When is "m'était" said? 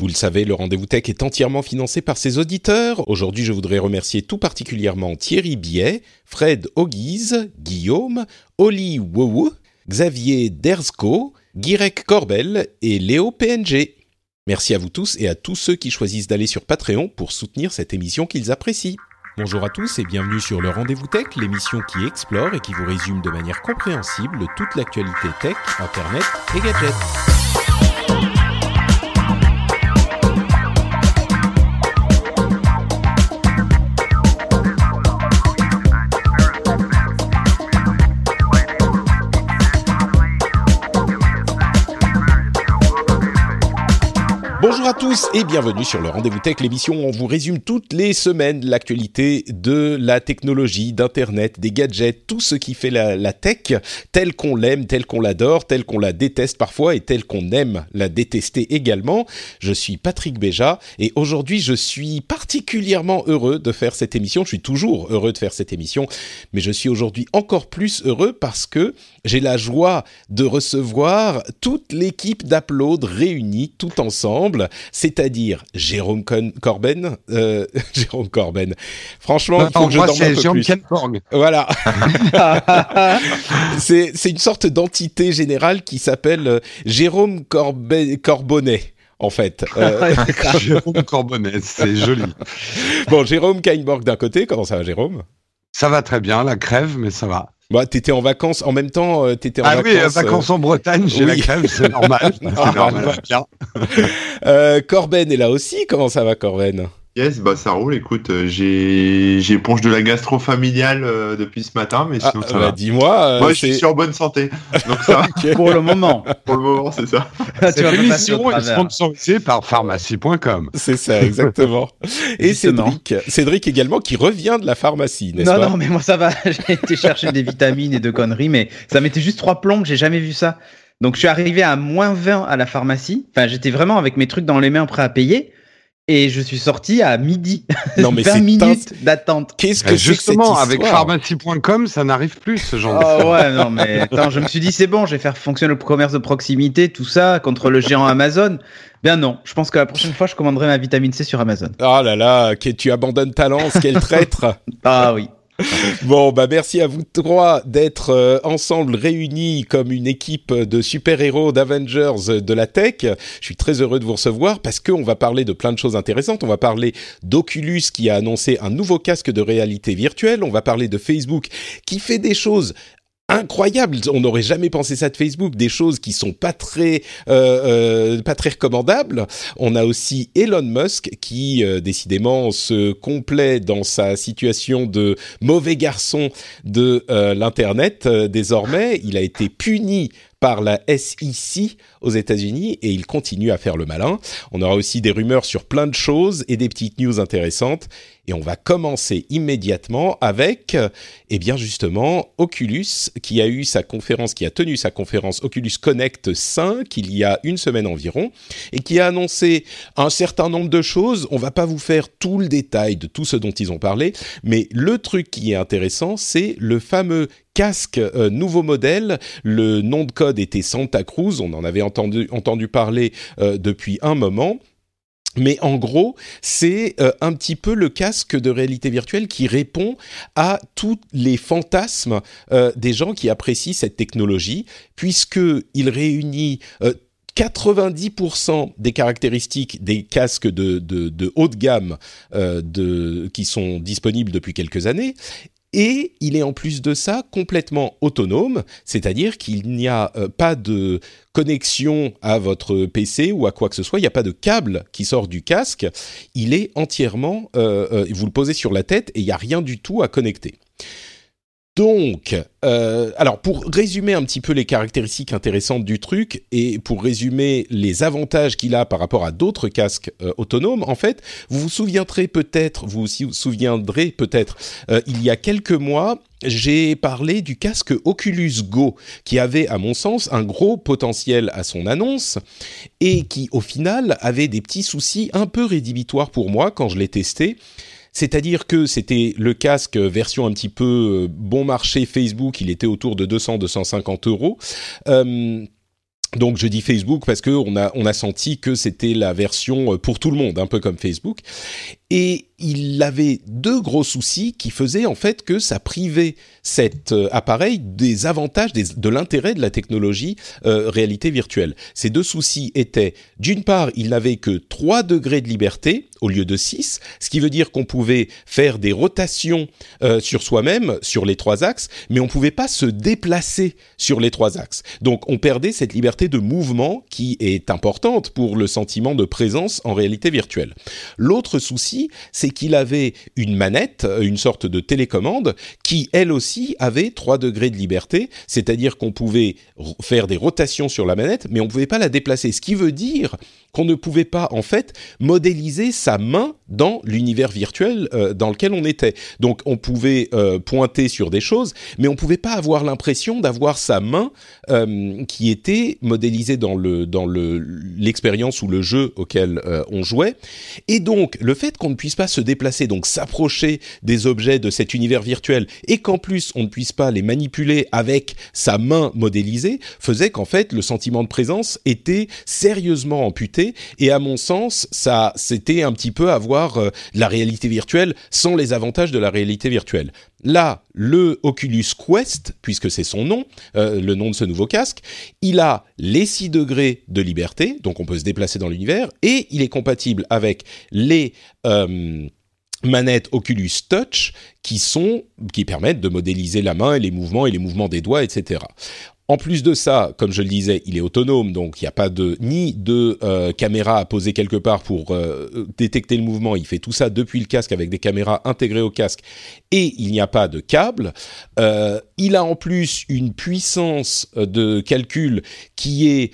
129.00-129.20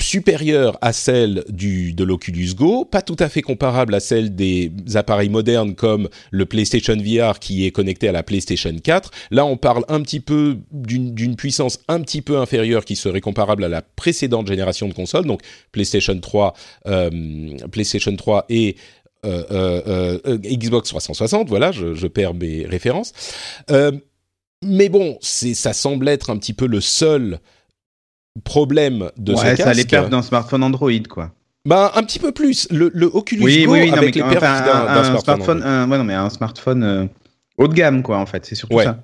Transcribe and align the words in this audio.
supérieure 0.00 0.78
à 0.80 0.92
celle 0.92 1.44
du, 1.48 1.92
de 1.92 2.04
l'Oculus 2.04 2.54
Go, 2.54 2.84
pas 2.84 3.02
tout 3.02 3.16
à 3.18 3.28
fait 3.28 3.42
comparable 3.42 3.94
à 3.94 4.00
celle 4.00 4.34
des 4.34 4.72
appareils 4.94 5.28
modernes 5.28 5.74
comme 5.74 6.08
le 6.30 6.46
PlayStation 6.46 6.96
VR 6.96 7.38
qui 7.38 7.66
est 7.66 7.70
connecté 7.70 8.08
à 8.08 8.12
la 8.12 8.22
PlayStation 8.22 8.74
4. 8.82 9.10
Là, 9.30 9.44
on 9.44 9.56
parle 9.56 9.84
un 9.88 10.00
petit 10.02 10.20
peu 10.20 10.58
d'une 10.72 11.36
puissance 11.36 11.80
un 11.88 12.00
petit 12.00 12.22
peu 12.22 12.38
inférieure 12.38 12.84
qui 12.84 12.96
serait 12.96 13.20
comparable 13.20 13.64
à 13.64 13.68
la 13.68 13.82
précédente 13.82 14.48
génération 14.48 14.88
de 14.88 14.94
consoles, 14.94 15.26
donc 15.26 15.42
PlayStation 15.72 16.18
3, 16.18 16.54
euh, 16.86 17.10
PlayStation 17.70 18.14
3 18.14 18.46
et 18.48 18.76
euh, 19.24 20.18
euh, 20.26 20.38
Xbox 20.38 20.90
360. 20.90 21.48
Voilà, 21.48 21.72
je, 21.72 21.94
je, 21.94 22.06
perds 22.06 22.34
mes 22.34 22.66
références. 22.66 23.12
Mais 24.62 24.88
bon, 24.88 25.18
ça 25.20 25.72
semble 25.74 26.08
être 26.08 26.30
un 26.30 26.38
petit 26.38 26.54
peu 26.54 26.66
le 26.66 26.80
seul 26.80 27.38
problème 28.42 29.10
de 29.16 29.32
ouais, 29.32 29.38
ce 29.38 29.44
casque. 29.44 29.62
ça 29.62 29.70
allait 29.70 29.84
perdre 29.84 30.08
d'un 30.08 30.22
smartphone 30.22 30.62
Android, 30.62 30.90
quoi. 31.08 31.32
Bah 31.66 31.92
un 31.94 32.02
petit 32.02 32.18
peu 32.18 32.32
plus. 32.32 32.66
Le, 32.70 32.90
le 32.92 33.06
Oculus 33.06 33.42
oui, 33.44 33.64
Go 33.64 33.72
oui, 33.72 33.80
oui, 33.82 33.90
non, 33.90 33.96
avec 33.96 34.16
mais, 34.16 34.22
les 34.22 34.28
perfs 34.38 34.42
enfin, 34.42 34.60
d'un 34.66 34.72
un, 34.72 34.84
d'un 34.86 35.00
un 35.00 35.04
smartphone. 35.04 35.22
smartphone, 35.36 35.62
un- 35.62 35.90
ouais, 35.90 35.98
non, 35.98 36.04
mais 36.04 36.14
un 36.14 36.28
smartphone 36.30 36.82
euh, 36.82 37.06
haut 37.56 37.68
de 37.68 37.74
gamme, 37.74 38.02
quoi, 38.02 38.18
en 38.18 38.26
fait. 38.26 38.44
C'est 38.44 38.54
surtout 38.54 38.76
Ouais. 38.76 38.84
ça. 38.84 38.98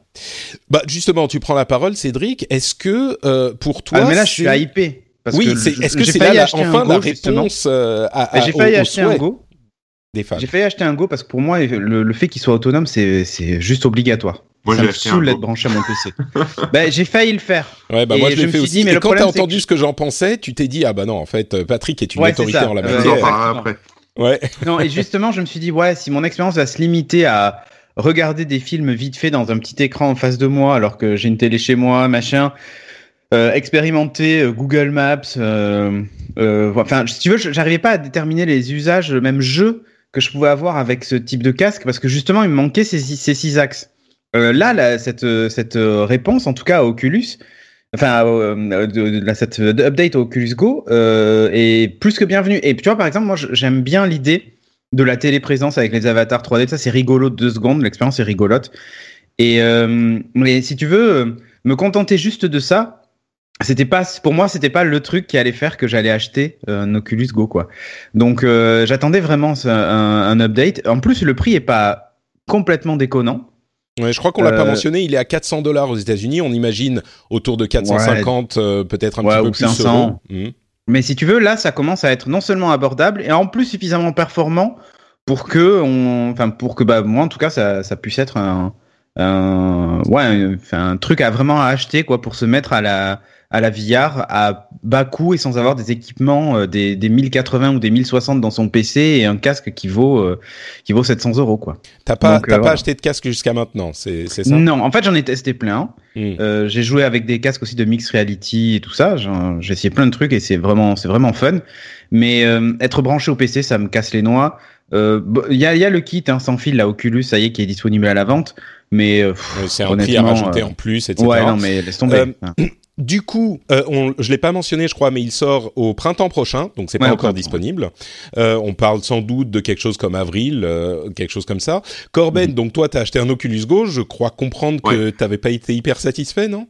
Bah 0.68 0.82
justement, 0.86 1.26
tu 1.26 1.40
prends 1.40 1.54
la 1.54 1.64
parole, 1.64 1.96
Cédric. 1.96 2.46
Est-ce 2.50 2.74
que 2.74 3.18
euh, 3.24 3.54
pour 3.54 3.82
toi, 3.82 4.00
Ah, 4.02 4.08
mais 4.08 4.14
là, 4.14 4.24
je 4.26 4.30
suis 4.32 4.44
hypé. 4.46 5.04
Parce 5.24 5.36
oui, 5.36 5.48
est-ce 5.48 5.96
que 5.96 6.04
c'est 6.04 6.18
la- 6.18 6.44
enfin 6.52 6.84
la 6.86 6.96
Go, 6.96 7.02
justement. 7.02 7.36
réponse 7.42 7.64
euh, 7.66 8.08
à, 8.12 8.36
à- 8.36 8.40
J'ai 8.40 8.52
failli 8.52 8.74
au- 8.74 8.78
au 8.78 8.80
acheter 8.80 9.00
un 9.02 9.16
Go. 9.16 9.42
J'ai 10.14 10.22
failli 10.46 10.64
acheter 10.64 10.84
un 10.84 10.94
Go 10.94 11.06
parce 11.08 11.22
que 11.22 11.28
pour 11.28 11.40
moi, 11.40 11.60
le, 11.60 12.02
le 12.02 12.12
fait 12.14 12.28
qu'il 12.28 12.42
soit 12.42 12.52
autonome, 12.54 12.86
c'est 12.86 13.24
juste 13.60 13.86
obligatoire. 13.86 14.42
Moi, 14.64 14.76
ça 14.76 14.82
j'ai 14.82 14.88
me 14.88 14.92
saoule 14.92 15.24
d'être 15.26 15.40
branché 15.40 15.68
à 15.68 15.72
mon 15.72 15.82
PC. 15.82 16.12
ben, 16.72 16.92
j'ai 16.92 17.04
failli 17.06 17.32
le 17.32 17.38
faire. 17.38 17.66
Ouais, 17.90 18.04
bah 18.06 18.16
Et 18.16 18.20
moi 18.20 18.30
je 18.30 18.36
je 18.36 18.40
l'ai 18.42 18.46
me 18.46 18.52
fait 18.52 18.58
suis 18.58 18.64
aussi. 18.64 18.72
dit, 18.78 18.84
mais 18.84 18.90
Et 18.90 18.94
le 18.94 19.00
quand 19.00 19.14
t'as 19.14 19.24
entendu 19.24 19.56
que- 19.56 19.62
ce 19.62 19.66
que 19.66 19.76
j'en 19.76 19.94
pensais, 19.94 20.36
tu 20.38 20.54
t'es 20.54 20.68
dit 20.68 20.84
ah 20.84 20.92
bah 20.92 21.06
non, 21.06 21.16
en 21.16 21.26
fait, 21.26 21.54
euh, 21.54 21.64
Patrick 21.64 22.02
est 22.02 22.14
une 22.14 22.22
Ouais, 22.22 22.30
autorité 22.32 22.58
ça. 22.58 22.68
en 22.68 22.74
la 22.74 22.82
Euh, 22.84 22.96
matière. 22.96 23.24
après. 23.26 23.76
Ouais. 24.18 24.38
Non, 24.66 24.78
et 24.80 24.88
justement, 24.90 25.32
je 25.32 25.40
me 25.40 25.46
suis 25.46 25.60
dit, 25.60 25.70
ouais, 25.70 25.94
si 25.94 26.10
mon 26.10 26.24
expérience 26.24 26.56
va 26.56 26.66
se 26.66 26.78
limiter 26.78 27.24
à 27.24 27.64
regarder 27.96 28.44
des 28.44 28.60
films 28.60 28.92
vite 28.92 29.16
fait 29.16 29.30
dans 29.30 29.50
un 29.50 29.58
petit 29.58 29.82
écran 29.82 30.10
en 30.10 30.14
face 30.14 30.36
de 30.36 30.46
moi, 30.46 30.74
alors 30.76 30.98
que 30.98 31.16
j'ai 31.16 31.28
une 31.28 31.38
télé 31.38 31.56
chez 31.58 31.74
moi, 31.74 32.06
machin, 32.08 32.52
euh, 33.32 33.52
expérimenter 33.52 34.42
euh, 34.42 34.50
Google 34.52 34.90
Maps, 34.90 35.20
euh, 35.38 36.02
euh, 36.38 36.72
enfin, 36.76 37.06
si 37.06 37.18
tu 37.20 37.30
veux, 37.30 37.36
je- 37.38 37.52
j'arrivais 37.52 37.78
pas 37.78 37.90
à 37.92 37.98
déterminer 37.98 38.44
les 38.44 38.72
usages, 38.74 39.12
même 39.12 39.40
jeux, 39.40 39.84
que 40.12 40.20
je 40.20 40.30
pouvais 40.30 40.48
avoir 40.48 40.76
avec 40.76 41.04
ce 41.04 41.14
type 41.14 41.42
de 41.42 41.50
casque, 41.52 41.82
parce 41.84 41.98
que 42.00 42.08
justement, 42.08 42.42
il 42.42 42.50
me 42.50 42.54
manquait 42.56 42.84
ces 42.84 42.98
six 42.98 43.58
axes. 43.58 43.90
Euh, 44.36 44.52
là, 44.52 44.98
cette, 44.98 45.24
euh, 45.24 45.48
euh, 45.76 46.04
réponse, 46.04 46.46
en 46.46 46.52
tout 46.54 46.62
cas 46.64 46.78
à 46.78 46.84
Oculus, 46.84 47.38
enfin, 47.94 48.24
de, 48.24 49.34
cette 49.34 49.58
update 49.58 50.14
au 50.14 50.20
Oculus 50.20 50.54
Go, 50.54 50.84
est 50.88 51.98
plus 52.00 52.18
que 52.18 52.24
bienvenue. 52.24 52.60
Et 52.62 52.76
tu 52.76 52.84
vois, 52.84 52.96
par 52.96 53.06
exemple, 53.06 53.26
moi, 53.26 53.36
j'aime 53.36 53.82
bien 53.82 54.06
l'idée 54.06 54.54
de 54.92 55.02
la 55.02 55.16
téléprésence 55.16 55.78
avec 55.78 55.92
les 55.92 56.06
avatars 56.06 56.42
3D. 56.42 56.68
Ça, 56.68 56.78
c'est 56.78 56.90
rigolo 56.90 57.30
de 57.30 57.36
deux 57.36 57.50
secondes. 57.50 57.82
L'expérience 57.82 58.20
est 58.20 58.24
rigolote. 58.24 58.70
Et 59.38 59.60
si 60.62 60.76
tu 60.76 60.86
veux 60.86 61.36
me 61.64 61.76
contenter 61.76 62.18
juste 62.18 62.46
de 62.46 62.60
ça, 62.60 63.02
c'était 63.62 63.84
pas 63.84 64.04
pour 64.22 64.32
moi, 64.32 64.48
c'était 64.48 64.70
pas 64.70 64.84
le 64.84 65.00
truc 65.00 65.26
qui 65.26 65.36
allait 65.36 65.52
faire 65.52 65.76
que 65.76 65.86
j'allais 65.86 66.10
acheter 66.10 66.58
un 66.66 66.94
Oculus 66.94 67.28
Go 67.32 67.46
quoi. 67.46 67.68
Donc 68.14 68.44
j'attendais 68.44 69.20
vraiment 69.20 69.54
un 69.64 70.40
update. 70.40 70.86
En 70.86 71.00
plus, 71.00 71.22
le 71.22 71.34
prix 71.34 71.54
est 71.54 71.60
pas 71.60 72.18
complètement 72.46 72.96
déconnant. 72.96 73.49
Ouais, 74.00 74.12
je 74.12 74.18
crois 74.18 74.32
qu'on 74.32 74.42
l'a 74.42 74.52
pas 74.52 74.62
Euh, 74.62 74.66
mentionné. 74.66 75.02
Il 75.02 75.14
est 75.14 75.18
à 75.18 75.24
400 75.24 75.62
dollars 75.62 75.90
aux 75.90 75.96
États-Unis. 75.96 76.40
On 76.40 76.50
imagine 76.52 77.02
autour 77.30 77.56
de 77.56 77.66
450, 77.66 78.56
euh, 78.56 78.84
peut-être 78.84 79.20
un 79.20 79.24
Ouais, 79.24 79.34
petit 79.36 79.42
peu 79.42 79.48
ou 79.48 79.50
plus 79.52 79.64
500. 79.66 79.98
euros. 80.08 80.20
Mhm. 80.30 80.52
Mais 80.88 81.02
si 81.02 81.14
tu 81.14 81.24
veux, 81.26 81.38
là, 81.38 81.56
ça 81.56 81.70
commence 81.72 82.04
à 82.04 82.10
être 82.10 82.28
non 82.28 82.40
seulement 82.40 82.72
abordable 82.72 83.22
et 83.22 83.30
en 83.32 83.46
plus 83.46 83.64
suffisamment 83.66 84.12
performant 84.12 84.76
pour 85.26 85.44
que, 85.44 85.80
on, 85.82 86.30
enfin, 86.32 86.50
pour 86.50 86.74
que, 86.74 86.82
bah, 86.82 87.02
moi, 87.02 87.24
en 87.24 87.28
tout 87.28 87.38
cas, 87.38 87.50
ça, 87.50 87.82
ça 87.84 87.94
puisse 87.96 88.18
être 88.18 88.36
un, 88.38 88.72
un, 89.16 90.02
ouais, 90.06 90.56
un, 90.72 90.96
truc 90.96 91.20
à 91.20 91.30
vraiment 91.30 91.60
acheter, 91.60 92.02
quoi, 92.04 92.20
pour 92.20 92.34
se 92.34 92.44
mettre 92.44 92.72
à 92.72 92.80
la, 92.80 93.20
à 93.50 93.60
la 93.60 93.70
VR 93.70 94.26
à 94.28 94.68
bas 94.82 95.04
coût 95.04 95.34
et 95.34 95.36
sans 95.36 95.58
avoir 95.58 95.74
des 95.74 95.90
équipements 95.90 96.56
euh, 96.56 96.66
des, 96.66 96.94
des 96.94 97.08
1080 97.08 97.74
ou 97.74 97.78
des 97.80 97.90
1060 97.90 98.40
dans 98.40 98.50
son 98.50 98.68
PC 98.68 99.00
et 99.00 99.24
un 99.24 99.36
casque 99.36 99.74
qui 99.74 99.88
vaut 99.88 100.18
euh, 100.18 100.38
qui 100.84 100.92
vaut 100.92 101.02
700 101.02 101.36
euros 101.36 101.56
quoi. 101.56 101.78
T'as 102.04 102.16
pas, 102.16 102.36
Donc, 102.36 102.46
t'as 102.46 102.52
euh, 102.52 102.56
pas 102.56 102.60
voilà. 102.60 102.72
acheté 102.74 102.94
de 102.94 103.00
casque 103.00 103.24
jusqu'à 103.24 103.52
maintenant, 103.52 103.90
c'est 103.92 104.28
c'est 104.28 104.44
ça? 104.44 104.54
Non, 104.54 104.80
en 104.80 104.90
fait 104.92 105.04
j'en 105.04 105.14
ai 105.14 105.22
testé 105.22 105.52
plein. 105.52 105.90
Hmm. 106.16 106.34
Euh, 106.40 106.68
j'ai 106.68 106.82
joué 106.82 107.02
avec 107.04 107.26
des 107.26 107.40
casques 107.40 107.62
aussi 107.62 107.76
de 107.76 107.84
mixed 107.84 108.10
reality 108.12 108.76
et 108.76 108.80
tout 108.80 108.92
ça. 108.92 109.16
J'ai 109.16 109.72
essayé 109.72 109.90
plein 109.90 110.06
de 110.06 110.10
trucs 110.10 110.32
et 110.32 110.40
c'est 110.40 110.56
vraiment, 110.56 110.96
c'est 110.96 111.08
vraiment 111.08 111.32
fun. 111.32 111.58
Mais 112.10 112.44
euh, 112.44 112.72
être 112.80 113.02
branché 113.02 113.30
au 113.30 113.36
PC, 113.36 113.62
ça 113.62 113.78
me 113.78 113.88
casse 113.88 114.12
les 114.12 114.22
noix. 114.22 114.58
Euh, 114.92 115.20
Il 115.50 115.56
y, 115.56 115.66
a, 115.66 115.74
il 115.76 115.80
y 115.80 115.84
a 115.84 115.90
le 115.90 116.00
kit 116.00 116.24
hein, 116.26 116.40
sans 116.40 116.56
fil, 116.56 116.74
la 116.76 116.88
Oculus, 116.88 117.22
ça 117.22 117.38
y 117.38 117.44
est, 117.44 117.52
qui 117.52 117.62
est 117.62 117.66
disponible 117.66 118.06
à 118.06 118.14
la 118.14 118.24
vente. 118.24 118.56
Mais 118.90 119.22
euh, 119.22 119.34
C'est 119.68 119.84
un 119.84 119.96
prix 119.96 120.16
à 120.16 120.22
rajouter 120.22 120.62
euh, 120.62 120.66
en 120.66 120.72
plus, 120.72 121.08
etc. 121.10 121.24
Ouais, 121.26 121.44
non, 121.44 121.56
mais 121.56 121.80
laisse 121.80 121.98
tomber. 121.98 122.34
Euh. 122.42 122.64
Du 122.98 123.22
coup, 123.22 123.60
euh, 123.72 123.82
on, 123.88 124.12
je 124.18 124.30
l'ai 124.30 124.36
pas 124.38 124.52
mentionné, 124.52 124.86
je 124.86 124.94
crois, 124.94 125.10
mais 125.10 125.22
il 125.22 125.32
sort 125.32 125.72
au 125.76 125.94
printemps 125.94 126.28
prochain, 126.28 126.68
donc 126.76 126.90
c'est 126.90 126.98
pas 126.98 127.06
Ouais, 127.06 127.10
au 127.12 127.14
encore 127.14 127.32
disponible. 127.32 127.90
Euh, 128.36 128.60
on 128.62 128.74
parle 128.74 129.02
sans 129.02 129.22
doute 129.22 129.50
de 129.50 129.60
quelque 129.60 129.80
chose 129.80 129.96
comme 129.96 130.14
avril, 130.14 130.62
euh, 130.64 131.08
quelque 131.10 131.30
chose 131.30 131.46
comme 131.46 131.60
ça. 131.60 131.80
Corben, 132.12 132.50
Mhm. 132.50 132.54
donc 132.54 132.72
toi, 132.74 132.88
t'as 132.90 133.00
acheté 133.00 133.18
un 133.18 133.28
Oculus 133.30 133.64
Go. 133.66 133.86
Je 133.86 134.02
crois 134.02 134.28
comprendre 134.30 134.82
que 134.82 135.08
t'avais 135.10 135.38
pas 135.38 135.50
été 135.50 135.74
hyper 135.74 135.98
satisfait, 135.98 136.48
non? 136.48 136.66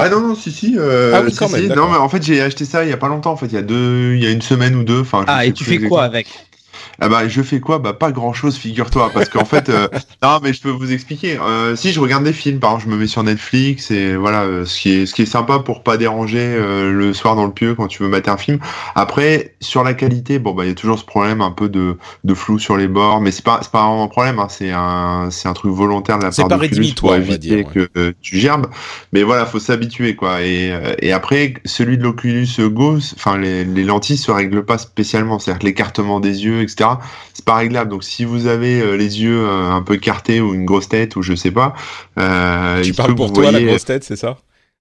Ah 0.00 0.08
non, 0.08 0.20
non, 0.20 0.34
si, 0.36 0.52
si. 0.52 0.74
euh, 0.78 1.12
Ah 1.14 1.22
oui, 1.24 1.32
si, 1.32 1.36
quand 1.38 1.48
si. 1.48 1.54
même, 1.54 1.74
Non, 1.74 1.88
mais 1.90 1.96
en 1.98 2.08
fait, 2.08 2.22
j'ai 2.22 2.40
acheté 2.40 2.64
ça 2.64 2.84
il 2.84 2.90
y 2.90 2.92
a 2.92 2.96
pas 2.96 3.08
longtemps. 3.08 3.32
En 3.32 3.36
fait, 3.36 3.46
il 3.46 3.54
y 3.54 3.58
a 3.58 3.62
deux, 3.62 4.14
il 4.14 4.22
y 4.22 4.26
a 4.26 4.30
une 4.30 4.42
semaine 4.42 4.76
ou 4.76 4.84
deux. 4.84 5.00
Enfin, 5.00 5.24
Ah, 5.26 5.44
et 5.44 5.52
tu 5.52 5.64
fais 5.64 5.78
quoi 5.78 5.84
exactement. 5.86 6.00
avec? 6.02 6.26
Ah 7.00 7.08
bah, 7.08 7.28
je 7.28 7.42
fais 7.42 7.60
quoi? 7.60 7.78
Bah, 7.78 7.92
pas 7.92 8.12
grand 8.12 8.32
chose, 8.32 8.56
figure-toi. 8.56 9.10
Parce 9.12 9.28
qu'en 9.28 9.44
fait, 9.44 9.68
euh, 9.68 9.88
non, 10.22 10.38
mais 10.42 10.52
je 10.52 10.60
peux 10.60 10.70
vous 10.70 10.92
expliquer. 10.92 11.38
Euh, 11.38 11.76
si 11.76 11.92
je 11.92 12.00
regarde 12.00 12.24
des 12.24 12.32
films, 12.32 12.58
par 12.58 12.70
exemple, 12.70 12.90
je 12.90 12.94
me 12.94 13.00
mets 13.00 13.06
sur 13.06 13.22
Netflix 13.22 13.90
et 13.90 14.16
voilà, 14.16 14.42
euh, 14.42 14.64
ce 14.64 14.80
qui 14.80 14.90
est, 14.90 15.06
ce 15.06 15.14
qui 15.14 15.22
est 15.22 15.26
sympa 15.26 15.60
pour 15.60 15.82
pas 15.82 15.96
déranger 15.96 16.40
euh, 16.40 16.92
le 16.92 17.12
soir 17.12 17.36
dans 17.36 17.46
le 17.46 17.52
pieu 17.52 17.74
quand 17.74 17.86
tu 17.86 18.02
veux 18.02 18.08
mater 18.08 18.30
un 18.30 18.36
film. 18.36 18.58
Après, 18.94 19.54
sur 19.60 19.84
la 19.84 19.94
qualité, 19.94 20.38
bon, 20.38 20.54
bah, 20.54 20.64
il 20.64 20.68
y 20.68 20.72
a 20.72 20.74
toujours 20.74 20.98
ce 20.98 21.04
problème 21.04 21.40
un 21.40 21.50
peu 21.50 21.68
de, 21.68 21.96
de 22.24 22.34
flou 22.34 22.58
sur 22.58 22.76
les 22.76 22.88
bords, 22.88 23.20
mais 23.20 23.30
c'est 23.30 23.44
pas, 23.44 23.60
c'est 23.62 23.70
pas 23.70 23.86
vraiment 23.86 24.04
un 24.04 24.08
problème, 24.08 24.38
hein, 24.38 24.48
c'est 24.48 24.72
un, 24.72 25.28
c'est 25.30 25.48
un 25.48 25.54
truc 25.54 25.72
volontaire 25.72 26.18
de 26.18 26.24
la 26.24 26.30
part 26.30 26.48
d'Oculus 26.48 26.68
rédhibitoire, 26.68 27.14
pour 27.14 27.22
éviter 27.22 27.62
dire, 27.62 27.72
que 27.72 27.88
euh, 27.96 28.12
tu 28.20 28.38
gerbes. 28.38 28.66
Mais 29.12 29.22
voilà, 29.22 29.46
faut 29.46 29.60
s'habituer, 29.60 30.16
quoi. 30.16 30.42
Et, 30.42 30.72
et 31.00 31.12
après, 31.12 31.54
celui 31.64 31.98
de 31.98 32.02
l'Oculus 32.02 32.48
Go, 32.58 32.98
enfin, 33.16 33.38
les, 33.38 33.64
les 33.64 33.84
lentilles 33.84 34.16
se 34.16 34.30
règlent 34.30 34.64
pas 34.64 34.78
spécialement. 34.78 35.38
C'est-à-dire 35.38 35.60
que 35.60 35.66
l'écartement 35.66 36.20
des 36.20 36.44
yeux, 36.44 36.62
etc., 36.62 36.77
c'est 37.34 37.44
pas 37.44 37.56
réglable. 37.56 37.90
Donc, 37.90 38.04
si 38.04 38.24
vous 38.24 38.46
avez 38.46 38.80
euh, 38.80 38.96
les 38.96 39.22
yeux 39.22 39.46
euh, 39.46 39.70
un 39.70 39.82
peu 39.82 39.94
écartés 39.94 40.40
ou 40.40 40.54
une 40.54 40.64
grosse 40.64 40.88
tête 40.88 41.16
ou 41.16 41.22
je 41.22 41.34
sais 41.34 41.50
pas, 41.50 41.74
euh, 42.18 42.82
Tu 42.82 42.88
il 42.88 42.92
se 42.92 42.96
parles 42.96 43.08
peut 43.08 43.14
que 43.14 43.18
pour 43.18 43.32
toi, 43.32 43.50
la 43.50 43.62
grosse 43.62 43.84
tête, 43.84 44.04
c'est 44.04 44.16
ça? 44.16 44.38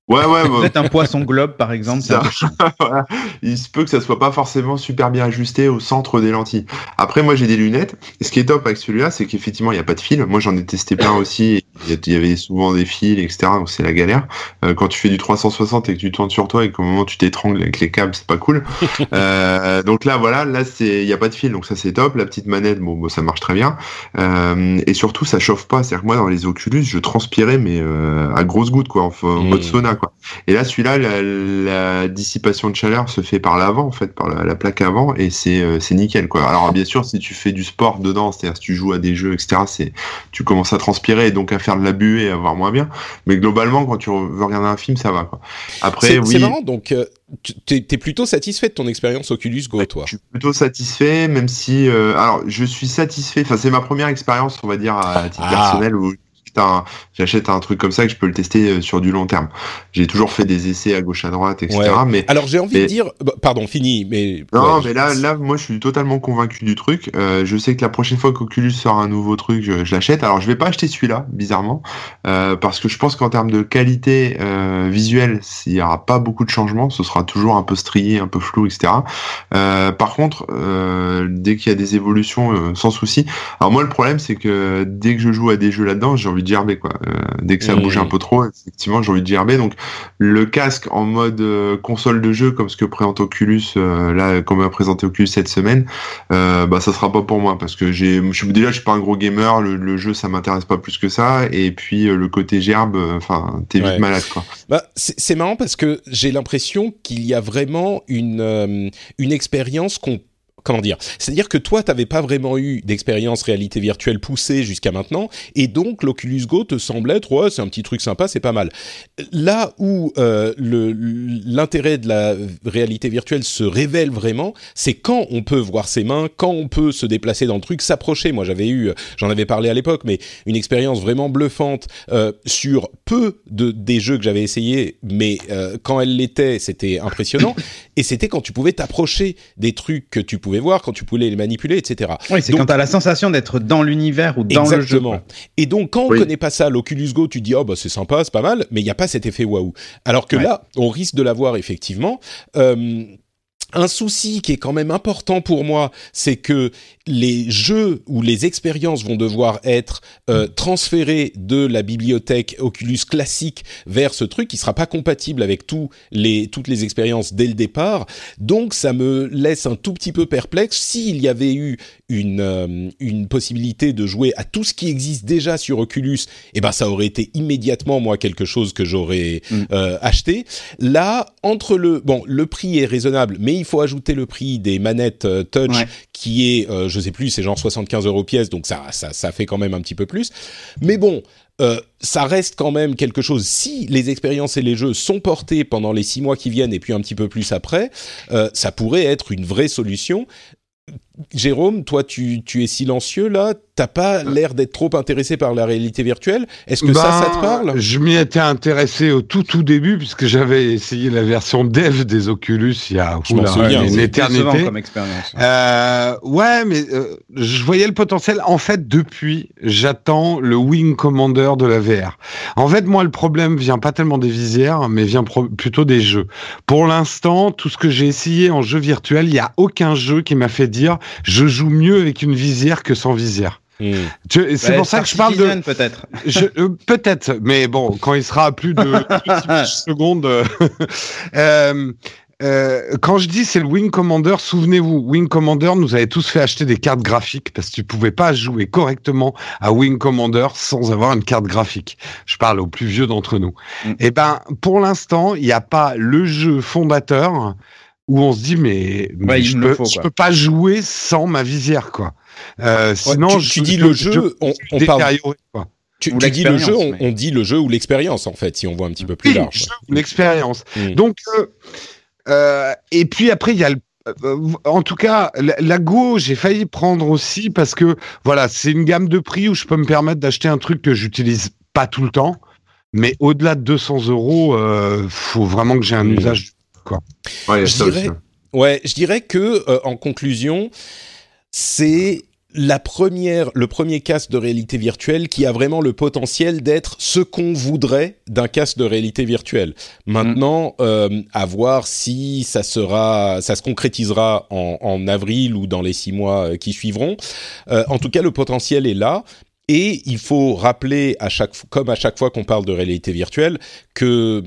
Ouais, 0.07 0.23
ouais, 0.23 0.47
bah, 0.47 0.59
Peut-être 0.61 0.77
un 0.77 0.87
poisson 0.87 1.21
globe, 1.21 1.57
par 1.57 1.73
exemple. 1.73 2.01
Ça. 2.01 2.23
voilà. 2.79 3.05
il 3.41 3.57
se 3.57 3.69
peut 3.69 3.83
que 3.83 3.89
ça 3.89 3.99
soit 3.99 4.19
pas 4.19 4.31
forcément 4.31 4.77
super 4.77 5.11
bien 5.11 5.25
ajusté 5.25 5.67
au 5.67 5.81
centre 5.81 6.21
des 6.21 6.31
lentilles. 6.31 6.65
Après, 6.97 7.23
moi, 7.23 7.35
j'ai 7.35 7.45
des 7.45 7.57
lunettes. 7.57 7.95
Et 8.21 8.23
ce 8.23 8.31
qui 8.31 8.39
est 8.39 8.45
top 8.45 8.65
avec 8.65 8.77
celui-là, 8.77 9.11
c'est 9.11 9.25
qu'effectivement, 9.25 9.73
il 9.73 9.75
n'y 9.75 9.81
a 9.81 9.83
pas 9.83 9.95
de 9.95 9.99
fil. 9.99 10.25
Moi, 10.25 10.39
j'en 10.39 10.55
ai 10.55 10.65
testé 10.65 10.95
plein 10.95 11.13
aussi. 11.13 11.65
Il 11.88 12.00
y 12.07 12.12
y 12.12 12.15
avait 12.15 12.36
souvent 12.36 12.74
des 12.74 12.86
fils, 12.86 13.19
etc. 13.19 13.38
Donc, 13.53 13.69
c'est 13.69 13.84
la 13.84 13.93
galère. 13.93 14.27
Euh, 14.63 14.74
quand 14.74 14.88
tu 14.88 15.00
fais 15.00 15.10
du 15.10 15.17
360 15.17 15.89
et 15.89 15.93
que 15.96 16.00
tu 16.00 16.12
tournes 16.12 16.29
sur 16.29 16.48
toi 16.48 16.65
et 16.65 16.72
qu'au 16.72 16.84
moment 16.84 17.05
tu 17.05 17.17
t'étrangles 17.17 17.62
avec 17.62 17.79
les 17.79 17.91
câbles, 17.91 18.15
c'est 18.15 18.27
pas 18.27 18.38
cool. 18.38 18.63
Euh, 19.13 19.84
donc 19.84 20.05
là, 20.05 20.17
voilà, 20.17 20.43
là, 20.43 20.65
c'est, 20.65 21.01
il 21.01 21.05
n'y 21.05 21.13
a 21.13 21.17
pas 21.17 21.29
de 21.29 21.36
fil. 21.36 21.51
Donc, 21.51 21.65
ça, 21.65 21.75
c'est 21.75 21.93
top. 21.93 22.15
La 22.15 22.25
petite 22.25 22.46
manette, 22.46 22.79
bon, 22.79 22.96
bon, 22.96 23.10
ça 23.10 23.22
marche 23.22 23.39
très 23.39 23.53
bien. 23.53 23.77
Euh, 24.17 24.79
et 24.86 24.93
surtout, 24.93 25.24
ça 25.24 25.39
chauffe 25.39 25.67
pas. 25.67 25.81
C'est-à-dire 25.81 26.01
que 26.01 26.07
moi, 26.07 26.15
dans 26.17 26.27
les 26.27 26.46
Oculus, 26.46 26.84
je 26.84 26.98
transpirais, 27.00 27.57
mais 27.57 27.79
euh, 27.79 28.34
à 28.36 28.43
grosses 28.43 28.72
gouttes, 28.72 28.88
quoi, 28.88 29.03
en, 29.03 29.13
en 29.24 29.43
mode 29.43 29.63
sauna, 29.63 29.96
quoi. 29.96 30.13
Et 30.48 30.53
là, 30.53 30.63
celui-là, 30.63 30.98
la, 30.98 31.22
la 31.22 32.07
dissipation 32.07 32.69
de 32.69 32.75
chaleur 32.75 33.10
se 33.10 33.22
fait 33.22 33.39
par 33.39 33.57
l'avant, 33.57 33.88
en 33.88 33.91
fait, 33.91 34.13
par 34.13 34.29
la, 34.29 34.43
la 34.43 34.55
plaque 34.55 34.81
avant, 34.81 35.13
et 35.15 35.29
c'est 35.29 35.62
euh, 35.62 35.79
c'est 35.79 35.96
nickel, 35.96 36.27
quoi. 36.27 36.48
Alors, 36.48 36.72
bien 36.74 36.86
sûr, 36.86 37.05
si 37.05 37.19
tu 37.19 37.34
fais 37.34 37.51
du 37.51 37.63
sport 37.63 38.00
dedans, 38.00 38.31
c'est-à-dire 38.31 38.57
si 38.57 38.63
tu 38.63 38.75
joues 38.75 38.93
à 38.93 38.98
des 38.98 39.15
jeux, 39.15 39.34
etc., 39.34 39.62
c'est 39.65 39.93
tu 40.31 40.43
commences 40.43 40.74
à 40.74 40.77
transpirer 40.77 41.27
et 41.27 41.31
donc 41.31 41.51
à 41.51 41.60
faire 41.67 41.77
de 41.79 41.83
la 41.83 41.91
buée 41.91 42.24
et 42.24 42.29
à 42.31 42.36
voir 42.36 42.55
moins 42.55 42.71
bien. 42.71 42.89
Mais 43.25 43.38
globalement, 43.38 43.86
quand 43.86 43.97
tu 43.97 44.09
veux 44.09 44.43
regarder 44.43 44.67
un 44.67 44.77
film, 44.77 44.97
ça 44.97 45.12
va, 45.12 45.25
quoi. 45.25 45.39
Après, 45.81 46.07
C'est 46.07 46.19
oui. 46.19 46.27
c'est 46.31 46.39
marrant, 46.39 46.62
donc 46.62 46.91
euh, 46.91 47.05
t'es 47.65 47.81
t'es 47.81 47.97
plutôt 47.97 48.25
satisfait 48.25 48.69
de 48.69 48.74
ton 48.74 48.88
expérience 48.88 49.31
Oculus 49.31 49.63
Go, 49.69 49.83
toi? 49.86 50.03
Je 50.05 50.15
suis 50.15 50.17
plutôt 50.31 50.53
satisfait, 50.53 51.27
même 51.27 51.47
si, 51.47 51.88
euh, 51.89 52.13
alors, 52.17 52.41
je 52.47 52.63
suis 52.63 52.88
satisfait. 52.88 53.41
Enfin, 53.43 53.57
c'est 53.57 53.69
ma 53.69 53.81
première 53.81 54.07
expérience, 54.07 54.59
on 54.63 54.67
va 54.67 54.77
dire, 54.77 54.95
à 54.97 55.29
titre 55.29 55.43
Ah. 55.45 55.50
personnel 55.50 55.95
où 55.95 56.13
j'achète 56.57 56.59
un- 56.59 56.83
j'achète 57.13 57.49
un 57.49 57.59
truc 57.59 57.79
comme 57.79 57.91
ça 57.91 58.05
que 58.05 58.11
je 58.11 58.17
peux 58.17 58.27
le 58.27 58.33
tester 58.33 58.69
euh, 58.69 58.81
sur 58.81 59.01
du 59.01 59.11
long 59.11 59.25
terme. 59.27 59.49
J'ai 59.91 60.07
toujours 60.07 60.31
fait 60.31 60.45
des 60.45 60.69
essais 60.69 60.95
à 60.95 61.01
gauche 61.01 61.25
à 61.25 61.29
droite, 61.29 61.63
etc. 61.63 61.79
Ouais. 61.79 62.05
Mais 62.07 62.25
Alors 62.27 62.47
j'ai 62.47 62.59
envie 62.59 62.79
de 62.81 62.85
dire, 62.85 63.05
bah, 63.23 63.33
pardon, 63.41 63.67
fini, 63.67 64.05
mais 64.09 64.45
non, 64.53 64.77
ouais, 64.77 64.81
mais 64.85 64.93
là, 64.93 65.13
là, 65.13 65.35
moi, 65.35 65.57
je 65.57 65.63
suis 65.63 65.79
totalement 65.79 66.19
convaincu 66.19 66.65
du 66.65 66.75
truc. 66.75 67.11
Euh, 67.15 67.45
je 67.45 67.57
sais 67.57 67.75
que 67.75 67.81
la 67.81 67.89
prochaine 67.89 68.17
fois 68.17 68.33
qu'Oculus 68.33 68.71
sort 68.71 68.99
un 68.99 69.07
nouveau 69.07 69.35
truc, 69.35 69.63
je, 69.63 69.83
je 69.85 69.95
l'achète. 69.95 70.23
Alors, 70.23 70.41
je 70.41 70.47
vais 70.47 70.55
pas 70.55 70.67
acheter 70.67 70.87
celui-là, 70.87 71.25
bizarrement, 71.31 71.81
euh, 72.25 72.55
parce 72.55 72.79
que 72.79 72.87
je 72.89 72.97
pense 72.97 73.15
qu'en 73.15 73.29
termes 73.29 73.51
de 73.51 73.61
qualité 73.61 74.37
euh, 74.39 74.89
visuelle, 74.91 75.41
il 75.65 75.73
y 75.73 75.81
aura 75.81 76.05
pas 76.05 76.19
beaucoup 76.19 76.45
de 76.45 76.49
changements. 76.49 76.89
Ce 76.89 77.03
sera 77.03 77.23
toujours 77.23 77.55
un 77.55 77.63
peu 77.63 77.75
strié, 77.75 78.19
un 78.19 78.27
peu 78.27 78.39
flou, 78.39 78.65
etc. 78.65 78.93
Par 79.51 80.15
contre, 80.15 80.45
dès 81.29 81.55
qu'il 81.57 81.71
y 81.71 81.75
a 81.75 81.77
des 81.77 81.95
évolutions, 81.95 82.73
sans 82.75 82.91
souci. 82.91 83.25
Alors 83.59 83.71
moi, 83.71 83.83
le 83.83 83.89
problème, 83.89 84.19
c'est 84.19 84.35
que 84.35 84.85
dès 84.87 85.15
que 85.15 85.21
je 85.21 85.31
joue 85.31 85.49
à 85.49 85.57
des 85.57 85.71
jeux 85.71 85.83
là-dedans, 85.85 86.15
j'ai 86.15 86.29
envie 86.29 86.43
de 86.43 86.46
gerber, 86.47 86.77
quoi. 86.77 86.91
Euh, 87.07 87.13
dès 87.41 87.57
que 87.57 87.63
ça 87.65 87.75
Mmh. 87.75 87.81
bouge 87.81 87.97
un 87.97 88.05
peu 88.05 88.17
trop, 88.17 88.45
effectivement, 88.45 89.01
j'ai 89.03 89.11
envie 89.11 89.21
de 89.21 89.27
gerber. 89.27 89.57
Donc, 89.57 89.73
le 90.17 90.45
casque 90.45 90.87
en 90.91 91.03
mode 91.03 91.39
euh, 91.41 91.77
console 91.77 92.21
de 92.21 92.31
jeu, 92.33 92.51
comme 92.51 92.69
ce 92.69 92.77
que 92.77 92.85
présente 92.85 93.19
Oculus, 93.19 93.61
euh, 93.77 94.13
là, 94.13 94.41
comme 94.41 94.61
a 94.61 94.69
présenté 94.69 95.05
Oculus 95.05 95.27
cette 95.27 95.47
semaine, 95.47 95.85
bah, 96.29 96.79
ça 96.81 96.93
sera 96.93 97.11
pas 97.11 97.21
pour 97.21 97.39
moi, 97.39 97.57
parce 97.57 97.75
que 97.75 97.91
j'ai, 97.91 98.21
je 98.31 98.45
déjà, 98.47 98.67
je 98.67 98.73
suis 98.75 98.83
pas 98.83 98.93
un 98.93 98.99
gros 98.99 99.17
gamer. 99.17 99.61
Le, 99.61 99.75
le 99.75 99.97
jeu, 99.97 100.13
ça 100.13 100.27
m'intéresse 100.29 100.65
pas 100.65 100.77
plus 100.77 100.97
que 100.97 101.09
ça. 101.09 101.45
Et 101.51 101.71
puis, 101.71 102.05
le 102.05 102.27
côté 102.27 102.61
gerbe, 102.61 102.97
enfin, 103.15 103.61
t'es 103.69 103.79
vite 103.79 103.87
Ouais. 103.87 103.99
malade, 103.99 104.23
quoi. 104.31 104.43
Bah, 104.69 104.83
c'est 104.95 105.35
marrant 105.35 105.55
parce 105.55 105.75
que 105.75 106.01
j'ai 106.07 106.31
l'impression 106.31 106.93
qu'il 107.03 107.23
y 107.25 107.33
a 107.33 107.39
vraiment 107.41 108.03
une, 108.07 108.91
une 109.17 109.31
expérience 109.31 109.97
qu'on 109.97 110.19
comment 110.67 110.81
dire 110.81 110.97
C'est-à-dire 111.17 111.47
que 111.47 111.57
toi, 111.57 111.81
t'avais 111.81 112.05
pas 112.05 112.21
vraiment 112.21 112.57
eu 112.57 112.81
d'expérience 112.81 113.41
réalité 113.43 113.79
virtuelle 113.79 114.19
poussée 114.19 114.63
jusqu'à 114.63 114.91
maintenant, 114.91 115.29
et 115.55 115.67
donc 115.67 116.03
l'Oculus 116.03 116.45
Go 116.45 116.65
te 116.65 116.77
semble 116.77 117.12
être, 117.12 117.31
ouais, 117.31 117.50
c'est 117.50 117.62
un 117.62 117.69
petit 117.69 117.83
truc 117.83 118.01
sympa, 118.01 118.27
c'est 118.27 118.41
pas 118.41 118.51
mal. 118.51 118.69
Là 119.31 119.74
où 119.77 120.12
euh, 120.17 120.53
l'intérêt 120.57 121.97
de 121.97 122.09
la 122.09 122.36
réalité 122.65 123.07
virtuelle 123.07 123.45
se 123.45 123.63
révèle 123.63 124.09
vraiment, 124.09 124.53
c'est 124.75 124.93
quand 124.93 125.25
on 125.31 125.41
peut 125.41 125.57
voir 125.57 125.88
ses 125.88 126.03
mains, 126.03 126.27
quand 126.36 126.51
on 126.51 126.67
peut 126.67 126.91
se 126.91 127.05
déplacer 127.05 127.45
dans 127.45 127.55
le 127.55 127.62
truc, 127.62 127.81
s'approcher. 127.81 128.33
Moi, 128.33 128.43
j'avais 128.43 128.67
eu, 128.67 128.91
j'en 129.15 129.29
avais 129.29 129.45
parlé 129.45 129.69
à 129.69 129.74
l'époque, 129.74 130.01
mais 130.03 130.19
une 130.45 130.57
expérience 130.57 131.00
vraiment 131.00 131.29
bluffante 131.29 131.88
euh, 132.12 132.33
sur 132.45 132.89
peu 133.05 133.39
de 133.50 133.71
des 133.71 134.01
jeux 134.01 134.17
que 134.17 134.24
j'avais 134.24 134.43
essayé, 134.43 134.97
mais 135.01 135.38
euh, 135.50 135.77
quand 135.81 136.01
elle 136.01 136.17
l'était, 136.17 136.59
c'était 136.59 137.00
impressionnant. 137.00 137.55
et 137.95 138.03
c'était 138.03 138.27
quand 138.27 138.41
tu 138.41 138.51
pouvais 138.51 138.74
t'approcher 138.74 139.38
des 139.55 139.71
trucs 139.71 140.09
que 140.09 140.19
tu 140.19 140.39
pouvais 140.39 140.56
voir, 140.59 140.81
quand 140.81 140.91
tu 140.91 141.03
pouvais 141.05 141.29
les 141.29 141.35
manipuler, 141.35 141.77
etc. 141.77 142.13
Oui, 142.29 142.41
c'est 142.41 142.53
quand 142.53 142.65
t'as 142.65 142.77
la 142.77 142.85
sensation 142.85 143.29
d'être 143.29 143.59
dans 143.59 143.83
l'univers 143.83 144.37
ou 144.37 144.43
dans 144.43 144.63
le 144.63 144.69
jeu. 144.69 144.75
Exactement. 144.97 145.19
Et 145.57 145.65
donc, 145.65 145.91
quand 145.91 146.03
on 146.05 146.09
Oui. 146.09 146.19
connaît 146.19 146.37
pas 146.37 146.49
ça, 146.49 146.69
l'Oculus 146.69 147.11
Go, 147.13 147.27
tu 147.27 147.41
dis, 147.41 147.55
oh, 147.55 147.63
bah, 147.63 147.73
c'est 147.75 147.89
sympa, 147.89 148.23
c'est 148.23 148.33
pas 148.33 148.41
mal, 148.41 148.65
mais 148.71 148.81
il 148.81 148.83
n'y 148.83 148.89
a 148.89 148.95
pas 148.95 149.07
cet 149.07 149.25
effet 149.25 149.43
waouh. 149.45 149.73
Alors 150.05 150.27
que 150.27 150.35
Ouais. 150.35 150.43
là, 150.43 150.63
on 150.75 150.89
risque 150.89 151.15
de 151.15 151.23
l'avoir 151.23 151.57
effectivement. 151.57 152.19
Euh, 152.55 153.03
un 153.74 153.88
souci 153.88 154.41
qui 154.41 154.53
est 154.53 154.57
quand 154.57 154.74
même 154.74 154.91
important 154.91 155.41
pour 155.41 155.63
moi, 155.63 155.91
c'est 156.13 156.38
que 156.38 156.71
les 157.05 157.50
jeux 157.50 158.01
ou 158.07 158.21
les 158.21 158.45
expériences 158.45 159.03
vont 159.03 159.15
devoir 159.15 159.59
être 159.63 160.01
euh, 160.29 160.47
transférés 160.47 161.33
de 161.36 161.65
la 161.65 161.81
bibliothèque 161.81 162.55
Oculus 162.59 163.00
classique 163.09 163.63
vers 163.86 164.13
ce 164.13 164.24
truc 164.24 164.47
qui 164.47 164.57
sera 164.57 164.74
pas 164.74 164.86
compatible 164.86 165.43
avec 165.43 165.67
tous 165.67 165.89
les, 166.12 166.47
toutes 166.47 166.67
les 166.67 166.83
expériences 166.83 167.33
dès 167.33 167.47
le 167.47 167.53
départ. 167.53 168.07
Donc 168.38 168.74
ça 168.74 168.93
me 168.93 169.27
laisse 169.31 169.65
un 169.65 169.75
tout 169.75 169.93
petit 169.93 170.12
peu 170.12 170.25
perplexe. 170.25 170.77
S'il 170.77 171.21
y 171.21 171.27
avait 171.27 171.53
eu 171.53 171.77
une, 172.09 172.39
euh, 172.39 172.89
une 172.99 173.27
possibilité 173.27 173.91
de 173.93 174.05
jouer 174.05 174.33
à 174.37 174.43
tout 174.43 174.63
ce 174.63 174.73
qui 174.73 174.87
existe 174.89 175.25
déjà 175.25 175.57
sur 175.57 175.79
Oculus, 175.79 176.19
eh 176.53 176.61
ben 176.61 176.71
ça 176.71 176.89
aurait 176.89 177.05
été 177.05 177.29
immédiatement 177.33 177.99
moi 177.99 178.17
quelque 178.17 178.45
chose 178.45 178.71
que 178.73 178.85
j'aurais 178.85 179.41
Mm. 179.51 179.63
euh, 179.71 179.97
acheté. 180.01 180.45
Là, 180.79 181.25
entre 181.43 181.77
le 181.77 181.99
bon, 181.99 182.23
le 182.25 182.45
prix 182.45 182.79
est 182.79 182.85
raisonnable, 182.85 183.37
mais 183.39 183.55
il 183.55 183.65
faut 183.65 183.81
ajouter 183.81 184.13
le 184.13 184.25
prix 184.25 184.59
des 184.59 184.79
manettes 184.79 185.25
euh, 185.25 185.43
touch 185.43 185.75
Ouais. 185.75 185.87
qui 186.13 186.59
est, 186.59 186.67
je 186.87 186.99
sais 186.99 187.11
plus, 187.11 187.29
c'est 187.29 187.43
genre 187.43 187.59
75 187.59 188.05
euros 188.05 188.23
pièce, 188.23 188.49
donc 188.49 188.65
ça, 188.67 188.83
ça, 188.91 189.11
ça 189.13 189.31
fait 189.31 189.45
quand 189.45 189.57
même 189.57 189.73
un 189.73 189.81
petit 189.81 189.95
peu 189.95 190.05
plus. 190.05 190.31
Mais 190.81 190.97
bon, 190.97 191.21
euh, 191.59 191.79
ça 191.99 192.23
reste 192.25 192.55
quand 192.55 192.71
même 192.71 192.95
quelque 192.95 193.21
chose. 193.21 193.45
Si 193.45 193.85
les 193.87 194.09
expériences 194.09 194.57
et 194.57 194.61
les 194.61 194.75
jeux 194.75 194.93
sont 194.93 195.19
portés 195.19 195.63
pendant 195.63 195.91
les 195.91 196.03
six 196.03 196.21
mois 196.21 196.35
qui 196.37 196.49
viennent 196.49 196.73
et 196.73 196.79
puis 196.79 196.93
un 196.93 197.01
petit 197.01 197.15
peu 197.15 197.27
plus 197.27 197.51
après, 197.51 197.91
euh, 198.31 198.49
ça 198.53 198.71
pourrait 198.71 199.05
être 199.05 199.31
une 199.31 199.43
vraie 199.45 199.67
solution. 199.67 200.25
Jérôme, 201.33 201.83
toi, 201.83 202.03
tu, 202.03 202.43
tu 202.43 202.63
es 202.63 202.67
silencieux 202.67 203.27
là. 203.27 203.53
t'as 203.75 203.88
pas 203.88 204.24
l'air 204.24 204.53
d'être 204.53 204.71
trop 204.71 204.89
intéressé 204.93 205.36
par 205.36 205.53
la 205.53 205.65
réalité 205.65 206.03
virtuelle. 206.03 206.45
Est-ce 206.67 206.83
que 206.83 206.93
ça, 206.93 207.24
ça 207.24 207.29
te 207.29 207.36
Ben, 207.36 207.41
parle? 207.41 207.74
Je 207.79 208.00
m'y 208.00 208.15
étais 208.15 208.39
intéressé 208.39 209.12
au 209.12 209.21
tout 209.21 209.43
tout 209.43 209.63
début 209.63 209.97
puisque 209.97 210.25
j'avais 210.25 210.74
essayé 210.74 211.09
la 211.09 211.24
version 211.24 211.63
dev 211.63 212.03
des 212.05 212.29
Oculus 212.29 212.75
il 212.89 212.97
y 212.97 213.00
a 213.00 213.19
Je 213.24 213.33
oula, 213.33 213.47
souviens, 213.47 213.83
une 213.83 214.00
éternité. 214.00 214.43
Décevant 214.43 214.65
comme 214.65 214.77
expérience. 214.77 215.33
Euh, 215.39 216.15
ouais, 216.24 216.65
mais 216.65 216.83
euh, 216.93 217.15
je 217.36 217.63
voyais 217.63 217.88
le 217.88 217.93
potentiel. 217.93 218.41
En 218.45 218.57
fait, 218.57 218.88
depuis, 218.88 219.50
j'attends 219.62 220.39
le 220.39 220.55
Wing 220.55 220.95
Commander 220.95 221.51
de 221.57 221.65
la 221.65 221.79
VR. 221.79 222.17
En 222.55 222.67
fait, 222.67 222.86
moi, 222.86 223.03
le 223.03 223.12
problème 223.12 223.57
vient 223.57 223.79
pas 223.79 223.91
tellement 223.91 224.17
des 224.17 224.29
visières, 224.29 224.88
mais 224.89 225.03
vient 225.03 225.24
plutôt 225.24 225.86
des 225.86 226.01
jeux. 226.01 226.27
Pour 226.65 226.86
l'instant, 226.88 227.51
tout 227.51 227.69
ce 227.69 227.77
que 227.77 227.89
j'ai 227.89 228.07
essayé 228.07 228.51
en 228.51 228.62
jeu 228.62 228.79
virtuel, 228.79 229.27
il 229.27 229.33
y 229.33 229.39
a 229.39 229.51
aucun 229.57 229.95
jeu 229.95 230.21
qui 230.21 230.36
m'a 230.36 230.47
fait 230.47 230.67
dire 230.67 230.97
je 231.23 231.47
joue 231.47 231.69
mieux 231.69 232.01
avec 232.01 232.21
une 232.21 232.35
visière 232.35 232.83
que 232.83 232.95
sans 232.95 233.13
visière. 233.13 233.61
Hmm. 233.79 233.93
C'est 234.29 234.69
Ouais, 234.69 234.75
pour 234.77 234.87
ça 234.87 235.01
que 235.01 235.07
je 235.07 235.15
parle 235.15 235.35
de. 235.35 235.61
Peut-être. 235.61 236.07
Euh, 236.57 236.69
peut-être, 236.87 237.37
mais 237.41 237.67
bon, 237.67 237.95
quand 238.01 238.15
il 238.15 238.23
sera 238.23 238.45
à 238.45 238.51
plus 238.51 238.73
de 238.73 238.83
6 239.65 239.83
secondes. 239.85 240.25
euh, 241.35 241.93
euh, 242.43 242.95
quand 243.01 243.17
je 243.17 243.27
dis 243.27 243.45
c'est 243.45 243.59
le 243.59 243.65
Wing 243.65 243.89
Commander, 243.89 244.35
souvenez-vous, 244.37 245.03
Wing 245.07 245.27
Commander 245.27 245.73
nous 245.75 245.95
avait 245.95 246.05
tous 246.05 246.27
fait 246.27 246.39
acheter 246.39 246.65
des 246.65 246.77
cartes 246.77 247.01
graphiques 247.01 247.51
parce 247.51 247.69
que 247.69 247.75
tu 247.75 247.83
pouvais 247.83 248.11
pas 248.11 248.31
jouer 248.31 248.67
correctement 248.67 249.33
à 249.59 249.71
Wing 249.71 249.97
Commander 249.97 250.47
sans 250.53 250.91
avoir 250.91 251.13
une 251.13 251.23
carte 251.23 251.45
graphique. 251.45 251.97
Je 252.27 252.37
parle 252.37 252.59
aux 252.59 252.67
plus 252.67 252.85
vieux 252.85 253.07
d'entre 253.07 253.39
nous. 253.39 253.55
Mm. 253.85 253.93
Et 253.99 254.11
ben, 254.11 254.39
pour 254.61 254.79
l'instant, 254.79 255.33
il 255.33 255.43
n'y 255.43 255.51
a 255.51 255.61
pas 255.61 255.95
le 255.97 256.25
jeu 256.25 256.61
fondateur 256.61 257.55
où 258.07 258.19
on 258.21 258.31
se 258.33 258.41
dit 258.43 258.55
mais, 258.55 259.09
mais 259.17 259.33
Ouais, 259.33 259.39
il 259.41 259.45
je, 259.45 259.57
peux, 259.57 259.73
faut, 259.73 259.85
je 259.85 259.93
quoi. 259.95 260.03
peux 260.03 260.09
pas 260.11 260.31
jouer 260.31 260.81
sans 260.81 261.27
ma 261.27 261.43
visière 261.43 261.91
quoi. 261.91 262.13
Euh, 262.61 262.89
Ouais, 262.91 262.95
sinon, 262.95 263.27
tu, 263.29 263.39
je- 263.41 263.49
tu 263.53 263.61
dis 263.61 263.77
je- 263.77 263.83
le 263.85 263.93
je- 263.93 264.11
jeu, 264.11 264.35
on, 264.41 264.51
je- 264.51 264.53
on 264.71 264.85
parle. 264.85 265.17
quoi. 265.51 265.67
Tu, 265.99 266.11
dis 266.11 266.43
le 266.43 266.57
jeu, 266.57 266.75
on, 266.75 266.77
l'expérience, 266.77 266.83
mais- 267.01 267.07
on 267.07 267.11
dit 267.11 267.31
le 267.31 267.43
jeu 267.43 267.57
ou 267.59 267.69
l'expérience 267.69 268.27
en 268.27 268.33
fait, 268.33 268.55
si 268.55 268.67
on 268.67 268.75
voit 268.75 268.87
un 268.87 268.91
petit 268.91 269.05
peu 269.05 269.15
plus 269.15 269.29
Oui, 269.31 269.35
large. 269.37 269.57
jeu 269.57 269.65
ou 269.89 269.93
l'expérience. 269.93 270.63
Mm. 270.75 270.91
Donc, 270.91 271.17
euh, 271.39 271.45
euh, 272.29 272.73
et 272.91 273.05
puis 273.05 273.31
après, 273.31 273.53
il 273.53 273.57
y 273.59 273.63
a 273.63 273.69
le. 273.71 273.77
euh, 274.23 274.37
en 274.63 274.81
tout 274.83 274.95
cas, 274.95 275.31
la, 275.35 275.55
la 275.59 275.79
Go, 275.79 276.17
j'ai 276.19 276.35
failli 276.35 276.65
prendre 276.65 277.09
aussi 277.09 277.49
parce 277.49 277.73
que 277.75 277.95
voilà, 278.23 278.47
c'est 278.47 278.71
une 278.71 278.83
gamme 278.85 279.09
de 279.09 279.19
prix 279.19 279.49
où 279.49 279.55
je 279.55 279.65
peux 279.65 279.75
me 279.77 279.85
permettre 279.85 280.19
d'acheter 280.19 280.47
un 280.47 280.57
truc 280.59 280.81
que 280.81 280.93
j'utilise 280.93 281.49
pas 281.73 281.87
tout 281.87 282.03
le 282.03 282.09
temps, 282.09 282.35
mais 282.93 283.15
au-delà 283.19 283.55
de 283.55 283.61
200 283.61 284.07
euros, 284.09 284.55
euh, 284.55 285.05
faut 285.09 285.45
vraiment 285.45 285.77
que 285.79 285.83
j'ai 285.85 285.95
un 285.95 286.03
Mm. 286.03 286.15
Ouais, 287.48 287.65
Je 287.65 287.84
dirais- 287.84 288.08
aussi. 288.08 288.10
Ouais, 288.53 288.82
je 288.86 288.94
dirais 288.94 289.22
que 289.22 289.63
euh, 289.70 289.79
en 289.84 289.98
conclusion, 289.98 290.70
c'est 291.51 292.22
la 292.53 292.79
première, 292.79 293.51
le 293.53 293.67
premier 293.67 294.00
casque 294.00 294.32
de 294.32 294.38
réalité 294.38 294.77
virtuelle 294.77 295.27
qui 295.27 295.46
a 295.46 295.51
vraiment 295.51 295.82
le 295.82 295.94
potentiel 295.94 296.63
d'être 296.63 296.96
ce 296.98 297.20
qu'on 297.20 297.53
voudrait 297.53 298.17
d'un 298.27 298.48
casque 298.48 298.77
de 298.77 298.86
réalité 298.86 299.25
virtuelle. 299.25 299.75
Maintenant, 300.08 300.74
euh, 300.79 301.22
à 301.34 301.46
voir 301.46 301.86
si 301.86 302.44
ça 302.44 302.63
sera, 302.63 303.41
ça 303.41 303.56
se 303.56 303.62
concrétisera 303.62 304.48
en, 304.50 304.77
en 304.82 305.08
avril 305.08 305.56
ou 305.56 305.67
dans 305.67 305.82
les 305.82 305.94
six 305.94 306.13
mois 306.13 306.51
euh, 306.51 306.56
qui 306.56 306.74
suivront. 306.74 307.17
Euh, 307.70 307.84
en 307.89 308.00
tout 308.00 308.10
cas, 308.10 308.22
le 308.22 308.32
potentiel 308.32 308.88
est 308.88 308.94
là. 308.96 309.24
Et 309.69 310.01
il 310.05 310.17
faut 310.17 310.55
rappeler 310.55 311.17
à 311.19 311.27
chaque, 311.27 311.51
comme 311.69 311.89
à 311.89 311.95
chaque 311.95 312.17
fois 312.17 312.29
qu'on 312.31 312.45
parle 312.45 312.63
de 312.63 312.71
réalité 312.71 313.12
virtuelle, 313.12 313.57
que 313.93 314.41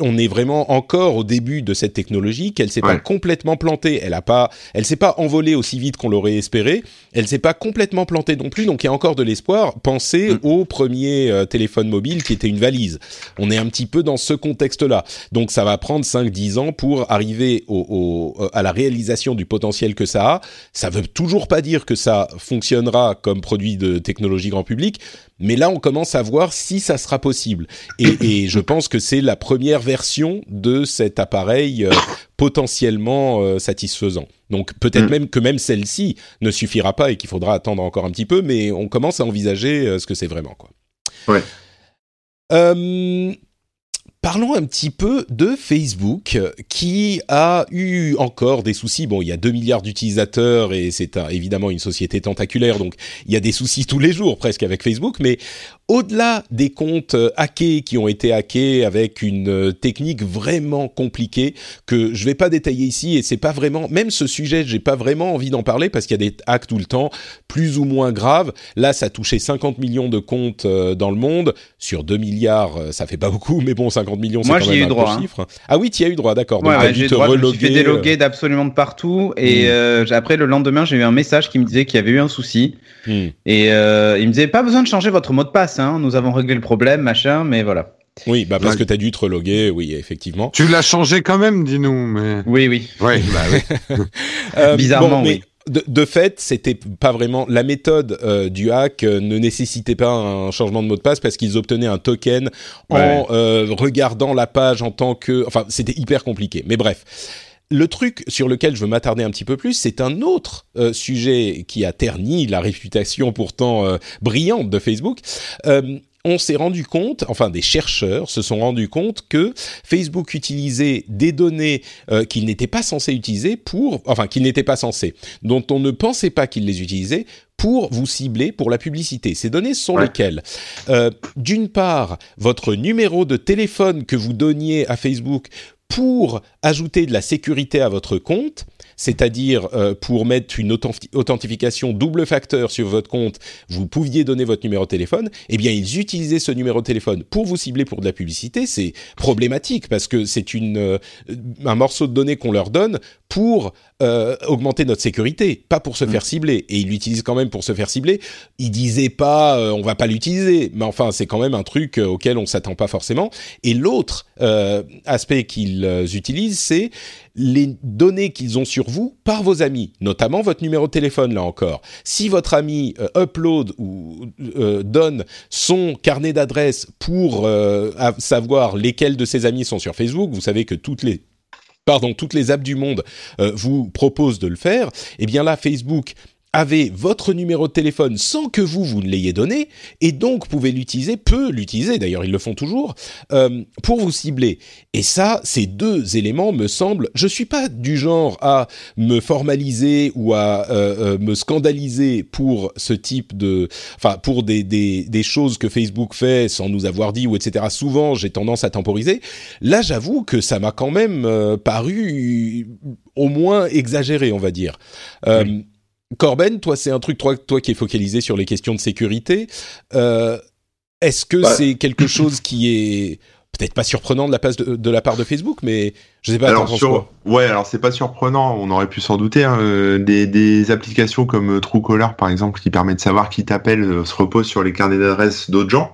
on 0.00 0.18
est 0.18 0.26
vraiment 0.26 0.72
encore 0.72 1.14
au 1.14 1.22
début 1.22 1.62
de 1.62 1.72
cette 1.72 1.92
technologie, 1.92 2.52
qu'elle 2.52 2.70
s'est 2.72 2.80
pas 2.80 2.98
complètement 2.98 3.56
plantée, 3.56 4.00
elle 4.02 4.12
a 4.14 4.22
pas, 4.22 4.50
elle 4.74 4.84
s'est 4.84 4.96
pas 4.96 5.14
envolée 5.18 5.54
aussi 5.54 5.78
vite 5.78 5.96
qu'on 5.96 6.08
l'aurait 6.08 6.34
espéré, 6.34 6.82
elle 7.12 7.28
s'est 7.28 7.38
pas 7.38 7.54
complètement 7.54 8.06
plantée 8.06 8.34
non 8.34 8.50
plus, 8.50 8.66
donc 8.66 8.82
il 8.82 8.86
y 8.86 8.88
a 8.88 8.92
encore 8.92 9.14
de 9.14 9.22
l'espoir. 9.22 9.74
Pensez 9.84 10.30
Mm. 10.34 10.38
au 10.42 10.64
premier 10.64 11.30
euh, 11.30 11.44
téléphone 11.44 11.88
mobile 11.88 12.24
qui 12.24 12.32
était 12.32 12.48
une 12.48 12.58
valise. 12.58 12.98
On 13.38 13.52
est 13.52 13.58
un 13.58 13.66
petit 13.66 13.86
peu 13.86 14.02
dans 14.02 14.16
ce 14.16 14.34
contexte-là, 14.34 15.04
donc 15.30 15.52
ça 15.52 15.62
va 15.62 15.78
prendre 15.78 16.04
5-10 16.04 16.58
ans 16.58 16.72
pour 16.72 17.08
arriver 17.12 17.62
au, 17.68 18.34
au- 18.36 18.48
à 18.52 18.62
la 18.64 18.72
réalisation 18.72 19.36
du 19.36 19.46
potentiel 19.46 19.94
que 19.94 20.06
ça 20.06 20.26
a. 20.36 20.40
Ça 20.72 20.90
veut 20.90 21.06
toujours 21.06 21.46
pas 21.46 21.60
dire 21.60 21.84
que 21.86 21.94
ça 21.94 22.26
fonctionnera 22.38 23.14
comme 23.14 23.40
produit 23.40 23.76
de 23.76 23.98
technologie 23.98 24.50
grand 24.56 24.64
public, 24.64 25.00
mais 25.38 25.56
là 25.56 25.70
on 25.70 25.78
commence 25.78 26.14
à 26.14 26.22
voir 26.22 26.52
si 26.52 26.80
ça 26.80 26.98
sera 26.98 27.18
possible. 27.18 27.66
Et, 27.98 28.16
et 28.44 28.48
je 28.48 28.58
pense 28.60 28.88
que 28.88 28.98
c'est 28.98 29.20
la 29.20 29.36
première 29.36 29.80
version 29.80 30.40
de 30.48 30.84
cet 30.84 31.18
appareil 31.18 31.84
euh, 31.84 31.90
potentiellement 32.36 33.40
euh, 33.40 33.58
satisfaisant. 33.58 34.26
Donc 34.50 34.72
peut-être 34.78 35.06
Mm. 35.06 35.10
même 35.10 35.28
que 35.28 35.40
même 35.40 35.58
celle-ci 35.58 36.16
ne 36.40 36.50
suffira 36.50 36.94
pas 36.94 37.10
et 37.10 37.16
qu'il 37.16 37.28
faudra 37.30 37.54
attendre 37.54 37.82
encore 37.82 38.04
un 38.04 38.10
petit 38.10 38.26
peu, 38.26 38.42
mais 38.42 38.72
on 38.72 38.88
commence 38.88 39.20
à 39.20 39.24
envisager 39.24 39.86
euh, 39.86 39.98
ce 39.98 40.06
que 40.06 40.14
c'est 40.14 40.26
vraiment 40.26 40.54
quoi. 40.54 40.70
Ouais. 41.28 41.42
Euh, 42.52 43.32
Parlons 44.26 44.56
un 44.56 44.64
petit 44.64 44.90
peu 44.90 45.24
de 45.30 45.54
Facebook, 45.54 46.34
euh, 46.34 46.50
qui 46.68 47.20
a 47.28 47.64
eu 47.70 48.16
encore 48.16 48.64
des 48.64 48.74
soucis. 48.74 49.06
Bon, 49.06 49.22
il 49.22 49.28
y 49.28 49.32
a 49.32 49.36
2 49.36 49.52
milliards 49.52 49.82
d'utilisateurs 49.82 50.74
et 50.74 50.90
c'est 50.90 51.16
évidemment 51.30 51.70
une 51.70 51.78
société 51.78 52.20
tentaculaire, 52.20 52.78
donc 52.78 52.94
il 53.26 53.32
y 53.32 53.36
a 53.36 53.40
des 53.40 53.52
soucis 53.52 53.86
tous 53.86 54.00
les 54.00 54.12
jours 54.12 54.36
presque 54.36 54.64
avec 54.64 54.82
Facebook. 54.82 55.18
Mais 55.20 55.38
au-delà 55.88 56.42
des 56.50 56.70
comptes 56.70 57.14
euh, 57.14 57.30
hackés 57.36 57.82
qui 57.82 57.96
ont 57.96 58.08
été 58.08 58.32
hackés 58.32 58.84
avec 58.84 59.22
une 59.22 59.48
euh, 59.48 59.72
technique 59.72 60.22
vraiment 60.22 60.88
compliquée 60.88 61.54
que 61.86 62.12
je 62.12 62.24
vais 62.24 62.34
pas 62.34 62.48
détailler 62.48 62.84
ici 62.86 63.16
et 63.16 63.22
c'est 63.22 63.36
pas 63.36 63.52
vraiment 63.52 63.86
même 63.88 64.10
ce 64.10 64.26
sujet 64.26 64.64
j'ai 64.66 64.80
pas 64.80 64.96
vraiment 64.96 65.32
envie 65.34 65.50
d'en 65.50 65.62
parler 65.62 65.88
parce 65.88 66.06
qu'il 66.06 66.20
y 66.20 66.26
a 66.26 66.30
des 66.30 66.36
hacks 66.46 66.66
tout 66.66 66.78
le 66.78 66.86
temps 66.86 67.10
plus 67.48 67.78
ou 67.78 67.84
moins 67.84 68.10
graves 68.12 68.52
là 68.74 68.92
ça 68.92 69.06
a 69.06 69.10
touché 69.10 69.38
50 69.38 69.78
millions 69.78 70.08
de 70.08 70.18
comptes 70.18 70.64
euh, 70.64 70.94
dans 70.94 71.10
le 71.10 71.16
monde 71.16 71.54
sur 71.78 72.02
2 72.04 72.16
milliards 72.16 72.72
ça 72.90 73.06
fait 73.06 73.16
pas 73.16 73.30
beaucoup 73.30 73.60
mais 73.60 73.74
bon 73.74 73.88
50 73.90 74.18
millions 74.18 74.42
c'est 74.42 74.50
quand 74.50 74.66
même 74.66 74.78
eu 74.80 74.82
un 74.84 74.88
droit, 74.88 75.12
hein. 75.12 75.20
chiffre 75.20 75.46
ah 75.68 75.78
oui 75.78 75.90
tu 75.90 76.02
y 76.02 76.06
as 76.06 76.08
eu 76.08 76.16
droit 76.16 76.34
d'accord 76.34 76.62
Ouais, 76.64 76.92
j'ai 76.94 77.06
te 77.06 77.14
droit, 77.14 77.28
je 77.28 77.34
me 77.40 77.50
suis 77.50 77.58
fait 77.58 77.70
déloguer 77.70 78.16
d'absolument 78.16 78.64
de 78.64 78.72
partout. 78.72 79.32
Et 79.36 79.64
Mm. 79.64 79.68
euh, 79.68 80.04
après, 80.10 80.36
le 80.36 80.46
lendemain, 80.46 80.84
j'ai 80.84 80.96
eu 80.96 81.02
un 81.02 81.12
message 81.12 81.50
qui 81.50 81.58
me 81.58 81.64
disait 81.64 81.84
qu'il 81.84 81.96
y 81.96 82.02
avait 82.02 82.10
eu 82.10 82.18
un 82.20 82.28
souci. 82.28 82.76
hmm. 83.06 83.26
Et 83.44 83.72
euh, 83.72 84.18
il 84.18 84.26
me 84.26 84.32
disait, 84.32 84.46
pas 84.48 84.62
besoin 84.62 84.82
de 84.82 84.88
changer 84.88 85.10
votre 85.10 85.32
mot 85.32 85.44
de 85.44 85.48
passe, 85.50 85.75
hein. 85.78 85.98
nous 85.98 86.16
avons 86.16 86.32
réglé 86.32 86.54
le 86.54 86.60
problème, 86.60 87.00
machin, 87.02 87.44
mais 87.44 87.62
voilà. 87.62 87.92
oui 88.26 88.44
bah 88.44 88.58
parce 88.60 88.72
Ouais. 88.74 88.78
que 88.78 88.84
t'as 88.84 88.96
dû 88.96 89.10
te 89.10 89.18
reloguer 89.18 89.70
oui 89.70 89.94
effectivement 89.94 90.50
Tu 90.50 90.66
l'as 90.68 90.82
changé 90.82 91.22
quand 91.22 91.38
même, 91.38 91.64
dis-nous. 91.64 92.06
Mais 92.06 92.42
Oui, 92.46 92.68
oui. 92.68 92.88
ouais, 93.00 93.20
bah 93.32 93.40
oui. 93.52 93.96
Euh, 94.56 94.76
Bizarrement, 94.76 95.22
mais 95.22 95.28
oui. 95.28 95.42
De, 95.68 95.82
de 95.88 96.04
fait, 96.04 96.38
c'était 96.38 96.76
pas 97.00 97.10
vraiment 97.10 97.44
la 97.48 97.64
méthode 97.64 98.18
euh, 98.22 98.48
du 98.48 98.70
hack 98.70 99.02
euh, 99.02 99.18
ne 99.18 99.36
nécessitait 99.36 99.96
pas 99.96 100.08
un 100.10 100.52
changement 100.52 100.80
de 100.80 100.86
mot 100.86 100.94
de 100.94 101.00
passe 101.00 101.18
parce 101.18 101.36
qu'ils 101.36 101.56
obtenaient 101.58 101.88
un 101.88 101.98
token 101.98 102.50
en 102.88 103.26
euh, 103.30 103.66
regardant 103.76 104.32
la 104.32 104.46
page 104.46 104.82
en 104.82 104.92
tant 104.92 105.16
que, 105.16 105.44
enfin, 105.44 105.64
c'était 105.68 105.98
hyper 105.98 106.22
compliqué. 106.22 106.64
Mais 106.68 106.76
bref. 106.76 107.04
Le 107.70 107.88
truc 107.88 108.22
sur 108.28 108.46
lequel 108.48 108.76
je 108.76 108.80
veux 108.82 108.86
m'attarder 108.86 109.24
un 109.24 109.30
petit 109.30 109.44
peu 109.44 109.56
plus, 109.56 109.72
c'est 109.74 110.00
un 110.00 110.22
autre 110.22 110.66
euh, 110.76 110.92
sujet 110.92 111.64
qui 111.66 111.84
a 111.84 111.92
terni 111.92 112.46
la 112.46 112.60
réputation 112.60 113.32
pourtant 113.32 113.84
euh, 113.84 113.98
brillante 114.22 114.70
de 114.70 114.78
Facebook. 114.78 115.18
Euh, 115.66 115.98
on 116.24 116.38
s'est 116.38 116.56
rendu 116.56 116.84
compte, 116.84 117.24
enfin 117.28 117.50
des 117.50 117.62
chercheurs 117.62 118.30
se 118.30 118.42
sont 118.42 118.58
rendus 118.58 118.88
compte 118.88 119.24
que 119.28 119.52
Facebook 119.56 120.34
utilisait 120.34 121.04
des 121.08 121.30
données 121.32 121.82
euh, 122.10 122.24
qu'il 122.24 122.46
n'était 122.46 122.66
pas 122.66 122.82
censé 122.82 123.12
utiliser 123.12 123.56
pour, 123.56 124.00
enfin 124.06 124.26
qu'il 124.28 124.42
n'était 124.44 124.64
pas 124.64 124.74
censé, 124.76 125.14
dont 125.42 125.64
on 125.70 125.78
ne 125.80 125.90
pensait 125.92 126.30
pas 126.30 126.46
qu'il 126.48 126.66
les 126.66 126.82
utilisait 126.82 127.26
pour 127.56 127.92
vous 127.92 128.06
cibler 128.06 128.52
pour 128.52 128.70
la 128.70 128.76
publicité. 128.78 129.34
Ces 129.34 129.50
données 129.50 129.72
sont 129.74 129.94
Ouais. 129.94 130.02
lesquelles? 130.02 130.42
Euh, 130.88 131.10
D'une 131.36 131.68
part, 131.68 132.18
votre 132.38 132.74
numéro 132.74 133.24
de 133.24 133.36
téléphone 133.36 134.04
que 134.04 134.14
vous 134.16 134.32
donniez 134.34 134.86
à 134.88 134.96
Facebook 134.96 135.46
pour 135.88 136.42
ajouter 136.62 137.06
de 137.06 137.12
la 137.12 137.22
sécurité 137.22 137.80
à 137.80 137.88
votre 137.88 138.18
compte, 138.18 138.66
c'est-à-dire 138.96 139.68
euh, 139.72 139.94
pour 139.94 140.26
mettre 140.26 140.58
une 140.58 140.72
authenti- 140.72 141.08
authentification 141.14 141.92
double 141.92 142.26
facteur 142.26 142.70
sur 142.70 142.88
votre 142.88 143.08
compte, 143.08 143.38
vous 143.68 143.86
pouviez 143.86 144.24
donner 144.24 144.44
votre 144.44 144.64
numéro 144.64 144.84
de 144.84 144.88
téléphone, 144.88 145.30
eh 145.48 145.56
bien 145.56 145.70
ils 145.70 145.98
utilisaient 145.98 146.38
ce 146.38 146.52
numéro 146.52 146.80
de 146.80 146.86
téléphone 146.86 147.24
pour 147.24 147.46
vous 147.46 147.56
cibler 147.56 147.84
pour 147.84 148.00
de 148.00 148.04
la 148.04 148.12
publicité. 148.12 148.66
C'est 148.66 148.92
problématique 149.16 149.88
parce 149.88 150.06
que 150.08 150.24
c'est 150.24 150.44
euh, 150.54 150.98
un 151.64 151.74
morceau 151.74 152.06
de 152.06 152.12
données 152.12 152.36
qu'on 152.36 152.52
leur 152.52 152.70
donne 152.70 152.98
pour 153.28 153.72
euh, 154.02 154.36
augmenter 154.46 154.84
notre 154.84 155.00
sécurité, 155.00 155.64
pas 155.68 155.80
pour 155.80 155.96
se 155.96 156.06
faire 156.06 156.24
cibler. 156.24 156.64
Et 156.68 156.78
ils 156.78 156.88
l'utilisent 156.88 157.22
quand 157.22 157.34
même 157.34 157.50
pour 157.50 157.64
se 157.64 157.74
faire 157.74 157.88
cibler. 157.88 158.20
Ils 158.58 158.70
disaient 158.70 159.08
pas, 159.08 159.58
euh, 159.58 159.72
on 159.72 159.82
va 159.82 159.94
pas 159.94 160.06
l'utiliser, 160.06 160.70
mais 160.74 160.84
enfin 160.84 161.12
c'est 161.12 161.26
quand 161.26 161.38
même 161.38 161.54
un 161.54 161.62
truc 161.62 161.98
euh, 161.98 162.06
auquel 162.06 162.38
on 162.38 162.46
s'attend 162.46 162.74
pas 162.74 162.88
forcément. 162.88 163.30
Et 163.62 163.74
l'autre 163.74 164.26
euh, 164.40 164.82
aspect 165.06 165.44
qu'ils 165.44 165.84
utilisent, 166.14 166.58
c'est 166.58 166.90
les 167.34 167.76
données 167.82 168.30
qu'ils 168.30 168.58
ont 168.58 168.64
sur 168.64 168.88
vous 168.88 169.16
par 169.24 169.42
vos 169.42 169.62
amis, 169.62 169.92
notamment 170.00 170.40
votre 170.40 170.62
numéro 170.62 170.86
de 170.86 170.90
téléphone 170.90 171.34
là 171.34 171.42
encore. 171.42 171.82
Si 172.04 172.28
votre 172.28 172.54
ami 172.54 172.94
upload 173.14 173.72
ou 173.76 174.26
donne 174.38 175.24
son 175.50 175.94
carnet 176.00 176.32
d'adresses 176.32 176.86
pour 176.98 177.46
savoir 178.18 178.76
lesquels 178.76 179.18
de 179.18 179.24
ses 179.26 179.44
amis 179.44 179.66
sont 179.66 179.78
sur 179.78 179.94
Facebook, 179.94 180.30
vous 180.32 180.40
savez 180.40 180.64
que 180.64 180.74
toutes 180.74 181.02
les 181.02 181.20
pardon, 181.86 182.12
toutes 182.12 182.34
les 182.34 182.50
apps 182.50 182.64
du 182.64 182.74
monde 182.74 183.04
euh, 183.40 183.52
vous 183.54 183.88
proposent 183.88 184.40
de 184.40 184.48
le 184.48 184.56
faire, 184.56 184.90
eh 185.18 185.24
bien 185.24 185.42
là, 185.42 185.56
Facebook 185.56 186.14
avait 186.56 186.90
votre 186.94 187.34
numéro 187.34 187.68
de 187.68 187.72
téléphone 187.72 188.16
sans 188.16 188.48
que 188.48 188.62
vous, 188.62 188.82
vous 188.82 189.02
ne 189.02 189.08
l'ayez 189.08 189.34
donné, 189.34 189.68
et 190.00 190.10
donc 190.10 190.48
pouvait 190.48 190.70
l'utiliser, 190.70 191.18
peut 191.18 191.50
l'utiliser, 191.50 191.98
d'ailleurs 191.98 192.24
ils 192.24 192.32
le 192.32 192.38
font 192.38 192.54
toujours, 192.54 192.94
euh, 193.30 193.62
pour 193.82 194.00
vous 194.00 194.10
cibler. 194.10 194.58
Et 194.94 195.02
ça, 195.02 195.42
ces 195.44 195.66
deux 195.66 196.16
éléments 196.16 196.52
me 196.52 196.66
semblent, 196.66 197.10
je 197.14 197.26
suis 197.26 197.44
pas 197.44 197.68
du 197.68 197.98
genre 197.98 198.38
à 198.40 198.68
me 198.96 199.20
formaliser 199.20 200.12
ou 200.14 200.32
à 200.32 200.66
euh, 200.70 201.16
euh, 201.16 201.18
me 201.18 201.34
scandaliser 201.34 202.22
pour 202.22 202.72
ce 202.76 202.94
type 202.94 203.36
de, 203.36 203.68
enfin 203.96 204.16
pour 204.16 204.42
des, 204.42 204.62
des, 204.62 205.04
des 205.04 205.22
choses 205.22 205.58
que 205.58 205.68
Facebook 205.68 206.14
fait 206.14 206.48
sans 206.48 206.70
nous 206.70 206.86
avoir 206.86 207.12
dit 207.12 207.26
ou 207.26 207.36
etc. 207.36 207.66
Souvent, 207.68 208.14
j'ai 208.14 208.30
tendance 208.30 208.64
à 208.64 208.70
temporiser. 208.70 209.20
Là, 209.60 209.82
j'avoue 209.82 210.22
que 210.22 210.40
ça 210.40 210.58
m'a 210.58 210.72
quand 210.72 210.90
même 210.90 211.28
paru 211.62 212.66
au 213.14 213.28
moins 213.28 213.66
exagéré, 213.66 214.32
on 214.32 214.38
va 214.38 214.50
dire. 214.50 214.78
Corben, 216.18 216.60
toi, 216.60 216.76
c'est 216.76 216.90
un 216.90 217.00
truc, 217.00 217.18
toi, 217.18 217.36
toi 217.36 217.60
qui 217.60 217.72
es 217.72 217.74
focalisé 217.74 218.20
sur 218.20 218.36
les 218.36 218.44
questions 218.44 218.74
de 218.74 218.80
sécurité. 218.80 219.48
Euh, 219.94 220.38
Est-ce 221.00 221.26
que 221.26 221.38
bah. 221.38 221.54
c'est 221.54 221.74
quelque 221.74 222.06
chose 222.06 222.40
qui 222.40 222.68
est 222.68 223.20
peut-être 223.56 223.74
pas 223.74 223.84
surprenant 223.84 224.28
de 224.28 224.32
la, 224.32 224.76
de, 224.76 224.90
la 224.90 225.02
part 225.02 225.16
de 225.16 225.24
Facebook, 225.24 225.58
mais 225.62 225.94
je 226.26 226.32
sais 226.32 226.38
pas. 226.38 226.48
Alors 226.48 226.68
sur, 226.68 227.06
ouais, 227.24 227.44
alors 227.44 227.66
c'est 227.66 227.78
pas 227.78 227.90
surprenant, 227.92 228.56
on 228.60 228.70
aurait 228.70 228.88
pu 228.88 229.00
s'en 229.00 229.16
douter. 229.16 229.44
Hein, 229.44 229.56
euh, 229.60 229.98
des, 229.98 230.26
des, 230.26 230.70
applications 230.70 231.24
comme 231.26 231.60
Truecaller 231.60 232.08
par 232.18 232.28
exemple, 232.28 232.60
qui 232.60 232.70
permet 232.70 232.94
de 232.94 233.00
savoir 233.00 233.28
qui 233.30 233.44
t'appelle, 233.44 233.82
euh, 233.82 234.04
se 234.04 234.14
repose 234.14 234.46
sur 234.46 234.62
les 234.62 234.72
carnets 234.72 234.98
d'adresses 234.98 235.50
d'autres 235.50 235.70
gens. 235.70 235.92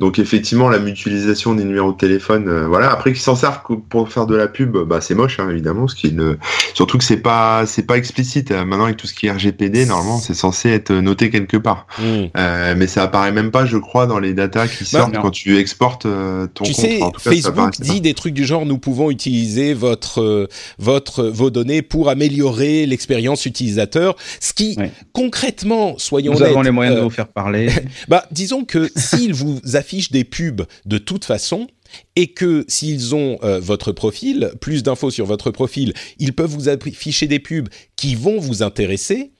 Donc 0.00 0.18
effectivement, 0.18 0.68
la 0.68 0.80
mutualisation 0.80 1.54
des 1.54 1.62
numéros 1.62 1.92
de 1.92 1.96
téléphone, 1.96 2.48
euh, 2.48 2.66
voilà. 2.66 2.90
Après 2.90 3.12
qu'ils 3.12 3.22
s'en 3.22 3.36
servent 3.36 3.60
pour 3.88 4.08
faire 4.08 4.26
de 4.26 4.34
la 4.34 4.48
pub, 4.48 4.76
bah 4.76 5.00
c'est 5.00 5.14
moche 5.14 5.38
hein, 5.38 5.48
évidemment, 5.50 5.86
ce 5.86 5.94
qui 5.94 6.12
ne... 6.12 6.34
surtout 6.74 6.98
que 6.98 7.04
c'est 7.04 7.18
pas 7.18 7.64
c'est 7.64 7.84
pas 7.86 7.96
explicite. 7.96 8.50
Maintenant 8.50 8.86
avec 8.86 8.96
tout 8.96 9.06
ce 9.06 9.14
qui 9.14 9.26
est 9.28 9.30
RGPD, 9.30 9.86
normalement 9.86 10.18
c'est 10.18 10.34
censé 10.34 10.70
être 10.70 10.90
noté 10.92 11.30
quelque 11.30 11.56
part, 11.56 11.86
Mmh. 12.00 12.02
euh, 12.36 12.74
mais 12.76 12.88
ça 12.88 13.04
apparaît 13.04 13.30
même 13.30 13.52
pas, 13.52 13.64
je 13.64 13.76
crois, 13.76 14.06
dans 14.08 14.18
les 14.18 14.34
datas 14.34 14.66
qui 14.66 14.82
Bah, 14.82 14.98
sortent 15.00 15.14
non. 15.14 15.22
quand 15.22 15.30
tu 15.30 15.56
exportes 15.58 16.06
euh, 16.06 16.48
ton 16.52 16.64
Tu 16.64 16.72
compte. 16.72 16.80
sais, 16.80 17.02
En 17.02 17.10
tout 17.12 17.20
cas, 17.20 17.30
ça 17.30 17.30
Facebook 17.30 17.70
dit 17.80 18.00
des 18.00 18.14
trucs 18.14 18.34
du 18.34 18.44
genre 18.44 18.66
nous 18.66 18.78
pouvons 18.78 19.10
utiliser 19.12 19.71
votre 19.74 20.20
euh, 20.20 20.48
votre 20.78 21.24
vos 21.24 21.50
données 21.50 21.82
pour 21.82 22.08
améliorer 22.08 22.86
l'expérience 22.86 23.46
utilisateur, 23.46 24.16
ce 24.40 24.52
qui 24.52 24.78
concrètement, 25.12 25.98
soyons 25.98 26.32
Nous 26.32 26.42
avons 26.42 26.54
honnêtes, 26.54 26.64
les 26.66 26.70
moyens 26.70 26.96
euh, 26.96 27.00
de 27.00 27.04
vous 27.04 27.10
faire 27.10 27.28
parler. 27.28 27.70
Bah, 28.08 28.26
disons 28.30 28.64
que 28.64 28.90
s'ils 28.96 29.34
vous 29.34 29.60
affichent 29.74 30.10
des 30.10 30.24
pubs 30.24 30.62
de 30.86 30.98
toute 30.98 31.24
façon 31.24 31.68
et 32.16 32.28
que 32.28 32.64
s'ils 32.68 33.14
ont 33.14 33.38
euh, 33.42 33.60
votre 33.60 33.92
profil, 33.92 34.50
plus 34.60 34.82
d'infos 34.82 35.10
sur 35.10 35.26
votre 35.26 35.50
profil, 35.50 35.92
ils 36.18 36.32
peuvent 36.32 36.50
vous 36.50 36.68
afficher 36.68 37.26
des 37.26 37.38
pubs 37.38 37.68
qui 37.96 38.14
vont 38.14 38.38
vous 38.38 38.62
intéresser. 38.62 39.32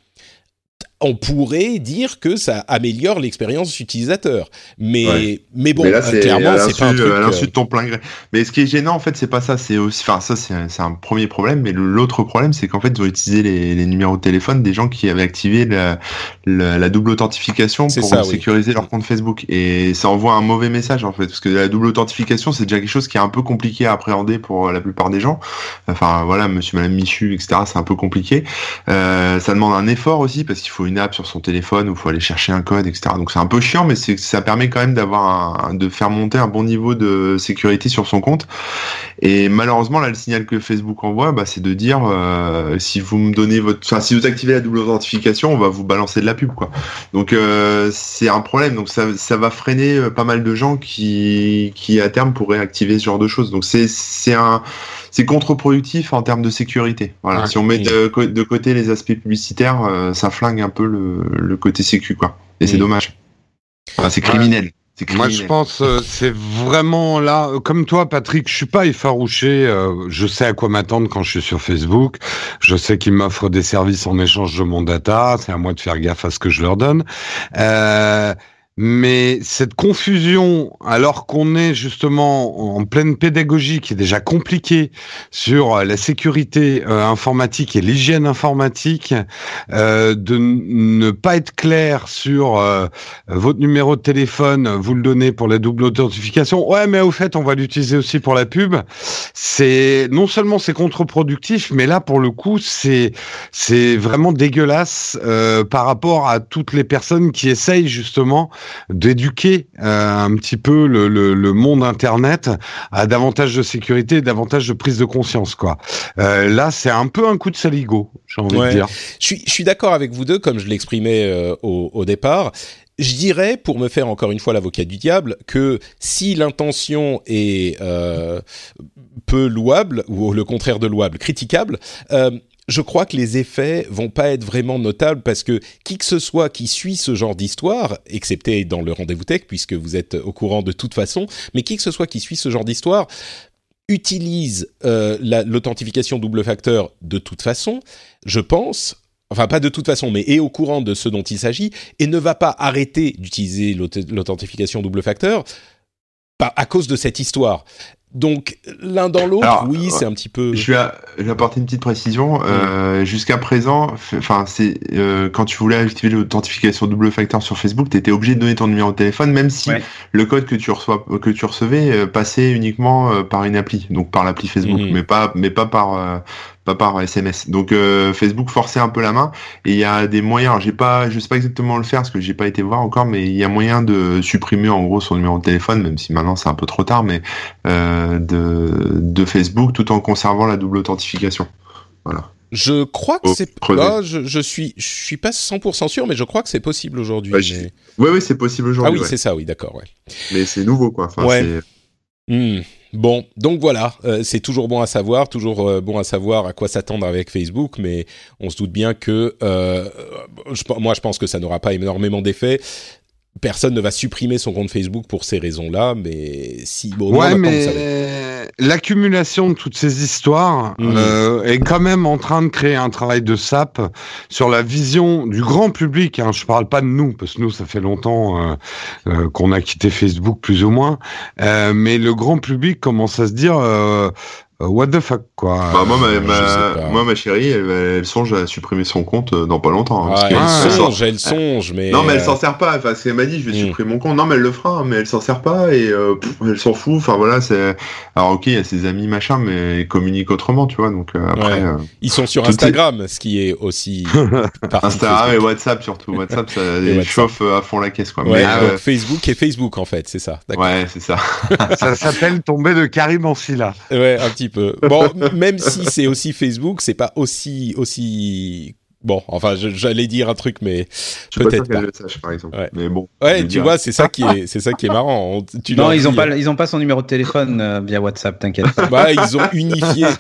On 1.05 1.15
pourrait 1.17 1.79
dire 1.81 2.21
que 2.21 2.37
ça 2.37 2.61
améliore 2.69 3.19
l'expérience 3.21 3.79
utilisateur, 3.81 4.49
mais 4.79 5.07
Ouais. 5.07 5.43
mais 5.55 5.73
bon, 5.75 5.83
mais 5.83 5.91
là, 5.91 5.99
euh, 6.05 6.21
clairement, 6.21 6.51
à 6.51 6.59
c'est 6.59 6.79
pas 6.79 6.87
un 6.87 6.93
l'insu- 6.93 7.03
truc. 7.03 7.13
à 7.13 7.15
euh, 7.17 7.21
l'insu 7.27 7.47
de 7.47 7.51
ton 7.51 7.67
plein 7.67 7.85
gré. 7.85 7.99
Mais 8.33 8.45
ce 8.45 8.53
qui 8.53 8.61
est 8.61 8.67
gênant, 8.67 8.95
en 8.95 8.99
fait, 8.99 9.17
c'est 9.17 9.27
pas 9.27 9.41
ça. 9.41 9.59
C'est 9.59 9.79
aussi, 9.79 10.03
enfin, 10.07 10.21
ça, 10.21 10.37
c'est 10.37 10.55
un, 10.83 10.93
premier 10.93 11.27
problème. 11.27 11.61
Mais 11.63 11.73
l'autre 11.73 12.23
problème, 12.23 12.53
c'est 12.53 12.69
qu'en 12.69 12.81
fait, 12.81 12.93
ils 12.97 13.03
ont 13.03 13.07
utilisé 13.07 13.43
les, 13.43 13.75
les 13.75 13.87
numéros 13.87 14.17
de 14.17 14.21
téléphone 14.21 14.63
des 14.63 14.73
gens 14.73 14.89
qui 14.89 15.09
avaient 15.11 15.23
activé 15.23 15.65
la, 15.65 15.99
la, 16.47 16.79
la 16.79 16.89
double 16.89 17.11
authentification 17.11 17.89
pour 17.89 18.05
ça, 18.05 18.23
oui. 18.23 18.31
sécuriser 18.31 18.73
leur 18.73 18.89
compte 18.89 19.03
Facebook. 19.05 19.45
Et 19.49 19.95
ça 19.95 20.09
envoie 20.09 20.35
un 20.35 20.41
mauvais 20.41 20.69
message, 20.71 21.05
en 21.05 21.13
fait, 21.13 21.27
parce 21.27 21.41
que 21.41 21.49
la 21.49 21.69
double 21.69 21.87
authentification, 21.87 22.53
c'est 22.53 22.65
déjà 22.67 22.79
quelque 22.81 22.89
chose 22.89 23.09
qui 23.09 23.17
est 23.17 23.21
un 23.21 23.29
peu 23.29 23.43
compliqué 23.43 23.87
à 23.87 23.93
appréhender 23.93 24.39
pour 24.39 24.71
la 24.71 24.81
plupart 24.81 25.11
des 25.11 25.21
gens. 25.21 25.41
Enfin, 25.89 26.25
voilà, 26.25 26.49
Monsieur, 26.49 26.77
Madame 26.79 26.95
Michu, 26.95 27.35
etc. 27.35 27.63
C'est 27.67 27.79
un 27.79 27.83
peu 27.83 27.95
compliqué. 27.97 28.45
Euh, 28.89 29.41
ça 29.41 29.55
demande 29.55 29.75
un 29.75 29.87
effort 29.89 30.21
aussi 30.21 30.45
parce 30.45 30.61
qu'il 30.61 30.71
faut 30.71 30.87
une 30.87 30.92
app 30.99 31.15
sur 31.15 31.27
son 31.27 31.41
téléphone 31.41 31.89
ou 31.89 31.93
il 31.93 31.99
faut 31.99 32.09
aller 32.09 32.21
chercher 32.21 32.53
un 32.53 32.63
code, 32.63 32.87
etc. 32.87 33.15
Donc 33.17 33.31
c'est 33.31 33.39
un 33.39 33.47
peu 33.47 33.61
chiant, 33.61 33.85
mais 33.85 33.95
ça 33.97 34.43
permet 34.43 34.69
quand 34.69 34.81
même 34.81 34.95
d'avoir 34.95 35.67
un, 35.69 35.75
de 35.75 35.89
faire 35.89 36.11
monter 36.11 36.39
un 36.39 36.49
bon 36.49 36.65
niveau 36.65 36.95
de 36.95 37.37
sécurité 37.39 37.89
sur 37.89 38.07
son 38.07 38.21
compte. 38.21 38.47
Et 39.21 39.49
malheureusement, 39.49 40.01
là, 40.01 40.09
le 40.09 40.15
signal 40.15 40.47
que 40.47 40.59
Facebook 40.59 41.05
envoie, 41.05 41.33
bah, 41.33 41.47
c'est 41.47 41.61
de 41.63 41.75
dire 41.75 42.01
euh, 42.05 42.79
si 42.79 43.01
vous 43.01 43.19
me 43.19 43.33
donnez 43.35 43.61
votre, 43.61 43.81
enfin, 43.85 44.01
si 44.01 44.15
vous 44.19 44.27
activez 44.27 44.53
la 44.55 44.61
double 44.61 44.79
authentification, 44.79 45.53
on 45.53 45.59
va 45.59 45.69
vous 45.69 45.85
balancer 45.85 46.21
de 46.21 46.27
la 46.27 46.35
pub, 46.35 46.53
quoi. 46.55 46.71
Donc 47.13 47.33
euh, 47.33 47.91
c'est 47.93 48.29
un 48.29 48.41
problème. 48.41 48.75
Donc 48.75 48.89
ça, 48.89 49.07
ça 49.17 49.37
va 49.37 49.51
freiner 49.51 49.97
euh, 49.97 50.11
pas 50.11 50.25
mal 50.25 50.43
de 50.43 50.55
gens 50.55 50.77
qui, 50.77 51.73
qui 51.75 52.01
à 52.01 52.09
terme 52.09 52.33
pourraient 52.33 52.59
activer 52.59 52.99
ce 52.99 53.05
genre 53.05 53.19
de 53.19 53.29
choses. 53.29 53.51
Donc 53.51 53.65
c'est, 53.65 53.87
c'est 53.89 54.35
un, 54.35 54.63
c'est 55.11 55.25
contre-productif 55.25 56.13
en 56.13 56.23
termes 56.23 56.43
de 56.43 56.51
sécurité. 56.51 57.15
Voilà. 57.23 57.47
Si 57.47 57.59
on 57.59 57.63
met 57.63 57.79
de, 57.79 58.09
co- 58.09 58.27
de 58.27 58.43
côté 58.43 58.75
les 58.75 58.91
aspects 58.91 59.15
publicitaires, 59.15 59.83
euh, 59.85 60.15
ça 60.15 60.31
flingue 60.31 60.61
un 60.61 60.69
peu 60.75 60.87
le, 60.87 61.23
le 61.39 61.57
côté 61.57 61.83
sécu, 61.83 62.15
quoi. 62.17 62.39
Et 62.61 62.67
c'est 62.67 62.77
Mm. 62.77 62.81
dommage. 62.81 63.17
Enfin, 63.99 64.11
c'est 64.11 64.21
criminel. 64.21 64.71
C'est 64.95 65.11
Moi, 65.15 65.31
je 65.31 65.43
pense 65.45 65.81
euh, 65.81 66.01
c'est 66.05 66.33
vraiment 66.35 67.19
là, 67.19 67.49
euh, 67.49 67.61
comme 67.61 67.87
toi, 67.87 68.09
Patrick. 68.09 68.47
Je 68.49 68.55
suis 68.55 68.67
pas 68.67 68.85
effarouché. 68.87 69.67
euh, 69.67 70.07
je 70.11 70.27
sais 70.27 70.45
à 70.45 70.53
quoi 70.53 70.69
m'attendre 70.69 71.09
quand 71.09 71.23
je 71.23 71.31
suis 71.31 71.43
sur 71.43 71.61
Facebook. 71.63 72.17
Je 72.61 72.77
sais 72.77 72.99
qu'ils 72.99 73.15
m'offrent 73.15 73.49
des 73.49 73.63
services 73.63 74.07
en 74.07 74.19
échange 74.19 74.57
de 74.59 74.63
mon 74.65 74.83
data. 74.83 75.37
C'est 75.41 75.51
à 75.51 75.57
moi 75.57 75.73
de 75.73 75.81
faire 75.81 75.99
gaffe 75.99 76.25
à 76.27 76.31
ce 76.31 76.39
que 76.39 76.51
je 76.51 76.61
leur 76.63 76.77
donne. 76.77 77.05
Mais 78.85 79.39
cette 79.43 79.75
confusion, 79.75 80.77
alors 80.85 81.27
qu'on 81.27 81.55
est 81.55 81.73
justement 81.73 82.77
en 82.77 82.85
pleine 82.85 83.17
pédagogie 83.17 83.79
qui 83.79 83.93
est 83.93 83.97
déjà 83.97 84.19
compliquée 84.19 84.91
sur 85.31 85.77
euh, 85.77 85.85
la 85.85 85.97
sécurité 85.97 86.83
euh, 86.85 87.07
informatique 87.07 87.77
et 87.77 87.81
l'hygiène 87.81 88.27
informatique, 88.27 89.15
euh, 89.73 90.17
de 90.17 90.37
ne 90.37 91.13
pas 91.13 91.37
être 91.37 91.55
clair 91.55 92.09
sur 92.09 92.59
euh, 92.59 92.89
votre 93.29 93.61
numéro 93.61 93.95
de 93.95 94.01
téléphone, 94.01 94.69
vous 94.69 94.95
le 94.95 95.03
donnez 95.03 95.31
pour 95.31 95.47
la 95.47 95.59
double 95.59 95.85
authentification. 95.85 96.69
Ouais, 96.69 96.89
mais 96.89 96.99
au 96.99 97.13
fait, 97.13 97.37
on 97.37 97.45
va 97.45 97.55
l'utiliser 97.55 97.97
aussi 97.97 98.19
pour 98.19 98.35
la 98.35 98.47
pub. 98.47 98.75
C'est 99.33 100.09
non 100.11 100.27
seulement 100.27 100.59
c'est 100.59 100.73
contre-productif, 100.73 101.71
mais 101.71 101.87
là 101.87 102.01
pour 102.01 102.19
le 102.19 102.33
coup, 102.33 102.59
c'est 102.59 103.13
c'est 103.53 103.97
vraiment 103.97 104.33
dégueulasse 104.33 105.17
euh, 105.25 105.63
par 105.63 105.87
rapport 105.87 106.29
à 106.29 106.41
toutes 106.41 106.73
les 106.73 106.83
personnes 106.83 107.31
qui 107.31 107.49
essayent 107.49 107.87
justement 107.87 108.51
d'éduquer 108.91 109.67
euh, 109.81 110.25
un 110.25 110.35
petit 110.37 110.57
peu 110.57 110.87
le, 110.87 111.09
le, 111.09 111.35
le 111.35 111.53
monde 111.53 111.83
Internet 111.83 112.51
à 112.91 113.07
davantage 113.07 113.55
de 113.57 113.63
sécurité, 113.63 114.21
davantage 114.21 114.69
de 114.69 114.73
prise 114.73 114.99
de 114.99 115.05
conscience, 115.05 115.55
quoi. 115.55 115.79
Euh, 116.19 116.49
là, 116.49 116.71
c'est 116.71 116.91
un 116.91 117.07
peu 117.07 117.29
un 117.29 117.37
coup 117.37 117.51
de 117.51 117.57
saligo, 117.57 118.11
j'ai 118.27 118.43
envie 118.43 118.57
Ouais. 118.57 118.69
de 118.69 118.73
dire. 118.75 118.87
Je 119.21 119.27
suis, 119.27 119.43
je 119.47 119.51
suis 119.51 119.65
d'accord 119.65 119.93
avec 119.95 120.13
vous 120.13 120.25
deux, 120.25 120.39
comme 120.39 120.59
je 120.59 120.67
l'exprimais 120.67 121.25
euh, 121.25 121.55
au, 121.63 121.91
au 121.93 122.05
départ. 122.05 122.53
Je 122.99 123.15
dirais, 123.15 123.57
pour 123.57 123.79
me 123.79 123.89
faire 123.89 124.07
encore 124.07 124.31
une 124.31 124.39
fois 124.39 124.53
l'avocat 124.53 124.85
du 124.85 124.99
diable, 124.99 125.37
que 125.47 125.79
si 125.99 126.35
l'intention 126.35 127.23
est 127.27 127.81
euh, 127.81 128.41
peu 129.27 129.47
louable, 129.47 130.05
ou 130.09 130.33
le 130.33 130.45
contraire 130.45 130.79
de 130.79 130.87
louable, 130.87 131.19
critiquable, 131.19 131.79
euh, 132.13 132.31
je 132.69 132.81
crois 132.81 133.07
que 133.07 133.17
les 133.17 133.39
effets 133.39 133.87
vont 133.91 134.09
pas 134.09 134.29
être 134.31 134.45
vraiment 134.45 134.79
notables 134.79 135.23
parce 135.23 135.43
que 135.43 135.61
qui 135.85 135.99
que 135.99 136.05
ce 136.05 136.19
soit 136.19 136.49
qui 136.49 136.67
suit 136.69 136.97
ce 136.97 137.15
genre 137.15 137.35
d'histoire, 137.35 137.99
excepté 138.07 138.65
dans 138.65 138.81
le 138.83 138.93
rendez-vous 138.93 139.25
tech, 139.25 139.43
puisque 139.49 139.73
vous 139.73 139.97
êtes 139.97 140.15
au 140.15 140.33
courant 140.33 140.63
de 140.63 140.73
toute 140.73 140.95
façon, 140.95 141.27
mais 141.55 141.63
qui 141.63 141.77
que 141.77 141.83
ce 141.83 141.91
soit 141.91 142.07
qui 142.07 142.21
suit 142.21 142.37
ce 142.37 142.51
genre 142.51 142.65
d'histoire, 142.65 143.09
utilise 143.89 144.69
euh, 144.85 145.19
la- 145.21 145.43
l'authentification 145.43 146.19
double 146.19 146.45
facteur 146.45 146.93
de 147.03 147.19
toute 147.19 147.43
façon, 147.43 147.81
je 148.25 148.41
pense, 148.41 148.95
enfin 149.31 149.49
pas 149.49 149.61
de 149.61 149.69
toute 149.69 149.87
façon, 149.87 150.11
mais 150.11 150.23
est 150.29 150.39
au 150.39 150.49
courant 150.49 150.81
de 150.83 150.95
ce 150.95 151.09
dont 151.09 151.23
il 151.23 151.39
s'agit 151.39 151.73
et 151.99 152.07
ne 152.07 152.19
va 152.19 152.35
pas 152.35 152.55
arrêter 152.59 153.15
d'utiliser 153.19 153.75
l'aut- 153.75 153.89
l'authentification 154.09 154.83
double 154.83 155.03
facteur 155.03 155.45
à 156.57 156.67
cause 156.67 156.89
de 156.89 156.97
cette 156.97 157.19
histoire. 157.21 157.65
Donc 158.15 158.59
l'un 158.81 159.09
dans 159.09 159.27
l'autre, 159.27 159.65
oui, 159.69 159.85
ouais. 159.85 159.91
c'est 159.91 160.05
un 160.05 160.13
petit 160.13 160.29
peu. 160.29 160.55
Je 160.55 160.73
vais, 160.73 160.77
a- 160.79 160.95
je 161.17 161.23
vais 161.23 161.31
apporter 161.31 161.61
une 161.61 161.67
petite 161.67 161.81
précision. 161.81 162.41
Euh, 162.45 163.05
Jusqu'à 163.07 163.39
présent, 163.39 163.95
enfin, 164.19 164.45
c'est 164.47 164.79
euh, 164.93 165.31
quand 165.31 165.47
tu 165.47 165.57
voulais 165.57 165.77
activer 165.77 166.13
l'authentification 166.13 166.87
double 166.87 167.11
facteur 167.11 167.43
sur 167.43 167.57
Facebook, 167.57 167.89
tu 167.89 167.97
étais 167.97 168.11
obligé 168.11 168.35
de 168.35 168.41
donner 168.41 168.55
ton 168.55 168.67
numéro 168.67 168.91
de 168.91 168.97
téléphone, 168.97 169.33
même 169.33 169.49
si 169.51 169.71
Ouais. 169.71 169.83
le 170.13 170.25
code 170.27 170.45
que 170.45 170.55
tu 170.57 170.71
reçois, 170.71 171.05
que 171.23 171.31
tu 171.31 171.45
recevais, 171.47 171.91
euh, 171.91 172.07
passait 172.07 172.53
uniquement 172.53 173.11
euh, 173.13 173.23
par 173.23 173.45
une 173.45 173.57
appli, 173.57 173.87
donc 173.89 174.11
par 174.11 174.25
l'appli 174.25 174.47
Facebook, 174.47 174.79
Mhm. 174.81 174.91
mais 174.93 175.03
pas, 175.03 175.33
mais 175.35 175.51
pas 175.51 175.65
par, 175.67 175.95
euh, 175.95 176.19
pas 176.65 176.75
par 176.75 177.01
SMS. 177.01 177.51
Donc 177.51 177.73
euh, 177.73 178.13
Facebook 178.13 178.49
forçait 178.49 178.81
un 178.81 178.89
peu 178.89 179.01
la 179.01 179.13
main, 179.13 179.33
et 179.65 179.73
il 179.73 179.77
y 179.79 179.85
a 179.85 180.07
des 180.07 180.23
moyens. 180.23 180.61
J'ai 180.63 180.73
pas, 180.73 181.11
je 181.11 181.19
sais 181.19 181.29
pas 181.29 181.37
exactement 181.37 181.77
le 181.77 181.83
faire 181.83 182.01
parce 182.01 182.11
que 182.11 182.21
j'ai 182.21 182.35
pas 182.35 182.47
été 182.47 182.63
voir 182.63 182.81
encore, 182.81 183.05
mais 183.07 183.25
il 183.27 183.35
y 183.35 183.45
a 183.45 183.49
moyen 183.49 183.83
de 183.83 184.21
supprimer 184.23 184.69
en 184.69 184.85
gros 184.85 185.01
son 185.01 185.17
numéro 185.17 185.39
de 185.39 185.43
téléphone, 185.45 185.83
même 185.83 185.99
si 185.99 186.13
maintenant 186.13 186.37
c'est 186.37 186.49
un 186.49 186.55
peu 186.55 186.67
trop 186.67 186.85
tard, 186.85 187.03
mais 187.05 187.21
euh, 187.67 188.19
de, 188.19 188.71
de 189.01 189.25
Facebook 189.25 189.73
tout 189.73 189.91
en 189.93 190.01
conservant 190.01 190.47
la 190.47 190.57
double 190.57 190.77
authentification. 190.79 191.47
Voilà. 192.05 192.31
Je 192.53 192.85
crois 192.85 193.19
que 193.19 193.29
Oh, 193.29 193.35
c'est. 193.35 193.51
Ah, 193.79 194.01
je, 194.03 194.25
je 194.25 194.39
suis, 194.39 194.75
je 194.77 194.87
suis 194.87 195.17
pas 195.17 195.31
100% 195.31 195.89
sûr, 195.89 196.07
mais 196.07 196.15
je 196.15 196.23
crois 196.25 196.43
que 196.43 196.51
c'est 196.51 196.61
possible 196.61 196.99
aujourd'hui. 196.99 197.33
Mais- 197.33 197.73
Oui, 197.97 198.11
oui, 198.13 198.21
c'est 198.21 198.37
possible 198.37 198.69
Ah 198.69 198.71
aujourd'hui. 198.73 198.99
oui, 198.99 199.01
ouais. 199.03 199.09
c'est 199.09 199.17
ça, 199.17 199.35
oui, 199.35 199.47
d'accord, 199.47 199.75
ouais. 199.77 199.85
Mais 200.33 200.45
c'est 200.45 200.65
nouveau, 200.65 200.91
quoi. 200.91 201.07
Enfin, 201.07 201.25
Ouais. 201.25 201.61
Hmm. 202.29 202.61
Bon, 202.93 203.25
donc 203.39 203.59
voilà, 203.59 203.95
euh, 204.05 204.23
c'est 204.23 204.41
toujours 204.41 204.69
bon 204.69 204.83
à 204.83 204.87
savoir, 204.87 205.31
toujours 205.31 205.67
euh, 205.67 205.81
bon 205.81 205.99
à 205.99 206.05
savoir 206.05 206.47
à 206.47 206.53
quoi 206.53 206.69
s'attendre 206.69 207.07
avec 207.07 207.31
Facebook, 207.31 207.79
mais 207.79 208.05
on 208.39 208.51
se 208.51 208.57
doute 208.59 208.71
bien 208.71 208.93
que 208.93 209.35
euh, 209.43 209.89
moi 210.79 210.93
je 210.93 211.01
pense 211.01 211.19
que 211.19 211.27
ça 211.27 211.41
n'aura 211.41 211.59
pas 211.59 211.73
énormément 211.73 212.21
d'effet. 212.21 212.61
Personne 213.41 213.75
ne 213.75 213.81
va 213.81 213.91
supprimer 213.91 214.39
son 214.39 214.53
compte 214.53 214.71
Facebook 214.71 215.07
pour 215.09 215.25
ces 215.25 215.39
raisons-là, 215.39 215.95
mais 215.97 216.59
si 216.65 216.91
bon, 216.91 217.17
ouais, 217.17 217.35
mais 217.35 218.47
l'accumulation 218.59 219.51
de 219.51 219.55
toutes 219.55 219.77
ces 219.77 220.05
histoires 220.05 220.75
mmh. 220.79 220.95
euh, 220.97 221.43
est 221.45 221.59
quand 221.59 221.81
même 221.81 222.07
en 222.07 222.19
train 222.19 222.43
de 222.43 222.49
créer 222.49 222.77
un 222.77 222.91
travail 222.91 223.23
de 223.23 223.37
sap 223.37 223.81
sur 224.29 224.49
la 224.49 224.63
vision 224.63 225.27
du 225.27 225.41
grand 225.41 225.71
public. 225.71 226.19
Hein. 226.19 226.33
Je 226.33 226.45
parle 226.45 226.69
pas 226.69 226.81
de 226.81 226.87
nous 226.87 227.13
parce 227.13 227.35
que 227.35 227.41
nous 227.41 227.51
ça 227.51 227.65
fait 227.65 227.81
longtemps 227.81 228.41
euh, 228.41 228.55
euh, 229.09 229.31
qu'on 229.31 229.53
a 229.53 229.61
quitté 229.61 229.91
Facebook 229.91 230.41
plus 230.41 230.65
ou 230.65 230.71
moins, 230.71 230.99
euh, 231.41 231.73
mais 231.75 231.99
le 231.99 232.15
grand 232.15 232.39
public 232.39 232.81
commence 232.81 233.19
à 233.19 233.27
se 233.27 233.33
dire 233.33 233.57
euh, 233.57 234.11
what 234.69 234.89
the 234.89 235.01
fuck 235.01 235.23
quoi. 235.37 235.71
Bah, 235.73 235.85
moi, 235.87 235.97
ma, 235.99 236.21
ma 236.21 236.89
moi, 236.91 237.05
ma 237.05 237.15
chérie, 237.15 237.49
elle, 237.49 237.71
elle, 237.71 238.07
songe 238.07 238.33
à 238.33 238.47
supprimer 238.47 238.85
son 238.85 239.05
compte 239.05 239.33
euh, 239.33 239.47
dans 239.47 239.61
pas 239.61 239.71
longtemps. 239.71 240.09
Hein, 240.09 240.15
ah, 240.17 240.29
elle, 240.31 240.71
songe, 240.71 241.03
elle 241.03 241.19
songe, 241.19 241.73
mais 241.73 241.91
non, 241.91 242.03
mais 242.03 242.15
elle 242.15 242.21
s'en 242.21 242.37
sert 242.37 242.59
pas. 242.59 242.77
Enfin, 242.77 242.95
elle 243.05 243.15
m'a 243.15 243.27
dit, 243.27 243.41
je 243.41 243.51
vais 243.51 243.57
mm. 243.57 243.67
supprimer 243.67 243.91
mon 243.93 243.99
compte. 243.99 244.17
Non, 244.17 244.27
mais 244.27 244.37
elle 244.37 244.41
le 244.41 244.53
fera, 244.53 244.79
hein, 244.79 244.85
mais 244.87 244.97
elle 244.97 245.07
s'en 245.07 245.21
sert 245.21 245.43
pas 245.43 245.73
et 245.75 245.89
euh, 245.89 246.15
pff, 246.15 246.37
elle 246.43 246.59
s'en 246.59 246.75
fout. 246.75 246.95
Enfin 246.97 247.17
voilà, 247.17 247.41
c'est. 247.41 247.77
Alors 248.17 248.31
ok, 248.31 248.47
il 248.47 248.55
y 248.55 248.57
a 248.57 248.65
ses 248.65 248.87
amis 248.87 249.07
machin, 249.07 249.39
mais 249.39 249.81
ils 249.81 249.89
communiquent 249.89 250.31
autrement, 250.31 250.67
tu 250.67 250.77
vois. 250.77 250.91
Donc 250.91 251.11
euh, 251.15 251.27
après. 251.29 251.63
Ouais. 251.63 251.73
Ils 252.01 252.13
sont 252.13 252.27
sur 252.27 252.47
Instagram, 252.47 253.07
ce 253.09 253.19
qui 253.21 253.47
est 253.47 253.55
aussi. 253.55 254.07
Instagram 254.83 255.35
et 255.35 255.39
WhatsApp 255.39 255.83
surtout. 255.83 256.15
WhatsApp, 256.15 256.51
ça 256.51 256.61
WhatsApp. 256.61 257.05
chauffe 257.05 257.43
à 257.43 257.63
fond 257.63 257.81
la 257.81 257.91
caisse, 257.91 258.13
quoi. 258.13 258.25
Ouais, 258.25 258.45
mais, 258.45 258.79
Facebook 258.79 259.29
et 259.29 259.35
Facebook 259.35 259.79
en 259.79 259.85
fait, 259.85 260.09
c'est 260.09 260.19
ça. 260.19 260.41
Ouais, 260.57 260.87
c'est 260.89 261.01
ça. 261.01 261.17
ça 261.79 261.95
s'appelle 261.95 262.43
tomber 262.43 262.75
de 262.75 262.87
Karim 262.87 263.27
en 263.27 263.35
là. 263.57 263.75
Ouais, 263.91 264.19
un 264.21 264.31
petit 264.31 264.49
peu. 264.53 264.77
Bon, 264.89 265.09
même 265.35 265.59
si 265.59 265.85
c'est 265.87 266.07
aussi 266.07 266.33
Facebook, 266.33 266.81
c'est 266.81 266.95
pas 266.95 267.13
aussi 267.17 267.75
aussi 267.77 268.77
bon. 269.05 269.23
Enfin, 269.29 269.55
j'allais 269.57 270.07
dire 270.07 270.29
un 270.29 270.35
truc, 270.35 270.57
mais 270.63 270.87
peut-être 271.37 271.69
pas. 271.69 271.75
pas. 271.75 271.81
Le 271.81 271.91
sache, 271.93 272.19
par 272.21 272.33
exemple. 272.33 272.57
Ouais. 272.57 272.71
Mais 272.73 272.89
bon. 272.89 273.09
Ouais, 273.21 273.47
tu 273.47 273.61
vois, 273.61 273.79
c'est 273.79 273.93
ça 273.93 274.09
qui 274.09 274.23
est, 274.23 274.47
c'est 274.47 274.61
ça 274.61 274.73
qui 274.73 274.87
est 274.87 274.91
marrant. 274.91 275.39
On, 275.39 275.61
tu 275.61 275.75
non, 275.77 275.93
ils 275.93 276.09
ont 276.09 276.15
pas, 276.15 276.27
ils 276.37 276.49
ont 276.49 276.57
pas 276.57 276.67
son 276.67 276.79
numéro 276.79 277.03
de 277.03 277.07
téléphone 277.07 277.61
euh, 277.61 277.81
via 277.81 278.01
WhatsApp, 278.01 278.39
t'inquiète. 278.39 278.67
Bah, 278.91 279.13
ils 279.13 279.37
ont 279.37 279.49
unifié. 279.53 280.07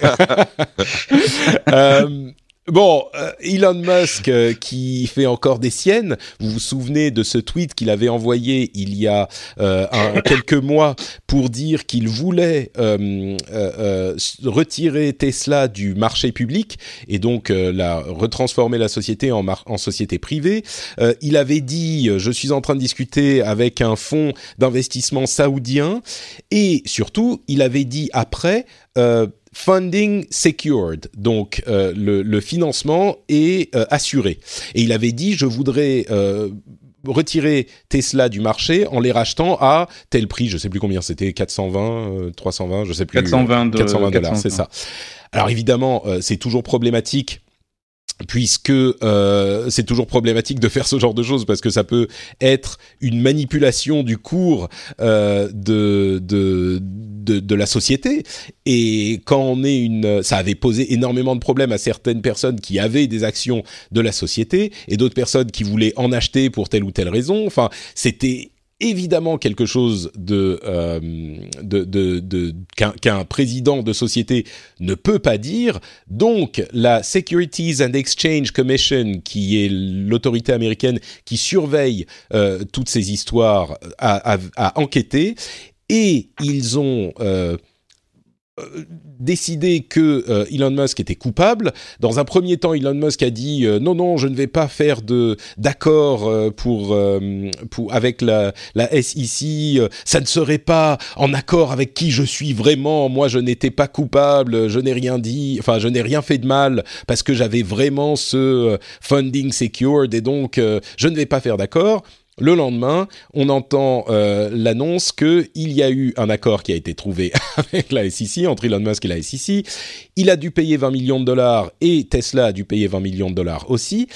euh, 1.68 2.31
Bon, 2.68 3.07
euh, 3.16 3.33
Elon 3.40 3.75
Musk 3.75 4.29
euh, 4.29 4.53
qui 4.55 5.09
fait 5.09 5.27
encore 5.27 5.59
des 5.59 5.70
siennes. 5.70 6.16
Vous 6.38 6.48
vous 6.48 6.61
souvenez 6.61 7.11
de 7.11 7.25
ce 7.25 7.38
tweet 7.38 7.75
qu'il 7.75 7.90
avait 7.90 8.09
envoyé 8.09 8.70
il 8.75 8.94
y 8.94 9.09
a 9.09 9.29
euh, 9.59 9.88
quelques 10.25 10.55
mois 10.55 10.94
pour 11.27 11.51
dire 11.51 11.87
qu'il 11.87 12.09
voulait 12.09 12.70
retirer 14.44 15.12
Tesla 15.12 15.66
du 15.66 15.96
marché 15.96 16.31
public 16.31 16.79
et 17.09 17.18
donc 17.18 17.48
la 17.48 17.98
retransformer 17.98 18.79
la 18.79 18.88
société 18.88 19.33
en, 19.33 19.44
en 19.66 19.77
société 19.77 20.20
privée. 20.20 20.62
il 21.20 21.37
avait 21.37 21.61
dit 21.61 22.11
je 22.16 22.31
suis 22.31 22.53
en 22.53 22.61
train 22.61 22.75
de 22.75 22.81
discuter 22.81 23.42
avec 23.42 23.81
un 23.81 23.96
fonds 23.96 24.35
d'investissement 24.59 25.27
saoudien 25.27 26.03
et 26.51 26.83
surtout 26.87 27.42
il 27.48 27.62
avait 27.62 27.85
dit 27.85 28.11
après 28.12 28.66
funding 29.53 30.27
secured, 30.31 31.09
donc 31.17 31.62
euh, 31.69 31.93
le, 31.95 32.23
le, 32.23 32.41
financement 32.41 33.17
est 33.29 33.75
euh, 33.75 33.85
assuré. 33.91 34.41
Et 34.75 34.83
il 34.83 34.93
avait 34.93 35.12
dit, 35.12 35.35
je 35.35 35.45
voudrais 35.45 36.07
euh, 36.11 36.49
retirer 37.07 37.67
Tesla 37.88 38.29
du 38.29 38.41
marché 38.41 38.87
en 38.87 38.99
les 38.99 39.12
rachetant 39.12 39.59
à 39.61 39.88
tel 40.11 40.27
prix, 40.27 40.49
je 40.49 40.57
sais 40.57 40.71
plus 40.71 40.81
combien 40.81 41.03
c'était, 41.03 41.33
420, 41.33 42.33
320, 42.35 42.85
je 42.85 42.93
sais 42.95 43.05
plus. 43.07 43.23
420, 43.23 43.71
420 43.73 44.11
dollars, 44.11 44.37
c'est 44.37 44.51
ça. 44.51 44.69
Alors 45.33 45.51
évidemment, 45.51 46.03
c'est 46.21 46.37
toujours 46.37 46.62
problématique 46.62 47.41
puisque 48.29 48.70
euh, 48.70 49.68
c'est 49.70 49.85
toujours 49.85 50.07
problématique 50.07 50.61
de 50.61 50.68
faire 50.68 50.87
ce 50.87 50.98
genre 50.98 51.14
de 51.14 51.22
choses 51.22 51.44
parce 51.44 51.61
que 51.61 51.70
ça 51.70 51.85
peut 51.85 52.09
être 52.40 52.79
une 53.01 53.20
manipulation 53.20 54.03
du 54.03 54.18
cours 54.18 54.68
euh, 55.01 55.48
de, 55.53 56.20
de, 56.22 56.79
de, 56.81 57.40
de, 57.40 57.55
la 57.55 57.66
société. 57.66 58.22
Et 58.66 59.20
quand 59.25 59.40
on 59.40 59.64
est 59.64 59.79
une... 59.79 60.22
Ça 60.22 60.37
avait 60.37 60.55
posé 60.55 60.92
énormément 60.92 61.35
de 61.35 61.40
problèmes 61.40 61.72
à 61.72 61.79
certaines 61.79 62.22
personnes 62.22 62.61
qui 62.61 62.79
avaient 62.79 63.07
des 63.07 63.25
actions 63.25 63.62
de 63.90 64.01
la 64.01 64.12
société 64.12 64.72
et 64.88 64.96
d'autres 64.96 65.14
personnes 65.14 65.51
qui 65.51 65.64
voulaient 65.64 65.92
en 65.96 66.12
acheter 66.12 66.51
pour 66.51 66.68
telle 66.68 66.85
ou 66.85 66.92
telle 66.92 67.09
raison. 67.09 67.46
Enfin, 67.46 67.70
c'était 67.94 68.52
évidemment 68.83 69.38
quelque 69.38 69.64
chose 69.64 70.11
de, 70.16 70.61
euh, 70.64 71.01
de, 71.62 71.85
de, 71.85 72.18
de 72.21 72.55
qu'un 72.77 73.25
président 73.25 73.83
de 73.83 73.92
société 73.92 74.45
ne 74.81 74.95
peut 74.95 75.18
pas 75.18 75.38
dire. 75.38 75.79
Donc, 76.09 76.62
la 76.73 77.03
Securities 77.03 77.83
and 77.83 77.92
Exchange 77.95 78.51
Commission, 78.51 79.21
qui 79.25 79.64
est 79.64 79.68
l'autorité 79.71 80.53
américaine 80.53 80.99
qui 81.25 81.37
surveille 81.37 82.07
euh, 82.35 82.64
toutes 82.73 82.88
ces 82.88 83.12
histoires, 83.12 83.79
a, 83.99 84.35
a, 84.35 84.38
a, 84.57 84.81
enquêté 84.81 85.37
et 85.88 86.31
ils 86.42 86.79
ont 86.79 87.12
euh, 87.21 87.57
décidé 89.19 89.81
que 89.81 90.25
euh, 90.29 90.45
Elon 90.53 90.71
Musk 90.71 91.01
était 91.01 91.15
coupable. 91.15 91.73
Dans 92.01 92.19
un 92.19 92.25
premier 92.25 92.59
temps, 92.59 92.75
Elon 92.75 92.95
Musk 92.95 93.23
a 93.23 93.31
dit 93.31 93.65
euh, 93.65 93.79
non 93.79 93.95
non, 93.95 94.19
je 94.19 94.29
ne 94.29 94.35
vais 94.35 94.47
pas 94.47 94.69
faire 94.69 95.01
de 95.01 95.38
d'accord 95.57 96.29
euh, 96.29 96.51
pour, 96.51 96.97
pour 97.71 97.95
avec 97.95 98.21
la 98.21 98.53
la 98.75 98.88
SEC, 98.91 99.81
ça 100.05 100.21
ne 100.21 100.27
serait 100.27 100.59
pas 100.59 100.99
en 101.17 101.33
accord 101.33 101.73
avec 101.73 101.95
qui 101.95 102.11
je 102.11 102.23
suis 102.23 102.53
vraiment. 102.53 103.09
Moi, 103.09 103.29
je 103.29 103.38
n'étais 103.38 103.71
pas 103.71 103.88
coupable, 103.88 104.69
je 104.69 104.81
n'ai 104.81 104.93
rien 104.93 105.19
dit, 105.19 105.57
enfin, 105.59 105.79
je 105.79 105.88
n'ai 105.88 106.03
rien 106.03 106.21
fait 106.21 106.38
de 106.38 106.47
mal 106.47 106.85
parce 107.07 107.23
que 107.23 107.33
j'avais 107.33 107.62
vraiment 107.62 108.17
ce 108.17 108.79
funding 109.01 109.51
secured 109.53 110.12
et 110.12 110.21
donc 110.21 110.57
je 110.57 111.09
ne 111.09 111.17
vais 111.17 111.27
pas 111.27 111.41
faire 111.41 111.57
d'accord. 111.57 112.03
Le 112.38 112.55
lendemain, 112.55 113.09
on 113.35 113.51
entend 113.51 114.07
euh, 114.09 114.49
l'annonce 114.51 115.12
qu'il 115.12 115.51
y 115.55 115.83
a 115.83 115.90
eu 115.90 116.14
un 116.16 116.31
accord 116.31 116.62
qui 116.62 116.73
a 116.73 116.75
été 116.75 116.95
trouvé 116.95 117.31
avec 117.59 117.92
la 117.92 118.09
SEC, 118.09 118.47
entre 118.47 118.64
Elon 118.64 118.81
Musk 118.81 119.05
et 119.05 119.09
la 119.09 119.21
SEC. 119.21 119.66
Il 120.16 120.31
a 120.31 120.37
dû 120.37 120.51
payer 120.51 120.79
20 120.79 120.90
millions 120.92 121.21
de 121.21 121.27
dollars 121.27 121.71
et 121.83 122.05
Tesla 122.05 122.47
a 122.47 122.53
dû 122.53 122.64
payer 122.64 122.87
20 122.87 123.01
millions 123.01 123.29
de 123.29 123.35
dollars 123.35 123.71
aussi. 123.71 124.09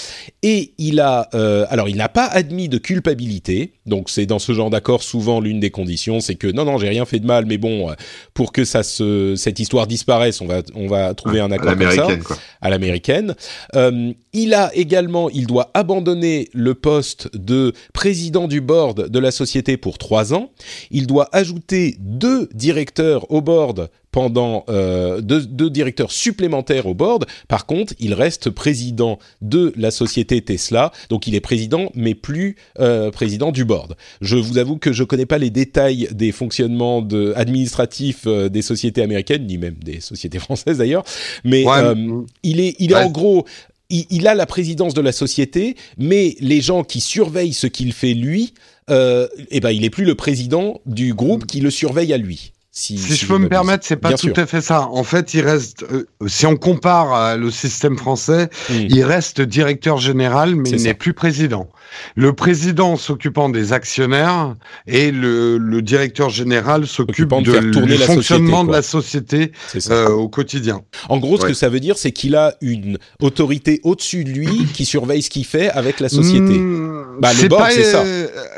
Et 0.42 0.72
il 0.78 1.00
a, 1.00 1.28
euh, 1.34 1.66
alors 1.68 1.90
il 1.90 1.96
n'a 1.96 2.08
pas 2.08 2.24
admis 2.24 2.70
de 2.70 2.78
culpabilité. 2.78 3.74
Donc 3.84 4.08
c'est 4.08 4.24
dans 4.24 4.38
ce 4.38 4.52
genre 4.52 4.70
d'accord 4.70 5.02
souvent 5.02 5.38
l'une 5.38 5.60
des 5.60 5.70
conditions, 5.70 6.20
c'est 6.20 6.36
que 6.36 6.46
non 6.46 6.64
non 6.64 6.78
j'ai 6.78 6.88
rien 6.88 7.04
fait 7.04 7.20
de 7.20 7.26
mal, 7.26 7.44
mais 7.44 7.58
bon 7.58 7.94
pour 8.32 8.50
que 8.50 8.64
ça 8.64 8.82
se, 8.82 9.34
cette 9.36 9.60
histoire 9.60 9.86
disparaisse, 9.86 10.40
on 10.40 10.46
va 10.46 10.62
on 10.74 10.86
va 10.86 11.12
trouver 11.12 11.40
un 11.40 11.52
accord 11.52 11.76
comme 11.76 11.90
ça 11.90 12.16
quoi. 12.16 12.36
à 12.62 12.70
l'américaine. 12.70 13.34
Euh, 13.74 14.12
il 14.32 14.54
a 14.54 14.74
également, 14.74 15.30
il 15.30 15.46
doit 15.46 15.70
abandonner 15.74 16.48
le 16.52 16.74
poste 16.74 17.36
de 17.36 17.72
président 17.92 18.05
du 18.48 18.60
board 18.60 19.08
de 19.08 19.18
la 19.18 19.30
société 19.30 19.76
pour 19.76 19.98
trois 19.98 20.32
ans. 20.32 20.50
Il 20.90 21.06
doit 21.06 21.28
ajouter 21.32 21.96
deux 21.98 22.48
directeurs 22.54 23.30
au 23.32 23.40
board 23.40 23.88
pendant 24.12 24.64
euh, 24.70 25.20
deux, 25.20 25.44
deux, 25.44 25.68
directeurs 25.68 26.10
supplémentaires 26.10 26.86
au 26.86 26.94
board. 26.94 27.26
Par 27.48 27.66
contre, 27.66 27.92
il 27.98 28.14
reste 28.14 28.48
président 28.48 29.18
de 29.42 29.74
la 29.76 29.90
société 29.90 30.40
Tesla, 30.40 30.90
donc 31.10 31.26
il 31.26 31.34
est 31.34 31.40
président, 31.40 31.90
mais 31.94 32.14
plus 32.14 32.56
euh, 32.78 33.10
président 33.10 33.52
du 33.52 33.66
board. 33.66 33.94
Je 34.22 34.36
vous 34.36 34.56
avoue 34.56 34.78
que 34.78 34.92
je 34.92 35.04
connais 35.04 35.26
pas 35.26 35.36
les 35.36 35.50
détails 35.50 36.08
des 36.12 36.32
fonctionnements 36.32 37.02
de, 37.02 37.34
administratifs 37.36 38.22
euh, 38.26 38.48
des 38.48 38.62
sociétés 38.62 39.02
américaines, 39.02 39.44
ni 39.46 39.58
même 39.58 39.76
des 39.84 40.00
sociétés 40.00 40.38
françaises 40.46 40.78
d'ailleurs, 40.78 41.04
mais 41.44 41.66
ouais, 41.66 41.72
euh, 41.76 42.22
il 42.42 42.60
est, 42.60 42.76
il 42.78 42.92
est 42.92 42.94
ouais. 42.94 43.04
en 43.04 43.10
gros 43.10 43.44
il, 43.90 44.06
il, 44.10 44.26
a 44.26 44.34
la 44.34 44.46
présidence 44.46 44.94
de 44.94 45.00
la 45.00 45.12
société, 45.12 45.76
mais 45.98 46.36
les 46.40 46.60
gens 46.60 46.84
qui 46.84 47.00
surveillent 47.00 47.52
ce 47.52 47.66
qu'il 47.66 47.92
fait 47.92 48.14
lui, 48.14 48.54
euh, 48.90 49.28
eh 49.50 49.60
ben, 49.60 49.70
il 49.70 49.84
est 49.84 49.90
plus 49.90 50.04
le 50.04 50.14
président 50.14 50.80
du 50.86 51.14
groupe 51.14 51.46
qui 51.46 51.60
le 51.60 51.70
surveille 51.70 52.12
à 52.12 52.18
lui. 52.18 52.52
Si, 52.78 52.98
si, 52.98 53.12
si, 53.12 53.16
je 53.16 53.26
peux 53.26 53.38
me 53.38 53.48
permettre, 53.48 53.86
c'est 53.86 53.96
pas 53.96 54.10
tout 54.10 54.18
sûr. 54.18 54.34
à 54.36 54.44
fait 54.44 54.60
ça. 54.60 54.88
En 54.90 55.02
fait, 55.02 55.32
il 55.32 55.40
reste, 55.40 55.82
euh, 55.90 56.06
si 56.26 56.44
on 56.44 56.56
compare 56.56 57.14
euh, 57.14 57.36
le 57.38 57.50
système 57.50 57.96
français, 57.96 58.50
mmh. 58.68 58.74
il 58.90 59.02
reste 59.02 59.40
directeur 59.40 59.96
général, 59.96 60.54
mais 60.56 60.68
il 60.68 60.82
n'est 60.82 60.92
plus 60.92 61.14
président. 61.14 61.70
Le 62.16 62.34
président 62.34 62.96
s'occupant 62.96 63.48
des 63.48 63.72
actionnaires 63.72 64.56
et 64.86 65.10
le, 65.10 65.56
le 65.56 65.80
directeur 65.80 66.28
général 66.28 66.86
s'occupe 66.86 67.30
de, 67.42 67.58
de 67.60 67.80
du 67.80 67.96
fonctionnement 67.96 68.60
société, 68.60 68.66
de 68.66 68.72
la 68.72 68.82
société 68.82 69.52
euh, 69.90 70.10
au 70.10 70.28
quotidien. 70.28 70.82
En 71.08 71.16
gros, 71.16 71.38
ce 71.38 71.44
ouais. 71.44 71.48
que 71.48 71.54
ça 71.54 71.70
veut 71.70 71.80
dire, 71.80 71.96
c'est 71.96 72.12
qu'il 72.12 72.36
a 72.36 72.56
une 72.60 72.98
autorité 73.22 73.80
au-dessus 73.84 74.24
de 74.24 74.30
lui 74.30 74.66
qui 74.74 74.84
surveille 74.84 75.22
ce 75.22 75.30
qu'il 75.30 75.46
fait 75.46 75.70
avec 75.70 75.98
la 75.98 76.10
société. 76.10 76.58
Mmh, 76.58 77.20
bah, 77.20 77.30
le 77.40 77.48
board, 77.48 77.70
c'est 77.70 77.84
ça. 77.84 78.04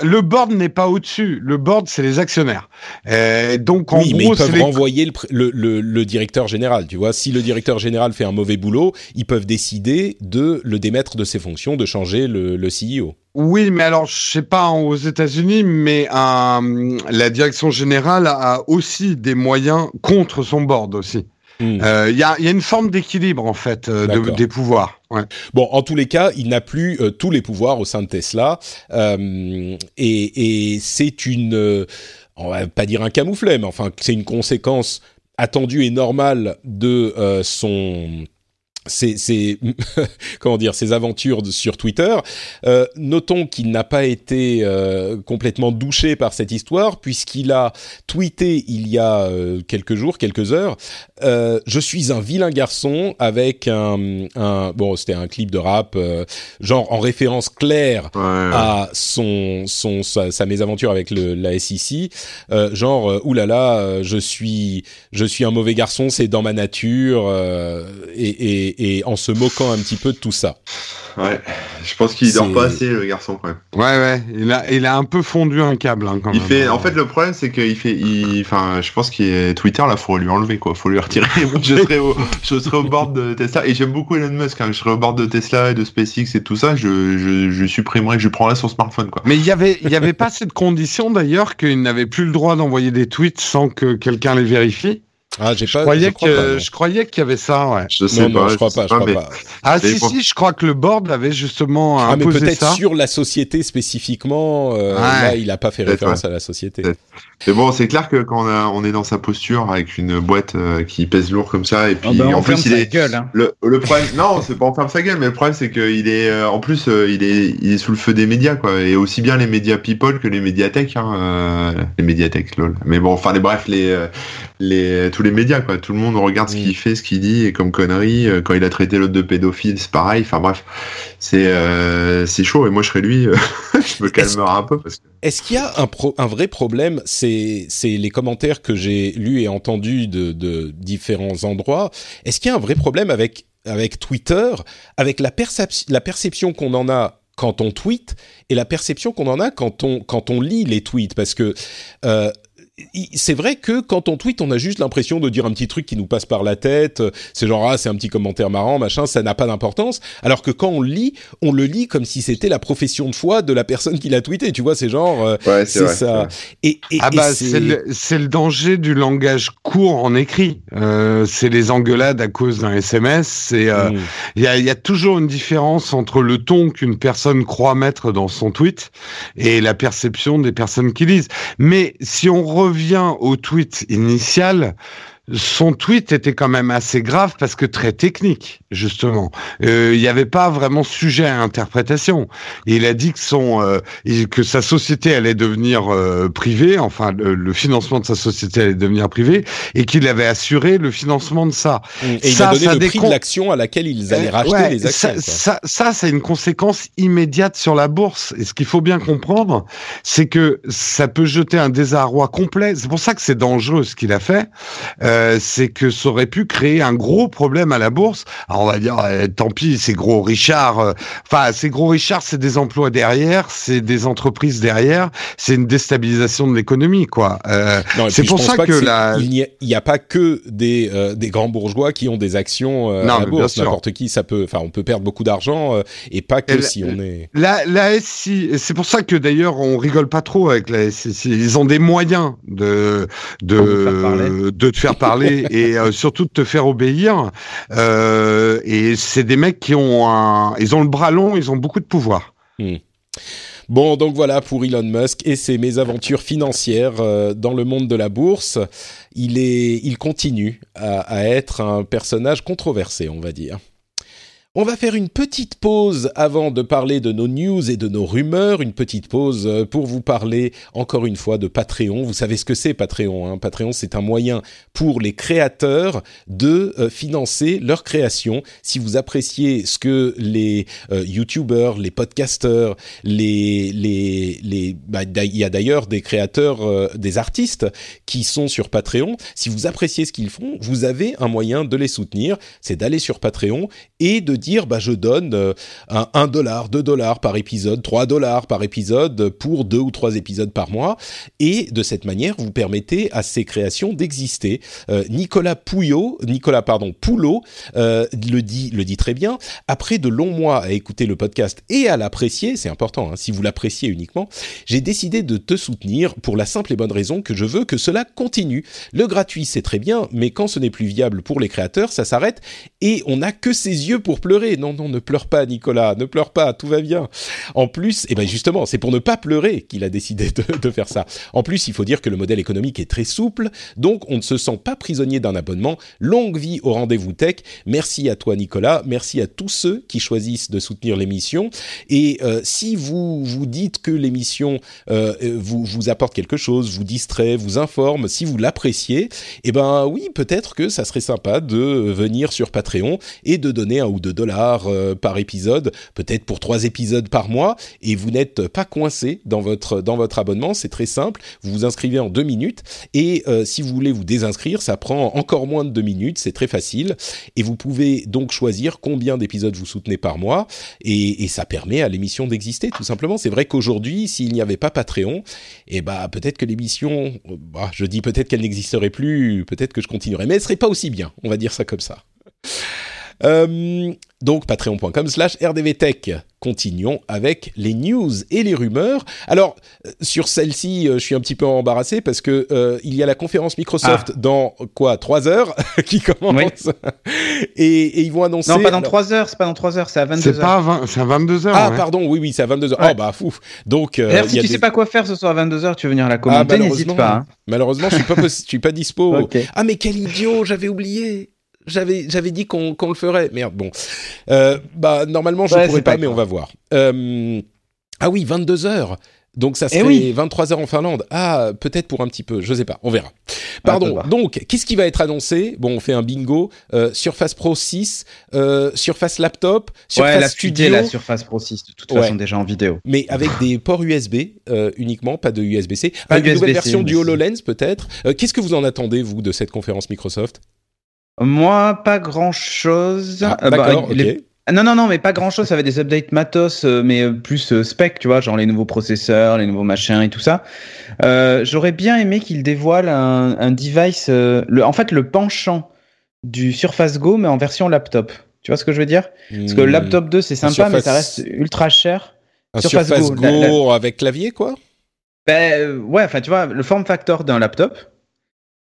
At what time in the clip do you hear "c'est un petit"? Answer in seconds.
157.79-158.09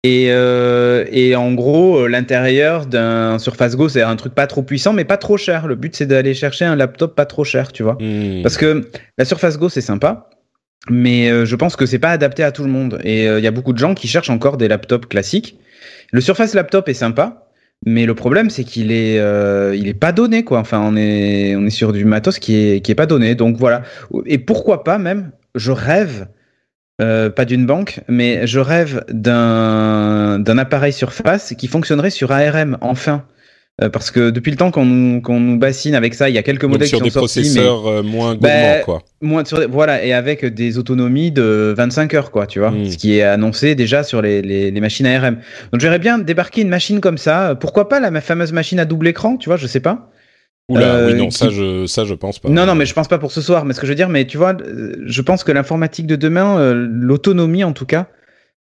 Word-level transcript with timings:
Et, 0.04 0.28
euh, 0.30 1.06
et, 1.12 1.36
en 1.36 1.54
gros, 1.54 2.08
l'intérieur 2.08 2.86
d'un 2.86 3.40
Surface 3.40 3.76
Go, 3.76 3.90
c'est 3.90 4.04
un 4.04 4.16
truc 4.16 4.34
pas 4.34 4.48
trop 4.48 4.62
puissant, 4.62 4.94
mais 4.94 5.06
pas 5.06 5.18
trop 5.18 5.38
cher. 5.38 5.68
Le 5.68 5.76
but, 5.76 5.96
c'est 5.96 6.06
d'aller 6.06 6.34
chercher 6.34 6.66
un 6.66 6.76
laptop 6.76 7.16
pas 7.16 7.26
trop 7.26 7.44
cher, 7.44 7.72
tu 7.72 7.84
vois. 7.84 7.98
Mmh. 8.00 8.44
Parce 8.44 8.58
que 8.58 8.88
la 9.18 9.26
Surface 9.26 9.58
Go, 9.58 9.70
c'est 9.70 9.82
sympa, 9.82 10.30
mais 10.90 11.30
euh, 11.30 11.46
je 11.46 11.56
pense 11.56 11.76
que 11.76 11.86
c'est 11.86 12.00
pas 12.00 12.12
adapté 12.12 12.44
à 12.44 12.52
tout 12.52 12.64
le 12.64 12.70
monde. 12.70 13.00
Et 13.04 13.24
il 13.24 13.28
euh, 13.28 13.40
y 13.40 13.48
a 13.48 13.52
beaucoup 13.52 13.74
de 13.74 13.78
gens 13.78 13.94
qui 13.94 14.08
cherchent 14.08 14.30
encore 14.30 14.58
des 14.58 14.68
laptops 14.68 15.08
classiques. 15.08 15.60
Le 16.12 16.22
Surface 16.22 16.54
Laptop 16.54 16.88
est 16.88 16.94
sympa, 16.94 17.48
mais 17.86 18.06
le 18.06 18.16
problème, 18.16 18.50
c'est 18.50 18.64
qu'il 18.64 18.92
est, 18.92 19.20
euh, 19.20 19.76
il 19.76 19.88
est 19.88 19.94
pas 19.94 20.12
donné, 20.12 20.44
quoi. 20.44 20.60
Enfin, 20.60 20.80
on 20.80 20.96
est, 20.96 21.56
on 21.56 21.66
est 21.66 21.72
sur 21.72 21.92
du 21.92 22.06
matos 22.06 22.40
qui 22.40 22.56
est, 22.56 22.82
qui 22.82 22.92
est 22.92 22.96
pas 22.96 23.06
donné. 23.06 23.36
Donc 23.36 23.58
voilà. 23.58 23.84
Et 24.26 24.38
pourquoi 24.38 24.84
pas 24.84 24.98
même, 24.98 25.32
je 25.56 25.72
rêve 25.72 26.28
euh, 27.00 27.30
pas 27.30 27.46
d'une 27.46 27.66
banque, 27.66 28.00
mais 28.08 28.48
je 28.48 28.60
rêve 28.60 29.04
d'un 29.10 30.40
d'un 30.40 30.58
appareil 30.58 30.92
surface 30.92 31.54
qui 31.58 31.68
fonctionnerait 31.68 32.10
sur 32.10 32.32
ARM 32.32 32.78
enfin. 32.82 33.24
Euh, 33.80 33.90
parce 33.90 34.10
que 34.10 34.32
depuis 34.32 34.50
le 34.50 34.58
temps 34.58 34.72
qu'on 34.72 34.86
nous, 34.86 35.22
qu'on 35.22 35.40
nous 35.40 35.60
bassine 35.60 35.94
avec 35.94 36.16
ça, 36.16 36.30
il 36.30 36.34
y 36.34 36.40
a 36.40 36.42
quelques 36.42 36.64
modèles 36.64 36.88
sur 36.88 36.98
qui 36.98 37.04
des 37.04 37.10
sont 37.12 37.20
sortis, 37.20 37.42
processeurs 37.42 37.84
mais, 37.84 37.90
euh, 37.92 38.02
moins 38.02 38.34
gourmands, 38.34 38.40
bah, 38.40 38.80
quoi. 38.84 39.04
Moins 39.22 39.46
sur, 39.46 39.70
voilà, 39.70 40.04
et 40.04 40.14
avec 40.14 40.44
des 40.44 40.80
autonomies 40.80 41.30
de 41.32 41.76
25 41.78 42.16
heures, 42.16 42.32
quoi, 42.32 42.48
tu 42.48 42.58
vois, 42.58 42.72
mmh. 42.72 42.86
ce 42.88 42.98
qui 42.98 43.20
est 43.20 43.22
annoncé 43.22 43.76
déjà 43.76 44.02
sur 44.02 44.24
les, 44.24 44.42
les, 44.42 44.72
les 44.72 44.82
machines 44.82 45.06
ARM. 45.06 45.38
Donc 45.72 45.80
j'aimerais 45.80 46.00
bien 46.00 46.18
débarquer 46.18 46.62
une 46.62 46.70
machine 46.70 47.00
comme 47.02 47.20
ça. 47.20 47.54
Pourquoi 47.60 47.88
pas 47.88 48.00
la 48.00 48.20
fameuse 48.20 48.52
machine 48.52 48.80
à 48.80 48.86
double 48.86 49.10
écran, 49.10 49.38
tu 49.38 49.48
vois, 49.48 49.58
je 49.58 49.68
sais 49.68 49.80
pas. 49.80 50.10
Oula, 50.70 50.96
euh, 50.96 51.12
oui, 51.12 51.18
non, 51.18 51.28
qui... 51.30 51.38
ça, 51.38 51.50
je, 51.50 51.86
ça, 51.86 52.04
je 52.04 52.14
pense 52.14 52.40
pas. 52.40 52.50
Non, 52.50 52.66
non, 52.66 52.76
mais 52.76 52.86
je 52.86 52.94
pense 52.94 53.08
pas 53.08 53.18
pour 53.18 53.32
ce 53.32 53.42
soir. 53.42 53.64
Mais 53.64 53.74
ce 53.74 53.80
que 53.80 53.88
je 53.88 53.92
veux 53.92 53.96
dire, 53.96 54.10
mais 54.10 54.26
tu 54.26 54.38
vois, 54.38 54.56
je 55.06 55.22
pense 55.22 55.44
que 55.44 55.52
l'informatique 55.52 56.08
de 56.08 56.16
demain, 56.16 56.60
euh, 56.60 56.74
l'autonomie 56.74 57.64
en 57.64 57.72
tout 57.72 57.86
cas, 57.86 58.08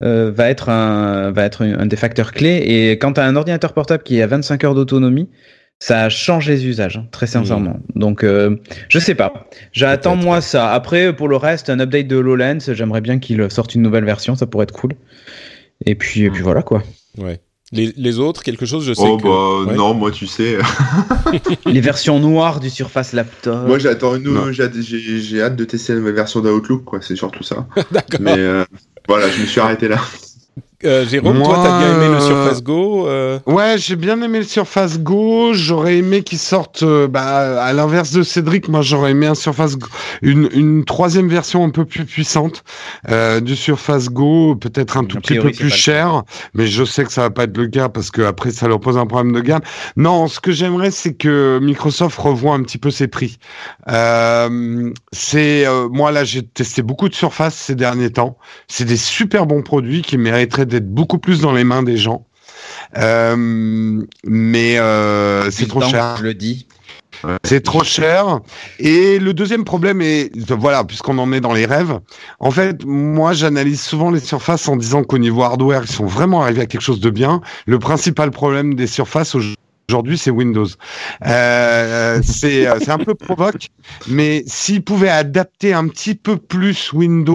euh, 0.04 0.30
va 0.30 0.48
être 0.48 0.68
un, 0.68 1.32
va 1.32 1.44
être 1.44 1.64
un 1.64 1.86
des 1.86 1.96
facteurs 1.96 2.32
clés. 2.32 2.62
Et 2.66 2.92
quand 2.98 3.14
tu 3.14 3.20
as 3.20 3.24
un 3.24 3.34
ordinateur 3.34 3.72
portable 3.72 4.04
qui 4.04 4.22
a 4.22 4.28
25 4.28 4.62
heures 4.62 4.74
d'autonomie, 4.74 5.28
ça 5.80 6.08
change 6.08 6.48
les 6.48 6.66
usages, 6.66 6.98
hein, 6.98 7.06
très 7.10 7.26
sincèrement. 7.26 7.80
Mmh. 7.94 7.98
Donc, 7.98 8.22
euh, 8.24 8.56
je 8.88 8.98
sais 8.98 9.14
pas. 9.14 9.48
J'attends 9.72 10.16
moi 10.16 10.40
ça. 10.40 10.72
Après, 10.72 11.12
pour 11.14 11.28
le 11.28 11.36
reste, 11.36 11.68
un 11.70 11.80
update 11.80 12.06
de 12.06 12.16
HoloLens, 12.16 12.72
j'aimerais 12.72 13.00
bien 13.00 13.18
qu'il 13.18 13.50
sorte 13.50 13.74
une 13.74 13.82
nouvelle 13.82 14.04
version, 14.04 14.36
ça 14.36 14.46
pourrait 14.46 14.64
être 14.64 14.72
cool. 14.72 14.92
Et 15.84 15.94
puis, 15.94 16.22
et 16.22 16.30
puis 16.30 16.42
voilà 16.42 16.62
quoi. 16.62 16.82
Ouais. 17.16 17.40
Les, 17.70 17.92
les, 17.96 18.18
autres, 18.18 18.42
quelque 18.42 18.64
chose, 18.64 18.84
je 18.84 18.94
sais 18.94 19.02
oh, 19.04 19.18
que... 19.18 19.24
bah, 19.24 19.70
ouais. 19.70 19.76
non, 19.76 19.92
moi, 19.92 20.10
tu 20.10 20.26
sais. 20.26 20.56
les 21.66 21.80
versions 21.82 22.18
noires 22.18 22.60
du 22.60 22.70
Surface 22.70 23.12
Laptop. 23.12 23.66
Moi, 23.66 23.78
j'attends 23.78 24.16
une... 24.16 24.52
j'ai 24.52 25.42
hâte 25.42 25.56
de 25.56 25.64
tester 25.64 25.92
la 25.92 25.98
nouvelle 25.98 26.14
version 26.14 26.40
d'Outlook, 26.40 26.84
quoi. 26.84 27.00
C'est 27.02 27.16
surtout 27.16 27.42
ça. 27.42 27.66
D'accord. 27.90 28.20
Mais 28.20 28.38
euh, 28.38 28.64
voilà, 29.06 29.28
je 29.28 29.40
me 29.42 29.46
suis 29.46 29.60
arrêté 29.60 29.88
là. 29.88 30.00
Euh, 30.84 31.04
Jérôme, 31.04 31.38
Moi, 31.38 31.48
toi, 31.48 31.60
t'as 31.64 31.78
bien 31.80 31.96
aimé 31.96 32.14
le 32.14 32.20
Surface 32.20 32.62
Go 32.62 33.08
euh... 33.08 33.40
Ouais, 33.46 33.78
j'ai 33.78 33.96
bien 33.96 34.22
aimé 34.22 34.38
le 34.38 34.44
Surface 34.44 35.00
Go. 35.00 35.52
J'aurais 35.52 35.96
aimé 35.96 36.22
qu'il 36.22 36.38
sorte, 36.38 36.84
euh, 36.84 37.08
bah, 37.08 37.60
à 37.60 37.72
l'inverse 37.72 38.12
de 38.12 38.22
Cédric, 38.22 38.68
moi, 38.68 38.82
j'aurais 38.82 39.10
aimé 39.10 39.26
un 39.26 39.34
Surface 39.34 39.76
Go, 39.76 39.88
une, 40.22 40.48
une 40.52 40.84
troisième 40.84 41.28
version 41.28 41.64
un 41.64 41.70
peu 41.70 41.84
plus 41.84 42.04
puissante 42.04 42.62
euh, 43.08 43.40
du 43.40 43.56
Surface 43.56 44.08
Go, 44.08 44.54
peut-être 44.54 44.96
un 44.96 45.04
tout 45.04 45.18
petit 45.18 45.40
peu 45.40 45.50
plus 45.50 45.70
cher, 45.70 46.22
mais 46.54 46.68
je 46.68 46.84
sais 46.84 47.04
que 47.04 47.12
ça 47.12 47.22
va 47.22 47.30
pas 47.30 47.44
être 47.44 47.56
le 47.56 47.66
cas 47.66 47.88
parce 47.88 48.12
que 48.12 48.22
après, 48.22 48.52
ça 48.52 48.68
leur 48.68 48.78
pose 48.78 48.98
un 48.98 49.06
problème 49.06 49.34
de 49.34 49.40
gamme. 49.40 49.62
Non, 49.96 50.28
ce 50.28 50.38
que 50.38 50.52
j'aimerais, 50.52 50.92
c'est 50.92 51.14
que 51.14 51.58
Microsoft 51.60 52.16
revoie 52.16 52.54
un 52.54 52.62
petit 52.62 52.78
peu 52.78 52.92
ses 52.92 53.08
prix. 53.08 53.38
Euh, 53.90 54.92
c'est, 55.10 55.66
moi 55.90 56.12
là, 56.12 56.22
j'ai 56.22 56.44
testé 56.44 56.82
beaucoup 56.82 57.08
de 57.08 57.14
Surface 57.14 57.56
ces 57.56 57.74
derniers 57.74 58.10
temps. 58.10 58.38
C'est 58.68 58.84
des 58.84 58.96
super 58.96 59.44
bons 59.44 59.62
produits 59.62 60.02
qui 60.02 60.18
mériteraient 60.18 60.67
d'être 60.68 60.88
beaucoup 60.88 61.18
plus 61.18 61.40
dans 61.40 61.52
les 61.52 61.64
mains 61.64 61.82
des 61.82 61.96
gens. 61.96 62.26
Euh, 62.96 64.02
mais 64.24 64.78
euh, 64.78 65.50
c'est 65.50 65.66
trop 65.66 65.82
cher. 65.82 66.16
Je 66.18 66.22
le 66.22 66.34
dis. 66.34 66.66
C'est 67.42 67.62
trop 67.62 67.82
cher. 67.82 68.40
Et 68.78 69.18
le 69.18 69.34
deuxième 69.34 69.64
problème 69.64 70.00
est, 70.00 70.30
voilà, 70.52 70.84
puisqu'on 70.84 71.18
en 71.18 71.32
est 71.32 71.40
dans 71.40 71.52
les 71.52 71.66
rêves, 71.66 71.98
en 72.38 72.50
fait, 72.50 72.84
moi, 72.84 73.32
j'analyse 73.32 73.82
souvent 73.82 74.10
les 74.10 74.20
surfaces 74.20 74.68
en 74.68 74.76
disant 74.76 75.02
qu'au 75.02 75.18
niveau 75.18 75.42
hardware, 75.42 75.82
ils 75.84 75.90
sont 75.90 76.06
vraiment 76.06 76.42
arrivés 76.42 76.62
à 76.62 76.66
quelque 76.66 76.82
chose 76.82 77.00
de 77.00 77.10
bien. 77.10 77.40
Le 77.66 77.78
principal 77.78 78.30
problème 78.30 78.74
des 78.74 78.86
surfaces 78.86 79.34
aujourd'hui, 79.88 80.16
c'est 80.16 80.30
Windows. 80.30 80.66
Euh, 81.26 82.20
c'est 82.22 82.68
c'est 82.80 82.90
un 82.90 82.98
peu 82.98 83.14
provoque, 83.14 83.68
mais 84.06 84.44
s'ils 84.46 84.84
pouvaient 84.84 85.08
adapter 85.08 85.72
un 85.72 85.88
petit 85.88 86.14
peu 86.14 86.36
plus 86.36 86.92
Windows. 86.92 87.34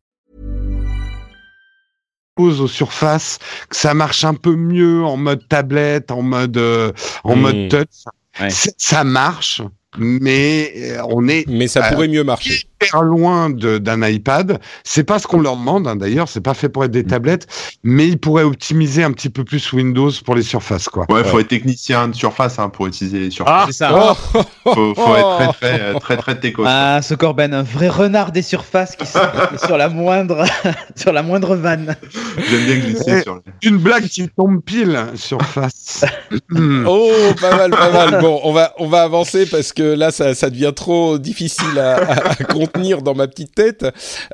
Aux 2.49 2.67
surfaces, 2.67 3.37
que 3.69 3.75
ça 3.75 3.93
marche 3.93 4.23
un 4.23 4.33
peu 4.33 4.55
mieux 4.55 5.03
en 5.03 5.17
mode 5.17 5.47
tablette, 5.47 6.11
en 6.11 6.21
mode, 6.21 6.57
euh, 6.57 6.91
en 7.23 7.35
Mm. 7.35 7.39
mode 7.41 7.67
touch. 7.69 8.05
Ouais. 8.39 8.49
Ça 8.77 9.03
marche, 9.03 9.61
mais 9.97 10.71
euh, 10.77 11.01
on 11.09 11.27
est 11.27 11.45
Mais 11.47 11.67
ça 11.67 11.85
Euh, 11.85 11.91
pourrait 11.91 12.07
mieux 12.07 12.23
marcher. 12.23 12.63
Hyper 12.87 13.01
loin 13.03 13.49
d'un 13.49 14.07
iPad. 14.07 14.59
C'est 14.83 15.03
pas 15.03 15.19
ce 15.19 15.27
qu'on 15.27 15.39
leur 15.41 15.55
demande, 15.57 15.87
hein, 15.87 15.95
d'ailleurs. 15.95 16.27
C'est 16.27 16.41
pas 16.41 16.53
fait 16.53 16.69
pour 16.69 16.81
Mm. 16.81 16.85
être 16.85 16.91
des 16.91 17.03
tablettes, 17.03 17.47
mais 17.83 18.07
ils 18.07 18.17
pourraient 18.19 18.43
optimiser 18.43 19.03
un 19.03 19.11
petit 19.11 19.29
peu 19.29 19.43
plus 19.43 19.71
Windows 19.73 20.09
pour 20.25 20.35
les 20.35 20.41
surfaces, 20.41 20.89
quoi. 20.89 21.05
Ouais, 21.09 21.23
faut 21.23 21.39
être 21.39 21.47
technicien 21.47 22.07
de 22.07 22.15
surface 22.15 22.57
hein, 22.59 22.69
pour 22.69 22.87
utiliser 22.87 23.19
les 23.19 23.27
Ah, 23.27 23.31
surfaces. 23.31 23.65
C'est 23.67 23.73
ça. 23.73 24.15
faut, 24.63 24.95
faut 24.95 25.15
être 25.15 25.37
très 25.37 25.53
très 25.53 25.81
euh, 25.81 25.93
très 25.99 26.17
très 26.17 26.39
techos. 26.39 26.63
Ah, 26.65 27.01
ce 27.01 27.13
Corben, 27.13 27.53
un 27.53 27.63
vrai 27.63 27.89
renard 27.89 28.31
des 28.31 28.41
surfaces 28.41 28.95
qui 28.95 29.05
sur 29.05 29.77
la 29.77 29.89
moindre, 29.89 30.43
sur 30.95 31.11
la 31.13 31.23
moindre 31.23 31.55
vanne. 31.55 31.95
J'aime 32.49 32.65
bien 32.65 32.75
glisser 32.77 33.11
Ouais. 33.13 33.21
sur. 33.23 33.39
Une 33.63 33.77
blague 33.77 34.07
qui 34.07 34.27
tombe 34.29 34.61
pile 34.63 34.99
surface. 35.15 36.05
Hmm. 36.49 36.85
Oh, 36.87 37.11
pas 37.39 37.55
mal, 37.57 37.71
pas 37.71 37.91
mal. 37.91 38.21
Bon, 38.21 38.39
on 38.43 38.53
va, 38.53 38.73
on 38.77 38.87
va 38.87 39.01
avancer 39.03 39.45
parce 39.45 39.73
que 39.73 39.83
là, 39.83 40.11
ça, 40.11 40.33
ça 40.33 40.49
devient 40.49 40.71
trop 40.75 41.17
difficile 41.17 41.77
à, 41.77 41.95
à- 41.97 42.29
à 42.31 42.35
contenir 42.71 43.01
dans 43.01 43.15
ma 43.15 43.27
petite 43.27 43.53
tête. 43.55 43.85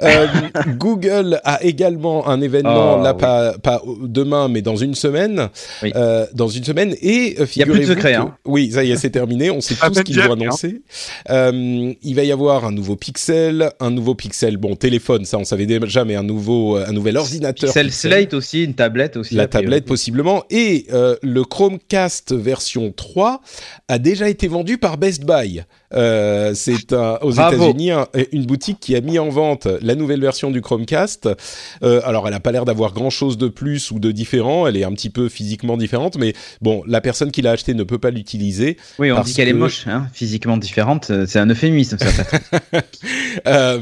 Euh, 0.01 0.27
Google 0.77 1.39
a 1.43 1.63
également 1.63 2.27
un 2.27 2.41
événement, 2.41 2.97
Oh, 2.99 3.03
là, 3.03 3.13
oui. 3.13 3.19
pas, 3.21 3.53
pas 3.57 3.81
demain, 4.01 4.47
mais 4.47 4.61
dans 4.61 4.75
une 4.75 4.95
semaine. 4.95 5.49
Oui. 5.83 5.91
Euh, 5.95 6.25
dans 6.33 6.47
une 6.47 6.63
semaine. 6.63 6.95
Et 7.01 7.35
euh, 7.39 7.45
Il 7.55 7.59
y 7.59 7.63
a 7.63 7.65
plus 7.65 7.73
de 7.73 7.79
figurez-vous 7.79 7.93
secret, 7.93 8.13
que- 8.13 8.17
hein. 8.17 8.35
Oui, 8.45 8.71
ça 8.71 8.83
y 8.83 8.91
est, 8.91 8.97
c'est 8.97 9.09
terminé. 9.09 9.49
On 9.51 9.61
sait 9.61 9.75
tout 9.81 9.93
ce 9.93 10.01
qu'ils 10.01 10.19
vont 10.19 10.31
hein. 10.33 10.39
annoncer. 10.41 10.81
Euh, 11.29 11.93
il 12.01 12.15
va 12.15 12.23
y 12.23 12.31
avoir 12.31 12.65
un 12.65 12.71
nouveau 12.71 12.95
Pixel, 12.95 13.71
un 13.79 13.89
nouveau 13.91 14.15
Pixel, 14.15 14.57
bon, 14.57 14.75
téléphone, 14.75 15.25
ça 15.25 15.37
on 15.37 15.43
savait 15.45 15.65
déjà, 15.65 16.05
mais 16.05 16.15
un 16.15 16.23
nouveau, 16.23 16.75
un 16.77 16.91
nouvel 16.91 17.17
ordinateur. 17.17 17.67
Pixel 17.69 17.87
Pixel. 17.87 18.11
Slate 18.11 18.33
aussi, 18.33 18.63
une 18.63 18.73
tablette 18.73 19.17
aussi. 19.17 19.35
La 19.35 19.43
a 19.43 19.47
priori. 19.47 19.65
tablette 19.65 19.85
possiblement. 19.85 20.43
Et 20.49 20.85
euh, 20.93 21.15
le 21.21 21.43
Chromecast 21.43 22.33
version 22.33 22.91
3 22.95 23.41
a 23.87 23.99
déjà 23.99 24.29
été 24.29 24.47
vendu 24.47 24.77
par 24.77 24.97
Best 24.97 25.23
Buy. 25.25 25.63
Euh, 25.93 26.53
c'est 26.53 26.91
un- 26.93 27.17
aux. 27.21 27.31
États-Unis 27.31 27.91
un- 27.91 28.07
une 28.33 28.45
boutique 28.45 28.79
qui 28.79 28.95
a 28.95 29.01
mis 29.01 29.19
en 29.19 29.29
vente 29.29 29.67
la 29.81 29.95
nouvelle 29.95 30.19
version 30.21 30.51
du 30.51 30.61
Chromecast. 30.61 31.29
Euh, 31.83 32.01
alors, 32.03 32.27
elle 32.27 32.33
n'a 32.33 32.39
pas 32.39 32.51
l'air 32.51 32.65
d'avoir 32.65 32.93
grand-chose 32.93 33.37
de 33.37 33.47
plus 33.47 33.91
ou 33.91 33.99
de 33.99 34.11
différent. 34.11 34.67
Elle 34.67 34.75
est 34.77 34.83
un 34.83 34.91
petit 34.91 35.09
peu 35.09 35.29
physiquement 35.29 35.77
différente, 35.77 36.17
mais 36.17 36.33
bon, 36.61 36.83
la 36.87 36.99
personne 37.01 37.31
qui 37.31 37.41
l'a 37.41 37.51
acheté 37.51 37.73
ne 37.73 37.83
peut 37.83 37.99
pas 37.99 38.11
l'utiliser. 38.11 38.77
Oui, 38.99 39.11
on 39.11 39.15
Parce 39.15 39.27
dit 39.29 39.33
qu'elle 39.35 39.47
est 39.47 39.53
moche, 39.53 39.87
hein, 39.87 40.07
physiquement 40.13 40.57
différente. 40.57 41.09
euh, 41.09 41.25
C'est 41.27 41.39
un 41.39 41.47
euphémisme, 41.49 41.97
ça. 41.99 42.07
Euh, 43.45 43.79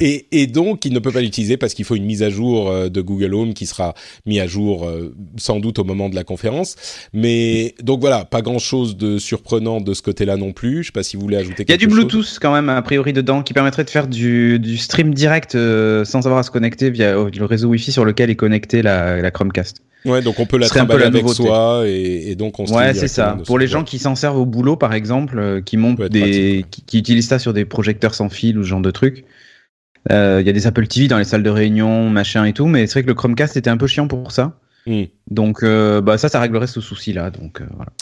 et, 0.00 0.26
et 0.30 0.46
donc, 0.46 0.84
il 0.84 0.92
ne 0.92 0.98
peut 0.98 1.10
pas 1.10 1.20
l'utiliser 1.22 1.56
parce 1.56 1.74
qu'il 1.74 1.84
faut 1.84 1.96
une 1.96 2.04
mise 2.04 2.22
à 2.22 2.28
jour 2.30 2.70
de 2.90 3.00
Google 3.00 3.34
Home 3.34 3.54
qui 3.54 3.66
sera 3.66 3.94
mise 4.26 4.40
à 4.40 4.46
jour 4.46 4.88
sans 5.36 5.58
doute 5.58 5.78
au 5.78 5.84
moment 5.84 6.08
de 6.08 6.14
la 6.14 6.22
conférence. 6.24 6.76
Mais 7.12 7.74
donc 7.82 8.00
voilà, 8.00 8.24
pas 8.24 8.42
grand-chose 8.42 8.96
de 8.96 9.18
surprenant 9.18 9.80
de 9.80 9.94
ce 9.94 10.02
côté-là 10.02 10.36
non 10.36 10.52
plus. 10.52 10.82
Je 10.82 10.88
sais 10.88 10.92
pas 10.92 11.02
si 11.02 11.16
vous 11.16 11.23
voulez 11.24 11.36
ajouter 11.36 11.64
Il 11.66 11.70
y 11.70 11.74
a 11.74 11.76
du 11.76 11.86
chose. 11.86 11.94
Bluetooth 11.94 12.38
quand 12.40 12.52
même, 12.52 12.68
a 12.68 12.80
priori, 12.82 13.12
dedans, 13.12 13.42
qui 13.42 13.52
permettrait 13.52 13.84
de 13.84 13.90
faire 13.90 14.06
du, 14.06 14.58
du 14.58 14.76
stream 14.76 15.12
direct 15.12 15.54
euh, 15.54 16.04
sans 16.04 16.26
avoir 16.26 16.38
à 16.38 16.42
se 16.42 16.50
connecter 16.50 16.90
via 16.90 17.16
euh, 17.16 17.30
le 17.36 17.44
réseau 17.44 17.68
Wi-Fi 17.68 17.92
sur 17.92 18.04
lequel 18.04 18.30
est 18.30 18.36
connectée 18.36 18.82
la, 18.82 19.20
la 19.20 19.30
Chromecast. 19.30 19.82
Ouais, 20.04 20.20
donc 20.20 20.38
on 20.38 20.44
peut 20.44 20.58
la 20.58 20.68
trimballer 20.68 21.00
la 21.00 21.06
avec 21.06 21.22
nouveauté. 21.22 21.44
soi 21.44 21.84
et, 21.86 22.30
et 22.30 22.36
donc 22.36 22.60
on 22.60 22.66
stream 22.66 22.78
Ouais, 22.78 22.94
c'est 22.94 23.08
ça. 23.08 23.38
Pour 23.46 23.58
les 23.58 23.66
gens 23.66 23.84
qui 23.84 23.98
s'en 23.98 24.14
servent 24.14 24.38
au 24.38 24.44
boulot, 24.46 24.76
par 24.76 24.92
exemple, 24.92 25.38
euh, 25.38 25.60
qui 25.62 25.78
montent 25.78 26.02
des, 26.02 26.20
pratique, 26.20 26.70
qui, 26.70 26.82
qui 26.82 26.98
utilisent 26.98 27.28
ça 27.28 27.38
sur 27.38 27.54
des 27.54 27.64
projecteurs 27.64 28.14
sans 28.14 28.28
fil 28.28 28.58
ou 28.58 28.62
ce 28.62 28.68
genre 28.68 28.82
de 28.82 28.90
trucs. 28.90 29.24
Euh, 30.12 30.38
Il 30.40 30.46
y 30.46 30.50
a 30.50 30.52
des 30.52 30.66
Apple 30.66 30.86
TV 30.86 31.08
dans 31.08 31.18
les 31.18 31.24
salles 31.24 31.42
de 31.42 31.50
réunion, 31.50 32.10
machin 32.10 32.44
et 32.44 32.52
tout, 32.52 32.66
mais 32.66 32.86
c'est 32.86 32.94
vrai 32.94 33.02
que 33.04 33.08
le 33.08 33.14
Chromecast 33.14 33.56
était 33.56 33.70
un 33.70 33.76
peu 33.76 33.86
chiant 33.86 34.06
pour 34.06 34.32
ça. 34.32 34.58
Hmm. 34.86 35.04
Donc, 35.30 35.62
euh, 35.62 36.00
bah 36.02 36.18
ça, 36.18 36.28
ça 36.28 36.40
réglerait 36.40 36.66
ce 36.66 36.80
souci-là. 36.80 37.30
Donc, 37.30 37.60
euh, 37.60 37.64
voilà. 37.74 37.92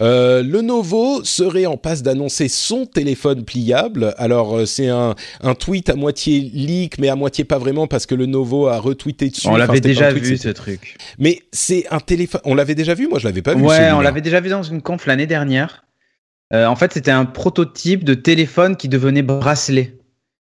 Euh, 0.00 0.42
Lenovo 0.42 1.22
serait 1.22 1.66
en 1.66 1.76
passe 1.76 2.02
d'annoncer 2.02 2.48
son 2.48 2.84
téléphone 2.86 3.44
pliable. 3.44 4.14
Alors 4.18 4.56
euh, 4.56 4.66
c'est 4.66 4.88
un, 4.88 5.14
un 5.40 5.54
tweet 5.54 5.88
à 5.88 5.94
moitié 5.94 6.40
leak, 6.40 6.98
mais 6.98 7.08
à 7.08 7.14
moitié 7.14 7.44
pas 7.44 7.58
vraiment 7.58 7.86
parce 7.86 8.06
que 8.06 8.14
Lenovo 8.14 8.66
a 8.66 8.78
retweeté 8.78 9.30
dessus. 9.30 9.46
On 9.46 9.56
l'avait 9.56 9.80
déjà 9.80 10.10
tweet, 10.10 10.24
vu 10.24 10.36
ce 10.36 10.48
truc. 10.48 10.96
Mais 11.18 11.40
c'est 11.52 11.86
un 11.90 12.00
téléphone. 12.00 12.40
On 12.44 12.54
l'avait 12.54 12.74
déjà 12.74 12.94
vu. 12.94 13.06
Moi, 13.08 13.18
je 13.20 13.24
l'avais 13.24 13.42
pas 13.42 13.54
vu. 13.54 13.62
Ouais, 13.62 13.92
on 13.92 14.00
l'avait 14.00 14.20
déjà 14.20 14.40
vu 14.40 14.48
dans 14.48 14.64
une 14.64 14.82
conf 14.82 15.06
l'année 15.06 15.26
dernière. 15.26 15.84
Euh, 16.52 16.66
en 16.66 16.76
fait, 16.76 16.92
c'était 16.92 17.10
un 17.10 17.24
prototype 17.24 18.04
de 18.04 18.14
téléphone 18.14 18.76
qui 18.76 18.88
devenait 18.88 19.22
bracelet. 19.22 19.96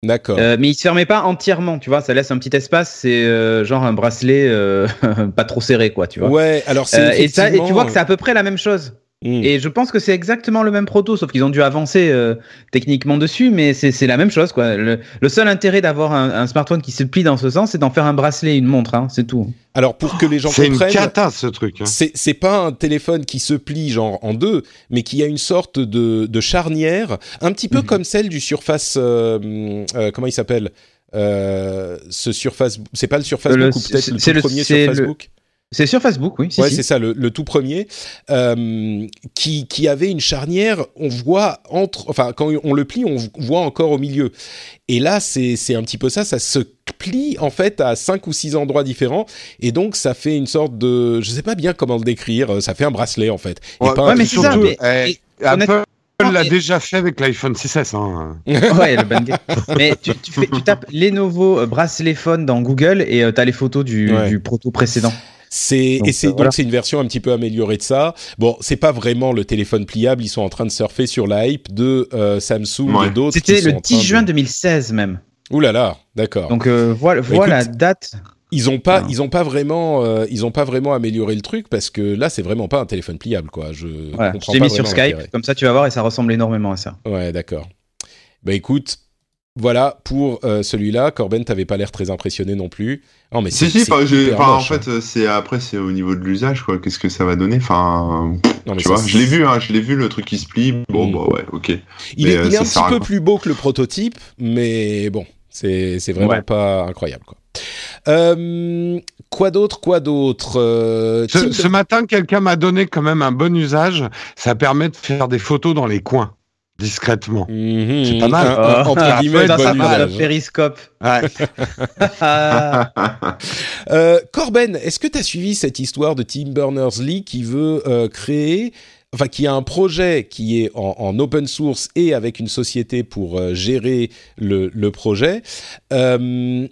D'accord. 0.02 0.38
Euh, 0.40 0.56
mais 0.58 0.68
il 0.68 0.74
se 0.74 0.80
fermait 0.80 1.04
pas 1.04 1.22
entièrement, 1.22 1.78
tu 1.78 1.90
vois. 1.90 2.00
Ça 2.00 2.14
laisse 2.14 2.30
un 2.30 2.38
petit 2.38 2.56
espace. 2.56 2.90
C'est 2.90 3.24
euh, 3.24 3.64
genre 3.64 3.84
un 3.84 3.92
bracelet 3.92 4.48
euh, 4.48 4.86
pas 5.36 5.44
trop 5.44 5.60
serré, 5.60 5.90
quoi, 5.92 6.06
tu 6.06 6.20
vois. 6.20 6.30
ouais. 6.30 6.62
Alors 6.66 6.88
c'est 6.88 7.22
et, 7.22 7.28
ça, 7.28 7.50
et 7.50 7.62
tu 7.64 7.72
vois 7.72 7.84
que 7.84 7.92
c'est 7.92 7.98
à 7.98 8.06
peu 8.06 8.16
près 8.16 8.32
la 8.32 8.42
même 8.42 8.56
chose. 8.56 8.94
Hmm. 9.22 9.44
Et 9.44 9.60
je 9.60 9.68
pense 9.68 9.90
que 9.92 9.98
c'est 9.98 10.14
exactement 10.14 10.62
le 10.62 10.70
même 10.70 10.86
proto, 10.86 11.14
sauf 11.14 11.30
qu'ils 11.30 11.44
ont 11.44 11.50
dû 11.50 11.62
avancer 11.62 12.08
euh, 12.10 12.36
techniquement 12.72 13.18
dessus, 13.18 13.50
mais 13.50 13.74
c'est 13.74 13.92
c'est 13.92 14.06
la 14.06 14.16
même 14.16 14.30
chose, 14.30 14.50
quoi. 14.52 14.76
Le, 14.78 14.98
le 15.20 15.28
seul 15.28 15.46
intérêt 15.46 15.82
d'avoir 15.82 16.12
un, 16.14 16.30
un 16.30 16.46
smartphone 16.46 16.80
qui 16.80 16.90
se 16.90 17.04
plie 17.04 17.22
dans 17.22 17.36
ce 17.36 17.50
sens, 17.50 17.72
c'est 17.72 17.76
d'en 17.78 17.90
faire 17.90 18.06
un 18.06 18.14
bracelet, 18.14 18.56
une 18.56 18.64
montre, 18.64 18.94
hein, 18.94 19.08
c'est 19.10 19.26
tout. 19.26 19.52
Alors 19.74 19.98
pour 19.98 20.16
que 20.16 20.24
les 20.24 20.38
gens 20.38 20.48
C'est 20.48 20.66
une 20.66 20.72
comprennent. 20.72 20.92
cata, 20.94 21.30
ce 21.30 21.46
truc. 21.48 21.82
hein. 21.82 21.84
C'est 21.86 22.12
c'est 22.14 22.32
pas 22.32 22.60
un 22.60 22.72
téléphone 22.72 23.26
qui 23.26 23.40
se 23.40 23.52
plie 23.52 23.90
genre 23.90 24.18
en 24.22 24.32
deux, 24.32 24.62
mais 24.88 25.02
qui 25.02 25.22
a 25.22 25.26
une 25.26 25.36
sorte 25.36 25.78
de, 25.78 26.24
de 26.24 26.40
charnière, 26.40 27.18
un 27.42 27.52
petit 27.52 27.68
peu 27.68 27.80
Mhm. 27.80 27.84
comme 27.84 28.04
celle 28.04 28.30
du 28.30 28.40
Surface. 28.40 28.94
euh, 28.96 29.84
euh, 29.96 30.10
comment 30.12 30.28
il 30.28 30.32
s'appelle 30.32 30.70
euh, 31.14 31.98
Ce 32.08 32.32
Surface, 32.32 32.78
c'est 32.94 33.06
pas 33.06 33.18
le 33.18 33.24
Surface 33.24 33.54
Le- 33.54 33.66
Book 33.68 33.76
ou 33.76 33.80
peut-être 33.88 34.02
c'est- 34.02 34.10
le 34.12 34.18
c'est 34.18 34.30
tout 34.30 34.36
le- 34.36 34.40
premier 34.42 34.64
c'est 34.64 34.84
Surface 34.84 34.98
le- 35.00 35.06
Book? 35.08 35.28
C'est 35.72 35.86
sur 35.86 36.02
Facebook, 36.02 36.36
oui. 36.40 36.48
Si, 36.50 36.60
ouais, 36.60 36.68
si. 36.68 36.74
c'est 36.74 36.82
ça, 36.82 36.98
le, 36.98 37.12
le 37.16 37.30
tout 37.30 37.44
premier, 37.44 37.86
euh, 38.30 39.06
qui, 39.34 39.68
qui 39.68 39.86
avait 39.86 40.10
une 40.10 40.18
charnière. 40.18 40.84
On 40.96 41.08
voit 41.08 41.60
entre, 41.70 42.10
enfin, 42.10 42.32
quand 42.32 42.50
on 42.64 42.74
le 42.74 42.84
plie, 42.84 43.04
on 43.04 43.16
voit 43.40 43.60
encore 43.60 43.92
au 43.92 43.98
milieu. 43.98 44.32
Et 44.88 44.98
là, 44.98 45.20
c'est 45.20 45.54
c'est 45.54 45.76
un 45.76 45.82
petit 45.84 45.96
peu 45.96 46.08
ça. 46.08 46.24
Ça 46.24 46.40
se 46.40 46.58
plie 46.98 47.36
en 47.38 47.50
fait 47.50 47.80
à 47.80 47.94
cinq 47.94 48.26
ou 48.26 48.32
six 48.32 48.56
endroits 48.56 48.82
différents, 48.82 49.26
et 49.60 49.70
donc 49.70 49.94
ça 49.94 50.12
fait 50.12 50.36
une 50.36 50.48
sorte 50.48 50.76
de, 50.76 51.20
je 51.20 51.30
sais 51.30 51.42
pas 51.42 51.54
bien 51.54 51.72
comment 51.72 51.98
le 51.98 52.02
décrire. 52.04 52.60
Ça 52.60 52.74
fait 52.74 52.84
un 52.84 52.90
bracelet 52.90 53.30
en 53.30 53.38
fait. 53.38 53.60
Et 53.80 53.84
pas 53.84 53.92
ouais, 54.06 54.10
un 54.10 54.14
mais 54.16 54.26
truc 54.26 54.40
c'est 54.40 54.50
ça, 54.50 54.56
mais- 54.56 55.08
et 55.08 55.20
Apple 55.46 55.84
l'a 56.32 56.42
déjà 56.44 56.80
fait 56.80 56.96
avec 56.96 57.20
l'iPhone 57.20 57.52
6S. 57.54 57.94
Hein. 57.96 58.38
Ouais, 58.76 58.96
le 58.96 59.04
bang. 59.04 59.32
Mais 59.78 59.94
tu, 60.02 60.10
tu, 60.20 60.32
fais, 60.32 60.48
tu 60.52 60.62
tapes 60.62 60.84
Lenovo 60.92 61.60
euh, 61.60 61.66
bracelet 61.66 62.14
phone 62.14 62.44
dans 62.44 62.60
Google 62.60 63.04
et 63.08 63.22
euh, 63.22 63.30
t'as 63.30 63.44
les 63.44 63.52
photos 63.52 63.84
du, 63.84 64.12
Ouais. 64.12 64.28
du 64.28 64.40
proto 64.40 64.70
précédent. 64.72 65.12
C'est 65.52 65.98
Donc, 65.98 66.08
et 66.08 66.12
c'est 66.12 66.28
euh, 66.28 66.30
donc 66.30 66.36
voilà. 66.38 66.50
c'est 66.52 66.62
une 66.62 66.70
version 66.70 67.00
un 67.00 67.04
petit 67.06 67.18
peu 67.20 67.32
améliorée 67.32 67.76
de 67.76 67.82
ça. 67.82 68.14
Bon, 68.38 68.56
c'est 68.60 68.76
pas 68.76 68.92
vraiment 68.92 69.32
le 69.32 69.44
téléphone 69.44 69.84
pliable. 69.84 70.22
Ils 70.22 70.28
sont 70.28 70.42
en 70.42 70.48
train 70.48 70.64
de 70.64 70.70
surfer 70.70 71.06
sur 71.08 71.26
la 71.26 71.48
hype 71.48 71.74
de 71.74 72.08
euh, 72.14 72.38
Samsung 72.38 72.94
Ouais. 72.94 73.08
et 73.08 73.10
d'autres. 73.10 73.34
C'était 73.34 73.60
le 73.60 73.72
en 73.74 73.80
10 73.80 73.82
train 73.82 73.96
de- 73.96 74.02
juin 74.02 74.22
2016 74.22 74.92
même. 74.92 75.20
Ouh 75.50 75.58
là 75.58 75.72
là, 75.72 75.96
d'accord. 76.14 76.48
Donc 76.48 76.68
euh, 76.68 76.94
voilà, 76.96 77.20
voilà 77.20 77.60
écoute, 77.60 77.68
la 77.70 77.74
date. 77.76 78.12
Ils 78.52 78.70
ont 78.70 78.78
pas, 78.78 79.04
ils 79.08 79.20
ont 79.22 79.28
pas 79.28 79.42
vraiment, 79.44 80.04
euh, 80.04 80.24
ils 80.30 80.44
ont 80.46 80.50
pas 80.52 80.64
vraiment 80.64 80.92
amélioré 80.94 81.34
le 81.36 81.40
truc 81.40 81.68
parce 81.68 81.90
que 81.90 82.00
là, 82.00 82.30
c'est 82.30 82.42
vraiment 82.42 82.66
pas 82.68 82.80
un 82.80 82.86
téléphone 82.86 83.18
pliable, 83.18 83.50
quoi. 83.50 83.72
Je 83.72 83.86
Voilà, 84.14 84.30
comprends 84.32 84.52
je 84.52 84.56
l'ai 84.56 84.60
pas 84.60 84.64
mis 84.66 84.70
sur 84.74 84.86
Skype, 84.86 84.98
l'intérêt. 85.02 85.28
comme 85.32 85.42
ça 85.44 85.54
tu 85.56 85.64
vas 85.66 85.72
voir 85.72 85.86
et 85.86 85.90
ça 85.90 86.02
ressemble 86.02 86.32
énormément 86.32 86.70
à 86.72 86.76
ça. 86.76 86.96
Ouais, 87.06 87.32
d'accord. 87.32 87.68
Bah 88.44 88.52
écoute, 88.52 88.98
voilà 89.56 89.98
pour 90.04 90.40
euh, 90.44 90.62
celui-là. 90.62 91.10
Corben, 91.10 91.44
t'avais 91.44 91.64
pas 91.64 91.76
l'air 91.76 91.90
très 91.90 92.10
impressionné 92.10 92.54
non 92.54 92.68
plus. 92.68 93.02
Non, 93.32 93.42
mais 93.42 93.50
Si, 93.50 93.70
c'est 93.70 93.80
si, 93.84 93.92
enfin, 93.92 94.44
en 94.44 94.54
moche, 94.56 94.70
hein. 94.70 94.78
fait, 94.80 94.88
euh, 94.88 95.00
c'est 95.00 95.26
après, 95.26 95.60
c'est 95.60 95.76
au 95.78 95.92
niveau 95.92 96.14
de 96.14 96.20
l'usage, 96.20 96.62
quoi. 96.62 96.78
Qu'est-ce 96.78 96.98
que 96.98 97.08
ça 97.08 97.24
va 97.24 97.36
donner 97.36 97.56
Enfin, 97.56 98.32
Non, 98.66 98.74
mais 98.74 98.82
tu 98.82 98.88
vois, 98.88 99.02
je 99.04 99.18
l'ai 99.18 99.24
vu, 99.24 99.44
hein, 99.46 99.58
je 99.60 99.72
l'ai 99.72 99.80
vu, 99.80 99.96
le 99.96 100.08
truc 100.08 100.24
qui 100.24 100.38
se 100.38 100.46
plie. 100.46 100.74
Bon, 100.88 101.08
Mm. 101.08 101.12
bah 101.12 101.24
ouais, 101.34 101.44
ok. 101.52 101.68
Il 102.16 102.26
Mais, 102.26 102.32
est, 102.32 102.36
euh, 102.38 102.44
il 102.46 102.54
est 102.54 102.64
ça 102.64 102.80
un 102.80 102.88
petit 102.88 102.94
peu 102.94 103.00
plus 103.00 103.20
beau 103.20 103.38
que 103.38 103.48
le 103.48 103.54
prototype, 103.54 104.14
mais 104.38 105.10
bon, 105.10 105.26
c'est 105.48 105.98
c'est 106.00 106.12
vraiment 106.12 106.30
Ouais. 106.30 106.42
pas 106.42 106.84
incroyable, 106.84 107.24
quoi. 107.26 107.36
Euh, 108.08 108.98
quoi 109.28 109.50
d'autre 109.50 109.80
Quoi 109.80 110.00
d'autre 110.00 110.58
Euh, 110.60 111.26
ce 111.28 111.66
matin, 111.68 112.06
quelqu'un 112.06 112.40
m'a 112.40 112.56
donné 112.56 112.86
quand 112.86 113.02
même 113.02 113.22
un 113.22 113.32
bon 113.32 113.54
usage. 113.56 114.04
Ça 114.36 114.54
permet 114.54 114.88
de 114.88 114.96
faire 114.96 115.28
des 115.28 115.38
photos 115.38 115.74
dans 115.74 115.86
les 115.86 116.00
coins, 116.00 116.32
discrètement. 116.80 117.46
Mhm, 117.48 118.04
c'est 118.04 118.18
pas 118.18 118.28
mal. 118.28 118.56
Oh. 118.58 118.88
entre 118.90 119.02
Ah, 119.04 119.20
guillemets, 119.20 119.46
ça, 119.46 119.56
usage. 119.74 120.12
de 120.12 120.16
périscope. 120.18 120.78
Ouais. 121.00 121.20
Euh, 123.90 124.18
Corben, 124.32 124.76
est-ce 124.76 124.98
que 124.98 125.06
tu 125.08 125.18
as 125.18 125.22
suivi 125.22 125.54
cette 125.54 125.78
histoire 125.78 126.14
de 126.14 126.22
Tim 126.22 126.50
Berners-Lee 126.50 127.24
qui 127.24 127.42
veut 127.42 127.82
euh, 127.86 128.08
créer, 128.08 128.72
enfin 129.14 129.26
qui 129.26 129.46
a 129.46 129.52
un 129.54 129.62
projet 129.62 130.26
qui 130.30 130.62
est 130.62 130.70
en, 130.74 130.94
en 130.98 131.18
open 131.18 131.46
source 131.46 131.88
et 131.96 132.14
avec 132.14 132.38
une 132.38 132.46
société 132.48 133.02
pour 133.02 133.38
euh, 133.38 133.54
gérer 133.54 134.10
le, 134.36 134.70
le 134.72 134.90
projet, 134.90 135.42
euh, 135.92 136.66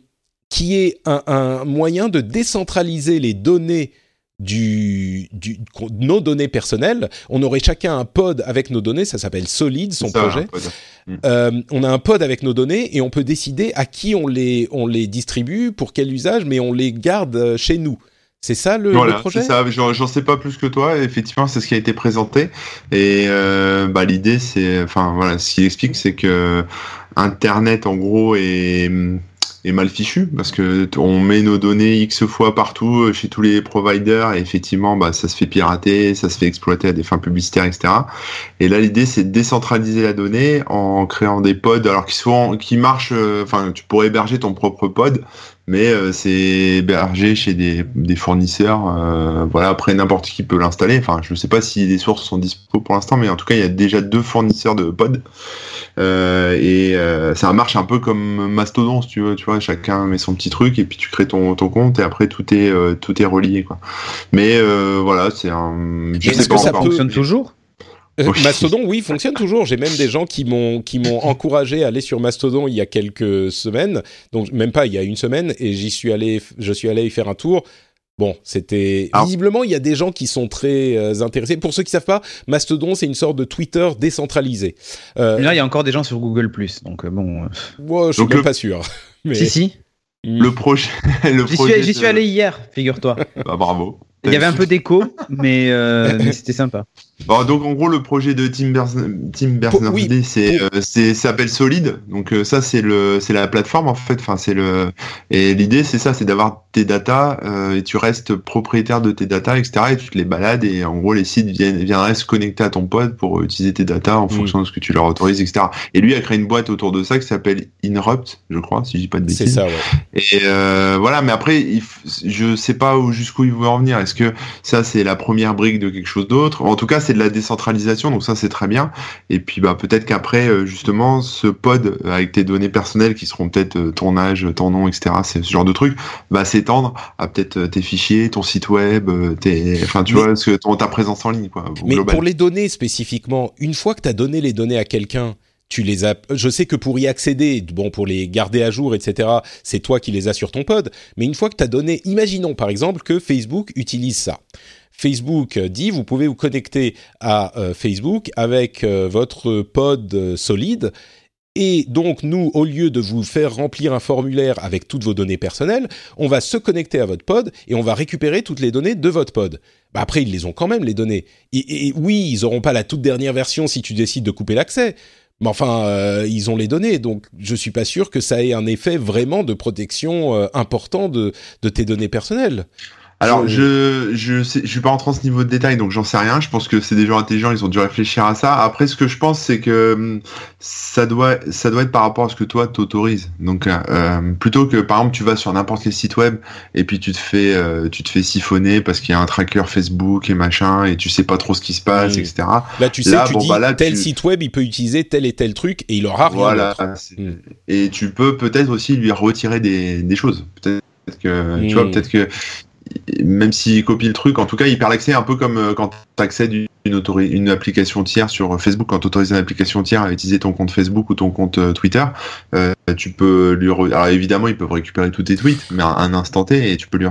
qui 0.50 0.76
est 0.76 1.00
un, 1.06 1.22
un 1.26 1.64
moyen 1.64 2.08
de 2.08 2.20
décentraliser 2.20 3.18
les 3.18 3.34
données 3.34 3.92
du, 4.38 5.28
du, 5.32 5.58
nos 5.98 6.20
données 6.20 6.48
personnelles. 6.48 7.08
On 7.28 7.42
aurait 7.42 7.60
chacun 7.60 7.98
un 7.98 8.04
pod 8.04 8.42
avec 8.46 8.70
nos 8.70 8.80
données, 8.80 9.04
ça 9.04 9.18
s'appelle 9.18 9.48
Solid, 9.48 9.92
son 9.92 10.08
Ça, 10.08 10.20
projet. 10.20 10.46
ouais. 10.52 11.16
Euh, 11.24 11.50
on 11.70 11.82
a 11.84 11.88
un 11.88 11.98
pod 11.98 12.22
avec 12.22 12.42
nos 12.42 12.52
données 12.52 12.94
et 12.96 13.00
on 13.00 13.08
peut 13.10 13.24
décider 13.24 13.72
à 13.74 13.86
qui 13.86 14.14
on 14.14 14.26
les, 14.26 14.68
on 14.70 14.86
les 14.86 15.06
distribue, 15.06 15.72
pour 15.72 15.92
quel 15.92 16.12
usage, 16.12 16.44
mais 16.44 16.60
on 16.60 16.72
les 16.72 16.92
garde 16.92 17.34
euh, 17.36 17.56
chez 17.56 17.78
nous. 17.78 17.98
C'est 18.40 18.54
ça 18.54 18.78
le, 18.78 18.90
le 18.90 18.96
Voilà, 18.96 19.14
projet 19.14 19.40
c'est 19.40 19.48
ça. 19.48 19.68
J'en 19.68 19.92
j'en 19.92 20.06
sais 20.06 20.22
pas 20.22 20.36
plus 20.36 20.58
que 20.58 20.66
toi. 20.66 20.96
Effectivement, 20.98 21.48
c'est 21.48 21.60
ce 21.60 21.66
qui 21.66 21.74
a 21.74 21.76
été 21.78 21.92
présenté. 21.92 22.50
Et 22.92 23.24
euh, 23.26 23.88
bah, 23.88 24.04
l'idée, 24.04 24.38
c'est, 24.38 24.80
enfin 24.82 25.12
voilà, 25.16 25.38
ce 25.38 25.54
qu'il 25.54 25.64
explique, 25.64 25.96
c'est 25.96 26.14
que 26.14 26.64
Internet, 27.16 27.86
en 27.86 27.96
gros, 27.96 28.36
est, 28.36 28.88
mal 29.72 29.88
fichu 29.88 30.26
parce 30.26 30.50
que 30.52 30.88
on 30.96 31.20
met 31.20 31.42
nos 31.42 31.58
données 31.58 31.98
x 32.02 32.24
fois 32.26 32.54
partout 32.54 33.02
euh, 33.02 33.12
chez 33.12 33.28
tous 33.28 33.42
les 33.42 33.62
providers 33.62 34.34
et 34.34 34.40
effectivement, 34.40 34.96
bah, 34.96 35.12
ça 35.12 35.28
se 35.28 35.36
fait 35.36 35.46
pirater, 35.46 36.14
ça 36.14 36.28
se 36.28 36.38
fait 36.38 36.46
exploiter 36.46 36.88
à 36.88 36.92
des 36.92 37.02
fins 37.02 37.18
publicitaires, 37.18 37.64
etc. 37.64 37.92
Et 38.60 38.68
là, 38.68 38.80
l'idée, 38.80 39.06
c'est 39.06 39.24
de 39.24 39.30
décentraliser 39.30 40.02
la 40.02 40.12
donnée 40.12 40.62
en 40.66 41.06
créant 41.06 41.40
des 41.40 41.54
pods, 41.54 41.86
alors 41.88 42.06
qui 42.06 42.16
sont, 42.16 42.56
qui 42.56 42.76
marchent. 42.76 43.12
euh, 43.12 43.42
Enfin, 43.44 43.72
tu 43.72 43.84
pourrais 43.84 44.08
héberger 44.08 44.38
ton 44.38 44.54
propre 44.54 44.88
pod 44.88 45.24
mais 45.68 45.86
euh, 45.88 46.12
c'est 46.12 46.30
hébergé 46.30 47.34
chez 47.36 47.54
des, 47.54 47.84
des 47.94 48.16
fournisseurs. 48.16 48.88
euh, 48.98 49.46
voilà, 49.50 49.68
après 49.68 49.94
n'importe 49.94 50.26
qui 50.26 50.42
peut 50.42 50.58
l'installer. 50.58 50.98
Enfin, 50.98 51.20
je 51.22 51.32
ne 51.34 51.36
sais 51.36 51.48
pas 51.48 51.60
si 51.60 51.86
les 51.86 51.98
sources 51.98 52.24
sont 52.24 52.38
dispo 52.38 52.80
pour 52.80 52.94
l'instant, 52.94 53.16
mais 53.16 53.28
en 53.28 53.36
tout 53.36 53.44
cas, 53.46 53.54
il 53.54 53.60
y 53.60 53.64
a 53.64 53.68
déjà 53.68 54.00
deux 54.00 54.22
fournisseurs 54.22 54.74
de 54.74 54.84
pod. 54.90 55.22
Euh, 55.98 56.56
et 56.60 56.96
euh, 56.96 57.34
ça 57.34 57.52
marche 57.52 57.76
un 57.76 57.84
peu 57.84 57.98
comme 57.98 58.48
Mastodon, 58.52 59.02
si 59.02 59.08
tu 59.08 59.20
veux. 59.20 59.34
Tu 59.36 59.44
vois, 59.46 59.60
chacun 59.60 60.06
met 60.06 60.18
son 60.18 60.34
petit 60.34 60.50
truc 60.50 60.78
et 60.78 60.84
puis 60.84 60.98
tu 60.98 61.10
crées 61.10 61.28
ton, 61.28 61.54
ton 61.54 61.68
compte 61.68 61.98
et 61.98 62.02
après 62.02 62.28
tout 62.28 62.54
est 62.54 62.70
euh, 62.70 62.94
tout 62.94 63.20
est 63.22 63.26
relié, 63.26 63.64
quoi. 63.64 63.78
Mais 64.32 64.56
euh, 64.58 65.00
voilà, 65.02 65.30
c'est 65.30 65.50
un. 65.50 65.74
Je 66.20 66.30
Mais 66.30 66.32
sais 66.32 66.42
est-ce 66.42 66.48
pas 66.48 66.56
que 66.56 66.60
ça 66.60 66.70
encore. 66.70 66.84
fonctionne 66.84 67.10
toujours? 67.10 67.57
Euh, 68.18 68.24
Oui. 68.34 68.42
Mastodon, 68.42 68.82
oui, 68.84 69.00
fonctionne 69.00 69.34
toujours. 69.44 69.64
J'ai 69.66 69.76
même 69.76 69.94
des 69.96 70.08
gens 70.08 70.24
qui 70.26 70.44
m'ont 70.44 70.82
qui 70.82 70.98
m'ont 70.98 71.18
encouragé 71.24 71.84
à 71.84 71.88
aller 71.88 72.00
sur 72.00 72.20
Mastodon 72.20 72.66
il 72.68 72.74
y 72.74 72.80
a 72.80 72.86
quelques 72.86 73.52
semaines, 73.52 74.02
donc 74.32 74.50
même 74.52 74.72
pas 74.72 74.86
il 74.86 74.92
y 74.92 74.98
a 74.98 75.02
une 75.02 75.16
semaine, 75.16 75.54
et 75.58 75.72
j'y 75.72 75.90
suis 75.90 76.12
allé, 76.12 76.40
je 76.58 76.72
suis 76.72 76.88
allé 76.88 77.04
y 77.04 77.10
faire 77.10 77.28
un 77.28 77.34
tour. 77.34 77.64
Bon, 78.18 78.34
c'était 78.42 79.10
visiblement 79.22 79.62
il 79.62 79.70
y 79.70 79.76
a 79.76 79.78
des 79.78 79.94
gens 79.94 80.10
qui 80.10 80.26
sont 80.26 80.48
très 80.48 80.96
euh, 80.96 81.22
intéressés. 81.22 81.56
Pour 81.56 81.72
ceux 81.72 81.84
qui 81.84 81.92
savent 81.92 82.04
pas, 82.04 82.20
Mastodon 82.48 82.96
c'est 82.96 83.06
une 83.06 83.14
sorte 83.14 83.36
de 83.36 83.44
Twitter 83.44 83.88
décentralisé. 84.00 84.74
Euh, 85.20 85.38
Là, 85.38 85.54
il 85.54 85.56
y 85.56 85.60
a 85.60 85.64
encore 85.64 85.84
des 85.84 85.92
gens 85.92 86.02
sur 86.02 86.18
Google 86.18 86.50
donc 86.84 87.04
euh, 87.04 87.10
bon. 87.10 87.44
euh, 87.44 87.46
moi, 87.78 88.08
je 88.08 88.14
suis 88.14 88.22
Donc 88.22 88.30
même 88.30 88.38
le- 88.38 88.42
pas 88.44 88.52
sûr. 88.54 88.82
Mais, 89.24 89.34
Si 89.36 89.48
si. 89.48 89.72
Mm. 90.24 90.42
Le 90.42 90.52
projet. 90.52 90.88
le 91.22 91.46
J'y 91.46 91.54
projet 91.54 91.74
suis, 91.74 91.82
j'y 91.84 91.94
suis 91.94 92.02
de- 92.02 92.08
allé 92.08 92.24
hier, 92.24 92.58
figure-toi. 92.72 93.16
Bah, 93.46 93.54
bravo. 93.56 94.00
Il 94.24 94.32
y 94.32 94.36
avait 94.36 94.46
un 94.46 94.52
peu 94.52 94.66
d'écho, 94.66 95.04
mais, 95.28 95.70
euh, 95.70 96.18
mais 96.18 96.32
c'était 96.32 96.52
sympa. 96.52 96.86
Bon, 97.26 97.44
donc 97.44 97.64
en 97.64 97.72
gros 97.72 97.88
le 97.88 98.02
projet 98.02 98.32
de 98.34 98.46
Tim, 98.46 98.70
Bers 98.70 98.86
Tim 99.32 99.48
Berners-Lee 99.48 100.06
oui, 100.08 100.24
c'est 100.24 100.62
euh, 100.62 100.68
c'est 100.80 101.14
s'appelle 101.14 101.48
Solid. 101.48 101.98
Donc 102.08 102.32
euh, 102.32 102.44
ça 102.44 102.62
c'est 102.62 102.80
le 102.80 103.18
c'est 103.20 103.32
la 103.32 103.48
plateforme 103.48 103.88
en 103.88 103.94
fait. 103.94 104.20
Enfin 104.20 104.36
c'est 104.36 104.54
le 104.54 104.92
et 105.30 105.54
l'idée 105.54 105.82
c'est 105.84 105.98
ça 105.98 106.14
c'est 106.14 106.24
d'avoir 106.24 106.62
tes 106.72 106.84
datas 106.84 107.38
euh, 107.42 107.76
et 107.76 107.82
tu 107.82 107.96
restes 107.96 108.34
propriétaire 108.36 109.00
de 109.02 109.10
tes 109.10 109.26
datas 109.26 109.58
etc 109.58 109.86
et 109.90 109.96
tu 109.96 110.08
te 110.10 110.16
les 110.16 110.24
balades 110.24 110.64
et 110.64 110.84
en 110.84 110.96
gros 110.96 111.12
les 111.12 111.24
sites 111.24 111.48
viennent 111.48 111.84
viendraient 111.84 112.14
se 112.14 112.24
connecter 112.24 112.62
à 112.64 112.70
ton 112.70 112.86
pod 112.86 113.16
pour 113.16 113.42
utiliser 113.42 113.74
tes 113.74 113.84
datas 113.84 114.16
en 114.16 114.28
fonction 114.28 114.60
de 114.60 114.64
ce 114.64 114.72
que 114.72 114.80
tu 114.80 114.92
leur 114.92 115.04
autorises 115.04 115.40
etc 115.40 115.66
et 115.94 116.00
lui 116.00 116.14
a 116.14 116.20
créé 116.20 116.38
une 116.38 116.46
boîte 116.46 116.70
autour 116.70 116.92
de 116.92 117.02
ça 117.02 117.18
qui 117.18 117.26
s'appelle 117.26 117.66
Inrupt 117.84 118.40
je 118.48 118.58
crois 118.58 118.84
si 118.84 118.92
je 118.96 119.02
dis 119.02 119.08
pas 119.08 119.20
de 119.20 119.28
c'est 119.28 119.44
bêtises. 119.44 119.54
ça, 119.56 119.64
ouais. 119.66 119.72
et 120.14 120.40
euh, 120.44 120.96
voilà, 121.00 121.22
mais 121.22 121.32
après, 121.32 121.60
il 121.60 121.80
f- 121.80 122.22
je 122.24 122.56
sais 122.56 122.74
pas 122.74 122.96
où 122.98 123.12
jusqu'où 123.12 123.44
il 123.44 123.52
veut 123.52 123.66
en 123.66 123.78
venir. 123.78 123.98
Est-ce 123.98 124.14
que 124.14 124.32
ça 124.62 124.84
c'est 124.84 125.04
la 125.04 125.16
première 125.16 125.54
brique 125.54 125.78
de 125.78 125.90
quelque 125.90 126.06
chose 126.06 126.28
d'autre? 126.28 126.62
En 126.62 126.76
tout 126.76 126.86
cas, 126.86 127.00
c'est 127.08 127.14
de 127.14 127.18
la 127.18 127.30
décentralisation, 127.30 128.10
donc 128.10 128.22
ça 128.22 128.36
c'est 128.36 128.50
très 128.50 128.68
bien. 128.68 128.92
Et 129.30 129.40
puis 129.40 129.62
bah 129.62 129.74
peut-être 129.74 130.04
qu'après, 130.04 130.46
euh, 130.46 130.66
justement, 130.66 131.22
ce 131.22 131.46
pod 131.46 131.86
euh, 132.04 132.12
avec 132.12 132.32
tes 132.32 132.44
données 132.44 132.68
personnelles 132.68 133.14
qui 133.14 133.24
seront 133.24 133.48
peut-être 133.48 133.76
euh, 133.76 133.92
ton 133.92 134.18
âge, 134.18 134.46
ton 134.54 134.70
nom, 134.70 134.86
etc. 134.88 135.14
C'est 135.24 135.42
ce 135.42 135.50
genre 135.50 135.64
de 135.64 135.72
truc, 135.72 135.96
va 136.30 136.44
s'étendre 136.44 136.92
à 137.16 137.28
peut-être 137.28 137.64
tes 137.66 137.80
fichiers, 137.80 138.28
ton 138.28 138.42
site 138.42 138.68
web, 138.68 139.10
tes, 139.40 139.80
enfin 139.84 140.04
tu 140.04 140.14
Mais- 140.14 140.22
vois, 140.22 140.36
ce 140.36 140.50
ton, 140.50 140.76
ta 140.76 140.86
présence 140.86 141.24
en 141.24 141.30
ligne, 141.30 141.48
quoi. 141.48 141.64
Mais 141.82 141.94
global. 141.94 142.14
pour 142.14 142.22
les 142.22 142.34
données 142.34 142.68
spécifiquement, 142.68 143.52
une 143.58 143.72
fois 143.72 143.94
que 143.94 144.02
tu 144.02 144.08
as 144.08 144.12
donné 144.12 144.42
les 144.42 144.52
données 144.52 144.78
à 144.78 144.84
quelqu'un, 144.84 145.34
tu 145.70 145.82
les 145.82 146.04
as. 146.04 146.14
Je 146.30 146.48
sais 146.48 146.66
que 146.66 146.76
pour 146.76 146.98
y 146.98 147.06
accéder, 147.06 147.60
bon, 147.72 147.90
pour 147.90 148.06
les 148.06 148.28
garder 148.28 148.62
à 148.62 148.70
jour, 148.70 148.94
etc., 148.94 149.28
c'est 149.62 149.80
toi 149.80 150.00
qui 150.00 150.10
les 150.10 150.28
as 150.28 150.32
sur 150.32 150.50
ton 150.50 150.64
pod. 150.64 150.90
Mais 151.16 151.24
une 151.24 151.34
fois 151.34 151.50
que 151.50 151.56
tu 151.56 151.64
as 151.64 151.68
donné, 151.68 152.00
imaginons 152.04 152.54
par 152.54 152.68
exemple 152.68 153.02
que 153.02 153.18
Facebook 153.18 153.72
utilise 153.76 154.16
ça. 154.16 154.40
Facebook 154.98 155.58
dit 155.58 155.90
vous 155.90 156.04
pouvez 156.04 156.26
vous 156.26 156.34
connecter 156.34 156.94
à 157.20 157.56
euh, 157.56 157.72
Facebook 157.72 158.30
avec 158.36 158.82
euh, 158.82 159.08
votre 159.10 159.62
pod 159.62 160.12
euh, 160.12 160.36
solide. 160.36 160.92
Et 161.54 161.86
donc, 161.88 162.22
nous, 162.22 162.50
au 162.54 162.64
lieu 162.64 162.90
de 162.90 163.00
vous 163.00 163.24
faire 163.24 163.54
remplir 163.54 163.92
un 163.92 163.98
formulaire 164.00 164.62
avec 164.62 164.86
toutes 164.86 165.02
vos 165.02 165.14
données 165.14 165.38
personnelles, 165.38 165.88
on 166.16 166.28
va 166.28 166.40
se 166.40 166.56
connecter 166.56 167.00
à 167.00 167.06
votre 167.06 167.24
pod 167.24 167.52
et 167.66 167.74
on 167.74 167.80
va 167.80 167.94
récupérer 167.94 168.42
toutes 168.42 168.60
les 168.60 168.70
données 168.70 168.94
de 168.94 169.08
votre 169.08 169.32
pod. 169.32 169.60
Bah 169.92 170.00
après, 170.00 170.22
ils 170.22 170.30
les 170.30 170.44
ont 170.44 170.52
quand 170.52 170.68
même, 170.68 170.84
les 170.84 170.94
données. 170.94 171.24
Et, 171.52 171.92
oui, 171.96 172.30
ils 172.30 172.44
auront 172.44 172.60
pas 172.60 172.72
la 172.72 172.84
toute 172.84 173.00
dernière 173.00 173.32
version 173.32 173.66
si 173.66 173.82
tu 173.82 173.94
décides 173.94 174.24
de 174.24 174.30
couper 174.30 174.54
l'accès. 174.54 174.94
Mais 175.40 175.48
enfin, 175.48 176.24
ils 176.24 176.50
ont 176.50 176.56
les 176.56 176.68
données, 176.68 176.98
donc 176.98 177.26
je 177.38 177.54
suis 177.54 177.70
pas 177.70 177.84
sûr 177.84 178.10
que 178.10 178.20
ça 178.20 178.42
ait 178.42 178.52
un 178.52 178.66
effet 178.66 178.96
vraiment 178.96 179.44
de 179.44 179.54
protection 179.54 180.48
important 180.52 181.08
de, 181.08 181.32
de 181.62 181.68
tes 181.68 181.84
données 181.84 182.08
personnelles. 182.08 182.66
Alors, 183.20 183.48
Je- 183.48 184.10
je, 184.12 184.14
je, 184.14 184.42
sais, 184.44 184.60
je 184.62 184.68
suis 184.70 184.78
pas 184.80 184.90
rentré 184.90 185.06
dans 185.10 185.16
ce 185.16 185.24
niveau 185.24 185.42
de 185.42 185.48
détail, 185.48 185.76
donc 185.76 185.90
j'en 185.90 186.04
sais 186.04 186.18
rien. 186.18 186.40
Je 186.40 186.48
pense 186.48 186.68
que 186.68 186.80
c'est 186.80 186.94
des 186.94 187.04
gens 187.04 187.18
intelligents, 187.18 187.50
ils 187.50 187.64
ont 187.64 187.68
dû 187.68 187.80
réfléchir 187.80 188.24
à 188.24 188.36
ça. 188.36 188.54
Après, 188.62 188.86
ce 188.86 188.94
que 188.94 189.08
je 189.08 189.18
pense, 189.18 189.40
c'est 189.40 189.58
que 189.58 189.94
hum, 189.94 190.20
ça 190.60 191.04
doit, 191.04 191.36
ça 191.50 191.70
doit 191.70 191.82
être 191.82 191.90
par 191.90 192.02
rapport 192.02 192.26
à 192.26 192.28
ce 192.28 192.36
que 192.36 192.44
toi 192.44 192.68
t'autorises. 192.68 193.30
Donc, 193.40 193.66
euh, 193.66 194.32
plutôt 194.38 194.66
que, 194.68 194.76
par 194.76 194.98
exemple, 194.98 195.16
tu 195.16 195.24
vas 195.24 195.34
sur 195.34 195.52
n'importe 195.52 195.82
quel 195.82 195.92
site 195.92 196.16
web 196.16 196.36
et 196.76 196.84
puis 196.84 197.00
tu 197.00 197.10
te 197.10 197.18
fais, 197.18 197.54
euh, 197.56 197.88
tu 197.88 198.04
te 198.04 198.08
fais 198.08 198.22
siphonner 198.22 198.80
parce 198.82 199.00
qu'il 199.00 199.10
y 199.10 199.14
a 199.14 199.20
un 199.20 199.26
tracker 199.26 199.64
Facebook 199.66 200.30
et 200.30 200.34
machin 200.34 200.84
et 200.84 200.96
tu 200.96 201.08
sais 201.08 201.24
pas 201.24 201.38
trop 201.38 201.54
ce 201.54 201.60
qui 201.60 201.74
se 201.74 201.82
passe, 201.82 202.16
etc. 202.18 202.46
Là, 202.78 202.88
tu 202.88 203.02
sais, 203.02 203.10
Là, 203.10 203.24
tu 203.26 203.32
bon, 203.32 203.40
dis 203.40 203.48
bah 203.48 203.58
là, 203.58 203.72
tel 203.74 203.94
tu- 203.94 203.98
site 204.00 204.22
web, 204.22 204.44
il 204.44 204.50
peut 204.52 204.62
utiliser 204.62 205.02
tel 205.02 205.26
et 205.26 205.32
tel 205.32 205.54
truc 205.54 205.82
et 205.88 205.96
il 205.96 206.06
aura 206.06 206.28
rien 206.28 206.36
Voilà. 206.38 206.76
Mm. 207.16 207.30
Et 207.66 207.88
tu 207.90 208.10
peux 208.10 208.36
peut-être 208.36 208.70
aussi 208.70 208.96
lui 208.96 209.10
retirer 209.10 209.58
des, 209.58 210.02
des 210.04 210.14
choses. 210.16 210.46
Peut-être 210.62 210.84
que, 211.20 211.66
tu 211.66 211.74
vois, 211.74 211.90
peut-être 211.90 212.10
que 212.10 212.28
même 213.24 213.52
s'il 213.52 213.84
copie 213.84 214.06
le 214.06 214.12
truc, 214.12 214.38
en 214.38 214.46
tout 214.46 214.56
cas, 214.56 214.66
il 214.66 214.78
perd 214.78 214.90
l'accès 214.90 215.12
un 215.12 215.22
peu 215.22 215.36
comme 215.36 215.56
euh, 215.56 215.74
quand 215.74 215.88
tu 215.88 216.22
accèdes 216.22 216.52
une, 216.52 216.68
une 216.84 217.48
application 217.48 218.04
tiers 218.04 218.30
sur 218.30 218.60
Facebook, 218.60 218.88
quand 218.88 219.00
tu 219.00 219.06
autorises 219.06 219.30
une 219.30 219.36
application 219.36 219.82
tiers 219.82 220.02
à 220.02 220.12
utiliser 220.12 220.38
ton 220.38 220.52
compte 220.52 220.70
Facebook 220.70 221.10
ou 221.10 221.14
ton 221.14 221.30
compte 221.30 221.58
euh, 221.58 221.72
Twitter, 221.72 222.04
euh, 222.54 222.74
tu 222.96 223.10
peux 223.10 223.52
lui. 223.52 223.70
évidemment, 224.10 224.48
ils 224.48 224.56
peuvent 224.56 224.72
récupérer 224.72 225.10
tous 225.10 225.24
tes 225.24 225.36
tweets, 225.36 225.70
mais 225.70 225.82
à 225.82 225.98
un 225.98 226.14
instant 226.14 226.44
T, 226.44 226.72
et 226.72 226.76
tu 226.76 226.88
peux 226.88 226.98
lui 226.98 227.06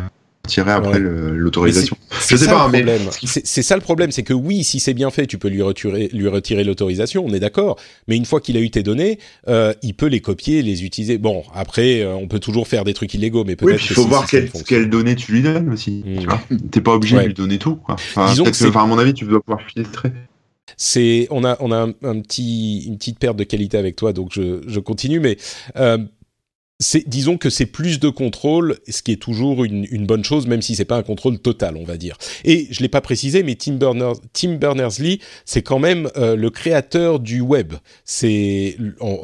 retirer 0.48 0.72
après 0.72 1.00
l'autorisation. 1.00 1.98
Je 2.28 2.36
sais 2.36 2.48
pas, 2.48 2.68
mais 2.70 2.84
c'est 3.22 3.62
ça 3.62 3.76
le 3.76 3.82
problème, 3.82 4.12
c'est 4.12 4.24
que 4.24 4.34
oui, 4.34 4.64
si 4.64 4.80
c'est 4.80 4.94
bien 4.94 5.10
fait, 5.12 5.28
tu 5.28 5.38
peux 5.38 5.50
lui 5.50 5.62
retirer, 5.62 6.10
lui 6.14 6.28
retirer 6.28 6.64
l'autorisation, 6.64 7.26
on 7.26 7.34
est 7.34 7.40
d'accord. 7.40 7.78
Mais 8.08 8.16
une 8.16 8.26
fois 8.26 8.42
qu'il 8.42 8.58
a 8.58 8.60
eu 8.60 8.70
tes 8.70 8.84
données, 8.84 9.20
euh, 9.48 9.74
il 9.84 9.94
peut 9.94 10.08
les 10.08 10.22
copier, 10.22 10.62
les 10.62 10.84
utiliser. 10.84 11.18
Bon, 11.18 11.44
après, 11.54 12.02
euh, 12.02 12.14
on 12.14 12.28
peut 12.28 12.40
toujours 12.40 12.68
faire 12.68 12.84
des 12.84 12.94
trucs 12.94 13.14
illégaux, 13.14 13.44
mais 13.44 13.56
peut-être. 13.56 13.80
Oui, 13.80 13.88
il 13.90 13.96
faut 13.96 14.06
voir 14.06 14.28
quelles 14.28 14.50
quelle 14.66 14.90
données 14.90 15.16
tu 15.16 15.32
lui 15.32 15.42
donnes 15.42 15.70
aussi. 15.70 16.04
Tu 16.04 16.12
hmm. 16.12 16.26
vois, 16.26 16.42
t'es 16.72 16.82
pas 16.82 16.94
obligé 16.94 17.18
de 17.18 17.22
lui 17.22 17.34
donner 17.34 17.58
tout. 17.58 17.76
Quoi. 17.76 17.96
Enfin, 17.96 18.30
Disons 18.30 18.46
que, 18.46 18.78
à 18.78 18.86
mon 18.86 18.98
avis, 18.98 19.14
tu 19.14 19.26
dois 19.26 19.42
pouvoir 19.42 19.62
filtrer 19.62 20.12
c'est 20.76 21.28
on 21.32 21.44
a 21.46 21.56
on 21.60 21.72
a 21.72 21.78
un, 21.78 22.20
petit 22.22 22.84
une 22.86 22.98
petite 22.98 23.20
perte 23.20 23.38
de 23.38 23.44
qualité 23.44 23.78
avec 23.78 23.96
toi 23.96 24.12
donc 24.12 24.32
je, 24.34 24.62
je 24.68 24.80
continue 24.80 25.20
mais 25.20 25.38
euh, 25.78 25.98
disons 27.08 27.38
que 27.38 27.50
c'est 27.50 27.66
plus 27.66 28.00
de 28.00 28.10
contrôle, 28.10 28.78
ce 28.88 29.02
qui 29.02 29.12
est 29.12 29.22
toujours 29.22 29.64
une, 29.64 30.06
bonne 30.06 30.24
chose, 30.24 30.46
même 30.48 30.62
si 30.62 30.76
c'est 30.76 30.86
pas 30.86 30.98
un 30.98 31.04
contrôle 31.04 31.40
total, 31.40 31.76
on 31.76 31.84
va 31.84 31.98
dire. 31.98 32.18
Et 32.46 32.68
je 32.70 32.82
l'ai 32.82 32.88
pas 32.88 33.02
précisé, 33.02 33.42
mais 33.42 33.56
Tim, 33.56 33.74
Berners, 33.74 34.14
Tim 34.34 34.56
Berners-Lee, 34.56 35.20
c'est 35.46 35.64
quand 35.64 35.80
même 35.80 36.08
euh, 36.18 36.36
le 36.36 36.50
créateur 36.50 37.20
du 37.20 37.42
web. 37.42 37.74
C'est 38.06 38.78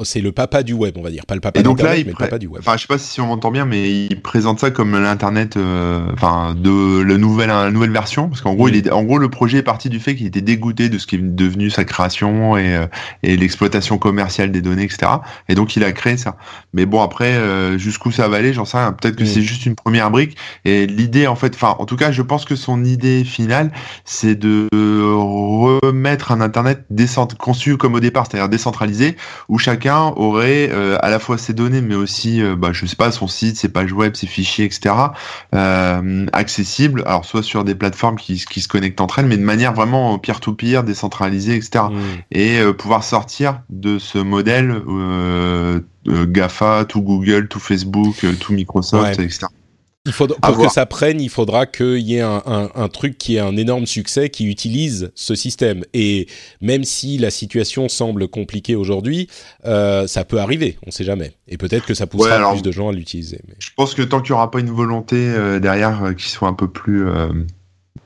c'est 0.03 0.21
le 0.21 0.31
papa 0.31 0.63
du 0.63 0.73
web, 0.73 0.97
on 0.97 1.03
va 1.03 1.11
dire, 1.11 1.25
pas 1.25 1.35
le 1.35 1.41
papa. 1.41 1.59
Et 1.59 1.63
donc 1.63 1.81
là, 1.81 1.95
il 1.95 2.05
mais 2.05 2.11
le 2.11 2.17
papa 2.17 2.39
du 2.39 2.47
web. 2.47 2.61
Enfin, 2.65 2.75
je 2.75 2.81
sais 2.81 2.87
pas 2.87 2.97
si 2.97 3.21
on 3.21 3.27
m'entend 3.27 3.51
bien, 3.51 3.65
mais 3.65 3.91
il 3.91 4.21
présente 4.21 4.59
ça 4.59 4.71
comme 4.71 4.99
l'internet, 4.99 5.55
euh, 5.55 6.01
enfin 6.13 6.55
de 6.55 7.01
la 7.03 7.17
nouvelle 7.17 7.49
la 7.49 7.71
nouvelle 7.71 7.91
version, 7.91 8.29
parce 8.29 8.41
qu'en 8.41 8.55
gros, 8.55 8.67
il 8.67 8.75
est 8.75 8.91
en 8.91 9.03
gros 9.03 9.19
le 9.19 9.29
projet 9.29 9.59
est 9.59 9.63
parti 9.63 9.89
du 9.89 9.99
fait 9.99 10.15
qu'il 10.15 10.25
était 10.25 10.41
dégoûté 10.41 10.89
de 10.89 10.97
ce 10.97 11.05
qui 11.05 11.15
est 11.15 11.21
devenu 11.21 11.69
sa 11.69 11.85
création 11.85 12.57
et, 12.57 12.75
euh, 12.75 12.87
et 13.21 13.37
l'exploitation 13.37 13.99
commerciale 13.99 14.51
des 14.51 14.61
données, 14.61 14.83
etc. 14.83 15.11
Et 15.49 15.55
donc 15.55 15.75
il 15.75 15.83
a 15.83 15.91
créé 15.91 16.17
ça. 16.17 16.35
Mais 16.73 16.87
bon 16.87 17.01
après 17.01 17.42
euh, 17.43 17.77
jusqu'où 17.77 18.11
ça 18.11 18.27
va 18.27 18.37
aller, 18.37 18.53
j'en 18.53 18.65
sais 18.65 18.77
rien. 18.77 18.91
Peut-être 18.93 19.15
que 19.15 19.23
mm. 19.23 19.27
c'est 19.27 19.41
juste 19.41 19.65
une 19.65 19.75
première 19.75 20.09
brique. 20.11 20.37
Et 20.65 20.87
l'idée, 20.87 21.27
en 21.27 21.35
fait, 21.35 21.55
enfin, 21.55 21.75
en 21.79 21.85
tout 21.85 21.95
cas, 21.95 22.11
je 22.11 22.21
pense 22.21 22.45
que 22.45 22.55
son 22.55 22.83
idée 22.83 23.23
finale, 23.23 23.71
c'est 24.05 24.35
de 24.35 24.67
remettre 24.73 26.31
un 26.31 26.41
Internet 26.41 26.85
conçu 27.37 27.77
comme 27.77 27.95
au 27.95 27.99
départ, 27.99 28.27
c'est-à-dire 28.29 28.49
décentralisé, 28.49 29.15
où 29.49 29.57
chacun 29.57 30.13
aurait 30.15 30.69
euh, 30.71 30.97
à 31.01 31.09
la 31.09 31.19
fois 31.19 31.37
ses 31.37 31.53
données, 31.53 31.81
mais 31.81 31.95
aussi, 31.95 32.41
euh, 32.41 32.55
bah, 32.55 32.69
je 32.71 32.85
sais 32.85 32.95
pas, 32.95 33.11
son 33.11 33.27
site, 33.27 33.57
ses 33.57 33.69
pages 33.69 33.93
web, 33.93 34.15
ses 34.15 34.27
fichiers, 34.27 34.65
etc., 34.65 34.95
euh, 35.53 36.25
accessibles. 36.33 37.03
Alors, 37.05 37.25
soit 37.25 37.43
sur 37.43 37.63
des 37.63 37.75
plateformes 37.75 38.17
qui, 38.17 38.43
qui 38.49 38.61
se 38.61 38.67
connectent 38.67 39.01
entre 39.01 39.19
elles, 39.19 39.25
mais 39.25 39.37
de 39.37 39.43
manière 39.43 39.73
vraiment 39.73 40.17
peer-to-peer, 40.17 40.83
décentralisée, 40.83 41.55
etc. 41.55 41.85
Mm. 41.91 41.97
Et 42.31 42.59
pouvoir 42.77 43.03
sortir 43.03 43.61
de 43.69 43.99
ce 43.99 44.17
modèle 44.17 44.81
euh, 44.87 45.52
GAFA, 46.05 46.85
tout 46.85 47.01
Google, 47.01 47.47
tout 47.47 47.59
Facebook, 47.59 48.23
euh, 48.23 48.33
tout 48.39 48.53
Microsoft, 48.53 49.19
etc. 49.19 49.47
Il 50.05 50.11
faudra, 50.11 50.37
pour 50.41 50.65
que 50.65 50.69
ça 50.69 50.85
prenne, 50.85 51.21
il 51.21 51.29
faudra 51.29 51.65
qu'il 51.65 51.99
y 51.99 52.17
ait 52.17 52.21
un, 52.21 52.43
un, 52.45 52.69
un, 52.75 52.89
truc 52.89 53.17
qui 53.17 53.37
ait 53.37 53.39
un 53.39 53.55
énorme 53.55 53.85
succès, 53.85 54.29
qui 54.29 54.47
utilise 54.47 55.13
ce 55.15 55.33
système. 55.33 55.85
Et 55.93 56.27
même 56.59 56.83
si 56.83 57.17
la 57.17 57.31
situation 57.31 57.87
semble 57.87 58.27
compliquée 58.27 58.75
aujourd'hui, 58.75 59.29
euh, 59.65 60.05
ça 60.05 60.25
peut 60.25 60.39
arriver, 60.39 60.77
on 60.83 60.87
ne 60.87 60.91
sait 60.91 61.05
jamais. 61.05 61.31
Et 61.47 61.57
peut-être 61.57 61.85
que 61.85 61.93
ça 61.93 62.05
poussera 62.05 62.51
plus 62.51 62.61
de 62.61 62.71
gens 62.71 62.89
à 62.89 62.91
l'utiliser. 62.91 63.39
Mais... 63.47 63.55
Je 63.59 63.69
pense 63.77 63.93
que 63.93 64.01
tant 64.01 64.19
qu'il 64.19 64.33
n'y 64.33 64.35
aura 64.35 64.51
pas 64.51 64.59
une 64.59 64.71
volonté 64.71 65.15
euh, 65.15 65.61
derrière 65.61 66.13
qui 66.17 66.29
soit 66.29 66.49
un 66.49 66.53
peu 66.53 66.67
plus 66.67 67.07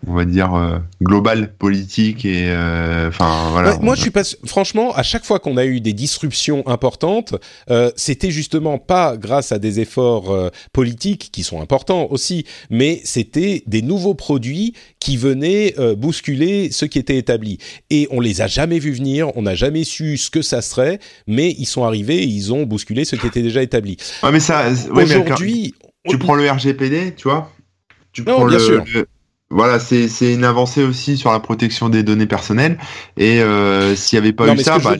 on 0.05 0.13
va 0.13 0.25
dire 0.25 0.53
euh, 0.53 0.77
global 1.01 1.53
politique 1.53 2.23
et 2.23 2.49
euh, 2.49 3.07
enfin 3.07 3.49
voilà. 3.51 3.77
moi 3.79 3.95
je 3.95 4.01
suis 4.01 4.11
pas 4.11 4.23
franchement 4.45 4.93
à 4.95 5.01
chaque 5.01 5.25
fois 5.25 5.39
qu'on 5.39 5.57
a 5.57 5.65
eu 5.65 5.81
des 5.81 5.93
disruptions 5.93 6.67
importantes, 6.67 7.35
euh, 7.69 7.89
c'était 7.95 8.29
justement 8.29 8.77
pas 8.77 9.17
grâce 9.17 9.51
à 9.51 9.59
des 9.59 9.79
efforts 9.79 10.51
politiques 10.71 11.29
qui 11.31 11.43
sont 11.43 11.61
importants 11.61 12.07
aussi, 12.11 12.45
mais 12.69 13.01
c'était 13.03 13.63
des 13.65 13.81
nouveaux 13.81 14.13
produits 14.13 14.73
qui 14.99 15.17
venaient 15.17 15.73
bousculer 15.97 16.71
ce 16.71 16.85
qui 16.85 16.99
était 16.99 17.17
établi 17.17 17.57
et 17.89 18.07
on 18.11 18.19
les 18.19 18.41
a 18.41 18.47
jamais 18.47 18.79
vus 18.79 18.91
venir, 18.91 19.35
on 19.35 19.43
n'a 19.43 19.55
jamais 19.55 19.83
su 19.83 20.17
ce 20.17 20.29
que 20.29 20.41
ça 20.41 20.61
serait, 20.61 20.99
mais 21.25 21.55
ils 21.57 21.65
sont 21.65 21.83
arrivés, 21.83 22.17
et 22.17 22.27
ils 22.27 22.53
ont 22.53 22.63
bousculé 22.63 23.05
ce 23.05 23.15
qui 23.15 23.27
était 23.27 23.41
déjà 23.41 23.63
établi. 23.63 23.97
Ouais, 24.23 24.31
mais 24.31 24.39
ça 24.39 24.65
aujourd'hui 24.91 25.73
tu 26.07 26.17
prends 26.17 26.35
le 26.35 26.49
RGPD, 26.49 27.15
tu 27.15 27.27
vois 27.27 27.51
tu 28.13 28.23
prends 28.23 28.45
bien 28.45 28.59
sûr. 28.59 28.83
Voilà, 29.49 29.79
c'est 29.79 30.33
une 30.33 30.43
avancée 30.43 30.83
aussi 30.83 31.15
sur 31.17 31.31
la 31.31 31.39
protection 31.39 31.87
des 31.87 32.03
données 32.03 32.27
personnelles. 32.27 32.77
Et 33.15 33.41
euh, 33.41 33.95
s'il 33.95 34.19
n'y 34.19 34.25
avait 34.25 34.33
pas 34.33 34.53
eu 34.53 34.59
ça, 34.59 34.77
bah, 34.79 34.95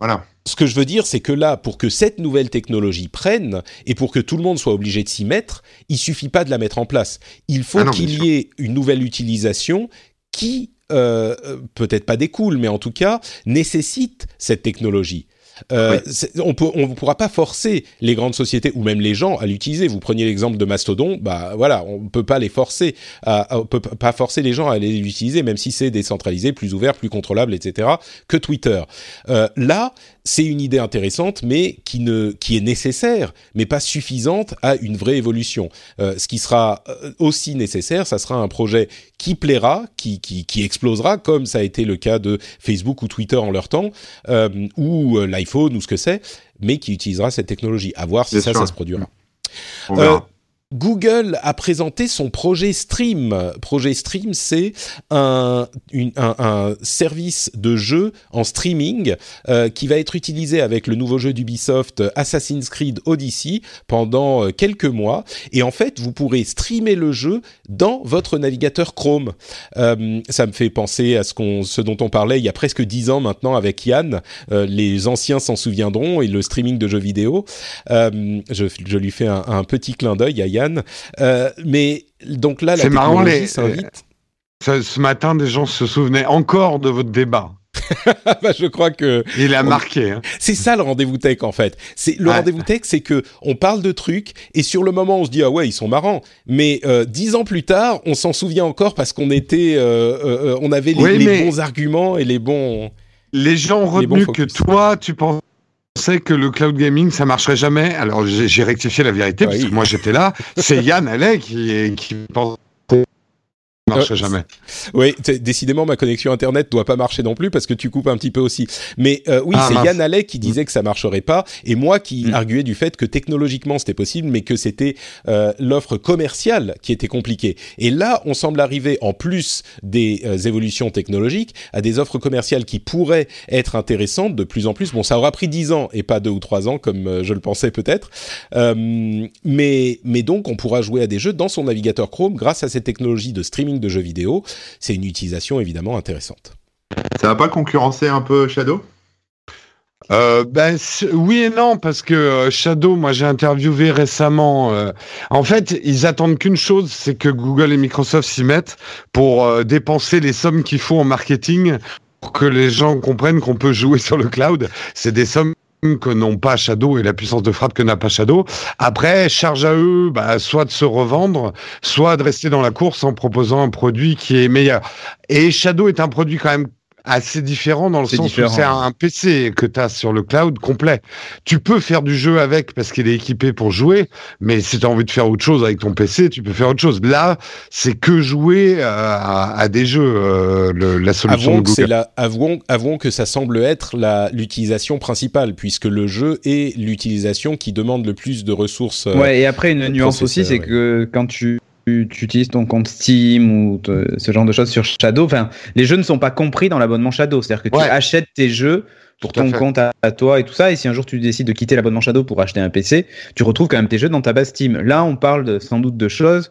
voilà. 0.00 0.26
Ce 0.46 0.56
que 0.56 0.66
je 0.66 0.74
veux 0.74 0.84
dire, 0.84 1.06
c'est 1.06 1.20
que 1.20 1.32
là, 1.32 1.56
pour 1.56 1.78
que 1.78 1.88
cette 1.88 2.18
nouvelle 2.18 2.50
technologie 2.50 3.08
prenne 3.08 3.62
et 3.86 3.94
pour 3.94 4.12
que 4.12 4.18
tout 4.18 4.36
le 4.36 4.42
monde 4.42 4.58
soit 4.58 4.74
obligé 4.74 5.02
de 5.02 5.08
s'y 5.08 5.24
mettre, 5.24 5.62
il 5.88 5.96
suffit 5.96 6.28
pas 6.28 6.44
de 6.44 6.50
la 6.50 6.58
mettre 6.58 6.78
en 6.78 6.86
place. 6.86 7.20
Il 7.48 7.62
faut 7.62 7.78
ah 7.78 7.90
qu'il 7.90 8.22
y 8.22 8.34
ait 8.34 8.50
une 8.58 8.74
nouvelle 8.74 9.02
utilisation 9.02 9.88
qui, 10.32 10.72
euh, 10.92 11.34
peut-être 11.74 12.04
pas 12.04 12.16
découle, 12.16 12.58
mais 12.58 12.68
en 12.68 12.78
tout 12.78 12.90
cas, 12.90 13.20
nécessite 13.46 14.26
cette 14.36 14.62
technologie. 14.62 15.28
Euh, 15.72 16.00
on 16.38 16.54
peut, 16.54 16.66
on 16.74 16.88
ne 16.88 16.94
pourra 16.94 17.16
pas 17.16 17.28
forcer 17.28 17.84
les 18.00 18.14
grandes 18.14 18.34
sociétés 18.34 18.72
ou 18.74 18.82
même 18.82 19.00
les 19.00 19.14
gens 19.14 19.36
à 19.36 19.46
l'utiliser. 19.46 19.88
Vous 19.88 20.00
preniez 20.00 20.24
l'exemple 20.24 20.56
de 20.56 20.64
Mastodon, 20.64 21.18
bah 21.20 21.52
voilà, 21.56 21.84
on 21.84 22.08
peut 22.08 22.24
pas 22.24 22.38
les 22.38 22.48
forcer, 22.48 22.94
à, 23.22 23.58
on 23.58 23.66
peut 23.66 23.80
pas 23.80 24.12
forcer 24.12 24.42
les 24.42 24.52
gens 24.52 24.68
à 24.68 24.78
l'utiliser, 24.78 25.42
même 25.42 25.56
si 25.56 25.72
c'est 25.72 25.90
décentralisé, 25.90 26.52
plus 26.52 26.74
ouvert, 26.74 26.94
plus 26.94 27.08
contrôlable, 27.08 27.54
etc. 27.54 27.88
que 28.28 28.36
Twitter. 28.36 28.82
Euh, 29.28 29.48
là, 29.56 29.94
c'est 30.24 30.44
une 30.44 30.60
idée 30.60 30.78
intéressante, 30.78 31.42
mais 31.42 31.76
qui 31.84 32.00
ne, 32.00 32.32
qui 32.32 32.56
est 32.56 32.62
nécessaire, 32.62 33.34
mais 33.54 33.66
pas 33.66 33.78
suffisante 33.78 34.54
à 34.62 34.74
une 34.76 34.96
vraie 34.96 35.18
évolution. 35.18 35.68
Euh, 36.00 36.14
ce 36.18 36.28
qui 36.28 36.38
sera 36.38 36.82
euh, 36.88 37.12
aussi 37.18 37.54
nécessaire, 37.54 38.06
ça 38.06 38.18
sera 38.18 38.36
un 38.36 38.48
projet 38.48 38.88
qui 39.18 39.34
plaira, 39.34 39.84
qui, 39.98 40.20
qui, 40.20 40.46
qui 40.46 40.64
explosera, 40.64 41.18
comme 41.18 41.44
ça 41.44 41.58
a 41.58 41.62
été 41.62 41.84
le 41.84 41.96
cas 41.96 42.18
de 42.18 42.38
Facebook 42.58 43.02
ou 43.02 43.08
Twitter 43.08 43.36
en 43.36 43.50
leur 43.50 43.68
temps, 43.68 43.90
euh, 44.30 44.48
ou 44.78 45.18
euh, 45.18 45.26
l'iPhone 45.26 45.76
ou 45.76 45.82
ce 45.82 45.86
que 45.86 45.98
c'est, 45.98 46.22
mais 46.58 46.78
qui 46.78 46.94
utilisera 46.94 47.30
cette 47.30 47.46
technologie. 47.46 47.92
À 47.94 48.06
voir 48.06 48.26
si 48.26 48.40
ça, 48.40 48.54
ça 48.54 48.66
se 48.66 48.72
produira. 48.72 49.06
Google 50.74 51.38
a 51.42 51.54
présenté 51.54 52.08
son 52.08 52.30
projet 52.30 52.72
Stream. 52.72 53.52
Projet 53.60 53.94
Stream, 53.94 54.34
c'est 54.34 54.72
un, 55.10 55.68
service 56.82 57.50
de 57.54 57.76
jeu 57.76 58.12
en 58.32 58.42
streaming 58.42 59.14
euh, 59.48 59.68
qui 59.68 59.86
va 59.86 59.98
être 59.98 60.16
utilisé 60.16 60.60
avec 60.60 60.86
le 60.86 60.96
nouveau 60.96 61.18
jeu 61.18 61.32
d'Ubisoft 61.32 62.02
Assassin's 62.16 62.68
Creed 62.68 63.00
Odyssey 63.06 63.60
pendant 63.86 64.44
euh, 64.44 64.50
quelques 64.50 64.84
mois. 64.84 65.24
Et 65.52 65.62
en 65.62 65.70
fait, 65.70 66.00
vous 66.00 66.12
pourrez 66.12 66.42
streamer 66.44 66.96
le 66.96 67.12
jeu 67.12 67.40
dans 67.68 68.02
votre 68.04 68.38
navigateur 68.38 68.94
Chrome. 68.94 69.32
Euh, 69.76 70.20
ça 70.28 70.46
me 70.46 70.52
fait 70.52 70.70
penser 70.70 71.16
à 71.16 71.22
ce, 71.22 71.80
dont 71.80 71.96
on 72.00 72.08
parlait 72.08 72.38
il 72.38 72.44
y 72.44 72.48
a 72.48 72.52
presque 72.52 72.82
dix 72.82 73.10
ans 73.10 73.20
maintenant 73.20 73.54
avec 73.54 73.86
Yann. 73.86 74.22
les 74.50 75.06
anciens 75.06 75.38
s'en 75.38 75.56
souviendront 75.56 76.20
et 76.20 76.26
le 76.26 76.42
streaming 76.42 76.78
de 76.78 76.88
jeux 76.88 76.98
vidéo. 76.98 77.44
Je, 77.90 78.40
je, 78.50 78.98
lui 78.98 79.10
fais 79.10 79.26
un, 79.26 79.44
un 79.46 79.64
petit 79.64 79.94
clin 79.94 80.16
d'œil 80.16 80.42
à 80.42 80.46
Yann 80.46 80.63
euh, 81.20 81.50
mais 81.64 82.06
donc 82.26 82.62
là, 82.62 82.76
la 82.76 82.90
marrant, 82.90 83.22
les, 83.22 83.46
s'invite. 83.46 84.04
ce 84.62 85.00
matin, 85.00 85.34
des 85.34 85.46
gens 85.46 85.66
se 85.66 85.86
souvenaient 85.86 86.26
encore 86.26 86.78
de 86.78 86.88
votre 86.88 87.10
débat. 87.10 87.52
bah, 88.42 88.52
je 88.56 88.66
crois 88.66 88.90
que 88.90 89.24
il 89.38 89.54
a 89.54 89.62
marqué. 89.62 90.12
Hein. 90.12 90.22
C'est 90.38 90.54
ça 90.54 90.76
le 90.76 90.82
rendez-vous 90.82 91.18
tech 91.18 91.38
en 91.42 91.52
fait. 91.52 91.76
C'est 91.96 92.18
le 92.18 92.30
rendez-vous 92.30 92.62
tech, 92.62 92.80
c'est 92.84 93.00
que 93.00 93.22
on 93.42 93.54
parle 93.54 93.82
de 93.82 93.92
trucs 93.92 94.32
et 94.54 94.62
sur 94.62 94.84
le 94.84 94.92
moment 94.92 95.20
on 95.20 95.24
se 95.24 95.30
dit 95.30 95.42
ah 95.42 95.50
ouais 95.50 95.68
ils 95.68 95.72
sont 95.72 95.88
marrants, 95.88 96.20
mais 96.46 96.80
euh, 96.84 97.04
dix 97.04 97.34
ans 97.34 97.44
plus 97.44 97.64
tard 97.64 98.00
on 98.06 98.14
s'en 98.14 98.32
souvient 98.32 98.64
encore 98.64 98.94
parce 98.94 99.12
qu'on 99.12 99.30
était, 99.30 99.74
euh, 99.76 100.56
on 100.62 100.72
avait 100.72 100.92
les, 100.92 101.44
bons 101.44 101.60
arguments 101.60 102.16
et 102.16 102.24
les 102.24 102.38
bons. 102.38 102.90
Les 103.32 103.56
gens 103.56 103.80
ont 103.80 103.90
retenu 103.90 104.26
que 104.26 104.42
toi 104.42 104.96
tu 104.96 105.14
penses 105.14 105.40
sait 105.96 106.20
que 106.20 106.34
le 106.34 106.50
cloud 106.50 106.76
gaming, 106.76 107.10
ça 107.10 107.24
marcherait 107.24 107.56
jamais. 107.56 107.94
Alors, 107.94 108.26
j'ai 108.26 108.64
rectifié 108.64 109.04
la 109.04 109.12
vérité, 109.12 109.46
parce 109.46 109.58
que 109.58 109.70
moi, 109.70 109.84
j'étais 109.84 110.12
là. 110.12 110.32
C'est 110.56 110.82
Yann 110.82 111.08
Allais 111.08 111.38
qui, 111.38 111.94
qui 111.96 112.16
marcherait 113.96 114.16
jamais. 114.16 114.42
Oui, 114.94 115.14
décidément, 115.40 115.86
ma 115.86 115.96
connexion 115.96 116.32
Internet 116.32 116.70
doit 116.70 116.84
pas 116.84 116.96
marcher 116.96 117.22
non 117.22 117.34
plus 117.34 117.50
parce 117.50 117.66
que 117.66 117.74
tu 117.74 117.90
coupes 117.90 118.08
un 118.08 118.16
petit 118.16 118.30
peu 118.30 118.40
aussi. 118.40 118.66
Mais 118.96 119.22
euh, 119.28 119.40
oui, 119.44 119.56
ah, 119.58 119.68
c'est 119.68 119.86
Yann 119.86 120.00
Allais 120.00 120.24
qui 120.24 120.38
disait 120.38 120.62
mm. 120.62 120.64
que 120.66 120.72
ça 120.72 120.82
marcherait 120.82 121.20
pas 121.20 121.44
et 121.64 121.74
moi 121.74 121.98
qui 121.98 122.26
mm. 122.26 122.34
arguais 122.34 122.62
du 122.62 122.74
fait 122.74 122.96
que 122.96 123.04
technologiquement 123.04 123.78
c'était 123.78 123.94
possible, 123.94 124.28
mais 124.28 124.42
que 124.42 124.56
c'était 124.56 124.96
euh, 125.28 125.52
l'offre 125.58 125.96
commerciale 125.96 126.74
qui 126.82 126.92
était 126.92 127.08
compliquée. 127.08 127.56
Et 127.78 127.90
là, 127.90 128.22
on 128.24 128.34
semble 128.34 128.60
arriver, 128.60 128.98
en 129.00 129.12
plus 129.12 129.62
des 129.82 130.22
euh, 130.24 130.36
évolutions 130.38 130.90
technologiques, 130.90 131.54
à 131.72 131.80
des 131.80 131.98
offres 131.98 132.18
commerciales 132.18 132.64
qui 132.64 132.78
pourraient 132.78 133.28
être 133.48 133.76
intéressantes 133.76 134.36
de 134.36 134.44
plus 134.44 134.66
en 134.66 134.74
plus. 134.74 134.92
Bon, 134.92 135.02
ça 135.02 135.18
aura 135.18 135.32
pris 135.32 135.48
dix 135.48 135.72
ans 135.72 135.88
et 135.92 136.02
pas 136.02 136.20
deux 136.20 136.30
ou 136.30 136.40
trois 136.40 136.68
ans 136.68 136.78
comme 136.78 137.22
je 137.22 137.34
le 137.34 137.40
pensais 137.40 137.70
peut-être. 137.70 138.10
mais, 138.52 140.00
mais 140.04 140.22
donc, 140.22 140.48
on 140.48 140.56
pourra 140.56 140.82
jouer 140.82 141.02
à 141.02 141.06
des 141.06 141.18
jeux 141.18 141.32
dans 141.32 141.48
son 141.48 141.64
navigateur 141.64 142.10
Chrome 142.10 142.34
grâce 142.34 142.62
à 142.62 142.68
cette 142.68 142.84
technologie 142.84 143.32
de 143.32 143.42
streaming 143.42 143.80
de 143.84 143.88
jeux 143.88 144.00
vidéo, 144.00 144.42
c'est 144.80 144.94
une 144.94 145.04
utilisation 145.04 145.60
évidemment 145.60 145.96
intéressante. 145.96 146.54
Ça 147.20 147.28
va 147.28 147.34
pas 147.34 147.48
concurrencer 147.48 148.08
un 148.08 148.20
peu 148.20 148.48
Shadow? 148.48 148.82
Euh, 150.10 150.44
ben 150.44 150.76
oui 151.12 151.44
et 151.44 151.50
non 151.50 151.78
parce 151.78 152.02
que 152.02 152.12
euh, 152.12 152.50
Shadow, 152.50 152.94
moi 152.94 153.12
j'ai 153.12 153.24
interviewé 153.24 153.90
récemment. 153.90 154.74
euh, 154.74 154.92
en 155.30 155.44
fait, 155.44 155.80
ils 155.82 156.04
attendent 156.04 156.38
qu'une 156.38 156.56
chose, 156.56 156.92
c'est 156.92 157.14
que 157.14 157.30
Google 157.30 157.72
et 157.72 157.78
Microsoft 157.78 158.28
s'y 158.28 158.44
mettent 158.44 158.76
pour 159.12 159.44
euh, 159.44 159.64
dépenser 159.64 160.20
les 160.20 160.34
sommes 160.34 160.62
qu'il 160.62 160.78
faut 160.78 160.98
en 160.98 161.04
marketing 161.04 161.78
pour 162.20 162.32
que 162.32 162.44
les 162.44 162.70
gens 162.70 162.98
comprennent 163.00 163.40
qu'on 163.40 163.56
peut 163.56 163.72
jouer 163.72 163.98
sur 164.08 164.18
le 164.18 164.28
cloud. 164.28 164.68
C'est 164.94 165.12
des 165.12 165.26
sommes 165.26 165.54
que 166.00 166.10
n'ont 166.10 166.36
pas 166.36 166.56
Shadow 166.56 166.98
et 166.98 167.02
la 167.02 167.12
puissance 167.12 167.42
de 167.42 167.52
frappe 167.52 167.74
que 167.74 167.82
n'a 167.82 167.96
pas 167.96 168.08
Shadow. 168.08 168.44
Après, 168.78 169.28
charge 169.28 169.64
à 169.64 169.74
eux, 169.74 170.10
bah, 170.10 170.38
soit 170.38 170.64
de 170.64 170.70
se 170.70 170.84
revendre, 170.84 171.52
soit 171.82 172.16
de 172.16 172.22
rester 172.22 172.50
dans 172.50 172.62
la 172.62 172.70
course 172.70 173.04
en 173.04 173.12
proposant 173.12 173.62
un 173.62 173.70
produit 173.70 174.16
qui 174.16 174.42
est 174.42 174.48
meilleur. 174.48 174.80
Et 175.28 175.50
Shadow 175.50 175.88
est 175.88 176.00
un 176.00 176.08
produit 176.08 176.38
quand 176.38 176.50
même 176.50 176.68
assez 177.04 177.42
différent 177.42 177.90
dans 177.90 178.00
le 178.00 178.06
sens 178.06 178.26
différent. 178.26 178.48
où 178.50 178.54
c'est 178.54 178.62
un 178.62 178.90
PC 178.90 179.52
que 179.54 179.66
tu 179.66 179.78
as 179.78 179.88
sur 179.90 180.12
le 180.12 180.22
cloud 180.22 180.58
complet. 180.58 181.02
Tu 181.44 181.58
peux 181.58 181.78
faire 181.80 182.02
du 182.02 182.16
jeu 182.16 182.40
avec 182.40 182.72
parce 182.74 182.92
qu'il 182.92 183.06
est 183.08 183.14
équipé 183.14 183.52
pour 183.52 183.70
jouer, 183.72 184.08
mais 184.40 184.60
si 184.60 184.78
tu 184.78 184.86
as 184.86 184.88
envie 184.88 185.04
de 185.04 185.10
faire 185.10 185.28
autre 185.28 185.44
chose 185.44 185.62
avec 185.64 185.80
ton 185.80 185.92
PC, 185.92 186.30
tu 186.30 186.42
peux 186.42 186.52
faire 186.52 186.68
autre 186.68 186.80
chose. 186.80 187.00
Là, 187.02 187.36
c'est 187.70 187.94
que 187.94 188.20
jouer 188.22 188.76
euh, 188.78 188.84
à, 188.88 189.54
à 189.58 189.68
des 189.68 189.84
jeux, 189.84 190.02
euh, 190.16 190.72
le- 190.74 190.98
la 190.98 191.12
solution 191.12 191.50
Avouons 191.52 191.60
de 191.62 191.68
que, 191.68 191.74
Google. 191.74 191.90
la, 191.90 192.10
avouons, 192.16 192.58
avouons 192.68 192.96
que 192.98 193.10
ça 193.10 193.26
semble 193.26 193.58
être 193.58 193.96
la- 193.96 194.30
l'utilisation 194.32 194.98
principale, 194.98 195.54
puisque 195.54 195.84
le 195.84 196.06
jeu 196.06 196.40
est 196.44 196.76
l'utilisation 196.78 197.56
qui 197.56 197.72
demande 197.72 198.06
le 198.06 198.14
plus 198.14 198.44
de 198.44 198.52
ressources. 198.52 199.06
euh, 199.06 199.14
Ouais, 199.14 199.40
et 199.40 199.46
après, 199.46 199.72
une 199.72 199.88
nuance 199.88 200.22
aussi, 200.22 200.44
c'est 200.44 200.54
ouais. 200.54 200.58
que 200.66 201.08
quand 201.12 201.26
tu, 201.26 201.60
tu, 201.86 202.08
tu 202.10 202.24
utilises 202.24 202.48
ton 202.48 202.66
compte 202.66 202.88
Steam 202.88 203.68
ou 203.68 203.78
te- 203.78 204.14
ce 204.18 204.32
genre 204.32 204.44
de 204.44 204.52
choses 204.52 204.70
sur 204.70 204.84
Shadow, 204.84 205.24
enfin, 205.24 205.50
les 205.76 205.84
jeux 205.84 205.96
ne 205.96 206.02
sont 206.02 206.18
pas 206.18 206.30
compris 206.30 206.68
dans 206.68 206.78
l'abonnement 206.78 207.10
Shadow. 207.10 207.42
C'est-à-dire 207.42 207.62
que 207.62 207.68
tu 207.68 207.76
Ouais. 207.76 207.88
achètes 207.88 208.28
tes 208.34 208.48
jeux 208.48 208.86
pour 209.20 209.32
Tout 209.32 209.40
ton 209.42 209.52
compte 209.52 209.78
à, 209.78 209.92
à 210.02 210.10
toi 210.12 210.40
et 210.40 210.44
tout 210.44 210.52
ça. 210.54 210.72
Et 210.72 210.76
si 210.76 210.88
un 210.88 210.92
jour 210.92 211.06
tu 211.06 211.20
décides 211.20 211.46
de 211.46 211.52
quitter 211.52 211.76
l'abonnement 211.76 212.00
Shadow 212.00 212.24
pour 212.24 212.40
acheter 212.40 212.60
un 212.60 212.70
PC, 212.70 213.06
tu 213.34 213.42
retrouves 213.42 213.68
quand 213.68 213.76
même 213.76 213.88
tes 213.88 213.98
jeux 213.98 214.08
dans 214.08 214.20
ta 214.22 214.32
base 214.32 214.48
Steam. 214.48 214.78
Là, 214.78 215.04
on 215.04 215.16
parle 215.16 215.44
de, 215.44 215.58
sans 215.58 215.78
doute 215.78 215.96
de 215.96 216.08
choses 216.08 216.50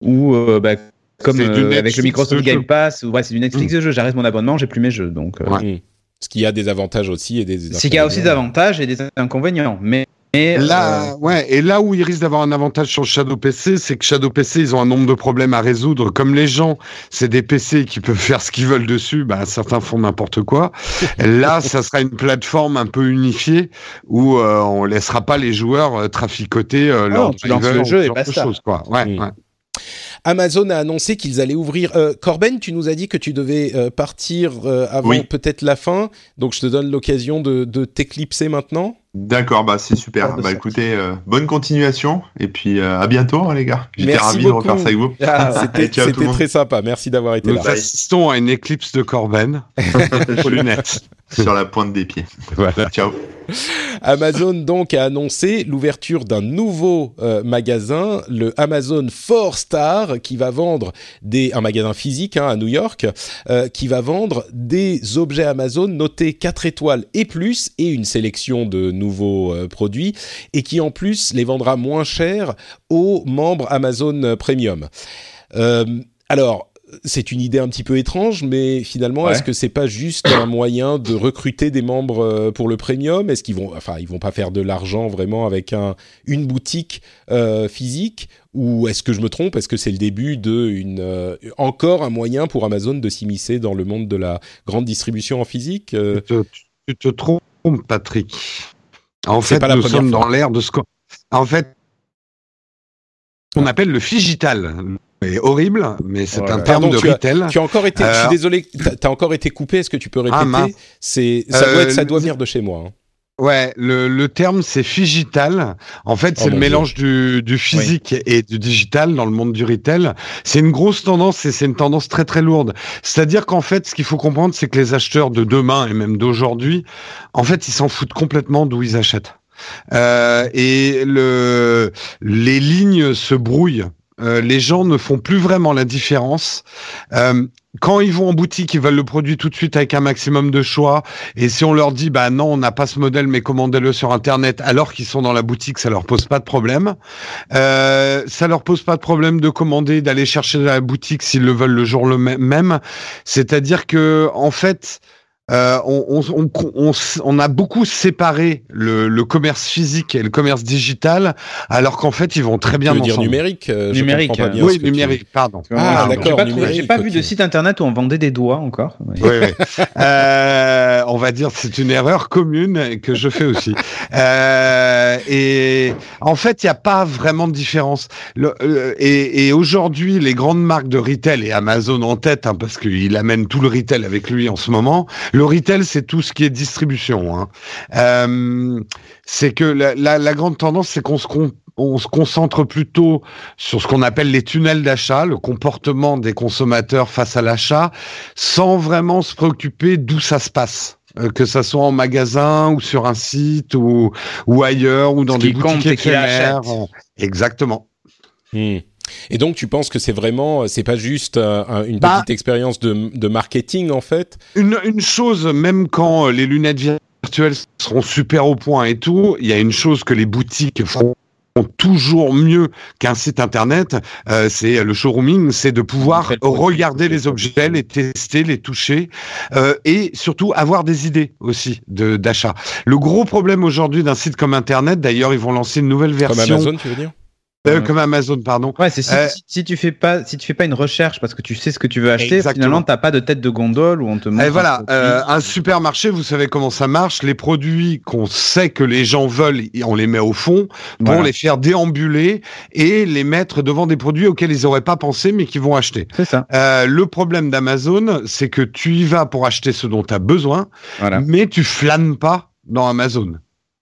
où, 0.00 0.34
euh, 0.34 0.60
bah, 0.60 0.74
comme 1.22 1.40
euh, 1.40 1.78
avec 1.78 1.96
le 1.96 2.02
Microsoft 2.02 2.44
Game. 2.44 2.64
Pass, 2.64 3.02
ouais, 3.02 3.22
c'est 3.24 3.34
du 3.34 3.40
Netflix 3.40 3.72
Mm. 3.72 3.76
de 3.76 3.80
jeux. 3.80 3.90
J'arrête 3.90 4.14
mon 4.14 4.24
abonnement, 4.24 4.56
j'ai 4.58 4.66
plus 4.68 4.80
mes 4.80 4.90
jeux. 4.90 5.10
Donc, 5.10 5.40
euh, 5.40 5.44
Ouais. 5.50 5.74
hmm. 5.74 5.78
Ce 6.20 6.28
qui 6.28 6.44
a 6.46 6.50
des 6.52 6.68
avantages 6.68 7.08
aussi 7.08 7.38
et 7.40 7.44
des. 7.44 7.58
c'est 7.58 7.88
qu'il 7.88 7.94
y 7.96 7.98
a 7.98 8.06
aussi 8.06 8.22
des 8.22 8.28
avantages 8.28 8.80
et 8.80 8.86
des 8.86 8.96
inconvénients. 9.16 9.78
Mais, 9.80 10.06
mais, 10.34 10.58
Là, 10.58 11.12
euh, 11.12 11.16
ouais, 11.16 11.46
et 11.52 11.62
là 11.62 11.80
où 11.80 11.94
ils 11.94 12.02
risquent 12.02 12.20
d'avoir 12.20 12.42
un 12.42 12.52
avantage 12.52 12.88
sur 12.88 13.04
Shadow 13.04 13.36
PC, 13.36 13.76
c'est 13.78 13.96
que 13.96 14.04
Shadow 14.04 14.30
PC, 14.30 14.60
ils 14.60 14.74
ont 14.76 14.80
un 14.80 14.86
nombre 14.86 15.06
de 15.06 15.14
problèmes 15.14 15.54
à 15.54 15.60
résoudre. 15.60 16.10
Comme 16.10 16.34
les 16.34 16.46
gens, 16.46 16.78
c'est 17.10 17.28
des 17.28 17.42
PC 17.42 17.84
qui 17.86 18.00
peuvent 18.00 18.16
faire 18.16 18.42
ce 18.42 18.50
qu'ils 18.50 18.66
veulent 18.66 18.86
dessus, 18.86 19.24
bah, 19.24 19.44
certains 19.46 19.80
font 19.80 19.98
n'importe 19.98 20.42
quoi. 20.42 20.72
là, 21.18 21.60
ça 21.60 21.82
sera 21.82 22.00
une 22.00 22.10
plateforme 22.10 22.76
un 22.76 22.86
peu 22.86 23.08
unifiée 23.08 23.70
où 24.06 24.38
euh, 24.38 24.60
on 24.60 24.84
laissera 24.84 25.22
pas 25.22 25.38
les 25.38 25.52
joueurs 25.52 25.96
euh, 25.96 26.08
traficoter 26.08 26.90
euh, 26.90 27.06
Ah 27.06 27.08
leur 27.08 27.80
ou 27.80 27.84
jeu 27.84 28.04
et 28.04 28.08
basta. 28.10 28.42
choses, 28.44 28.60
quoi. 28.60 28.82
Ouais, 28.88 29.06
Mm. 29.06 29.18
ouais. 29.20 29.28
Amazon 30.24 30.68
a 30.70 30.76
annoncé 30.76 31.16
qu'ils 31.16 31.40
allaient 31.40 31.54
ouvrir. 31.54 31.92
Euh, 31.96 32.12
Corben, 32.20 32.58
tu 32.58 32.72
nous 32.72 32.88
as 32.88 32.94
dit 32.96 33.06
que 33.08 33.16
tu 33.16 33.32
devais 33.32 33.72
euh, 33.76 33.90
partir 33.90 34.52
euh, 34.66 34.86
avant 34.90 35.10
Oui. 35.10 35.22
peut-être 35.22 35.62
la 35.62 35.76
fin, 35.76 36.10
donc 36.36 36.52
je 36.52 36.60
te 36.60 36.66
donne 36.66 36.90
l'occasion 36.90 37.40
de, 37.40 37.64
de 37.64 37.84
t'éclipser 37.84 38.48
maintenant. 38.48 38.96
D'accord, 39.14 39.64
bah 39.64 39.78
c'est 39.78 39.96
super. 39.96 40.36
Bah 40.36 40.52
écoutez, 40.52 40.92
euh, 40.92 41.14
bonne 41.26 41.46
continuation 41.46 42.22
et 42.38 42.46
puis 42.46 42.78
euh, 42.78 43.00
à 43.00 43.06
bientôt 43.06 43.48
hein, 43.48 43.54
les 43.54 43.64
gars. 43.64 43.88
J'étais 43.96 44.16
ravi 44.16 44.42
beaucoup. 44.44 44.62
de 44.62 44.70
refaire 44.70 44.78
ça 44.78 44.88
avec 44.88 44.96
vous. 44.96 45.14
Ah, 45.22 45.52
C'était 45.62 45.88
très 45.88 46.48
sympa. 46.48 46.82
Merci 46.82 47.10
d'avoir 47.10 47.36
été 47.36 47.48
Nous 47.48 47.56
là. 47.56 47.62
Bye. 47.62 47.72
assistons 47.72 48.28
à 48.28 48.36
une 48.36 48.50
éclipse 48.50 48.92
de 48.92 49.02
Corben 49.02 49.62
aux 50.44 50.48
lunettes. 50.50 51.00
Sur 51.30 51.52
la 51.52 51.64
pointe 51.64 51.92
des 51.92 52.04
pieds. 52.06 52.24
Voilà. 52.56 52.88
Ciao. 52.90 53.12
Amazon 54.02 54.54
donc 54.54 54.94
a 54.94 55.04
annoncé 55.04 55.64
l'ouverture 55.64 56.24
d'un 56.24 56.40
nouveau 56.40 57.14
euh, 57.20 57.42
magasin, 57.42 58.22
le 58.28 58.52
Amazon 58.60 59.06
4 59.06 59.56
Star, 59.56 60.20
qui 60.20 60.36
va 60.36 60.50
vendre 60.50 60.92
des 61.22 61.52
un 61.54 61.60
magasin 61.60 61.94
physique 61.94 62.36
hein, 62.36 62.48
à 62.48 62.56
New 62.56 62.68
York, 62.68 63.06
euh, 63.48 63.68
qui 63.68 63.88
va 63.88 64.00
vendre 64.00 64.44
des 64.52 65.18
objets 65.18 65.44
Amazon 65.44 65.88
notés 65.88 66.34
4 66.34 66.66
étoiles 66.66 67.04
et 67.14 67.24
plus 67.24 67.70
et 67.78 67.88
une 67.88 68.04
sélection 68.04 68.66
de 68.66 68.90
nouveaux 68.98 69.54
euh, 69.54 69.68
produits 69.68 70.14
et 70.52 70.62
qui 70.62 70.80
en 70.80 70.90
plus 70.90 71.32
les 71.32 71.44
vendra 71.44 71.76
moins 71.76 72.04
cher 72.04 72.54
aux 72.90 73.22
membres 73.26 73.66
Amazon 73.70 74.36
Premium. 74.38 74.88
Euh, 75.54 75.84
alors 76.28 76.70
c'est 77.04 77.32
une 77.32 77.42
idée 77.42 77.58
un 77.58 77.68
petit 77.68 77.84
peu 77.84 77.98
étrange, 77.98 78.44
mais 78.44 78.82
finalement, 78.82 79.24
Ouais. 79.24 79.32
est-ce 79.32 79.42
que 79.42 79.52
c'est 79.52 79.68
pas 79.68 79.86
juste 79.86 80.26
un 80.26 80.46
moyen 80.46 80.98
de 80.98 81.12
recruter 81.12 81.70
des 81.70 81.82
membres 81.82 82.20
euh, 82.24 82.50
pour 82.50 82.66
le 82.66 82.78
premium? 82.78 83.28
Est-ce 83.28 83.42
qu'ils 83.42 83.56
vont, 83.56 83.76
enfin, 83.76 83.96
ils 84.00 84.08
vont 84.08 84.18
pas 84.18 84.30
faire 84.32 84.50
de 84.50 84.62
l'argent 84.62 85.06
vraiment 85.06 85.44
avec 85.44 85.74
un 85.74 85.96
une 86.26 86.46
boutique 86.46 87.02
euh, 87.30 87.68
physique? 87.68 88.30
Ou 88.54 88.88
est-ce 88.88 89.02
que 89.02 89.12
je 89.12 89.20
me 89.20 89.28
trompe? 89.28 89.54
Est-ce 89.56 89.68
que 89.68 89.76
c'est 89.76 89.90
le 89.90 89.98
début 89.98 90.38
de 90.38 90.66
une 90.70 91.00
euh, 91.00 91.36
encore 91.58 92.02
un 92.04 92.10
moyen 92.10 92.46
pour 92.46 92.64
Amazon 92.64 92.94
de 92.94 93.08
s'immiscer 93.10 93.58
dans 93.58 93.74
le 93.74 93.84
monde 93.84 94.08
de 94.08 94.16
la 94.16 94.40
grande 94.66 94.86
distribution 94.86 95.42
en 95.42 95.44
physique 95.44 95.92
Euh, 95.92 96.22
Tu 96.26 96.34
te, 96.36 96.42
tu 96.86 96.96
te 96.96 97.08
trompes, 97.08 97.42
Patrick. 97.86 98.34
En 99.26 99.40
fait, 99.40 99.58
pas 99.58 99.68
la 99.68 99.76
nous 99.76 99.82
sommes 99.82 100.10
fois. 100.10 100.20
dans 100.20 100.28
l'ère 100.28 100.50
de 100.50 100.60
ce 100.60 100.70
qu'on... 100.70 100.82
En 101.30 101.44
fait, 101.44 101.74
on 103.56 103.66
appelle 103.66 103.90
le 103.90 104.00
figital. 104.00 104.74
C'est 105.20 105.38
horrible, 105.40 105.96
mais 106.04 106.26
c'est 106.26 106.38
Voilà. 106.38 106.54
un 106.54 106.60
terme 106.60 106.82
Pardon, 106.82 106.90
de 106.96 107.00
tu 107.00 107.08
as- 107.08 107.12
retail. 107.14 107.44
Tu 107.50 107.58
as 107.58 107.62
encore 107.62 107.86
été, 107.86 108.04
je 108.04 108.12
suis 108.12 108.26
Euh, 108.26 108.30
désolé, 108.30 108.66
t'as 109.00 109.08
as 109.08 109.10
encore 109.10 109.34
été 109.34 109.50
coupé. 109.50 109.78
Est-ce 109.78 109.90
que 109.90 109.96
tu 109.96 110.08
peux 110.10 110.20
répéter? 110.20 110.38
Ah, 110.40 110.44
mince. 110.44 110.72
C'est 111.00 111.44
ça 111.50 111.60
doit 111.60 111.68
Euh, 111.68 111.82
être, 111.82 111.90
ça 111.92 112.04
doit 112.04 112.18
le- 112.18 112.22
venir 112.22 112.36
de 112.36 112.44
chez 112.44 112.60
moi. 112.60 112.84
hein. 112.86 112.92
Ouais, 113.38 113.72
le, 113.76 114.08
le 114.08 114.28
terme 114.28 114.62
c'est 114.62 114.82
figital. 114.82 115.76
En 116.04 116.16
fait, 116.16 116.34
Oh 116.38 116.42
c'est 116.42 116.50
le 116.50 116.58
mélange 116.58 116.94
du, 116.94 117.40
du 117.42 117.56
physique 117.56 118.14
et 118.26 118.42
du 118.42 118.58
digital 118.58 119.14
dans 119.14 119.24
le 119.24 119.30
monde 119.30 119.52
du 119.52 119.64
retail. 119.64 120.12
C'est 120.42 120.58
une 120.58 120.72
grosse 120.72 121.04
tendance 121.04 121.44
et 121.46 121.52
c'est 121.52 121.66
une 121.66 121.76
tendance 121.76 122.08
très 122.08 122.24
très 122.24 122.42
lourde. 122.42 122.74
C'est-à-dire 123.02 123.46
qu'en 123.46 123.60
fait, 123.60 123.86
ce 123.86 123.94
qu'il 123.94 124.04
faut 124.04 124.16
comprendre, 124.16 124.54
c'est 124.54 124.68
que 124.68 124.76
les 124.76 124.92
acheteurs 124.92 125.30
de 125.30 125.44
demain 125.44 125.86
et 125.86 125.94
même 125.94 126.16
d'aujourd'hui, 126.16 126.84
en 127.32 127.44
fait, 127.44 127.68
ils 127.68 127.72
s'en 127.72 127.88
foutent 127.88 128.12
complètement 128.12 128.66
d'où 128.66 128.82
ils 128.82 128.96
achètent. 128.96 129.34
Euh, 129.92 130.48
et 130.52 131.04
le, 131.04 131.92
les 132.20 132.58
lignes 132.60 133.14
se 133.14 133.34
brouillent. 133.34 133.84
Euh, 134.20 134.40
les 134.40 134.60
gens 134.60 134.84
ne 134.84 134.96
font 134.96 135.18
plus 135.18 135.38
vraiment 135.38 135.72
la 135.72 135.84
différence. 135.84 136.64
Euh, 137.12 137.46
quand 137.80 138.00
ils 138.00 138.12
vont 138.12 138.30
en 138.30 138.32
boutique, 138.32 138.74
ils 138.74 138.80
veulent 138.80 138.96
le 138.96 139.04
produit 139.04 139.36
tout 139.36 139.48
de 139.48 139.54
suite 139.54 139.76
avec 139.76 139.94
un 139.94 140.00
maximum 140.00 140.50
de 140.50 140.62
choix. 140.62 141.02
Et 141.36 141.48
si 141.48 141.64
on 141.64 141.72
leur 141.72 141.92
dit, 141.92 142.10
bah 142.10 142.28
non, 142.30 142.52
on 142.54 142.56
n'a 142.56 142.72
pas 142.72 142.86
ce 142.86 142.98
modèle, 142.98 143.28
mais 143.28 143.40
commandez-le 143.40 143.92
sur 143.92 144.12
Internet, 144.12 144.60
alors 144.64 144.92
qu'ils 144.92 145.04
sont 145.04 145.22
dans 145.22 145.32
la 145.32 145.42
boutique, 145.42 145.78
ça 145.78 145.90
leur 145.90 146.04
pose 146.04 146.26
pas 146.26 146.38
de 146.38 146.44
problème. 146.44 146.94
Euh, 147.54 148.24
ça 148.26 148.48
leur 148.48 148.62
pose 148.64 148.82
pas 148.82 148.96
de 148.96 149.00
problème 149.00 149.40
de 149.40 149.48
commander, 149.50 150.02
d'aller 150.02 150.26
chercher 150.26 150.58
dans 150.58 150.64
la 150.64 150.80
boutique 150.80 151.22
s'ils 151.22 151.44
le 151.44 151.52
veulent 151.52 151.70
le 151.70 151.84
jour 151.84 152.06
le 152.06 152.16
mê- 152.16 152.38
même. 152.38 152.80
C'est-à-dire 153.24 153.86
que, 153.86 154.28
en 154.34 154.50
fait, 154.50 155.00
euh, 155.50 155.78
on, 155.86 156.04
on, 156.08 156.22
on, 156.42 156.50
on, 156.74 156.92
on 157.24 157.38
a 157.38 157.48
beaucoup 157.48 157.84
séparé 157.84 158.64
le, 158.70 159.08
le 159.08 159.24
commerce 159.24 159.66
physique 159.66 160.14
et 160.14 160.22
le 160.22 160.30
commerce 160.30 160.62
digital, 160.64 161.34
alors 161.68 161.96
qu'en 161.96 162.10
fait, 162.10 162.36
ils 162.36 162.42
vont 162.44 162.58
très 162.58 162.78
bien 162.78 162.92
Tu 162.92 162.98
veux 162.98 163.02
dire 163.04 163.14
ensemble. 163.14 163.26
numérique 163.28 163.70
euh, 163.70 163.92
je 163.94 164.00
Numérique, 164.00 164.28
comprends 164.28 164.44
pas 164.44 164.50
bien 164.50 164.64
Oui, 164.64 164.78
numérique, 164.82 165.26
pardon. 165.32 165.62
Ah, 165.74 166.06
J'ai 166.10 166.16
d'accord, 166.16 166.36
pas, 166.36 166.42
trouvé- 166.44 166.54
numérique, 166.54 166.80
j'ai 166.82 166.86
pas 166.86 166.98
vu 166.98 167.08
ok. 167.08 167.14
de 167.16 167.22
site 167.22 167.40
internet 167.40 167.80
où 167.80 167.84
on 167.84 167.92
vendait 167.92 168.18
des 168.18 168.30
doigts 168.30 168.56
encore. 168.56 168.96
Oui, 169.06 169.20
oui. 169.22 169.86
Euh, 169.98 171.02
on 171.06 171.16
va 171.16 171.32
dire 171.32 171.50
c'est 171.52 171.78
une 171.78 171.90
erreur 171.90 172.28
commune 172.28 173.00
que 173.00 173.14
je 173.14 173.28
fais 173.28 173.44
aussi. 173.44 173.74
Euh, 174.14 175.18
et 175.28 175.92
en 176.20 176.34
fait, 176.34 176.62
il 176.62 176.66
n'y 176.66 176.70
a 176.70 176.74
pas 176.74 177.04
vraiment 177.04 177.48
de 177.48 177.52
différence. 177.52 178.08
Le- 178.36 178.54
euh, 178.62 178.94
et 178.98 179.46
et 179.48 179.52
aujourd'hui, 179.52 180.18
les 180.18 180.34
grandes 180.34 180.62
marques 180.62 180.88
de 180.88 180.98
retail 180.98 181.46
et 181.46 181.52
Amazon 181.52 182.02
en 182.02 182.16
tête, 182.16 182.46
hein, 182.46 182.54
parce 182.54 182.78
qu'il 182.78 183.16
amène 183.16 183.46
tout 183.46 183.60
le 183.60 183.68
retail 183.68 184.04
avec 184.04 184.30
lui 184.30 184.48
en 184.48 184.56
ce 184.56 184.70
moment. 184.70 185.06
Le 185.38 185.44
retail, 185.44 185.84
c'est 185.84 186.02
tout 186.02 186.20
ce 186.20 186.32
qui 186.32 186.42
est 186.42 186.50
distribution. 186.50 187.38
Hein. 187.38 187.48
Euh, 187.94 188.80
c'est 189.24 189.52
que 189.52 189.62
la, 189.62 189.94
la, 189.94 190.18
la 190.18 190.34
grande 190.34 190.58
tendance, 190.58 190.88
c'est 190.88 191.00
qu'on 191.00 191.16
se 191.16 191.28
con- 191.28 191.52
on 191.76 191.96
se 191.96 192.08
concentre 192.08 192.64
plutôt 192.64 193.22
sur 193.56 193.80
ce 193.80 193.86
qu'on 193.86 194.02
appelle 194.02 194.32
les 194.32 194.42
tunnels 194.42 194.82
d'achat, 194.82 195.26
le 195.26 195.36
comportement 195.36 196.18
des 196.18 196.32
consommateurs 196.32 197.08
face 197.08 197.36
à 197.36 197.42
l'achat, 197.42 197.92
sans 198.34 198.78
vraiment 198.78 199.22
se 199.22 199.36
préoccuper 199.36 199.96
d'où 199.96 200.18
ça 200.18 200.40
se 200.40 200.50
passe. 200.50 200.98
Euh, 201.20 201.30
que 201.30 201.46
ça 201.46 201.62
soit 201.62 201.84
en 201.84 201.92
magasin 201.92 202.72
ou 202.72 202.80
sur 202.80 203.06
un 203.06 203.14
site 203.14 203.76
ou, 203.76 204.10
ou 204.48 204.64
ailleurs 204.64 205.14
ou 205.14 205.24
dans 205.24 205.34
Ce 205.34 205.46
des 205.46 205.52
boutiques 205.52 205.86
éphémères. 205.86 206.62
Exactement. 207.16 207.86
Hmm. 208.52 208.78
Et 209.30 209.38
donc, 209.38 209.56
tu 209.56 209.66
penses 209.66 209.88
que 209.88 209.98
c'est 209.98 210.12
vraiment, 210.12 210.66
c'est 210.68 210.82
pas 210.82 210.96
juste 210.96 211.36
euh, 211.36 211.64
un- 211.68 211.84
une 211.84 211.98
Bah- 211.98 212.16
petite 212.16 212.30
expérience 212.30 212.78
de, 212.78 213.10
de 213.14 213.28
marketing 213.28 213.90
en 213.90 214.00
fait? 214.00 214.38
Une, 214.54 214.78
une 214.84 215.00
chose, 215.00 215.46
même 215.46 215.88
quand 215.88 216.26
euh, 216.28 216.32
les 216.32 216.46
lunettes 216.46 216.80
virtuelles 216.80 217.54
seront 217.80 218.02
super 218.02 218.46
au 218.46 218.56
point 218.56 218.84
et 218.84 218.98
tout, 218.98 219.36
il 219.40 219.46
y 219.46 219.52
a 219.52 219.58
une 219.58 219.72
chose 219.72 220.04
que 220.04 220.14
les 220.14 220.26
boutiques 220.26 220.84
feront 220.84 221.14
toujours 221.76 222.32
mieux 222.32 222.68
qu'un 223.00 223.14
site 223.16 223.40
internet, 223.40 223.96
euh, 224.28 224.48
c'est 224.48 224.84
le 224.84 224.94
showrooming, 224.94 225.50
c'est 225.50 225.72
de 225.72 225.82
pouvoir 225.82 226.32
regarder 226.40 227.08
les 227.08 227.26
objets, 227.26 227.68
les 227.68 227.82
tester, 227.82 228.44
les 228.44 228.58
toucher, 228.58 229.08
euh, 229.56 229.74
et 229.84 230.12
surtout 230.14 230.52
avoir 230.54 230.84
des 230.84 231.08
idées 231.08 231.32
aussi 231.40 231.80
de 231.88 232.16
d'achat. 232.16 232.54
Le 232.86 232.96
gros 232.96 233.24
problème 233.24 233.64
aujourd'hui 233.64 234.04
d'un 234.04 234.14
site 234.14 234.36
comme 234.36 234.54
internet, 234.54 235.00
d'ailleurs, 235.00 235.32
ils 235.32 235.40
vont 235.40 235.50
lancer 235.52 235.80
une 235.80 235.88
nouvelle 235.88 236.10
Comme 236.12 236.36
version, 236.36 236.54
Amazon, 236.54 236.76
tu 236.76 236.86
veux 236.88 236.94
dire? 236.94 237.10
Euh, 237.66 237.80
comme 237.80 237.98
Amazon, 237.98 238.40
pardon. 238.42 238.72
Ouais, 238.78 238.88
c'est 238.88 239.02
si, 239.02 239.12
Euh, 239.14 239.28
si, 239.28 239.42
si 239.46 239.64
tu 239.64 239.76
fais 239.76 239.90
pas 239.92 240.24
si 240.24 240.36
tu 240.38 240.46
fais 240.46 240.54
pas 240.54 240.64
une 240.64 240.74
recherche 240.74 241.20
parce 241.20 241.34
que 241.34 241.42
tu 241.42 241.54
sais 241.54 241.70
ce 241.72 241.78
que 241.78 241.86
tu 241.88 242.00
veux 242.00 242.12
acheter, 242.12 242.36
Exactement. 242.36 242.62
finalement 242.64 242.82
t'as 242.82 242.96
pas 242.96 243.10
de 243.10 243.18
tête 243.20 243.40
de 243.40 243.50
gondole 243.50 244.00
où 244.02 244.08
on 244.08 244.18
te 244.18 244.28
montre. 244.28 244.44
Et 244.44 244.46
un 244.46 244.50
voilà, 244.50 244.82
euh, 244.90 245.22
un 245.26 245.40
supermarché, 245.40 246.08
vous 246.08 246.22
savez 246.22 246.46
comment 246.46 246.70
ça 246.70 246.86
marche. 246.86 247.22
Les 247.22 247.34
produits 247.34 248.00
qu'on 248.06 248.26
sait 248.26 248.70
que 248.70 248.84
les 248.84 249.04
gens 249.04 249.26
veulent, 249.26 249.62
on 249.84 249.94
les 249.94 250.06
met 250.06 250.18
au 250.20 250.32
fond 250.32 250.68
pour 250.98 251.06
Voilà. 251.06 251.22
les 251.24 251.32
faire 251.32 251.58
déambuler 251.58 252.42
et 252.72 253.04
les 253.04 253.24
mettre 253.24 253.62
devant 253.62 253.86
des 253.86 253.96
produits 253.96 254.26
auxquels 254.28 254.52
ils 254.52 254.62
n'auraient 254.62 254.80
pas 254.80 254.96
pensé 254.96 255.32
mais 255.32 255.44
qu'ils 255.44 255.60
vont 255.60 255.74
acheter. 255.76 256.06
C'est 256.16 256.24
ça. 256.26 256.46
Le 256.86 257.04
problème 257.06 257.50
d'Amazon, 257.50 258.22
c'est 258.24 258.48
que 258.48 258.62
tu 258.62 258.94
y 258.94 259.04
vas 259.04 259.26
pour 259.26 259.46
acheter 259.46 259.72
ce 259.72 259.86
dont 259.86 260.02
tu 260.04 260.14
as 260.14 260.18
besoin, 260.20 260.68
Voilà. 261.00 261.20
mais 261.20 261.46
tu 261.48 261.64
flânes 261.64 262.16
pas 262.16 262.50
dans 262.64 262.88
Amazon. 262.88 263.34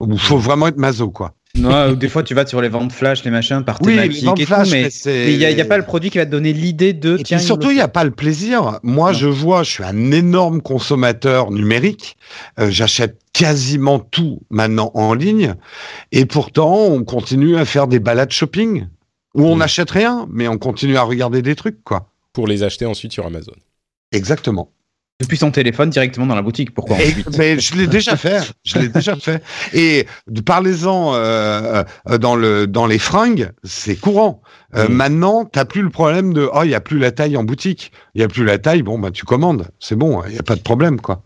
Il 0.07 0.19
faut 0.19 0.39
vraiment 0.39 0.67
être 0.67 0.77
maso, 0.79 1.11
quoi. 1.11 1.35
Ou 1.59 1.97
des 1.97 2.09
fois 2.09 2.23
tu 2.23 2.35
vas 2.35 2.47
sur 2.47 2.61
les 2.61 2.69
ventes 2.69 2.93
flash, 2.93 3.25
les 3.25 3.31
machins 3.31 3.63
par 3.65 3.79
Oui, 3.83 3.93
thématique 3.95 4.21
les 4.23 4.27
ventes 4.27 4.41
et 4.41 4.47
flash, 4.47 4.69
tout, 4.69 4.73
mais 4.75 5.33
il 5.33 5.37
y, 5.39 5.61
a- 5.61 5.65
pas 5.65 5.77
le 5.79 5.85
produit 5.85 6.11
qui 6.11 6.19
va 6.19 6.27
te 6.27 6.31
donner 6.31 6.53
l'idée 6.53 6.93
de 6.93 7.19
Et 7.19 7.23
tiens. 7.23 7.39
puis 7.39 7.47
surtout, 7.47 7.71
il 7.71 7.75
n'y 7.75 7.81
me 7.81 7.85
a 7.85 7.89
pas 7.89 8.05
le 8.05 8.11
plaisir. 8.11 8.79
Moi, 8.83 9.13
Non. 9.13 9.19
je 9.19 9.27
vois, 9.29 9.63
je 9.63 9.71
suis 9.71 9.85
un 9.85 10.11
énorme 10.13 10.61
consommateur 10.61 11.51
numérique. 11.51 12.17
Euh, 12.61 12.71
J'achète 12.71 13.19
quasiment 13.33 13.99
tout 13.99 14.41
maintenant 14.51 14.91
en 14.95 15.15
ligne. 15.15 15.55
Et 16.13 16.27
pourtant, 16.27 16.75
on 16.85 17.05
continue 17.05 17.57
à 17.57 17.65
faire 17.65 17.87
des 17.87 17.99
balades 18.01 18.33
shopping 18.33 18.87
où 19.35 19.45
on 19.47 19.57
Mm. 19.57 19.59
n'achète 19.61 19.91
rien, 19.91 20.27
mais 20.31 20.49
on 20.49 20.59
continue 20.59 20.97
à 20.97 21.03
regarder 21.03 21.43
des 21.43 21.55
trucs, 21.55 21.83
quoi. 21.85 22.09
Pour 22.33 22.47
les 22.47 22.63
acheter 22.63 22.87
ensuite 22.87 23.13
sur 23.13 23.25
Amazon. 23.27 23.53
Exactement. 24.13 24.71
Depuis 25.21 25.39
son 25.39 25.51
téléphone 25.51 25.89
directement 25.91 26.27
dans 26.27 26.35
la 26.35 26.43
boutique. 26.43 26.75
Pourquoi 26.75 27.01
Et- 27.01 27.15
mais 27.39 27.59
je 27.59 27.75
l'ai 27.75 27.87
déjà 27.87 28.17
fait. 28.17 28.53
Je 28.65 28.79
l'ai 28.79 28.89
déjà 28.89 29.17
fait. 29.17 29.43
Et 29.73 30.07
parlez-en 30.45 31.15
euh, 31.15 31.83
euh, 32.09 32.19
dans 32.19 32.37
le 32.37 32.67
dans 32.67 32.87
les 32.87 32.99
fringues, 32.99 33.51
c'est 33.65 33.97
courant. 33.97 34.43
Euh, 34.75 34.89
Mm. 34.89 34.93
Maintenant, 34.93 35.45
t'as 35.47 35.65
plus 35.65 35.83
le 35.83 35.91
problème 35.91 36.35
de 36.35 36.49
oh 36.53 36.61
il 36.65 36.71
y 36.71 36.75
a 36.75 36.81
plus 36.81 36.99
la 36.99 37.13
taille 37.13 37.37
en 37.37 37.45
boutique. 37.45 37.93
Il 38.15 38.21
y 38.21 38.25
a 38.25 38.29
plus 38.29 38.45
la 38.45 38.59
taille. 38.59 38.83
Bon 38.83 38.99
bah 38.99 39.11
tu 39.11 39.25
commandes. 39.25 39.69
C'est 39.81 39.97
bon. 39.97 40.23
Il 40.29 40.35
y 40.35 40.39
a 40.39 40.43
pas 40.43 40.57
de 40.57 40.61
problème 40.61 41.01
quoi. 41.01 41.23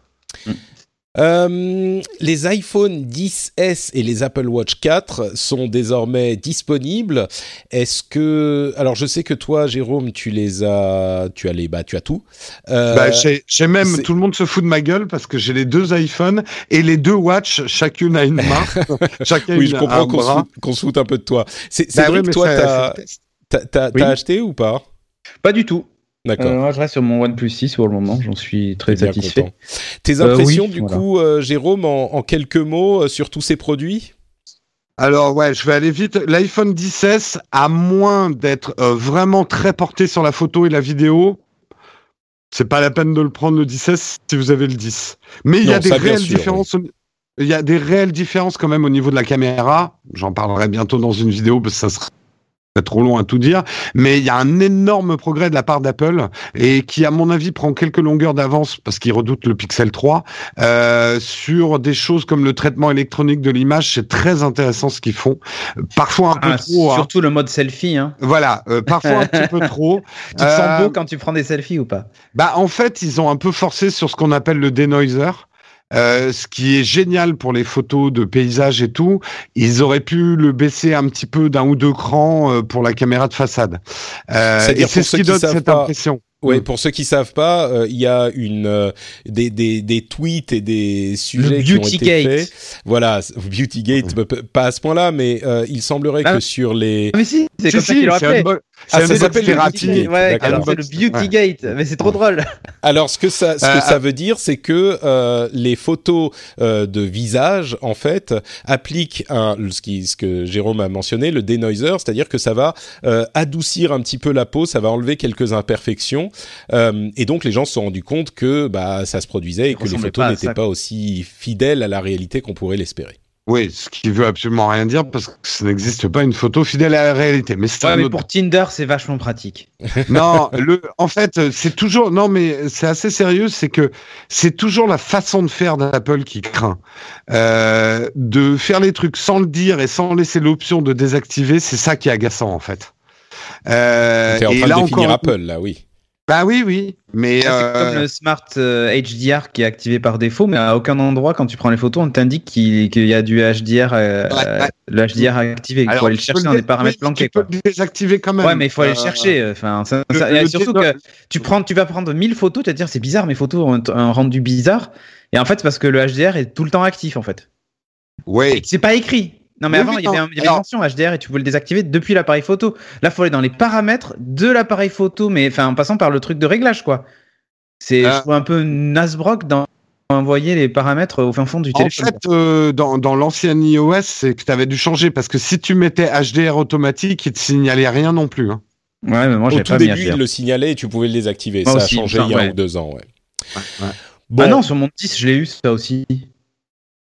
Euh, 1.18 2.00
les 2.20 2.46
iPhone 2.46 3.04
10s 3.04 3.90
et 3.94 4.02
les 4.04 4.22
Apple 4.22 4.46
Watch 4.46 4.76
4 4.80 5.32
sont 5.36 5.66
désormais 5.66 6.36
disponibles. 6.36 7.26
Est-ce 7.72 8.04
que 8.04 8.72
alors 8.76 8.94
je 8.94 9.06
sais 9.06 9.24
que 9.24 9.34
toi 9.34 9.66
Jérôme 9.66 10.12
tu 10.12 10.30
les 10.30 10.62
as 10.62 11.28
tu 11.34 11.48
as 11.48 11.52
les 11.52 11.66
bah 11.66 11.82
tu 11.82 11.96
as 11.96 12.00
tout. 12.00 12.22
Euh, 12.68 12.94
Bah, 12.94 13.11
j'ai 13.11 13.66
même 13.66 14.02
tout 14.02 14.14
le 14.14 14.20
monde 14.20 14.36
se 14.36 14.46
fout 14.46 14.62
de 14.62 14.68
ma 14.68 14.80
gueule 14.80 15.08
parce 15.08 15.26
que 15.26 15.36
j'ai 15.36 15.52
les 15.52 15.64
deux 15.64 15.92
iPhones 15.92 16.44
et 16.70 16.80
les 16.80 16.96
deux 16.96 17.14
Watch, 17.14 17.66
chacune 17.66 18.16
a 18.16 18.24
une 18.24 18.40
chacun 19.24 19.58
oui, 19.58 19.64
une, 19.64 19.72
je 19.72 19.76
comprends 19.76 20.06
qu'on 20.06 20.22
se, 20.22 20.76
se 20.76 20.80
foute 20.86 20.96
un 20.96 21.04
peu 21.04 21.18
de 21.18 21.24
toi. 21.24 21.44
C'est 21.70 21.94
Bah 21.96 22.06
vrai 22.06 22.20
oui, 22.20 22.26
que 22.26 22.30
toi 22.30 22.94
t'as 23.48 23.90
acheté 24.11 24.40
ou 24.40 24.52
pas? 24.52 24.82
Pas 25.42 25.52
du 25.52 25.66
tout. 25.66 25.86
D'accord. 26.27 26.51
Euh, 26.51 26.59
moi, 26.59 26.71
je 26.73 26.81
reste 26.81 26.93
sur 26.93 27.03
mon 27.03 27.23
OnePlus 27.23 27.49
6 27.51 27.77
pour 27.77 27.89
le 27.89 27.95
moment. 27.95 28.18
J'en 28.21 28.35
suis 28.35 28.77
très 28.77 28.95
Bien 28.95 29.07
satisfait. 29.07 29.43
content. 29.43 29.55
Tes 30.03 30.21
Euh, 30.21 30.33
impressions 30.35 30.64
oui, 30.64 30.71
du 30.71 30.81
voilà. 30.81 30.97
coup, 30.97 31.18
euh, 31.18 31.41
Jérôme, 31.41 31.85
en, 31.85 32.14
en 32.14 32.23
quelques 32.23 32.57
mots 32.57 33.05
euh, 33.05 33.09
sur 33.09 33.31
tous 33.31 33.41
ces 33.41 33.57
produits? 33.57 34.14
Alors 34.99 35.35
ouais, 35.35 35.55
je 35.55 35.64
vais 35.66 35.73
aller 35.73 35.91
vite. 35.91 36.16
L'iPhone 36.27 36.75
10s, 36.75 37.39
à 37.53 37.68
moins 37.71 38.29
d'être 38.29 38.75
euh, 38.81 38.95
vraiment 38.95 39.45
très 39.47 39.73
porté 39.73 40.07
sur 40.07 40.23
la 40.23 40.31
photo 40.31 40.66
et 40.66 40.68
la 40.68 40.81
vidéo, 40.81 41.41
c'est 42.51 42.66
pas 42.68 42.83
la 42.83 42.91
peine 42.91 43.14
de 43.14 43.23
le 43.23 43.31
prendre 43.31 43.57
le 43.57 43.64
10s 43.64 44.18
si 44.29 44.37
vous 44.37 44.51
avez 44.51 44.66
le 44.66 44.75
10. 44.75 45.16
Mais 45.47 45.59
il 45.61 45.64
y 45.66 45.73
a 45.73 45.79
des 45.79 45.91
réelles 45.93 46.18
sûr, 46.18 46.37
différences. 46.37 46.77
Il 47.39 47.47
y 47.47 47.55
a 47.55 47.62
des 47.62 47.79
réelles 47.79 48.12
différences 48.12 48.59
quand 48.59 48.68
même 48.68 48.85
au 48.85 48.91
niveau 48.91 49.09
de 49.11 49.14
la 49.14 49.25
caméra. 49.25 49.99
J'en 50.12 50.33
parlerai 50.33 50.68
bientôt 50.68 50.99
dans 50.99 51.12
une 51.12 51.31
vidéo 51.31 51.62
parce 51.62 51.81
que 51.81 51.89
ça 51.89 52.09
serait 52.77 52.85
trop 52.85 53.03
long 53.03 53.18
à 53.18 53.25
tout 53.25 53.39
dire. 53.39 53.64
Mais 53.95 54.18
il 54.18 54.25
y 54.25 54.29
a 54.31 54.37
un 54.37 54.61
énorme 54.61 55.16
progrès 55.16 55.51
de 55.51 55.55
la 55.57 55.62
part 55.64 55.81
d'Apple 55.81 56.29
et 56.55 56.83
qui, 56.83 57.05
à 57.05 57.11
mon 57.11 57.29
avis, 57.31 57.51
prend 57.51 57.73
quelques 57.73 57.99
longueurs 57.99 58.33
d'avance 58.35 58.77
parce 58.77 58.99
qu'il 59.01 59.12
redoute 59.12 59.45
le 59.47 59.57
Pixel 59.57 59.91
3 59.91 60.23
euh, 60.61 61.18
sur 61.18 61.81
des 61.81 61.95
choses 61.95 62.25
comme 62.25 62.45
le 62.45 62.53
traitement 62.53 62.91
électronique 62.93 63.41
de 63.41 63.51
l'image. 63.51 63.93
C'est 63.95 64.09
très 64.09 64.43
intéressant 64.45 64.89
ce 64.89 65.01
qu'ils 65.01 65.14
font. 65.14 65.39
Parfois 65.97 66.33
un 66.33 66.37
peu 66.37 66.51
Ah, 66.53 66.59
trop. 66.59 66.93
hein. 66.93 66.95
surtout 66.95 67.21
le 67.21 67.31
mode 67.31 67.49
selfie. 67.49 67.97
Hein. 67.97 68.14
Voilà, 68.21 68.62
euh, 68.68 68.83
parfois 68.83 69.18
un 69.23 69.27
petit 69.27 69.49
peu 69.51 69.59
trop. 69.61 70.01
Tu 70.31 70.37
te 70.37 70.43
Euh, 70.45 70.57
sens 70.57 70.83
beau 70.83 70.91
quand 70.91 71.05
tu 71.07 71.18
prends 71.18 71.33
des 71.33 71.43
selfies 71.45 71.81
ou 71.81 71.85
pas? 71.87 72.05
Bah, 72.37 72.53
en 72.55 72.68
fait, 72.68 73.03
ils 73.03 73.21
ont 73.21 73.29
un 73.31 73.37
peu 73.37 73.51
forcé 73.51 73.91
sur 73.91 74.09
ce 74.09 74.14
qu'on 74.14 74.31
appelle 74.31 74.59
le 74.59 74.71
denoiser. 74.71 75.31
Euh, 75.93 76.32
ce 76.32 76.47
qui 76.47 76.76
est 76.78 76.84
génial 76.84 77.34
pour 77.36 77.53
les 77.53 77.64
photos 77.64 78.12
de 78.12 78.24
paysages 78.24 78.80
et 78.82 78.93
tout, 78.93 79.18
ils 79.57 79.82
auraient 79.82 80.01
pu 80.01 80.36
le 80.36 80.53
baisser 80.53 80.95
un 80.95 81.09
petit 81.09 81.26
peu 81.26 81.51
d'un 81.51 81.64
ou 81.64 81.74
deux 81.74 81.93
crans 81.93 82.53
euh, 82.53 82.62
pour 82.62 82.82
la 82.82 82.93
caméra 82.93 83.26
de 83.26 83.34
façade. 83.34 83.80
Euh, 84.30 84.61
c'est 84.61 84.74
pour 84.80 84.88
ce 84.91 85.03
ceux 85.03 85.18
qui 85.18 85.24
donne 85.24 85.38
savent 85.41 85.53
cette 85.55 85.64
pas- 85.64 85.82
impression. 85.82 86.20
Ouais, 86.43 86.57
Mm. 86.61 86.62
pour 86.62 86.78
ceux 86.78 86.88
qui 86.91 87.05
savent 87.05 87.34
pas, 87.34 87.68
euh, 87.68 87.86
il 87.86 87.97
y 87.97 88.07
a 88.07 88.30
une 88.34 88.64
euh, 88.64 88.93
des, 89.26 89.51
des, 89.51 89.82
des 89.82 90.01
tweets 90.07 90.55
et 90.55 90.62
des 90.62 91.14
sujets 91.16 91.59
Le 91.59 91.62
qui 91.62 91.72
ont 91.74 91.76
Beauty 91.76 91.97
été 91.97 92.05
Gate. 92.07 92.26
faits. 92.49 92.53
Voilà, 92.86 93.20
Beautygate, 93.36 94.14
p- 94.14 94.43
pas 94.51 94.62
à 94.64 94.72
ce 94.72 94.80
point-là, 94.80 95.12
mais 95.12 95.43
euh, 95.45 95.66
il 95.68 95.82
semblerait 95.82 96.22
Ah. 96.24 96.32
que 96.36 96.41
sur 96.41 96.72
les 96.72 97.11
Ah, 97.12 97.18
Mais 97.18 97.24
si, 97.26 97.47
c'est 97.59 97.66
Si, 97.70 97.76
comme 97.76 97.84
ça 97.84 98.18
si, 98.18 98.24
un 98.38 98.43
bo- 98.43 98.55
Ah, 98.93 99.07
ça 99.07 99.16
s'appelle 99.16 99.43
le 99.47 99.53
thérapie. 99.53 99.87
Beauty 99.87 100.03
Gate. 100.03 100.11
Ouais, 100.11 100.39
c'est 100.41 100.74
le 100.74 101.11
Beauty 101.11 101.28
Gate, 101.28 101.62
mais 101.76 101.85
c'est 101.85 101.97
trop 101.97 102.11
drôle. 102.11 102.45
Alors, 102.83 103.09
ce 103.11 103.18
que 103.18 103.28
ça, 103.28 103.59
ce 103.59 103.64
que 103.64 103.78
Euh, 103.78 103.81
ça 103.81 103.99
veut 103.99 104.12
dire, 104.12 104.39
c'est 104.39 104.57
que 104.57 104.99
euh, 105.05 105.49
les 105.53 105.76
photos 105.76 106.31
euh, 106.61 106.87
de 106.87 107.01
visage, 107.03 107.76
en 107.83 107.95
fait, 107.95 108.35
appliquent 108.64 109.24
un, 109.28 109.57
ce, 109.70 109.81
qui, 109.81 110.07
ce 110.07 110.16
que 110.16 110.45
Jérôme 110.45 110.81
a 110.81 110.89
mentionné, 110.89 111.31
le 111.31 111.43
denoiser, 111.43 111.93
c'est-à-dire 111.99 112.28
que 112.28 112.39
ça 112.39 112.55
va 112.55 112.74
euh, 113.05 113.24
adoucir 113.35 113.93
un 113.93 114.01
petit 114.01 114.18
peu 114.18 114.33
la 114.33 114.47
peau, 114.47 114.66
ça 114.66 114.81
va 114.81 114.89
enlever 114.89 115.16
quelques 115.16 115.53
imperfections, 115.53 116.31
euh, 116.72 117.09
et 117.16 117.24
donc 117.26 117.45
les 117.45 117.53
gens 117.53 117.64
se 117.64 117.72
sont 117.74 117.83
rendus 117.83 118.03
compte 118.03 118.33
que 118.33 118.66
bah 118.66 119.07
ça 119.07 119.20
se 119.20 119.26
produisait 119.26 119.70
et 119.70 119.74
que 119.74 119.85
les 119.85 119.99
photos 119.99 120.31
n'étaient 120.31 120.55
pas 120.55 120.66
aussi 120.66 121.22
fidèles 121.22 121.83
à 121.83 121.89
la 121.89 122.01
réalité 122.01 122.41
qu'on 122.41 122.55
pourrait 122.55 122.76
l'espérer. 122.76 123.18
Oui, 123.51 123.68
ce 123.72 123.90
qui 123.90 124.11
veut 124.11 124.26
absolument 124.26 124.68
rien 124.68 124.86
dire 124.86 125.11
parce 125.11 125.26
que 125.26 125.32
ça 125.42 125.64
n'existe 125.64 126.07
pas 126.07 126.22
une 126.22 126.32
photo 126.32 126.62
fidèle 126.62 126.94
à 126.94 127.03
la 127.03 127.14
réalité. 127.14 127.57
Mais 127.57 127.66
c'est 127.66 127.84
Ouais, 127.84 127.92
un 127.92 127.96
mais 127.96 128.05
autre 128.05 128.12
pour 128.12 128.24
Tinder, 128.24 128.66
c'est 128.70 128.84
vachement 128.84 129.18
pratique. 129.18 129.68
non, 130.09 130.51
le, 130.53 130.80
en 130.98 131.09
fait, 131.09 131.51
c'est 131.51 131.74
toujours, 131.74 132.12
non, 132.12 132.28
mais 132.28 132.68
c'est 132.68 132.86
assez 132.86 133.11
sérieux, 133.11 133.48
c'est 133.48 133.68
que 133.68 133.90
c'est 134.28 134.57
toujours 134.57 134.86
la 134.86 134.98
façon 134.98 135.42
de 135.42 135.51
faire 135.51 135.76
d'Apple 135.76 136.22
qui 136.22 136.42
craint. 136.42 136.78
Euh, 137.30 138.09
de 138.14 138.57
faire 138.57 138.78
les 138.78 138.92
trucs 138.92 139.16
sans 139.16 139.40
le 139.40 139.46
dire 139.46 139.80
et 139.80 139.88
sans 139.88 140.14
laisser 140.14 140.38
l'option 140.38 140.80
de 140.80 140.92
désactiver, 140.92 141.59
c'est 141.59 141.76
ça 141.76 141.96
qui 141.96 142.09
est 142.09 142.12
agaçant, 142.12 142.51
en 142.55 142.61
fait. 142.61 142.94
Euh, 143.68 144.38
T'es 144.38 144.46
en 144.46 144.53
et 144.53 144.59
train 144.59 144.68
là 144.68 144.76
de 144.76 144.80
définir 144.82 145.11
encore, 145.11 145.11
Apple, 145.11 145.38
là, 145.38 145.61
oui. 145.61 145.88
Bah 146.31 146.45
oui, 146.45 146.62
oui, 146.64 146.97
mais 147.12 147.41
Ah, 147.45 147.51
C'est 147.74 147.78
euh, 147.81 147.91
comme 147.93 148.01
le 148.03 148.07
Smart 148.09 148.45
euh, 148.57 148.89
HDR 149.03 149.51
qui 149.53 149.62
est 149.62 149.64
activé 149.64 149.99
par 149.99 150.16
défaut, 150.18 150.47
mais 150.47 150.57
à 150.57 150.76
aucun 150.76 150.97
endroit, 151.01 151.35
quand 151.35 151.47
tu 151.47 151.57
prends 151.57 151.70
les 151.70 151.76
photos, 151.76 152.05
on 152.05 152.11
t'indique 152.11 152.45
qu'il 152.45 152.89
y 153.07 153.14
a 153.14 153.22
du 153.22 153.41
HDR, 153.41 153.93
euh, 153.93 154.28
Ouais, 154.28 154.61
ouais. 154.62 154.68
le 154.87 155.07
HDR 155.07 155.37
activé. 155.39 155.83
Il 155.83 155.93
faut 155.99 156.07
aller 156.07 156.14
le 156.14 156.20
chercher 156.22 156.45
dans 156.45 156.55
dé- 156.55 156.62
paramètres 156.62 156.99
oui, 156.99 157.01
planqués. 157.01 157.24
Tu 157.24 157.31
peux 157.31 157.43
Quoi. 157.43 157.49
le 157.53 157.61
désactiver 157.68 158.20
quand 158.20 158.33
même. 158.33 158.47
Ouais, 158.47 158.55
mais 158.55 158.66
il 158.66 158.70
faut 158.70 158.83
aller 158.83 158.93
le 158.95 158.99
Euh, 158.99 159.03
chercher. 159.03 159.51
Enfin, 159.51 159.85
ça- 159.85 160.05
le- 160.09 160.18
ça- 160.18 160.31
et 160.31 160.43
le 160.43 160.49
surtout 160.49 160.72
que 160.72 160.95
tu 161.28 161.41
prends, 161.41 161.62
tu 161.64 161.74
vas 161.74 161.85
prendre 161.85 162.12
1000 162.14 162.37
photos, 162.37 162.62
tu 162.62 162.70
vas 162.70 162.74
te 162.74 162.76
dire 162.76 162.89
c'est 162.89 163.01
bizarre, 163.01 163.26
mes 163.26 163.35
photos 163.35 163.66
ont 163.68 163.93
un- 163.93 164.12
rendu 164.12 164.41
bizarre. 164.41 164.93
Et 165.33 165.39
en 165.41 165.45
fait, 165.45 165.59
c'est 165.59 165.64
parce 165.64 165.78
que 165.78 165.89
le 165.89 165.99
HDR 166.07 166.37
est 166.37 166.55
tout 166.55 166.62
le 166.64 166.70
temps 166.70 166.85
actif 166.85 167.16
en 167.16 167.22
fait. 167.22 167.51
Ouais. 168.26 168.62
C'est 168.64 168.78
pas 168.78 168.95
écrit. 168.95 169.35
Non, 169.61 169.68
mais 169.68 169.78
Oui, 169.78 169.82
avant, 169.82 169.92
oui, 169.94 169.98
il 170.00 170.04
y 170.04 170.08
avait, 170.08 170.16
non. 170.18 170.22
un- 170.24 170.28
il 170.32 170.36
y 170.36 170.40
avait 170.40 170.48
Alors- 170.48 170.62
une 170.72 170.78
mention 170.78 170.82
HDR 170.82 171.12
et 171.14 171.18
tu 171.18 171.28
pouvais 171.28 171.38
le 171.40 171.44
désactiver 171.44 171.82
depuis 171.82 172.14
l'appareil 172.14 172.42
photo. 172.42 172.76
Là, 173.02 173.11
faut 173.11 173.22
aller 173.22 173.30
dans 173.30 173.40
les 173.40 173.50
paramètres 173.50 174.14
de 174.18 174.48
l'appareil 174.50 174.88
photo, 174.88 175.28
mais 175.28 175.48
enfin, 175.48 175.66
en 175.66 175.74
passant 175.74 175.96
par 175.96 176.11
le 176.11 176.20
truc 176.20 176.38
de 176.38 176.46
réglage, 176.46 176.82
quoi. 176.84 177.04
C'est, 177.78 178.02
je 178.04 178.20
trouve 178.20 178.32
un 178.34 178.40
peu 178.42 178.62
Nasbrock 178.62 179.46
dans 179.46 179.66
envoyer 180.11 180.54
les 180.56 180.68
paramètres 180.68 181.22
au 181.22 181.32
fin 181.32 181.46
fond 181.46 181.61
du 181.61 181.70
En 181.72 181.78
téléphone. 181.78 182.06
fait, 182.06 182.16
euh, 182.28 182.72
dans, 182.72 182.98
dans 182.98 183.14
l'ancien 183.14 183.56
iOS, 183.58 184.02
c'est 184.02 184.34
que 184.34 184.42
tu 184.44 184.50
avais 184.50 184.66
dû 184.66 184.76
changer 184.76 185.11
parce 185.11 185.28
que 185.28 185.38
si 185.38 185.61
tu 185.61 185.74
mettais 185.76 186.08
HDR 186.11 186.56
automatique, 186.56 187.24
il 187.26 187.32
te 187.32 187.38
signalait 187.38 187.88
rien 187.88 188.12
non 188.12 188.26
plus. 188.28 188.50
hein. 188.50 188.61
ouais, 189.06 189.28
mais 189.28 189.36
moi, 189.36 189.48
Au 189.48 189.50
j'ai 189.50 189.62
pas 189.62 189.78
mis 189.78 189.86
début, 189.86 190.00
HDR. 190.02 190.14
il 190.14 190.18
le 190.18 190.26
signalait 190.26 190.72
et 190.72 190.74
tu 190.74 190.88
pouvais 190.88 191.06
le 191.06 191.12
désactiver. 191.12 191.62
Moi 191.64 191.72
ça 191.78 191.84
aussi, 191.84 191.96
a 191.96 192.00
changé 192.00 192.18
enfin, 192.18 192.28
il 192.28 192.32
y 192.32 192.34
a 192.34 192.38
ouais. 192.38 192.50
ou 192.50 192.54
deux 192.54 192.76
ans, 192.76 192.88
ouais. 192.92 193.02
ouais. 193.56 193.86
Bon, 194.30 194.42
Ah 194.44 194.48
non, 194.48 194.62
sur 194.62 194.74
mon 194.74 194.88
10, 194.98 195.16
je 195.18 195.26
l'ai 195.28 195.36
eu, 195.36 195.46
ça 195.46 195.72
aussi. 195.72 196.06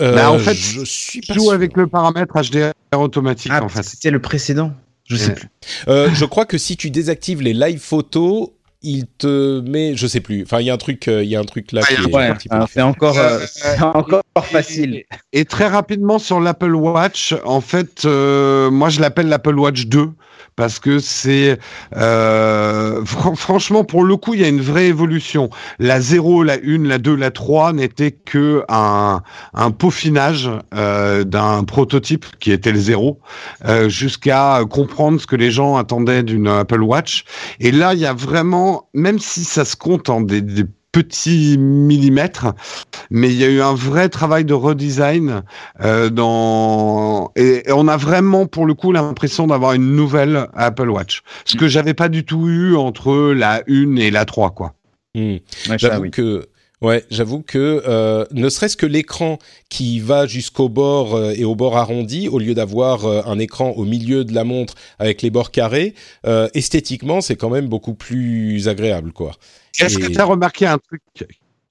Euh, 0.02 0.16
Bah, 0.16 0.32
en 0.32 0.40
fait, 0.40 0.54
je 0.56 0.84
suis 0.84 1.22
pas 1.22 1.34
Tu 1.34 1.40
joues 1.40 1.46
sûr. 1.46 1.54
avec 1.54 1.78
le 1.78 1.88
paramètre 1.88 2.34
HDR 2.42 2.72
automatique 2.98 3.52
Ah, 3.54 3.64
en 3.64 3.70
fait. 3.70 3.84
c'était 3.84 4.12
le 4.12 4.20
précédent. 4.20 4.74
Je 5.10 5.16
sais 5.18 5.30
Ouais. 5.30 5.36
plus. 5.36 5.50
Euh, 5.90 6.10
je 6.14 6.26
crois 6.26 6.46
que 6.46 6.58
si 6.58 6.78
tu 6.78 6.90
désactives 6.90 7.42
les 7.42 7.54
live 7.54 7.80
photos, 7.80 8.50
il 8.82 9.06
te 9.18 9.60
met, 9.62 9.96
je 9.96 10.08
sais 10.08 10.20
plus. 10.22 10.44
Enfin, 10.44 10.60
il 10.62 10.66
y 10.68 10.70
a 10.70 10.74
un 10.74 10.78
truc, 10.78 11.08
euh, 11.08 11.24
il 11.24 11.30
y 11.30 11.36
a 11.36 11.40
un 11.40 11.44
truc 11.46 11.72
là. 11.72 11.82
Qui 11.84 12.02
Ouais, 12.12 12.34
alors, 12.50 12.68
c'est 12.72 12.82
encore, 12.82 13.18
euh, 13.18 13.40
c'est 13.50 13.82
encore 13.82 14.24
facile. 14.44 15.04
Et 15.32 15.46
très 15.46 15.68
rapidement 15.68 16.20
sur 16.20 16.40
l'Apple 16.42 16.74
Watch, 16.76 17.34
en 17.46 17.62
fait, 17.62 18.04
euh, 18.06 18.70
moi 18.72 18.90
je 18.90 19.00
l'appelle 19.02 19.28
l'Apple 19.28 19.58
Watch 19.58 19.86
2 19.88 20.10
parce 20.56 20.80
que 20.80 21.00
c'est 21.00 21.58
euh, 21.96 23.04
fran- 23.06 23.36
franchement 23.36 23.84
pour 23.84 24.04
le 24.04 24.16
coup 24.18 24.34
il 24.34 24.42
y 24.42 24.44
a 24.44 24.48
une 24.48 24.62
vraie 24.62 24.88
évolution. 24.88 25.50
La 25.80 26.00
0, 26.02 26.44
la 26.44 26.56
1, 26.56 26.84
la 26.88 26.98
2, 26.98 27.16
la 27.16 27.32
3 27.32 27.74
n'étaient 27.74 28.12
que 28.12 28.64
un, 28.70 29.22
un 29.54 29.72
peaufinage 29.72 30.50
euh, 30.74 31.24
d'un 31.24 31.64
prototype 31.64 32.26
qui 32.40 32.52
était 32.52 32.72
le 32.72 32.80
0 32.80 33.20
euh, 33.66 33.90
jusqu'à 33.90 34.62
comprendre 34.70 35.20
ce 35.20 35.28
que 35.28 35.36
les 35.36 35.52
gens 35.52 35.78
attendaient 35.78 36.24
d'une 36.24 36.48
Apple 36.48 36.82
Watch. 36.82 37.26
Et 37.60 37.72
là 37.72 37.94
il 37.94 38.00
y 38.00 38.06
a 38.06 38.14
vraiment, 38.14 38.90
même 38.94 39.20
si 39.20 39.44
ça 39.44 39.66
se 39.66 39.76
compte 39.76 40.10
en 40.10 40.22
des, 40.22 40.42
des 40.42 40.66
petits 40.94 41.58
millimètres, 41.58 42.54
mais 43.10 43.28
il 43.28 43.36
y 43.36 43.44
a 43.44 43.50
eu 43.50 43.62
un 43.62 43.74
vrai 43.74 44.08
travail 44.08 44.46
de 44.46 44.54
redesign 44.54 45.42
euh, 45.82 46.10
dans 46.10 47.32
et, 47.36 47.68
et 47.68 47.72
on 47.74 47.90
a 47.90 47.98
vraiment 47.98 48.46
pour 48.46 48.66
le 48.66 48.76
coup 48.76 48.94
l'impression 48.94 49.48
d'avoir 49.48 49.74
une 49.74 49.94
nouvelle 49.96 50.48
Apple 50.54 50.90
Watch, 50.90 51.24
ce 51.44 51.58
que 51.58 51.68
j'avais 51.68 51.94
pas 51.96 52.08
du 52.08 52.24
tout 52.24 52.48
eu 52.48 52.76
entre 52.78 53.34
la 53.34 53.64
1 53.68 53.98
et 53.98 54.12
la 54.12 54.24
3 54.24 54.52
quoi. 54.52 54.76
Ouais, 55.16 55.42
ça, 55.68 55.78
J'avoue 55.78 56.02
oui. 56.04 56.12
que 56.12 56.48
ouais, 56.82 57.04
j'avoue 57.10 57.42
que 57.42 57.84
euh, 57.88 58.26
ne 58.32 58.50
serait-ce 58.50 58.78
que 58.78 58.86
l'écran 58.86 59.40
qui 59.70 60.00
va 60.00 60.26
jusqu'au 60.28 60.70
bord 60.70 61.16
euh, 61.16 61.34
et 61.36 61.44
au 61.46 61.56
bord 61.56 61.78
arrondi, 61.78 62.28
au 62.28 62.40
lieu 62.40 62.54
d'avoir 62.54 63.06
euh, 63.06 63.22
un 63.26 63.40
écran 63.40 63.72
au 63.72 63.84
milieu 63.86 64.26
de 64.26 64.34
la 64.34 64.44
montre 64.44 64.76
avec 65.00 65.22
les 65.22 65.30
bords 65.30 65.52
carrés, 65.52 65.94
euh, 66.28 66.48
esthétiquement 66.54 67.22
c'est 67.22 67.36
quand 67.36 67.50
même 67.50 67.68
beaucoup 67.68 67.94
plus 67.96 68.68
agréable 68.68 69.12
quoi. 69.12 69.32
Est-ce 69.80 69.98
que 69.98 70.08
tu 70.08 70.20
as 70.20 70.26
remarqué 70.26 70.66
un 70.66 70.78
truc 70.78 71.02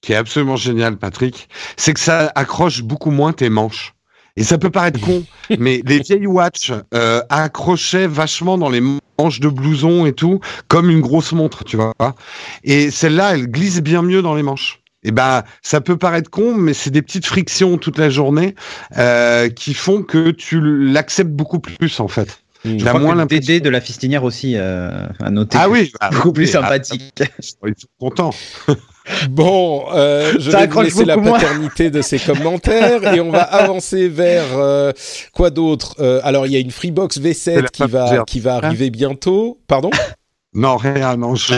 qui 0.03 0.11
est 0.11 0.17
absolument 0.17 0.57
génial 0.57 0.97
Patrick, 0.97 1.47
c'est 1.77 1.93
que 1.93 1.99
ça 1.99 2.31
accroche 2.35 2.83
beaucoup 2.83 3.09
moins 3.09 3.33
tes 3.33 3.49
manches. 3.49 3.95
Et 4.35 4.43
ça 4.43 4.57
peut 4.57 4.69
paraître 4.69 4.99
con, 4.99 5.23
mais 5.59 5.81
les 5.85 5.99
vieilles 5.99 6.27
watch 6.27 6.71
euh, 6.93 7.21
accrochaient 7.29 8.07
vachement 8.07 8.57
dans 8.57 8.69
les 8.69 8.81
manches 8.81 9.39
de 9.39 9.47
blouson 9.47 10.05
et 10.05 10.13
tout, 10.13 10.41
comme 10.67 10.89
une 10.89 11.01
grosse 11.01 11.31
montre, 11.31 11.63
tu 11.63 11.77
vois. 11.77 11.93
Et 12.63 12.91
celle-là, 12.91 13.35
elle 13.35 13.47
glisse 13.47 13.81
bien 13.81 14.01
mieux 14.01 14.21
dans 14.21 14.35
les 14.35 14.43
manches. 14.43 14.81
Et 15.03 15.11
ben, 15.11 15.43
ça 15.61 15.81
peut 15.81 15.97
paraître 15.97 16.29
con, 16.29 16.53
mais 16.55 16.73
c'est 16.73 16.89
des 16.89 17.01
petites 17.01 17.25
frictions 17.25 17.77
toute 17.77 17.97
la 17.97 18.09
journée 18.09 18.55
euh, 18.97 19.49
qui 19.49 19.73
font 19.73 20.01
que 20.01 20.31
tu 20.31 20.59
l'acceptes 20.61 21.31
beaucoup 21.31 21.59
plus 21.59 21.99
en 21.99 22.07
fait. 22.07 22.42
Hmm. 22.65 22.79
Je 22.79 22.83
T'as 22.83 22.89
crois 22.91 22.99
moins 23.01 23.27
que 23.27 23.59
de 23.59 23.69
la 23.69 23.81
fistinière 23.81 24.23
aussi 24.23 24.53
euh, 24.55 24.89
à 25.21 25.29
noter. 25.29 25.57
Ah 25.59 25.69
oui, 25.69 25.91
bah, 25.99 26.09
beaucoup 26.11 26.31
plus 26.31 26.47
ah, 26.55 26.61
sympathique. 26.61 27.13
Ils 27.65 27.73
sont 27.77 27.87
contents. 27.99 28.33
Bon, 29.29 29.83
euh, 29.93 30.33
je 30.39 30.49
Ça 30.49 30.61
vais 30.61 30.67
vous 30.67 30.81
laisser 30.81 31.03
la 31.03 31.17
moins. 31.17 31.37
paternité 31.37 31.89
de 31.89 32.01
ces 32.01 32.19
commentaires 32.19 33.13
et 33.13 33.19
on 33.19 33.31
va 33.31 33.41
avancer 33.41 34.07
vers 34.07 34.45
euh, 34.53 34.93
quoi 35.33 35.49
d'autre 35.49 35.95
Euh, 35.99 36.21
Alors, 36.23 36.45
il 36.45 36.53
y 36.53 36.55
a 36.55 36.59
une 36.59 36.71
Freebox 36.71 37.19
C'est 37.21 37.55
la 37.55 37.61
V7 37.63 37.69
qui 37.71 37.83
va 37.83 38.23
qui 38.25 38.39
va 38.39 38.55
arriver 38.55 38.89
bientôt. 38.89 39.59
Pardon? 39.67 39.89
Non, 40.55 40.77
rien, 40.77 41.17
non, 41.17 41.33
je, 41.33 41.51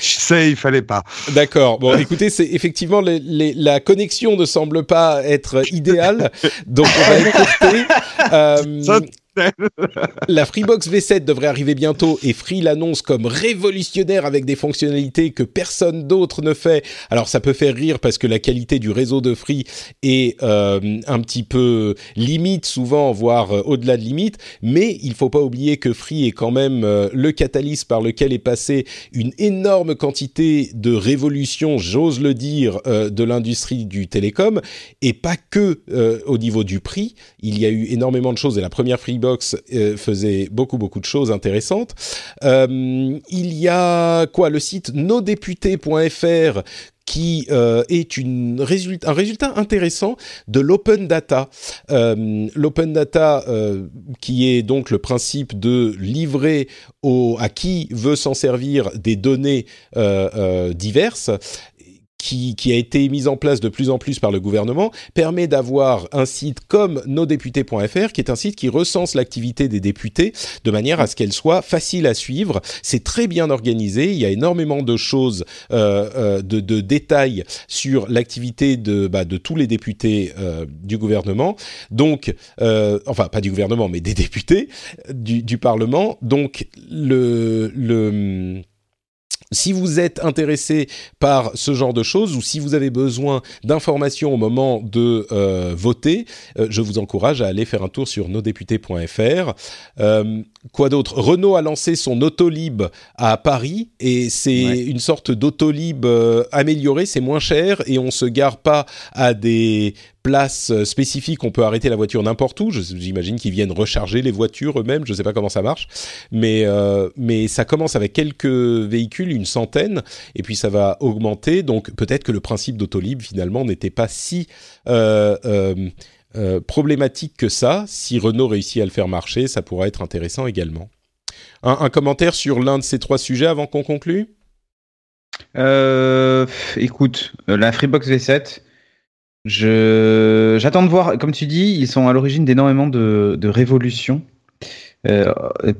sais, 0.00 0.50
il 0.50 0.56
fallait 0.56 0.80
pas. 0.80 1.02
D'accord. 1.34 1.78
Bon, 1.78 1.94
écoutez, 1.98 2.30
c'est 2.30 2.46
effectivement 2.46 3.02
les, 3.02 3.18
les- 3.18 3.52
la 3.52 3.78
connexion 3.78 4.36
ne 4.36 4.46
semble 4.46 4.84
pas 4.84 5.22
être 5.22 5.62
idéale, 5.70 6.30
donc 6.66 6.86
on 6.98 7.10
va 7.10 7.18
écourter. 7.28 7.84
Euh, 8.32 9.00
la 10.28 10.44
Freebox 10.44 10.88
V7 10.88 11.24
devrait 11.24 11.46
arriver 11.46 11.74
bientôt 11.74 12.18
et 12.22 12.32
Free 12.32 12.60
l'annonce 12.60 13.02
comme 13.02 13.26
révolutionnaire 13.26 14.26
avec 14.26 14.44
des 14.44 14.56
fonctionnalités 14.56 15.30
que 15.30 15.42
personne 15.42 16.06
d'autre 16.08 16.42
ne 16.42 16.54
fait. 16.54 16.84
Alors 17.10 17.28
ça 17.28 17.40
peut 17.40 17.52
faire 17.52 17.74
rire 17.74 18.00
parce 18.00 18.18
que 18.18 18.26
la 18.26 18.38
qualité 18.38 18.78
du 18.78 18.90
réseau 18.90 19.20
de 19.20 19.34
Free 19.34 19.64
est 20.02 20.42
euh, 20.42 21.00
un 21.06 21.20
petit 21.20 21.42
peu 21.42 21.94
limite 22.16 22.66
souvent, 22.66 23.12
voire 23.12 23.52
euh, 23.52 23.62
au-delà 23.64 23.96
de 23.96 24.02
limite, 24.02 24.38
mais 24.62 24.98
il 25.02 25.14
faut 25.14 25.30
pas 25.30 25.40
oublier 25.40 25.76
que 25.76 25.92
Free 25.92 26.26
est 26.26 26.32
quand 26.32 26.50
même 26.50 26.84
euh, 26.84 27.08
le 27.12 27.32
catalyse 27.32 27.84
par 27.84 28.00
lequel 28.00 28.32
est 28.32 28.38
passée 28.38 28.86
une 29.12 29.32
énorme 29.38 29.94
quantité 29.94 30.70
de 30.74 30.92
révolution, 30.92 31.78
j'ose 31.78 32.20
le 32.20 32.34
dire, 32.34 32.80
de 32.84 33.24
l'industrie 33.24 33.84
du 33.84 34.08
télécom 34.08 34.60
et 35.02 35.12
pas 35.12 35.36
que 35.36 35.80
au 36.26 36.38
niveau 36.38 36.64
du 36.64 36.80
prix. 36.80 37.14
Il 37.40 37.58
y 37.58 37.66
a 37.66 37.68
eu 37.68 37.86
énormément 37.90 38.32
de 38.32 38.38
choses 38.38 38.58
et 38.58 38.60
la 38.60 38.70
première 38.70 39.00
Freebox 39.20 39.56
euh, 39.72 39.96
faisait 39.96 40.48
beaucoup 40.50 40.78
beaucoup 40.78 41.00
de 41.00 41.04
choses 41.04 41.30
intéressantes. 41.30 41.94
Euh, 42.44 43.18
il 43.28 43.52
y 43.54 43.68
a 43.68 44.26
quoi 44.26 44.50
le 44.50 44.58
site 44.58 44.92
nosdéputés.fr 44.94 46.62
qui 47.06 47.48
euh, 47.50 47.82
est 47.88 48.18
un 48.18 49.12
résultat 49.12 49.52
intéressant 49.56 50.16
de 50.46 50.60
l'open 50.60 51.08
data. 51.08 51.48
L'open 51.88 52.92
data, 52.92 53.44
qui 54.20 54.48
est 54.48 54.62
donc 54.62 54.90
le 54.90 54.98
principe 54.98 55.58
de 55.58 55.92
livrer 55.98 56.68
à 57.02 57.48
qui 57.48 57.88
veut 57.90 58.14
s'en 58.14 58.34
servir 58.34 58.90
des 58.96 59.16
données 59.16 59.66
diverses, 60.72 61.30
qui, 62.22 62.54
qui 62.54 62.72
a 62.72 62.76
été 62.76 63.08
mise 63.08 63.28
en 63.28 63.36
place 63.36 63.60
de 63.60 63.68
plus 63.68 63.90
en 63.90 63.98
plus 63.98 64.18
par 64.18 64.30
le 64.30 64.40
gouvernement, 64.40 64.90
permet 65.14 65.46
d'avoir 65.46 66.08
un 66.12 66.26
site 66.26 66.60
comme 66.68 67.02
nosdéputés.fr, 67.06 68.12
qui 68.12 68.20
est 68.20 68.30
un 68.30 68.36
site 68.36 68.56
qui 68.56 68.68
recense 68.68 69.14
l'activité 69.14 69.68
des 69.68 69.80
députés 69.80 70.32
de 70.64 70.70
manière 70.70 71.00
à 71.00 71.06
ce 71.06 71.16
qu'elle 71.16 71.32
soit 71.32 71.62
facile 71.62 72.06
à 72.06 72.14
suivre. 72.14 72.60
C'est 72.82 73.04
très 73.04 73.26
bien 73.26 73.50
organisé, 73.50 74.12
il 74.12 74.18
y 74.18 74.26
a 74.26 74.30
énormément 74.30 74.82
de 74.82 74.96
choses, 74.96 75.44
euh, 75.72 76.10
euh, 76.14 76.42
de, 76.42 76.60
de 76.60 76.80
détails 76.80 77.44
sur 77.68 78.08
l'activité 78.08 78.76
de, 78.76 79.08
bah, 79.08 79.24
de 79.24 79.36
tous 79.36 79.56
les 79.56 79.66
députés 79.66 80.32
euh, 80.38 80.66
du 80.82 80.98
gouvernement. 80.98 81.56
Donc, 81.90 82.34
euh, 82.60 82.98
enfin 83.06 83.28
pas 83.28 83.40
du 83.40 83.50
gouvernement, 83.50 83.88
mais 83.88 84.00
des 84.00 84.14
députés 84.14 84.68
du, 85.12 85.42
du 85.42 85.58
Parlement. 85.58 86.18
Donc, 86.22 86.66
le, 86.90 87.72
le 87.74 88.62
si 89.52 89.72
vous 89.72 89.98
êtes 89.98 90.24
intéressé 90.24 90.88
par 91.18 91.50
ce 91.54 91.74
genre 91.74 91.92
de 91.92 92.02
choses 92.02 92.36
ou 92.36 92.42
si 92.42 92.60
vous 92.60 92.74
avez 92.74 92.90
besoin 92.90 93.42
d'informations 93.64 94.32
au 94.32 94.36
moment 94.36 94.80
de 94.80 95.26
euh, 95.32 95.74
voter, 95.76 96.26
euh, 96.58 96.66
je 96.70 96.80
vous 96.80 96.98
encourage 96.98 97.42
à 97.42 97.46
aller 97.46 97.64
faire 97.64 97.82
un 97.82 97.88
tour 97.88 98.06
sur 98.06 98.28
nosdéputés.fr. 98.28 99.54
quoi 100.72 100.88
d'autre? 100.90 101.18
Renault 101.18 101.56
a 101.56 101.62
lancé 101.62 101.96
son 101.96 102.20
Autolib 102.22 102.82
à 103.16 103.36
Paris 103.36 103.88
et 103.98 104.28
c'est 104.30 104.64
Ouais. 104.66 104.78
une 104.82 104.98
sorte 104.98 105.30
d'Autolib 105.30 106.04
euh, 106.04 106.44
amélioré, 106.52 107.06
c'est 107.06 107.20
moins 107.20 107.40
cher 107.40 107.82
et 107.86 107.98
on 107.98 108.10
se 108.10 108.26
gare 108.26 108.58
pas 108.58 108.84
à 109.12 109.32
des 109.34 109.94
places 110.22 110.70
euh, 110.70 110.84
spécifiques, 110.84 111.44
on 111.44 111.50
peut 111.50 111.64
arrêter 111.64 111.88
la 111.88 111.96
voiture 111.96 112.22
n'importe 112.22 112.60
où. 112.60 112.70
J'imagine 112.70 113.36
qu'ils 113.36 113.52
viennent 113.52 113.72
recharger 113.72 114.20
les 114.20 114.30
voitures 114.30 114.78
eux-mêmes, 114.78 115.06
je 115.06 115.14
sais 115.14 115.22
pas 115.22 115.32
comment 115.32 115.48
ça 115.48 115.62
marche, 115.62 115.88
mais 116.30 116.64
euh, 116.66 117.08
mais 117.16 117.48
ça 117.48 117.64
commence 117.64 117.96
avec 117.96 118.12
quelques 118.12 118.44
véhicules, 118.44 119.32
une 119.32 119.46
centaine, 119.46 120.02
et 120.34 120.42
puis 120.42 120.56
ça 120.56 120.68
va 120.68 120.98
augmenter. 121.00 121.62
Donc 121.62 121.90
peut-être 121.94 122.22
que 122.24 122.32
le 122.32 122.40
principe 122.40 122.76
d'Autolib 122.76 123.22
finalement 123.22 123.64
n'était 123.64 123.88
pas 123.88 124.08
si 124.08 124.46
euh, 124.88 125.36
euh, 126.36 126.60
problématique 126.60 127.36
que 127.36 127.48
ça. 127.48 127.84
Si 127.88 128.18
Renault 128.18 128.48
réussit 128.48 128.80
à 128.80 128.84
le 128.84 128.90
faire 128.90 129.08
marcher, 129.08 129.48
ça 129.48 129.62
pourra 129.62 129.88
être 129.88 130.02
intéressant 130.02 130.46
également. 130.46 130.88
Un, 131.62 131.90
commentaire 131.90 132.34
sur 132.34 132.60
l'un 132.60 132.78
de 132.78 132.82
ces 132.82 132.98
trois 132.98 133.18
sujets 133.18 133.46
avant 133.46 133.66
qu'on 133.66 133.82
conclue? 133.82 134.28
Euh, 135.56 136.46
écoute, 136.76 137.32
euh, 137.48 137.56
la 137.56 137.72
Freebox 137.72 138.08
V7, 138.08 138.60
je 139.44 140.56
j'attends 140.58 140.82
de 140.82 140.88
voir. 140.88 141.18
Comme 141.18 141.32
tu 141.32 141.46
dis, 141.46 141.76
ils 141.78 141.88
sont 141.88 142.08
à 142.08 142.12
l'origine 142.12 142.44
d'énormément 142.44 142.86
de 142.86 143.48
révolutions, 143.48 144.22
euh, 145.08 145.32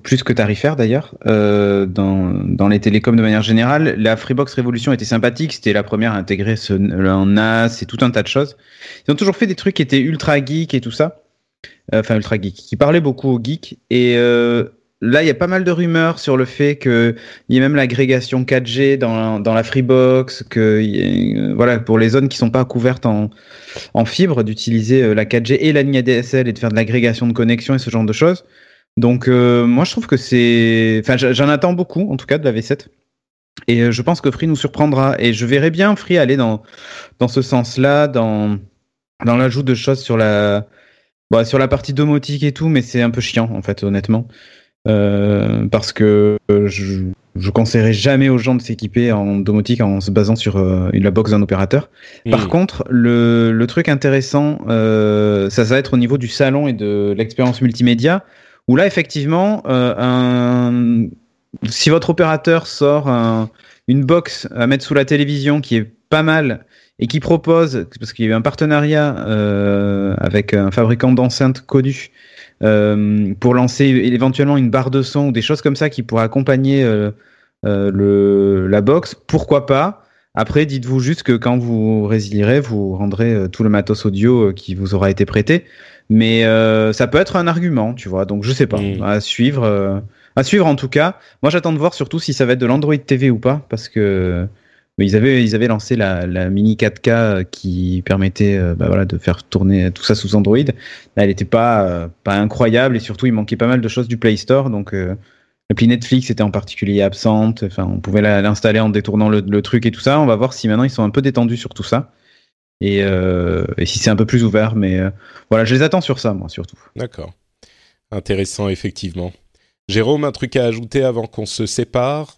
plus 0.02 0.22
que 0.22 0.32
tarifaires 0.32 0.76
d'ailleurs, 0.76 1.14
euh, 1.26 1.84
dans, 1.84 2.32
dans 2.32 2.68
les 2.68 2.80
télécoms 2.80 3.16
de 3.16 3.20
manière 3.20 3.42
générale. 3.42 3.94
La 3.98 4.16
Freebox 4.16 4.54
Révolution 4.54 4.94
était 4.94 5.04
sympathique, 5.04 5.52
c'était 5.52 5.74
la 5.74 5.82
première 5.82 6.14
à 6.14 6.16
intégrer 6.16 6.54
un 6.70 7.26
NAS 7.26 7.82
et 7.82 7.86
tout 7.86 7.98
un 8.00 8.10
tas 8.10 8.22
de 8.22 8.28
choses. 8.28 8.56
Ils 9.06 9.10
ont 9.10 9.16
toujours 9.16 9.36
fait 9.36 9.46
des 9.46 9.56
trucs 9.56 9.74
qui 9.74 9.82
étaient 9.82 10.00
ultra 10.00 10.42
geek 10.42 10.72
et 10.72 10.80
tout 10.80 10.90
ça. 10.90 11.22
Euh, 11.92 12.00
Enfin, 12.00 12.16
ultra 12.16 12.40
geek, 12.40 12.54
qui 12.54 12.76
parlaient 12.76 13.02
beaucoup 13.02 13.28
aux 13.28 13.40
geeks. 13.42 13.78
Et 13.90 14.14
là, 15.02 15.22
il 15.22 15.26
y 15.26 15.30
a 15.30 15.34
pas 15.34 15.46
mal 15.46 15.64
de 15.64 15.70
rumeurs 15.70 16.18
sur 16.18 16.38
le 16.38 16.46
fait 16.46 16.76
que 16.76 17.14
il 17.50 17.56
y 17.56 17.58
a 17.58 17.60
même 17.60 17.74
l'agrégation 17.74 18.44
4G 18.44 18.96
dans, 18.96 19.38
dans 19.38 19.52
la 19.52 19.64
Freebox, 19.64 20.44
que 20.48 21.52
voilà 21.54 21.78
pour 21.78 21.98
les 21.98 22.10
zones 22.10 22.28
qui 22.28 22.38
sont 22.38 22.50
pas 22.50 22.64
couvertes 22.64 23.04
en, 23.04 23.28
en 23.92 24.04
fibre, 24.06 24.44
d'utiliser 24.44 25.14
la 25.14 25.26
4G 25.26 25.58
et 25.60 25.74
la 25.74 25.82
ligne 25.82 25.98
ADSL 25.98 26.48
et 26.48 26.54
de 26.54 26.58
faire 26.58 26.70
de 26.70 26.76
l'agrégation 26.76 27.26
de 27.26 27.34
connexion 27.34 27.74
et 27.74 27.78
ce 27.78 27.90
genre 27.90 28.04
de 28.04 28.14
choses. 28.14 28.44
Donc 28.96 29.28
euh, 29.28 29.66
moi 29.66 29.84
je 29.84 29.92
trouve 29.92 30.06
que 30.06 30.16
c'est, 30.16 31.00
enfin 31.04 31.16
j'en 31.16 31.48
attends 31.48 31.72
beaucoup 31.72 32.10
en 32.12 32.16
tout 32.16 32.26
cas 32.26 32.38
de 32.38 32.44
la 32.44 32.52
V7. 32.52 32.88
Et 33.66 33.80
euh, 33.82 33.90
je 33.92 34.02
pense 34.02 34.20
que 34.20 34.30
Free 34.30 34.46
nous 34.46 34.56
surprendra 34.56 35.16
et 35.18 35.32
je 35.32 35.46
verrai 35.46 35.70
bien 35.70 35.94
Free 35.96 36.18
aller 36.18 36.36
dans 36.36 36.62
dans 37.18 37.28
ce 37.28 37.42
sens-là, 37.42 38.08
dans 38.08 38.58
dans 39.24 39.36
l'ajout 39.36 39.62
de 39.62 39.74
choses 39.74 40.00
sur 40.00 40.16
la 40.16 40.66
bah, 41.30 41.44
sur 41.44 41.58
la 41.58 41.68
partie 41.68 41.92
domotique 41.92 42.42
et 42.42 42.52
tout, 42.52 42.68
mais 42.68 42.82
c'est 42.82 43.02
un 43.02 43.10
peu 43.10 43.20
chiant 43.20 43.50
en 43.54 43.62
fait 43.62 43.84
honnêtement. 43.84 44.26
Euh, 44.88 45.66
parce 45.68 45.92
que 45.92 46.38
je, 46.48 47.02
je 47.36 47.50
conseillerais 47.50 47.92
jamais 47.92 48.30
aux 48.30 48.38
gens 48.38 48.54
de 48.54 48.62
s'équiper 48.62 49.12
en 49.12 49.36
domotique 49.36 49.82
en 49.82 50.00
se 50.00 50.10
basant 50.10 50.36
sur 50.36 50.56
euh, 50.56 50.88
la 50.94 51.10
box 51.10 51.32
d'un 51.32 51.42
opérateur. 51.42 51.90
Par 52.30 52.46
Mm. 52.46 52.48
contre, 52.48 52.84
le, 52.88 53.52
le 53.52 53.66
truc 53.66 53.88
intéressant, 53.90 54.58
euh, 54.68 55.50
ça, 55.50 55.66
ça 55.66 55.74
va 55.74 55.78
être 55.78 55.92
au 55.94 55.98
niveau 55.98 56.16
du 56.16 56.28
salon 56.28 56.66
et 56.66 56.72
de 56.72 57.14
l'expérience 57.16 57.60
multimédia, 57.60 58.24
où 58.70 58.76
là, 58.76 58.86
effectivement, 58.86 59.64
euh, 59.66 59.94
un, 59.98 61.08
si 61.68 61.90
votre 61.90 62.10
opérateur 62.10 62.68
sort 62.68 63.08
un- 63.08 63.50
une 63.88 64.04
box 64.04 64.46
à 64.54 64.68
mettre 64.68 64.84
sous 64.84 64.94
la 64.94 65.04
télévision 65.04 65.60
qui 65.60 65.74
est 65.74 65.92
pas 66.08 66.22
mal 66.22 66.64
et 67.00 67.08
qui 67.08 67.18
propose, 67.18 67.88
parce 67.98 68.12
qu'il 68.12 68.26
y 68.26 68.28
a 68.28 68.30
eu 68.30 68.34
un 68.34 68.42
partenariat 68.42 69.16
euh, 69.26 70.14
avec 70.18 70.54
un 70.54 70.70
fabricant 70.70 71.10
d'enceintes 71.10 71.62
connu, 71.66 72.12
euh, 72.62 73.34
pour 73.40 73.54
lancer 73.54 73.86
éventuellement 73.86 74.56
une 74.56 74.70
barre 74.70 74.92
de 74.92 75.02
son 75.02 75.26
ou 75.28 75.32
des 75.32 75.42
choses 75.42 75.62
comme 75.62 75.74
ça 75.74 75.90
qui 75.90 76.04
pourraient 76.04 76.22
accompagner 76.22 76.88
la 77.64 78.80
box, 78.82 79.16
pourquoi 79.26 79.66
pas 79.66 80.04
Après, 80.34 80.64
dites-vous 80.66 81.00
juste 81.00 81.22
que 81.24 81.32
quand 81.32 81.58
vous 81.58 82.04
résilierez, 82.06 82.60
vous 82.60 82.94
rendrez 82.96 83.32
euh, 83.34 83.48
tout 83.48 83.62
le 83.64 83.68
matos 83.68 84.06
audio 84.06 84.48
euh, 84.48 84.52
qui 84.52 84.74
vous 84.74 84.94
aura 84.94 85.10
été 85.10 85.24
prêté. 85.26 85.64
Mais 86.08 86.44
euh, 86.44 86.92
ça 86.92 87.06
peut 87.08 87.18
être 87.18 87.36
un 87.36 87.46
argument, 87.46 87.94
tu 87.94 88.08
vois. 88.08 88.24
Donc 88.24 88.44
je 88.44 88.52
sais 88.52 88.66
pas, 88.66 88.80
Mm. 88.80 89.02
à 89.02 89.20
suivre. 89.20 89.64
euh, 89.64 89.98
à 90.36 90.44
suivre 90.44 90.66
en 90.66 90.76
tout 90.76 90.88
cas. 90.88 91.16
Moi, 91.42 91.50
j'attends 91.50 91.72
de 91.72 91.78
voir 91.78 91.94
surtout 91.94 92.20
si 92.20 92.32
ça 92.32 92.46
va 92.46 92.52
être 92.52 92.58
de 92.60 92.66
l'Android 92.66 92.96
TV 92.96 93.30
ou 93.30 93.38
pas, 93.38 93.66
parce 93.68 93.88
que 93.88 94.46
ils 94.98 95.16
avaient 95.16 95.42
ils 95.42 95.54
avaient 95.54 95.66
lancé 95.68 95.96
la, 95.96 96.26
la 96.26 96.50
mini 96.50 96.76
4K 96.76 97.44
qui 97.50 98.02
permettait 98.04 98.56
euh, 98.58 98.74
bah 98.74 98.86
voilà 98.88 99.06
de 99.06 99.16
faire 99.18 99.42
tourner 99.44 99.90
tout 99.90 100.02
ça 100.04 100.14
sous 100.14 100.36
Android. 100.36 100.58
Là, 100.58 100.72
elle 101.16 101.28
n'était 101.28 101.44
pas 101.46 101.82
euh, 101.88 102.08
pas 102.22 102.36
incroyable 102.36 102.96
et 102.96 103.00
surtout 103.00 103.26
il 103.26 103.32
manquait 103.32 103.56
pas 103.56 103.66
mal 103.66 103.80
de 103.80 103.88
choses 103.88 104.06
du 104.08 104.16
Play 104.18 104.36
Store. 104.36 104.68
Donc 104.70 104.94
euh, 104.94 105.14
l'appli 105.70 105.86
Netflix 105.86 106.28
était 106.30 106.42
en 106.42 106.50
particulier 106.50 107.00
absente. 107.00 107.62
Enfin, 107.62 107.84
on 107.84 108.00
pouvait 108.00 108.20
l'installer 108.20 108.80
en 108.80 108.90
détournant 108.90 109.28
le, 109.28 109.62
truc 109.62 109.86
et 109.86 109.90
tout 109.90 110.00
ça. 110.00 110.20
On 110.20 110.26
va 110.26 110.36
voir 110.36 110.52
si 110.52 110.68
maintenant 110.68 110.84
ils 110.84 110.90
sont 110.90 111.04
un 111.04 111.10
peu 111.10 111.22
détendus 111.22 111.56
sur 111.56 111.72
tout 111.72 111.84
ça. 111.84 112.12
Et, 112.82 113.02
euh, 113.02 113.64
et 113.78 113.86
si 113.86 113.98
c'est 113.98 114.10
un 114.10 114.16
peu 114.16 114.26
plus 114.26 114.42
ouvert, 114.42 114.74
mais 114.74 114.98
euh, 114.98 115.10
voilà, 115.50 115.64
je 115.64 115.74
les 115.74 115.82
attends 115.82 116.00
sur 116.00 116.18
ça, 116.18 116.34
moi, 116.34 116.48
surtout. 116.48 116.78
D'accord. 116.96 117.32
Intéressant, 118.10 118.68
effectivement. 118.68 119.32
Jérôme, 119.88 120.24
un 120.24 120.32
truc 120.32 120.56
à 120.56 120.64
ajouter 120.64 121.04
avant 121.04 121.26
qu'on 121.26 121.46
se 121.46 121.66
sépare? 121.66 122.36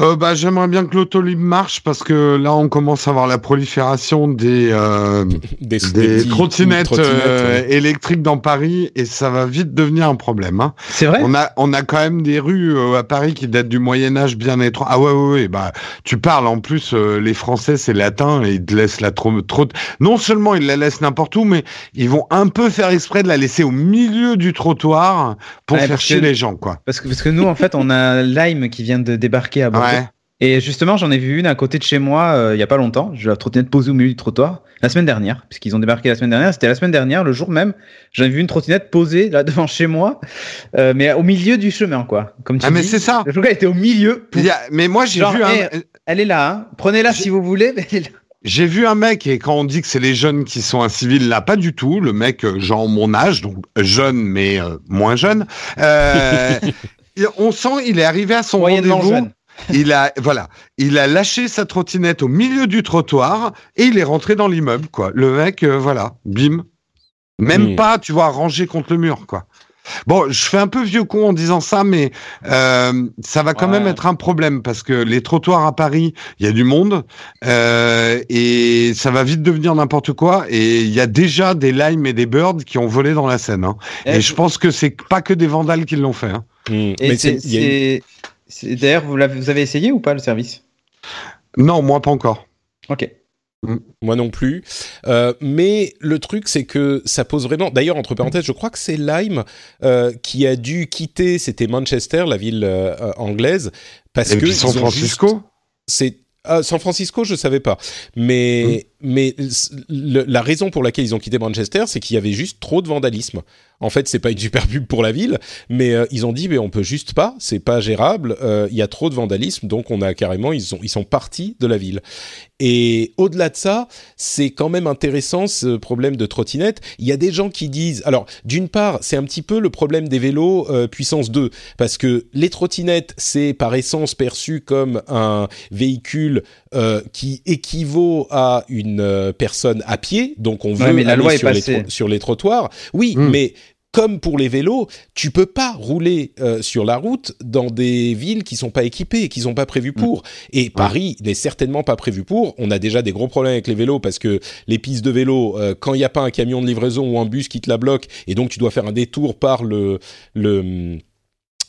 Euh, 0.00 0.16
bah, 0.16 0.34
j'aimerais 0.34 0.68
bien 0.68 0.86
que 0.86 0.94
l'autolib 0.96 1.38
marche 1.38 1.82
parce 1.82 2.02
que 2.02 2.36
là, 2.42 2.54
on 2.54 2.70
commence 2.70 3.06
à 3.08 3.12
voir 3.12 3.26
la 3.26 3.36
prolifération 3.36 4.26
des, 4.26 4.70
euh, 4.72 5.26
Des, 5.60 6.26
trottinettes, 6.26 6.90
euh, 6.98 7.60
ouais. 7.60 7.74
électriques 7.74 8.22
dans 8.22 8.38
Paris 8.38 8.90
et 8.96 9.04
ça 9.04 9.28
va 9.28 9.44
vite 9.44 9.74
devenir 9.74 10.08
un 10.08 10.14
problème. 10.14 10.62
Hein. 10.62 10.72
C'est 10.88 11.04
vrai? 11.04 11.20
On 11.22 11.34
a, 11.34 11.50
on 11.58 11.74
a 11.74 11.82
quand 11.82 11.98
même 11.98 12.22
des 12.22 12.40
rues 12.40 12.74
euh, 12.74 12.96
à 12.98 13.04
Paris 13.04 13.34
qui 13.34 13.48
datent 13.48 13.68
du 13.68 13.78
Moyen 13.78 14.16
Âge 14.16 14.38
bien 14.38 14.60
étroit. 14.60 14.86
Ah 14.88 14.98
ouais, 14.98 15.12
ouais, 15.12 15.30
ouais. 15.32 15.48
Bah, 15.48 15.72
tu 16.04 16.16
parles 16.16 16.46
en 16.46 16.58
plus, 16.60 16.94
euh, 16.94 17.20
les 17.20 17.34
Français 17.34 17.76
c'est 17.76 17.92
latin 17.92 18.42
et 18.46 18.52
ils 18.54 18.64
te 18.64 18.74
laissent 18.74 19.02
la 19.02 19.10
trop, 19.10 19.42
trop. 19.42 19.68
Non 20.00 20.16
seulement 20.16 20.54
ils 20.54 20.64
la 20.64 20.76
laissent 20.78 21.02
n'importe 21.02 21.36
où, 21.36 21.44
mais 21.44 21.64
ils 21.92 22.08
vont 22.08 22.24
un 22.30 22.48
peu 22.48 22.70
faire 22.70 22.88
exprès 22.88 23.22
de 23.22 23.28
la 23.28 23.36
laisser 23.36 23.62
au 23.62 23.70
milieu 23.70 24.38
du 24.38 24.54
trottoir 24.54 25.36
pour 25.66 25.76
Ouais, 25.76 25.86
faire 25.86 26.00
chier 26.00 26.16
que- 26.16 26.24
les 26.24 26.34
gens, 26.34 26.54
quoi. 26.56 26.78
Parce 26.86 26.98
que, 26.98 27.08
parce 27.08 27.20
que 27.20 27.28
nous, 27.28 27.44
en 27.44 27.54
fait, 27.54 27.74
on 27.74 27.90
a 27.90 28.22
Lime 28.22 28.70
qui 28.70 28.84
vient 28.84 28.98
de 28.98 29.16
débarquer 29.16 29.64
à 29.64 29.70
Bordeaux. 29.81 29.81
Ouais. 29.82 30.08
Et 30.40 30.60
justement, 30.60 30.96
j'en 30.96 31.12
ai 31.12 31.18
vu 31.18 31.38
une 31.38 31.46
à 31.46 31.54
côté 31.54 31.78
de 31.78 31.84
chez 31.84 32.00
moi 32.00 32.32
euh, 32.34 32.56
il 32.56 32.58
y 32.58 32.64
a 32.64 32.66
pas 32.66 32.76
longtemps. 32.76 33.12
Je 33.14 33.30
la 33.30 33.36
trottinette 33.36 33.70
posée 33.70 33.92
au 33.92 33.94
milieu 33.94 34.08
du 34.08 34.16
trottoir 34.16 34.62
la 34.82 34.88
semaine 34.88 35.06
dernière, 35.06 35.46
puisqu'ils 35.48 35.76
ont 35.76 35.78
débarqué 35.78 36.08
la 36.08 36.16
semaine 36.16 36.30
dernière. 36.30 36.52
C'était 36.52 36.66
la 36.66 36.74
semaine 36.74 36.90
dernière, 36.90 37.22
le 37.22 37.32
jour 37.32 37.48
même. 37.48 37.74
J'avais 38.10 38.30
vu 38.30 38.40
une 38.40 38.48
trottinette 38.48 38.90
posée 38.90 39.30
là 39.30 39.42
devant 39.44 39.68
chez 39.68 39.86
moi, 39.86 40.20
euh, 40.76 40.94
mais 40.96 41.12
au 41.12 41.22
milieu 41.22 41.58
du 41.58 41.70
chemin, 41.70 42.02
quoi. 42.02 42.34
Comme 42.42 42.58
tu 42.58 42.66
Ah 42.66 42.70
mais 42.72 42.82
c'est 42.82 42.98
ça. 42.98 43.22
Le 43.24 43.48
était 43.50 43.66
au 43.66 43.74
milieu. 43.74 44.26
A- 44.50 44.60
Mais 44.72 44.88
moi 44.88 45.04
j'ai 45.06 45.20
vu 45.20 45.44
un. 45.44 45.50
eh, 45.72 45.78
Elle 46.06 46.18
est 46.18 46.24
là. 46.24 46.50
Hein. 46.50 46.66
Prenez-la 46.76 47.12
si 47.12 47.28
vous 47.28 47.40
voulez. 47.42 47.72
mais 47.76 47.86
elle 47.92 47.98
est 47.98 48.00
là. 48.10 48.18
J'ai 48.44 48.66
vu 48.66 48.84
un 48.88 48.96
mec 48.96 49.28
et 49.28 49.38
quand 49.38 49.54
on 49.54 49.62
dit 49.62 49.80
que 49.80 49.86
c'est 49.86 50.00
les 50.00 50.16
jeunes 50.16 50.42
qui 50.42 50.62
sont 50.62 50.82
incivils, 50.82 51.28
là 51.28 51.40
pas 51.40 51.54
du 51.54 51.72
tout. 51.72 52.00
Le 52.00 52.12
mec 52.12 52.44
euh, 52.44 52.58
genre 52.58 52.88
mon 52.88 53.14
âge, 53.14 53.42
donc 53.42 53.64
jeune 53.76 54.16
mais 54.16 54.60
euh, 54.60 54.78
moins 54.88 55.14
jeune. 55.14 55.46
Euh, 55.78 56.58
on 57.38 57.52
sent 57.52 57.86
il 57.86 58.00
est 58.00 58.04
arrivé 58.04 58.34
à 58.34 58.42
son 58.42 58.62
rendez-vous. 58.62 59.28
Il 59.72 59.92
a 59.92 60.12
voilà, 60.18 60.48
il 60.78 60.98
a 60.98 61.06
lâché 61.06 61.48
sa 61.48 61.64
trottinette 61.66 62.22
au 62.22 62.28
milieu 62.28 62.66
du 62.66 62.82
trottoir 62.82 63.52
et 63.76 63.84
il 63.84 63.98
est 63.98 64.04
rentré 64.04 64.34
dans 64.34 64.48
l'immeuble 64.48 64.88
quoi. 64.88 65.10
Le 65.14 65.32
mec 65.32 65.62
euh, 65.62 65.78
voilà, 65.78 66.14
bim. 66.24 66.64
Même 67.38 67.74
pas, 67.76 67.98
tu 67.98 68.12
vois, 68.12 68.28
rangé 68.28 68.66
contre 68.66 68.92
le 68.92 68.98
mur 68.98 69.26
quoi. 69.26 69.46
Bon, 70.06 70.30
je 70.30 70.44
fais 70.44 70.58
un 70.58 70.68
peu 70.68 70.82
vieux 70.84 71.02
con 71.04 71.30
en 71.30 71.32
disant 71.32 71.60
ça, 71.60 71.82
mais 71.82 72.12
euh, 72.46 73.08
ça 73.20 73.42
va 73.42 73.52
quand 73.54 73.66
Ouais. 73.66 73.80
même 73.80 73.88
être 73.88 74.06
un 74.06 74.14
problème 74.14 74.62
parce 74.62 74.82
que 74.82 74.92
les 74.92 75.22
trottoirs 75.22 75.66
à 75.66 75.74
Paris, 75.74 76.14
il 76.38 76.46
y 76.46 76.48
a 76.48 76.52
du 76.52 76.62
monde 76.62 77.04
euh, 77.44 78.20
et 78.28 78.92
ça 78.94 79.10
va 79.10 79.24
vite 79.24 79.42
devenir 79.42 79.74
n'importe 79.74 80.12
quoi. 80.12 80.44
Et 80.48 80.82
il 80.82 80.90
y 80.90 81.00
a 81.00 81.06
déjà 81.06 81.54
des 81.54 81.72
limes 81.72 82.06
et 82.06 82.12
des 82.12 82.26
birds 82.26 82.64
qui 82.64 82.78
ont 82.78 82.86
volé 82.86 83.12
dans 83.12 83.26
la 83.26 83.38
Seine. 83.38 83.64
Hein. 83.64 83.76
Et, 84.06 84.20
je 84.20 84.34
pense 84.34 84.56
que 84.56 84.70
c'est 84.70 84.96
pas 85.08 85.20
que 85.20 85.34
des 85.34 85.48
vandales 85.48 85.84
qui 85.84 85.96
l'ont 85.96 86.12
fait. 86.12 86.30
Hein. 86.30 86.44
Et 86.70 86.94
Mais 87.00 87.16
c'est, 87.16 88.02
D'ailleurs, 88.62 89.04
vous, 89.04 89.16
l'avez- 89.16 89.38
vous 89.40 89.50
avez 89.50 89.62
essayé 89.62 89.92
ou 89.92 90.00
pas 90.00 90.14
le 90.14 90.20
service? 90.20 90.62
Non, 91.56 91.82
moi 91.82 92.00
pas 92.00 92.10
encore. 92.10 92.46
Ok. 92.88 93.08
Moi 94.02 94.16
non 94.16 94.28
plus. 94.30 94.64
Euh, 95.06 95.34
mais 95.40 95.94
le 96.00 96.18
truc, 96.18 96.48
c'est 96.48 96.64
que 96.64 97.00
ça 97.04 97.24
pose 97.24 97.44
vraiment. 97.46 97.70
D'ailleurs, 97.70 97.96
entre 97.96 98.14
parenthèses, 98.16 98.44
je 98.44 98.50
crois 98.52 98.70
que 98.70 98.78
c'est 98.78 98.96
Lyme 98.96 99.44
euh, 99.84 100.12
qui 100.22 100.46
a 100.48 100.56
dû 100.56 100.88
quitter. 100.88 101.38
C'était 101.38 101.68
Manchester, 101.68 102.24
la 102.26 102.36
ville 102.36 102.64
euh, 102.64 103.12
anglaise, 103.16 103.70
parce 104.12 104.32
Et 104.32 104.38
que 104.38 104.44
puis 104.46 104.52
San 104.54 104.72
Francisco? 104.72 105.28
juste- 105.28 105.40
C'est 105.86 106.16
ah, 106.44 106.64
San 106.64 106.80
Francisco, 106.80 107.22
je 107.22 107.36
savais 107.36 107.60
pas. 107.60 107.78
Mais 108.16 108.88
mais 109.00 109.36
le- 109.88 110.24
la 110.26 110.42
raison 110.42 110.70
pour 110.70 110.82
laquelle 110.82 111.04
ils 111.04 111.14
ont 111.14 111.20
quitté 111.20 111.38
Manchester, 111.38 111.84
c'est 111.86 112.00
qu'il 112.00 112.14
y 112.14 112.18
avait 112.18 112.32
juste 112.32 112.58
trop 112.58 112.82
de 112.82 112.88
vandalisme. 112.88 113.42
En 113.82 113.90
fait, 113.90 114.08
c'est 114.08 114.18
pas 114.18 114.30
une 114.30 114.38
super 114.38 114.66
pub 114.66 114.86
pour 114.86 115.02
la 115.02 115.12
ville, 115.12 115.38
mais 115.68 115.92
euh, 115.92 116.06
ils 116.10 116.24
ont 116.24 116.32
dit 116.32 116.48
mais 116.48 116.58
on 116.58 116.70
peut 116.70 116.82
juste 116.82 117.12
pas, 117.14 117.34
c'est 117.38 117.58
pas 117.60 117.80
gérable. 117.80 118.36
euh, 118.42 118.68
Il 118.70 118.76
y 118.76 118.82
a 118.82 118.88
trop 118.88 119.10
de 119.10 119.14
vandalisme, 119.14 119.66
donc 119.66 119.90
on 119.90 120.00
a 120.00 120.14
carrément 120.14 120.52
ils 120.52 120.62
sont 120.62 120.78
ils 120.82 120.88
sont 120.88 121.04
partis 121.04 121.56
de 121.60 121.66
la 121.66 121.76
ville. 121.76 122.00
Et 122.60 123.12
au-delà 123.16 123.48
de 123.48 123.56
ça, 123.56 123.88
c'est 124.16 124.50
quand 124.50 124.68
même 124.68 124.86
intéressant 124.86 125.48
ce 125.48 125.76
problème 125.76 126.14
de 126.16 126.26
trottinette. 126.26 126.80
Il 127.00 127.06
y 127.06 127.12
a 127.12 127.16
des 127.16 127.32
gens 127.32 127.50
qui 127.50 127.68
disent, 127.68 128.02
alors 128.04 128.26
d'une 128.44 128.68
part, 128.68 128.98
c'est 129.02 129.16
un 129.16 129.24
petit 129.24 129.42
peu 129.42 129.58
le 129.58 129.68
problème 129.68 130.06
des 130.08 130.20
vélos 130.20 130.68
euh, 130.70 130.86
puissance 130.86 131.30
2, 131.32 131.50
parce 131.76 131.98
que 131.98 132.26
les 132.34 132.50
trottinettes, 132.50 133.14
c'est 133.16 133.52
par 133.52 133.74
essence 133.74 134.14
perçu 134.14 134.60
comme 134.60 135.02
un 135.08 135.48
véhicule 135.72 136.42
qui 137.12 137.42
équivaut 137.44 138.26
à 138.30 138.64
une 138.68 139.32
personne 139.36 139.82
à 139.86 139.98
pied, 139.98 140.34
donc 140.38 140.64
on 140.64 140.72
veut 140.72 140.86
Ouais, 140.86 140.92
mais 140.94 141.04
la 141.04 141.12
aller 141.12 141.22
loi 141.22 141.34
est 141.34 141.38
sur, 141.38 141.48
les 141.48 141.54
passée. 141.60 141.80
tro- 141.82 141.90
sur 141.90 142.08
les 142.08 142.18
trottoirs. 142.18 142.70
Oui, 142.94 143.14
Mm. 143.16 143.28
mais 143.28 143.54
comme 143.92 144.20
pour 144.20 144.38
les 144.38 144.48
vélos, 144.48 144.88
tu 145.14 145.30
peux 145.30 145.46
pas 145.46 145.72
rouler 145.72 146.32
euh, 146.40 146.62
sur 146.62 146.84
la 146.84 146.96
route 146.96 147.32
dans 147.44 147.66
des 147.66 148.14
villes 148.14 148.42
qui 148.42 148.56
sont 148.56 148.70
pas 148.70 148.84
équipées, 148.84 149.28
qui 149.28 149.40
sont 149.40 149.54
pas 149.54 149.66
prévues 149.66 149.92
pour. 149.92 150.22
Et 150.52 150.70
Paris 150.70 151.16
n'est 151.22 151.34
certainement 151.34 151.82
pas 151.82 151.96
prévu 151.96 152.24
pour. 152.24 152.54
On 152.58 152.70
a 152.70 152.78
déjà 152.78 153.02
des 153.02 153.12
gros 153.12 153.28
problèmes 153.28 153.52
avec 153.52 153.68
les 153.68 153.74
vélos 153.74 154.00
parce 154.00 154.18
que 154.18 154.40
les 154.66 154.78
pistes 154.78 155.04
de 155.04 155.10
vélo, 155.10 155.58
euh, 155.58 155.74
quand 155.78 155.94
il 155.94 155.98
n'y 155.98 156.04
a 156.04 156.08
pas 156.08 156.22
un 156.22 156.30
camion 156.30 156.62
de 156.62 156.66
livraison 156.66 157.08
ou 157.08 157.18
un 157.18 157.26
bus 157.26 157.48
qui 157.48 157.60
te 157.60 157.68
la 157.68 157.76
bloque, 157.76 158.06
et 158.26 158.34
donc 158.34 158.48
tu 158.48 158.58
dois 158.58 158.70
faire 158.70 158.86
un 158.86 158.92
détour 158.92 159.38
par 159.38 159.62
le 159.62 159.98
le 160.34 160.98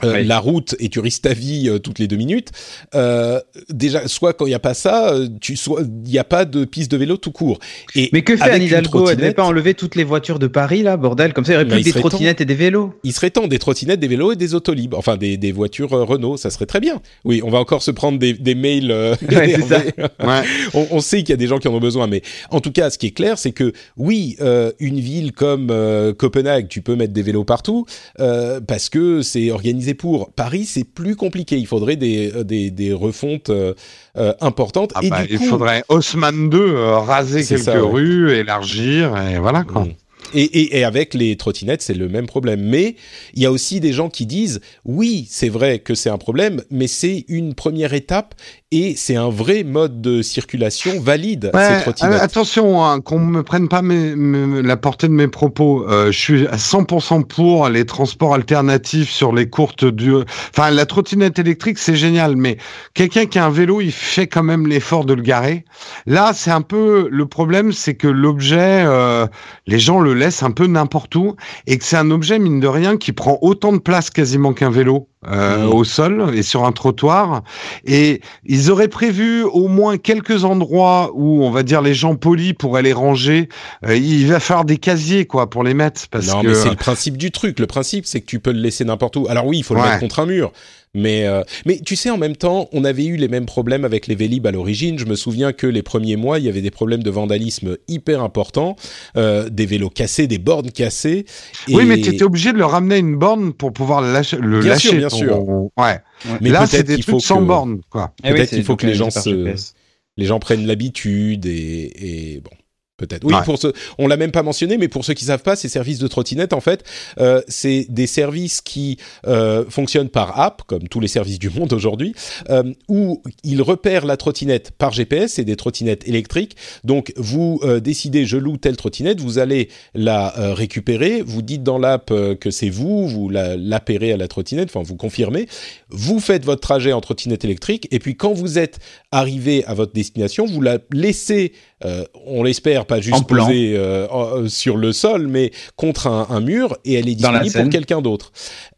euh, 0.03 0.13
Oui. 0.15 0.25
la 0.25 0.39
route 0.39 0.75
et 0.79 0.89
tu 0.89 0.99
risques 0.99 1.23
ta 1.23 1.33
vie 1.33 1.69
euh, 1.69 1.79
toutes 1.79 1.99
les 1.99 2.07
deux 2.07 2.15
minutes. 2.15 2.49
Euh, 2.95 3.39
déjà, 3.69 4.07
soit 4.07 4.33
quand 4.33 4.45
il 4.45 4.49
n'y 4.49 4.55
a 4.55 4.59
pas 4.59 4.73
ça, 4.73 5.13
euh, 5.13 5.27
tu 5.41 5.55
soit 5.55 5.81
il 6.05 6.11
n'y 6.11 6.17
a 6.19 6.23
pas 6.23 6.45
de 6.45 6.65
piste 6.65 6.91
de 6.91 6.97
vélo 6.97 7.17
tout 7.17 7.31
court. 7.31 7.59
Et 7.95 8.09
Mais 8.13 8.21
que 8.23 8.35
fait 8.37 8.43
Anne 8.49 8.61
Hidalgo? 8.61 9.09
Elle 9.09 9.17
devait 9.17 9.33
pas 9.33 9.43
enlever 9.45 9.73
toutes 9.73 9.95
les 9.95 10.03
voitures 10.03 10.39
de 10.39 10.47
Paris, 10.47 10.83
là, 10.83 10.97
bordel 10.97 11.33
Comme 11.33 11.45
ça, 11.45 11.53
il 11.53 11.55
y 11.55 11.57
aurait 11.57 11.65
Bah, 11.65 11.75
plus 11.75 11.83
que 11.83 11.93
des 11.93 11.99
trottinettes 11.99 12.41
et 12.41 12.45
des 12.45 12.55
vélos. 12.55 12.93
il 13.03 13.13
serait 13.13 13.29
temps 13.31 13.47
des 13.47 13.59
trottinettes, 13.59 13.99
des 13.99 14.07
vélos 14.07 14.31
et 14.33 14.35
des 14.35 14.53
autolibres, 14.55 14.97
enfin 14.97 15.17
des, 15.17 15.37
des 15.37 15.51
voitures 15.51 15.93
euh, 15.93 16.03
Renault, 16.03 16.37
ça 16.37 16.49
serait 16.49 16.65
très 16.65 16.79
bien. 16.79 17.01
Oui, 17.25 17.41
on 17.43 17.49
va 17.49 17.59
encore 17.59 17.83
se 17.83 17.91
prendre 17.91 18.19
des, 18.19 18.33
des 18.33 18.55
mails. 18.55 18.91
euh, 18.91 19.15
Ouais, 19.31 19.55
ça. 19.61 19.81
Ouais. 20.23 20.41
on, 20.73 20.87
on 20.91 20.99
sait 21.01 21.19
qu'il 21.19 21.29
y 21.29 21.33
a 21.33 21.37
des 21.37 21.47
gens 21.47 21.57
qui 21.59 21.67
en 21.67 21.73
ont 21.73 21.79
besoin, 21.79 22.07
mais 22.07 22.21
en 22.51 22.59
tout 22.59 22.71
cas, 22.71 22.89
ce 22.89 22.97
qui 22.97 23.07
est 23.07 23.11
clair, 23.11 23.37
c'est 23.37 23.51
que 23.51 23.73
oui, 23.97 24.35
euh, 24.41 24.71
une 24.79 24.99
ville 24.99 25.31
comme 25.31 25.69
euh, 25.71 26.13
Copenhague, 26.13 26.67
tu 26.67 26.81
peux 26.81 26.95
mettre 26.95 27.13
des 27.13 27.21
vélos 27.23 27.43
partout 27.43 27.85
euh, 28.19 28.59
parce 28.61 28.89
que 28.89 29.21
c'est 29.21 29.51
organisé 29.51 29.92
pour. 29.93 30.31
Paris, 30.31 30.65
c'est 30.65 30.83
plus 30.83 31.15
compliqué. 31.15 31.57
Il 31.57 31.67
faudrait 31.67 31.95
des, 31.95 32.31
euh, 32.33 32.43
des, 32.43 32.71
des 32.71 32.93
refontes 32.93 33.49
euh, 33.49 33.73
euh, 34.17 34.33
importantes. 34.41 34.91
Ah 34.95 34.99
et 35.03 35.09
bah, 35.09 35.25
du 35.25 35.33
il 35.33 35.39
faudrait 35.39 35.83
Haussmann 35.89 36.49
2 36.49 36.57
euh, 36.59 36.97
raser 36.99 37.43
quelques 37.43 37.63
ça, 37.63 37.73
ouais. 37.73 37.79
rues, 37.79 38.31
élargir 38.31 39.17
et 39.17 39.39
voilà 39.39 39.63
quoi. 39.63 39.85
Et, 40.33 40.43
et, 40.43 40.79
et 40.79 40.83
avec 40.83 41.13
les 41.13 41.35
trottinettes, 41.35 41.81
c'est 41.81 41.93
le 41.93 42.09
même 42.09 42.25
problème. 42.25 42.61
Mais 42.63 42.95
il 43.33 43.41
y 43.43 43.45
a 43.45 43.51
aussi 43.51 43.79
des 43.79 43.93
gens 43.93 44.09
qui 44.09 44.25
disent 44.25 44.61
oui, 44.85 45.27
c'est 45.29 45.49
vrai 45.49 45.79
que 45.79 45.95
c'est 45.95 46.09
un 46.09 46.17
problème, 46.17 46.61
mais 46.71 46.87
c'est 46.87 47.25
une 47.27 47.53
première 47.53 47.93
étape 47.93 48.35
et 48.71 48.95
c'est 48.97 49.15
un 49.15 49.29
vrai 49.29 49.63
mode 49.63 50.01
de 50.01 50.23
circulation 50.23 50.99
valide. 50.99 51.51
Ouais, 51.53 51.75
ces 51.77 51.81
trottinettes. 51.83 52.13
euh, 52.13 52.19
attention, 52.23 52.83
hein, 52.83 53.01
qu'on 53.01 53.19
me 53.19 53.43
prenne 53.43 53.67
pas 53.69 53.83
mes, 53.83 54.15
mes- 54.15 54.63
la 54.63 54.77
portée 54.77 55.07
de 55.07 55.13
mes 55.13 55.27
propos. 55.27 55.87
Euh, 55.87 56.11
je 56.11 56.17
suis 56.19 56.47
à 56.47 56.57
100% 56.57 57.21
pour 57.23 57.69
les 57.69 57.85
transports 57.85 58.33
alternatifs 58.33 59.11
sur 59.11 59.31
les 59.33 59.47
courtes 59.47 59.85
durées. 59.85 60.25
Enfin, 60.57 60.71
la 60.71 60.87
trottinette 60.87 61.37
électrique, 61.37 61.77
c'est 61.77 61.95
génial, 61.95 62.35
mais 62.35 62.57
quelqu'un 62.95 63.27
qui 63.27 63.37
a 63.37 63.45
un 63.45 63.51
vélo, 63.51 63.79
il 63.81 63.91
fait 63.91 64.25
quand 64.27 64.43
même 64.43 64.65
l'effort 64.67 65.05
de 65.05 65.13
le 65.13 65.21
garer. 65.21 65.65
Là, 66.07 66.31
c'est 66.33 66.49
un 66.51 66.61
peu 66.61 67.07
le 67.11 67.25
problème, 67.27 67.71
c'est 67.73 67.93
que 67.93 68.07
l'objet, 68.07 68.83
euh, 68.87 69.27
les 69.67 69.79
gens 69.79 69.99
le 69.99 70.12
laissent 70.13 70.43
un 70.43 70.51
peu 70.51 70.67
n'importe 70.67 71.15
où, 71.15 71.35
et 71.67 71.77
que 71.77 71.83
c'est 71.83 71.97
un 71.97 72.11
objet 72.11 72.39
mine 72.39 72.59
de 72.59 72.67
rien 72.67 72.97
qui 72.97 73.11
prend 73.11 73.37
autant 73.41 73.73
de 73.73 73.79
place 73.79 74.09
quasiment 74.09 74.53
qu'un 74.53 74.69
vélo. 74.71 75.07
euh, 75.25 75.67
Mm. 75.67 75.73
au 75.73 75.83
sol 75.85 76.31
et 76.35 76.43
sur 76.43 76.65
un 76.65 76.73
trottoir 76.73 77.43
et 77.85 78.19
ils 78.45 78.69
auraient 78.71 78.89
prévu 78.89 79.43
au 79.43 79.69
moins 79.69 79.97
quelques 79.97 80.43
endroits 80.43 81.11
où 81.13 81.45
on 81.45 81.49
va 81.49 81.63
dire 81.63 81.81
les 81.81 81.93
gens 81.93 82.17
polis 82.17 82.51
pourraient 82.51 82.81
les 82.81 82.91
ranger 82.91 83.47
Euh, 83.87 83.95
il 83.95 84.27
va 84.27 84.41
falloir 84.41 84.65
des 84.65 84.75
casiers 84.75 85.25
quoi 85.25 85.49
pour 85.49 85.63
les 85.63 85.73
mettre 85.73 86.01
parce 86.09 86.27
non, 86.27 86.41
que 86.41 86.47
mais 86.47 86.53
c'est 86.55 86.69
le 86.71 86.75
principe 86.75 87.15
du 87.15 87.31
truc. 87.31 87.59
Le 87.59 87.67
principe, 87.67 88.05
c'est 88.05 88.19
que 88.19 88.25
tu 88.25 88.41
peux 88.41 88.51
le 88.51 88.59
laisser 88.59 88.83
n'importe 88.83 89.15
où. 89.15 89.25
Alors 89.29 89.45
oui, 89.47 89.59
il 89.59 89.63
faut 89.63 89.75
le 89.75 89.79
Ouais. 89.79 89.87
mettre 89.87 90.01
contre 90.01 90.19
un 90.19 90.25
mur. 90.25 90.51
Mais, 90.95 91.25
euh, 91.25 91.41
mais 91.65 91.79
tu 91.79 91.95
sais, 91.95 92.11
en 92.11 92.17
même 92.17 92.35
temps, 92.35 92.69
on 92.71 92.83
avait 92.83 93.05
eu 93.05 93.15
les 93.17 93.27
mêmes 93.27 93.47
problèmes 93.47 93.83
avec 93.83 94.05
les 94.05 94.13
Vélib 94.13 94.45
à 94.45 94.51
l'origine. 94.51 94.99
Je 94.99 95.05
me 95.05 95.15
souviens 95.15 95.51
que 95.51 95.65
les 95.65 95.81
premiers 95.81 96.17
mois, 96.17 96.37
il 96.37 96.45
y 96.45 96.49
avait 96.49 96.61
des 96.61 96.69
problèmes 96.69 97.01
de 97.01 97.09
vandalisme 97.09 97.77
hyper 97.87 98.21
importants, 98.21 98.75
euh, 99.17 99.49
des 99.49 99.65
vélos 99.65 99.89
cassés, 99.89 100.27
des 100.27 100.37
bornes 100.37 100.69
cassées. 100.71 101.25
oui 101.69 101.85
mais 101.85 101.99
tu 101.99 102.09
étais 102.11 102.23
obligé 102.23 102.53
de 102.53 102.57
le 102.59 102.65
ramener 102.65 102.95
à 102.95 102.97
une 102.99 103.15
borne 103.17 103.53
pour 103.53 103.73
pouvoir 103.73 104.01
le 104.01 104.13
lâcher 104.13 104.37
le 104.37 104.59
Bien 104.59 104.69
lâcher 104.73 104.89
sûr, 104.89 104.97
bien 104.97 105.07
ton- 105.07 105.17
sûr. 105.17 105.39
ouais 105.77 105.99
Mais 106.41 106.49
là 106.51 106.67
c'est 106.67 106.83
des 106.83 106.99
trucs 106.99 107.21
sans 107.21 107.39
que- 107.39 107.43
borne 107.45 107.81
quoi 107.89 108.13
Eh 108.23 108.27
oui, 108.29 108.35
Peut-être 108.35 108.49
qu'il 108.51 108.63
faut 108.63 108.75
que 108.75 108.85
les 108.85 108.93
gens 108.93 109.09
se- 109.09 109.55
les 110.15 110.25
gens 110.25 110.37
prennent 110.39 110.67
l'habitude 110.67 111.47
et, 111.47 112.35
et 112.35 112.39
bon. 112.41 112.51
Peut-être. 112.97 113.23
Oui, 113.25 113.33
Ouais. 113.33 113.41
pour 113.43 113.57
ceux, 113.57 113.73
on 113.97 114.07
l'a 114.07 114.17
même 114.17 114.31
pas 114.31 114.43
mentionné, 114.43 114.77
mais 114.77 114.87
pour 114.87 115.03
ceux 115.03 115.15
qui 115.15 115.25
savent 115.25 115.41
pas, 115.41 115.55
ces 115.55 115.67
services 115.67 115.97
de 115.97 116.07
trottinette, 116.07 116.53
en 116.53 116.61
fait, 116.61 116.83
euh, 117.19 117.41
c'est 117.47 117.87
des 117.89 118.05
services 118.05 118.61
qui 118.61 118.97
euh, 119.25 119.65
fonctionnent 119.67 120.09
par 120.09 120.39
app, 120.39 120.61
comme 120.67 120.87
tous 120.87 120.99
les 120.99 121.07
services 121.07 121.39
du 121.39 121.49
monde 121.49 121.73
aujourd'hui, 121.73 122.13
euh, 122.51 122.61
où 122.87 123.23
ils 123.43 123.63
repèrent 123.63 124.05
la 124.05 124.15
trottinette 124.15 124.71
par 124.77 124.91
GPS, 124.93 125.33
c'est 125.33 125.43
des 125.43 125.55
trottinettes 125.55 126.07
électriques. 126.07 126.55
Donc, 126.83 127.13
vous 127.17 127.59
euh, 127.63 127.79
décidez, 127.79 128.27
je 128.27 128.37
loue 128.37 128.57
telle 128.57 128.77
trottinette, 128.77 129.19
vous 129.19 129.39
allez 129.39 129.69
la 129.95 130.37
euh, 130.37 130.53
récupérer, 130.53 131.23
vous 131.25 131.41
dites 131.41 131.63
dans 131.63 131.79
l'app 131.79 132.11
euh, 132.11 132.35
que 132.35 132.51
c'est 132.51 132.69
vous, 132.69 133.07
vous 133.07 133.27
la- 133.27 133.57
l'appérez 133.57 134.13
à 134.13 134.17
la 134.17 134.27
trottinette, 134.27 134.69
enfin, 134.69 134.83
vous 134.83 134.97
confirmez, 134.97 135.47
vous 135.89 136.19
faites 136.19 136.45
votre 136.45 136.61
trajet 136.61 136.93
en 136.93 137.01
trottinette 137.01 137.43
électrique, 137.43 137.87
et 137.89 137.97
puis 137.97 138.15
quand 138.15 138.33
vous 138.33 138.59
êtes 138.59 138.77
arrivé 139.11 139.65
à 139.65 139.73
votre 139.73 139.93
destination, 139.93 140.45
vous 140.45 140.61
la 140.61 140.77
laissez, 140.91 141.53
euh, 141.85 142.03
on 142.25 142.43
l'espère, 142.43 142.85
pas 142.85 143.01
juste 143.01 143.17
posée 143.45 143.73
euh, 143.75 144.07
euh, 144.11 144.47
sur 144.47 144.77
le 144.77 144.93
sol, 144.93 145.27
mais 145.27 145.51
contre 145.75 146.07
un, 146.07 146.27
un 146.29 146.39
mur, 146.39 146.77
et 146.85 146.93
elle 146.93 147.09
est 147.09 147.15
disponible 147.15 147.43
pour 147.63 147.69
quelqu'un 147.71 148.01
d'autre. 148.01 148.31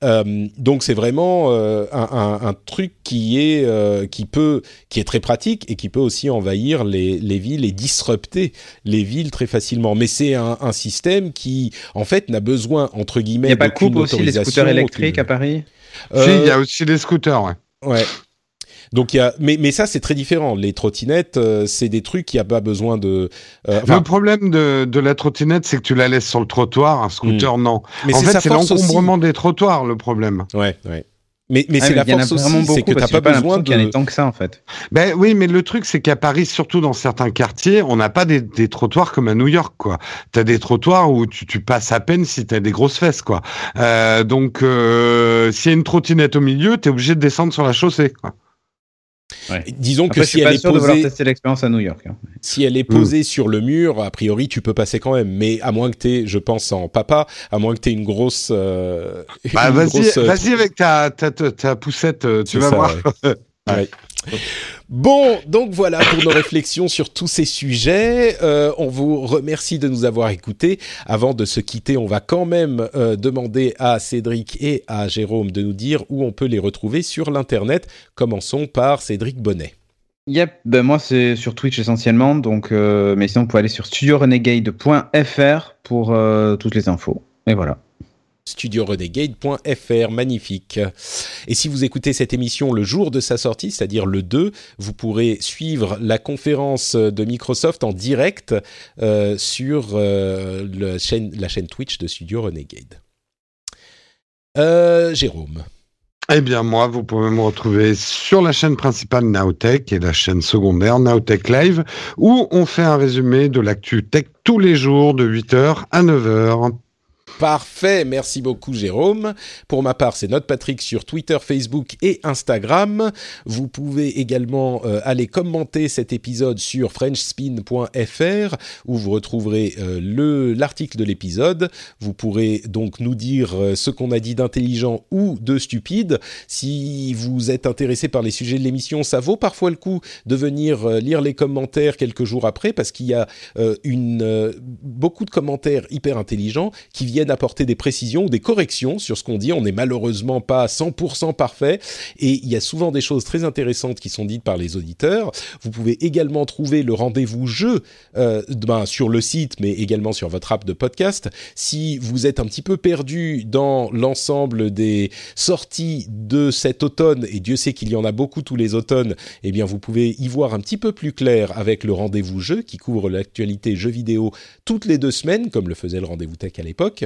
Euh, 0.03 0.47
donc 0.57 0.83
c'est 0.83 0.93
vraiment 0.93 1.47
euh, 1.51 1.85
un, 1.91 2.07
un- 2.11 2.47
un 2.47 2.53
truc 2.65 2.93
qui 3.03 3.39
est 3.39 3.63
euh, 3.65 4.07
qui 4.07 4.25
peut 4.25 4.61
qui 4.89 4.99
est 4.99 5.03
très 5.03 5.19
pratique 5.19 5.69
et 5.69 5.75
qui 5.75 5.89
peut 5.89 5.99
aussi 5.99 6.29
envahir 6.29 6.83
les, 6.83 7.19
les 7.19 7.39
villes 7.39 7.65
et 7.65 7.71
disrupter 7.71 8.53
les 8.85 9.03
villes 9.03 9.31
très 9.31 9.47
facilement. 9.47 9.95
Mais 9.95 10.07
c'est 10.07 10.33
un, 10.35 10.57
un 10.61 10.71
système 10.71 11.31
qui 11.33 11.71
en 11.93 12.05
fait 12.05 12.29
n'a 12.29 12.39
besoin 12.39 12.89
entre 12.93 13.19
Il 13.19 13.23
guillemets 13.23 13.47
n'y 13.47 13.53
a 13.53 13.57
pas 13.57 13.69
de 13.69 13.73
coupe 13.73 13.95
aussi 13.97 14.21
les 14.23 14.31
scooters 14.31 14.67
électriques 14.67 15.09
aucune- 15.09 15.21
à 15.21 15.25
Paris? 15.25 15.63
Si 16.13 16.29
il 16.41 16.47
y 16.47 16.49
a 16.49 16.59
aussi 16.59 16.85
les 16.85 16.97
scooters 16.97 17.43
ouais 17.43 17.53
Ouais. 17.85 18.03
Donc 18.93 19.13
il 19.13 19.17
y 19.17 19.19
a, 19.19 19.33
mais 19.39 19.57
mais 19.59 19.71
ça 19.71 19.85
c'est 19.85 19.99
très 19.99 20.13
différent. 20.15 20.55
Les 20.55 20.73
trottinettes, 20.73 21.37
euh, 21.37 21.65
c'est 21.65 21.89
des 21.89 22.01
trucs 22.01 22.25
qui 22.25 22.39
a 22.39 22.43
pas 22.43 22.61
besoin 22.61 22.97
de. 22.97 23.29
euh, 23.69 23.81
le 23.87 24.01
problème 24.01 24.49
de, 24.49 24.85
de 24.85 24.99
la 24.99 25.15
trottinette, 25.15 25.65
c'est 25.65 25.77
que 25.77 25.81
tu 25.81 25.95
la 25.95 26.07
laisses 26.07 26.27
sur 26.27 26.39
le 26.39 26.47
trottoir, 26.47 27.03
un 27.03 27.09
scooter, 27.09 27.57
non. 27.57 27.81
mais 28.05 28.13
en 28.15 28.19
c'est 28.19 28.25
fait, 28.25 28.39
c'est 28.41 28.49
l'encombrement 28.49 29.17
des 29.17 29.33
trottoirs, 29.33 29.85
le 29.85 29.95
problème. 29.97 30.45
Ouais, 30.53 30.77
ouais. 30.85 31.05
Mais 31.47 31.63
mais 31.69 31.77
Ah, 31.79 31.85
c'est 31.85 31.93
la 31.93 32.05
force 32.05 32.33
vraiment 32.33 32.61
aussi, 32.61 32.73
c'est 32.73 32.81
que 32.81 32.93
t'as 32.93 33.07
pas 33.07 33.17
j'ai 33.17 33.21
besoin 33.21 33.57
l'impression 33.57 33.63
qu'il 33.63 33.73
y 33.73 33.75
en 33.77 33.83
de. 33.83 33.87
ait 33.87 33.91
tant 33.91 34.03
que 34.03 34.11
ça 34.11 34.25
en 34.25 34.31
fait. 34.31 34.63
Ben 34.91 35.13
oui, 35.15 35.35
mais 35.35 35.45
le 35.45 35.61
truc, 35.61 35.85
c'est 35.85 36.01
qu'à 36.01 36.15
Paris, 36.15 36.47
surtout 36.47 36.81
dans 36.81 36.93
certains 36.93 37.29
quartiers, 37.29 37.83
on 37.83 37.95
n'a 37.97 38.09
pas 38.09 38.25
des, 38.25 38.41
des 38.41 38.67
trottoirs 38.67 39.11
comme 39.11 39.27
à 39.27 39.35
New 39.35 39.47
York, 39.47 39.75
quoi. 39.77 39.99
T'as 40.31 40.43
des 40.43 40.57
trottoirs 40.57 41.11
où 41.11 41.27
tu, 41.27 41.45
tu 41.45 41.59
passes 41.59 41.91
à 41.91 41.99
peine 41.99 42.25
si 42.25 42.47
t'as 42.47 42.59
des 42.59 42.71
grosses 42.71 42.97
fesses, 42.97 43.21
quoi. 43.21 43.43
Euh, 43.77 44.23
donc, 44.23 44.63
euh, 44.63 45.51
s'il 45.51 45.69
y 45.71 45.73
a 45.75 45.77
une 45.77 45.83
trottinette 45.83 46.35
au 46.35 46.41
milieu, 46.41 46.77
t'es 46.77 46.89
obligé 46.89 47.13
de 47.13 47.19
descendre 47.19 47.53
sur 47.53 47.61
la 47.63 47.73
chaussée, 47.73 48.11
quoi. 48.19 48.33
Disons 49.77 50.05
Après, 50.05 50.21
que 50.21 50.23
je 50.23 50.29
suis 50.29 50.39
si 50.39 50.43
pas 50.43 50.49
elle 50.49 50.55
est 50.55 50.59
sûr 50.59 50.71
de 50.71 50.77
vouloir 50.79 50.95
posée, 50.95 51.07
tester 51.09 51.23
l'expérience 51.23 51.63
à 51.63 51.69
New 51.69 51.79
York. 51.79 51.99
hein. 52.07 52.15
si 52.41 52.63
elle 52.63 52.77
est 52.77 52.83
posée 52.83 53.23
sur 53.23 53.47
le 53.47 53.59
mur, 53.59 54.01
a 54.03 54.11
priori 54.11 54.47
tu 54.47 54.61
peux 54.61 54.73
passer 54.73 54.99
quand 54.99 55.13
même. 55.13 55.29
Mais 55.29 55.59
à 55.61 55.71
moins 55.71 55.89
que 55.91 55.97
t'aies, 55.97 56.23
je 56.27 56.37
pense 56.37 56.71
en 56.71 56.87
papa, 56.89 57.25
à 57.51 57.57
moins 57.57 57.73
que 57.73 57.79
t'aies 57.79 57.91
une 57.91 58.03
grosse. 58.05 58.49
euh, 58.51 59.23
Bah, 59.53 59.69
une 59.69 59.75
vas-y, 59.75 59.89
grosse, 59.89 60.17
euh, 60.17 60.23
vas-y 60.25 60.53
avec 60.53 60.75
ta, 60.75 61.09
ta, 61.09 61.31
ta, 61.31 61.51
ta 61.51 61.75
poussette, 61.75 62.25
euh, 62.25 62.43
tu 62.43 62.59
vas 62.59 62.69
ça, 62.69 62.75
voir. 62.75 62.95
Ouais. 63.67 63.89
Bon, 64.87 65.39
donc 65.47 65.71
voilà 65.71 65.99
pour 65.99 66.23
nos 66.23 66.29
réflexions 66.29 66.87
sur 66.87 67.09
tous 67.09 67.27
ces 67.27 67.45
sujets. 67.45 68.37
Euh, 68.43 68.71
on 68.77 68.87
vous 68.87 69.21
remercie 69.25 69.79
de 69.79 69.87
nous 69.87 70.05
avoir 70.05 70.29
écoutés. 70.29 70.79
Avant 71.07 71.33
de 71.33 71.43
se 71.43 71.59
quitter, 71.59 71.97
on 71.97 72.05
va 72.05 72.19
quand 72.19 72.45
même 72.45 72.87
euh, 72.93 73.15
demander 73.15 73.73
à 73.79 73.97
Cédric 73.97 74.61
et 74.61 74.83
à 74.87 75.07
Jérôme 75.07 75.49
de 75.49 75.63
nous 75.63 75.73
dire 75.73 76.03
où 76.09 76.23
on 76.23 76.31
peut 76.31 76.45
les 76.45 76.59
retrouver 76.59 77.01
sur 77.01 77.31
l'internet. 77.31 77.87
Commençons 78.13 78.67
par 78.67 79.01
Cédric 79.01 79.41
Bonnet. 79.41 79.73
Yep, 80.27 80.53
ben 80.65 80.81
moi 80.83 80.99
c'est 80.99 81.35
sur 81.35 81.53
Twitch 81.53 81.77
essentiellement, 81.77 82.33
donc 82.35 82.71
euh, 82.71 83.15
mais 83.15 83.27
sinon 83.27 83.43
vous 83.43 83.47
pouvez 83.47 83.59
aller 83.59 83.69
sur 83.69 83.85
studiorenegade.fr 83.85 85.75
pour 85.83 86.17
toutes 86.59 86.75
les 86.75 86.89
infos. 86.89 87.23
Et 87.47 87.53
voilà. 87.53 87.77
studiorenegade.fr, 88.47 90.11
magnifique. 90.11 90.79
Et 91.47 91.55
si 91.55 91.67
vous 91.67 91.83
écoutez 91.83 92.13
cette 92.13 92.33
émission 92.33 92.73
le 92.73 92.83
jour 92.83 93.09
de 93.09 93.19
sa 93.19 93.37
sortie, 93.37 93.71
c'est-à-dire 93.71 94.05
le 94.05 94.21
2, 94.21 94.51
vous 94.77 94.93
pourrez 94.93 95.37
suivre 95.41 95.97
la 95.99 96.19
conférence 96.19 96.95
de 96.95 97.25
Microsoft 97.25 97.83
en 97.83 97.91
direct 97.91 98.53
euh, 99.01 99.35
sur 99.37 99.89
euh, 99.93 100.67
la 100.71 101.47
chaîne 101.47 101.67
Twitch 101.67 101.97
de 101.97 102.07
Studio 102.07 102.43
Renegade. 102.43 103.01
Euh, 104.57 105.13
Jérôme. 105.15 105.63
Eh 106.33 106.41
bien, 106.41 106.63
moi, 106.63 106.87
vous 106.87 107.03
pouvez 107.03 107.29
me 107.29 107.41
retrouver 107.41 107.93
sur 107.93 108.41
la 108.41 108.51
chaîne 108.51 108.77
principale 108.77 109.25
Nowtech 109.25 109.91
et 109.91 109.99
la 109.99 110.13
chaîne 110.13 110.41
secondaire 110.41 110.97
Nowtech 110.97 111.49
Live, 111.49 111.83
où 112.17 112.47
on 112.51 112.65
fait 112.65 112.81
un 112.83 112.97
résumé 112.97 113.49
de 113.49 113.59
l'actu 113.59 114.07
tech 114.07 114.25
tous 114.43 114.57
les 114.57 114.75
jours 114.75 115.13
de 115.13 115.27
8h 115.27 115.85
à 115.91 116.03
9h. 116.03 116.73
Parfait, 117.39 118.05
merci 118.05 118.41
beaucoup 118.41 118.73
Jérôme. 118.73 119.33
Pour 119.67 119.83
ma 119.83 119.93
part, 119.93 120.15
c'est 120.15 120.29
Note 120.29 120.47
Patrick 120.47 120.81
sur 120.81 121.03
Twitter, 121.03 121.37
Facebook 121.41 121.97
et 122.01 122.21
Instagram. 122.23 123.11
Vous 123.45 123.67
pouvez 123.67 124.21
également 124.21 124.81
euh, 124.85 125.01
aller 125.03 125.27
commenter 125.27 125.89
cet 125.89 126.13
épisode 126.13 126.59
sur 126.59 126.93
frenchspin.fr 126.93 128.55
où 128.85 128.97
vous 128.97 129.11
retrouverez 129.11 129.75
euh, 129.79 129.99
le 130.01 130.53
l'article 130.53 130.97
de 130.97 131.03
l'épisode. 131.03 131.69
Vous 131.99 132.13
pourrez 132.13 132.61
donc 132.69 133.01
nous 133.01 133.15
dire 133.15 133.53
euh, 133.53 133.75
ce 133.75 133.89
qu'on 133.89 134.11
a 134.11 134.21
dit 134.21 134.35
d'intelligent 134.35 135.03
ou 135.11 135.37
de 135.41 135.57
stupide. 135.57 136.21
Si 136.47 137.13
vous 137.15 137.51
êtes 137.51 137.65
intéressé 137.65 138.07
par 138.07 138.21
les 138.21 138.31
sujets 138.31 138.57
de 138.57 138.63
l'émission, 138.63 139.03
ça 139.03 139.19
vaut 139.19 139.35
parfois 139.35 139.71
le 139.71 139.75
coup 139.75 139.99
de 140.25 140.37
venir 140.37 140.87
lire 140.87 141.19
les 141.19 141.33
commentaires 141.33 141.97
quelques 141.97 142.23
jours 142.23 142.45
après 142.45 142.71
parce 142.71 142.93
qu'il 142.93 143.07
y 143.07 143.13
a 143.13 143.27
une 143.83 144.53
beaucoup 144.81 145.25
de 145.25 145.29
commentaires 145.29 145.85
hyper 145.89 146.17
intelligents 146.17 146.71
qui 146.93 147.05
viennent 147.05 147.24
apporter 147.31 147.65
des 147.65 147.75
précisions 147.75 148.25
ou 148.25 148.29
des 148.29 148.39
corrections 148.39 148.99
sur 148.99 149.17
ce 149.17 149.23
qu'on 149.23 149.37
dit. 149.37 149.53
On 149.53 149.61
n'est 149.61 149.71
malheureusement 149.71 150.41
pas 150.41 150.65
100% 150.67 151.33
parfait 151.33 151.79
et 152.17 152.31
il 152.31 152.47
y 152.47 152.55
a 152.55 152.61
souvent 152.61 152.91
des 152.91 153.01
choses 153.01 153.23
très 153.23 153.43
intéressantes 153.43 153.99
qui 153.99 154.09
sont 154.09 154.25
dites 154.25 154.43
par 154.43 154.57
les 154.57 154.77
auditeurs. 154.77 155.31
Vous 155.61 155.71
pouvez 155.71 156.03
également 156.05 156.45
trouver 156.45 156.83
le 156.83 156.93
rendez-vous 156.93 157.47
jeu 157.47 157.81
euh, 158.17 158.43
ben, 158.49 158.85
sur 158.85 159.09
le 159.09 159.21
site, 159.21 159.59
mais 159.59 159.71
également 159.71 160.13
sur 160.13 160.29
votre 160.29 160.51
app 160.51 160.65
de 160.65 160.73
podcast. 160.73 161.29
Si 161.55 161.97
vous 161.97 162.27
êtes 162.27 162.39
un 162.39 162.45
petit 162.45 162.61
peu 162.61 162.77
perdu 162.77 163.43
dans 163.45 163.89
l'ensemble 163.91 164.71
des 164.71 165.11
sorties 165.35 166.07
de 166.09 166.51
cet 166.51 166.83
automne, 166.83 167.25
et 167.31 167.39
Dieu 167.39 167.55
sait 167.55 167.73
qu'il 167.73 167.89
y 167.89 167.95
en 167.95 168.05
a 168.05 168.11
beaucoup 168.11 168.41
tous 168.41 168.55
les 168.55 168.73
automnes, 168.73 169.15
eh 169.43 169.51
bien 169.51 169.65
vous 169.65 169.79
pouvez 169.79 170.15
y 170.19 170.27
voir 170.27 170.53
un 170.53 170.59
petit 170.59 170.77
peu 170.77 170.91
plus 170.91 171.13
clair 171.13 171.57
avec 171.57 171.83
le 171.83 171.93
rendez-vous 171.93 172.39
jeu 172.39 172.61
qui 172.61 172.77
couvre 172.77 173.09
l'actualité 173.09 173.75
jeux 173.75 173.89
vidéo 173.89 174.31
toutes 174.65 174.85
les 174.85 174.97
deux 174.97 175.11
semaines, 175.11 175.49
comme 175.49 175.69
le 175.69 175.75
faisait 175.75 175.99
le 175.99 176.05
rendez-vous 176.05 176.35
tech 176.35 176.53
à 176.57 176.63
l'époque. 176.63 177.05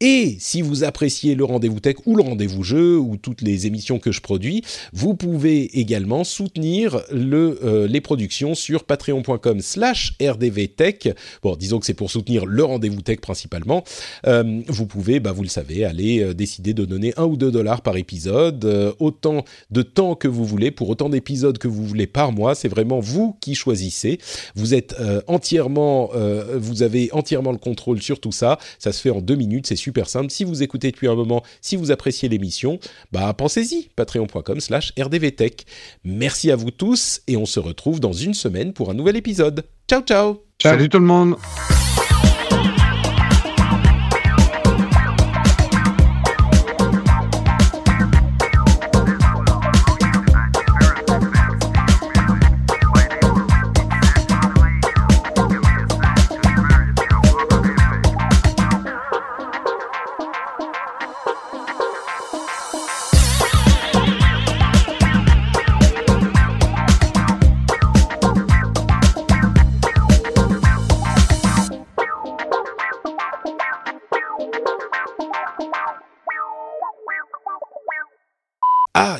Et 0.00 0.36
si 0.40 0.60
vous 0.60 0.82
appréciez 0.82 1.36
le 1.36 1.44
rendez-vous 1.44 1.78
tech 1.78 1.96
ou 2.04 2.16
le 2.16 2.22
rendez-vous 2.24 2.64
jeu 2.64 2.98
ou 2.98 3.16
toutes 3.16 3.42
les 3.42 3.68
émissions 3.68 4.00
que 4.00 4.10
je 4.10 4.20
produis, 4.20 4.62
vous 4.92 5.14
pouvez 5.14 5.78
également 5.78 6.24
soutenir 6.24 7.00
euh, 7.12 7.86
les 7.86 8.00
productions 8.00 8.56
sur 8.56 8.84
patreon.com 8.84 9.60
slash 9.60 10.14
rdvtech. 10.20 11.10
Bon, 11.44 11.54
disons 11.54 11.78
que 11.78 11.86
c'est 11.86 11.94
pour 11.94 12.10
soutenir 12.10 12.44
le 12.44 12.64
rendez-vous 12.64 13.02
tech 13.02 13.20
principalement. 13.20 13.84
Euh, 14.26 14.62
vous 14.66 14.86
pouvez, 14.86 15.20
bah, 15.20 15.30
vous 15.30 15.44
le 15.44 15.48
savez, 15.48 15.84
aller 15.84 16.20
euh, 16.20 16.34
décider 16.34 16.74
de 16.74 16.84
donner 16.84 17.14
un 17.16 17.26
ou 17.26 17.36
deux 17.36 17.52
dollars 17.52 17.80
par 17.80 17.96
épisode, 17.96 18.94
autant 18.98 19.44
de 19.70 19.82
temps 19.82 20.16
que 20.16 20.26
vous 20.26 20.44
voulez, 20.44 20.72
pour 20.72 20.88
autant 20.88 21.08
d'épisodes 21.08 21.56
que 21.56 21.68
vous 21.68 21.84
voulez 21.84 22.08
par 22.08 22.32
mois. 22.32 22.56
C'est 22.56 22.68
vraiment 22.68 22.98
vous 22.98 23.36
qui 23.40 23.54
choisissez. 23.54 24.18
Vous 24.56 24.74
êtes 24.74 24.96
entièrement, 25.28 26.10
vous 26.56 26.82
avez 26.82 27.10
entièrement 27.12 27.52
le 27.52 27.58
contrôle 27.58 28.02
sur 28.02 28.20
tout 28.20 28.32
ça. 28.32 28.58
Ça 28.78 28.92
se 28.92 29.00
fait 29.00 29.10
en 29.10 29.20
deux 29.20 29.36
minutes, 29.36 29.66
super 29.84 30.08
simple. 30.08 30.30
Si 30.30 30.44
vous 30.44 30.62
écoutez 30.62 30.90
depuis 30.90 31.08
un 31.08 31.14
moment, 31.14 31.42
si 31.60 31.76
vous 31.76 31.90
appréciez 31.90 32.28
l'émission, 32.28 32.78
bah 33.12 33.32
pensez-y, 33.34 33.90
patreon.com 33.96 34.60
slash 34.60 34.92
rdvtech. 34.98 35.66
Merci 36.04 36.50
à 36.50 36.56
vous 36.56 36.70
tous 36.70 37.20
et 37.26 37.36
on 37.36 37.46
se 37.46 37.60
retrouve 37.60 38.00
dans 38.00 38.12
une 38.12 38.34
semaine 38.34 38.72
pour 38.72 38.90
un 38.90 38.94
nouvel 38.94 39.16
épisode. 39.16 39.64
Ciao 39.88 40.00
ciao 40.00 40.42
Salut 40.62 40.88
tout 40.88 40.98
le 40.98 41.06
monde. 41.06 41.36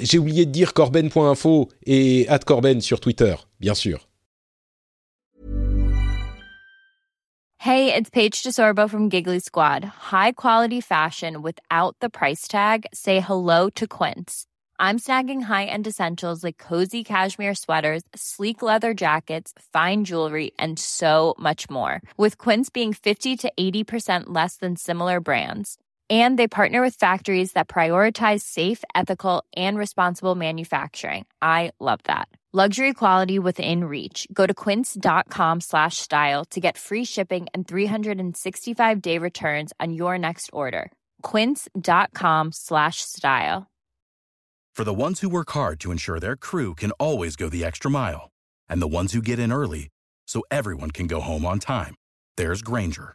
J'ai 0.05 0.18
oublié 0.18 0.47
de 0.47 0.52
dire 0.52 0.74
corben.info 0.74 1.68
et 1.86 2.26
@corben 2.47 2.81
sur 2.81 3.01
Twitter, 3.01 3.35
bien 3.60 3.74
sûr. 3.74 4.06
Hey, 7.59 7.94
it's 7.94 8.10
Paige 8.10 8.43
DeSorbo 8.43 8.90
from 8.90 9.09
Giggly 9.09 9.40
Squad. 9.40 9.85
High 10.12 10.32
quality 10.32 10.82
fashion 10.82 11.40
without 11.40 11.97
the 12.01 12.10
price 12.10 12.47
tag. 12.47 12.85
Say 12.93 13.20
hello 13.20 13.70
to 13.70 13.86
Quince. 13.86 14.44
I'm 14.78 14.98
snagging 14.98 15.43
high-end 15.43 15.86
essentials 15.86 16.44
like 16.44 16.59
cozy 16.59 17.02
cashmere 17.02 17.55
sweaters, 17.55 18.02
sleek 18.14 18.60
leather 18.60 18.93
jackets, 18.93 19.55
fine 19.72 20.05
jewelry, 20.05 20.51
and 20.59 20.78
so 20.78 21.35
much 21.39 21.70
more. 21.70 22.02
With 22.18 22.36
Quince 22.36 22.68
being 22.68 22.93
50 22.93 23.36
to 23.39 23.52
80% 23.59 24.24
less 24.26 24.56
than 24.56 24.76
similar 24.76 25.20
brands. 25.20 25.78
And 26.10 26.39
they 26.39 26.47
partner 26.47 26.82
with 26.82 26.97
factories 26.97 27.52
that 27.52 27.66
prioritize 27.66 28.43
safe, 28.43 28.85
ethical, 28.94 29.43
and 29.56 29.78
responsible 29.78 30.35
manufacturing. 30.35 31.24
I 31.40 31.72
love 31.81 32.01
that. 32.05 32.28
Luxury 32.52 32.93
quality 32.93 33.40
within 33.40 33.82
reach. 33.85 34.28
Go 34.32 34.47
to 34.47 34.55
quince.com 34.55 35.60
slash 35.60 35.97
style 35.97 36.44
to 36.51 36.60
get 36.60 36.78
free 36.78 37.05
shipping 37.05 37.48
and 37.52 37.66
365 37.66 39.02
day 39.02 39.18
returns 39.18 39.72
on 39.81 39.93
your 39.93 40.16
next 40.18 40.51
order. 40.52 40.93
Quince.com 41.22 42.52
slash 42.52 42.98
style. 43.01 43.66
For 44.76 44.85
the 44.85 44.94
ones 44.94 45.20
who 45.20 45.28
work 45.28 45.51
hard 45.52 45.78
to 45.81 45.93
ensure 45.93 46.18
their 46.18 46.35
crew 46.35 46.74
can 46.74 46.90
always 46.93 47.36
go 47.36 47.48
the 47.48 47.64
extra 47.64 47.90
mile, 47.90 48.31
and 48.68 48.82
the 48.82 48.97
ones 48.97 49.12
who 49.12 49.22
get 49.22 49.39
in 49.39 49.52
early 49.52 49.89
so 50.26 50.43
everyone 50.51 50.90
can 50.90 51.06
go 51.06 51.20
home 51.20 51.47
on 51.47 51.60
time, 51.60 51.94
there's 52.36 52.60
Granger, 52.60 53.14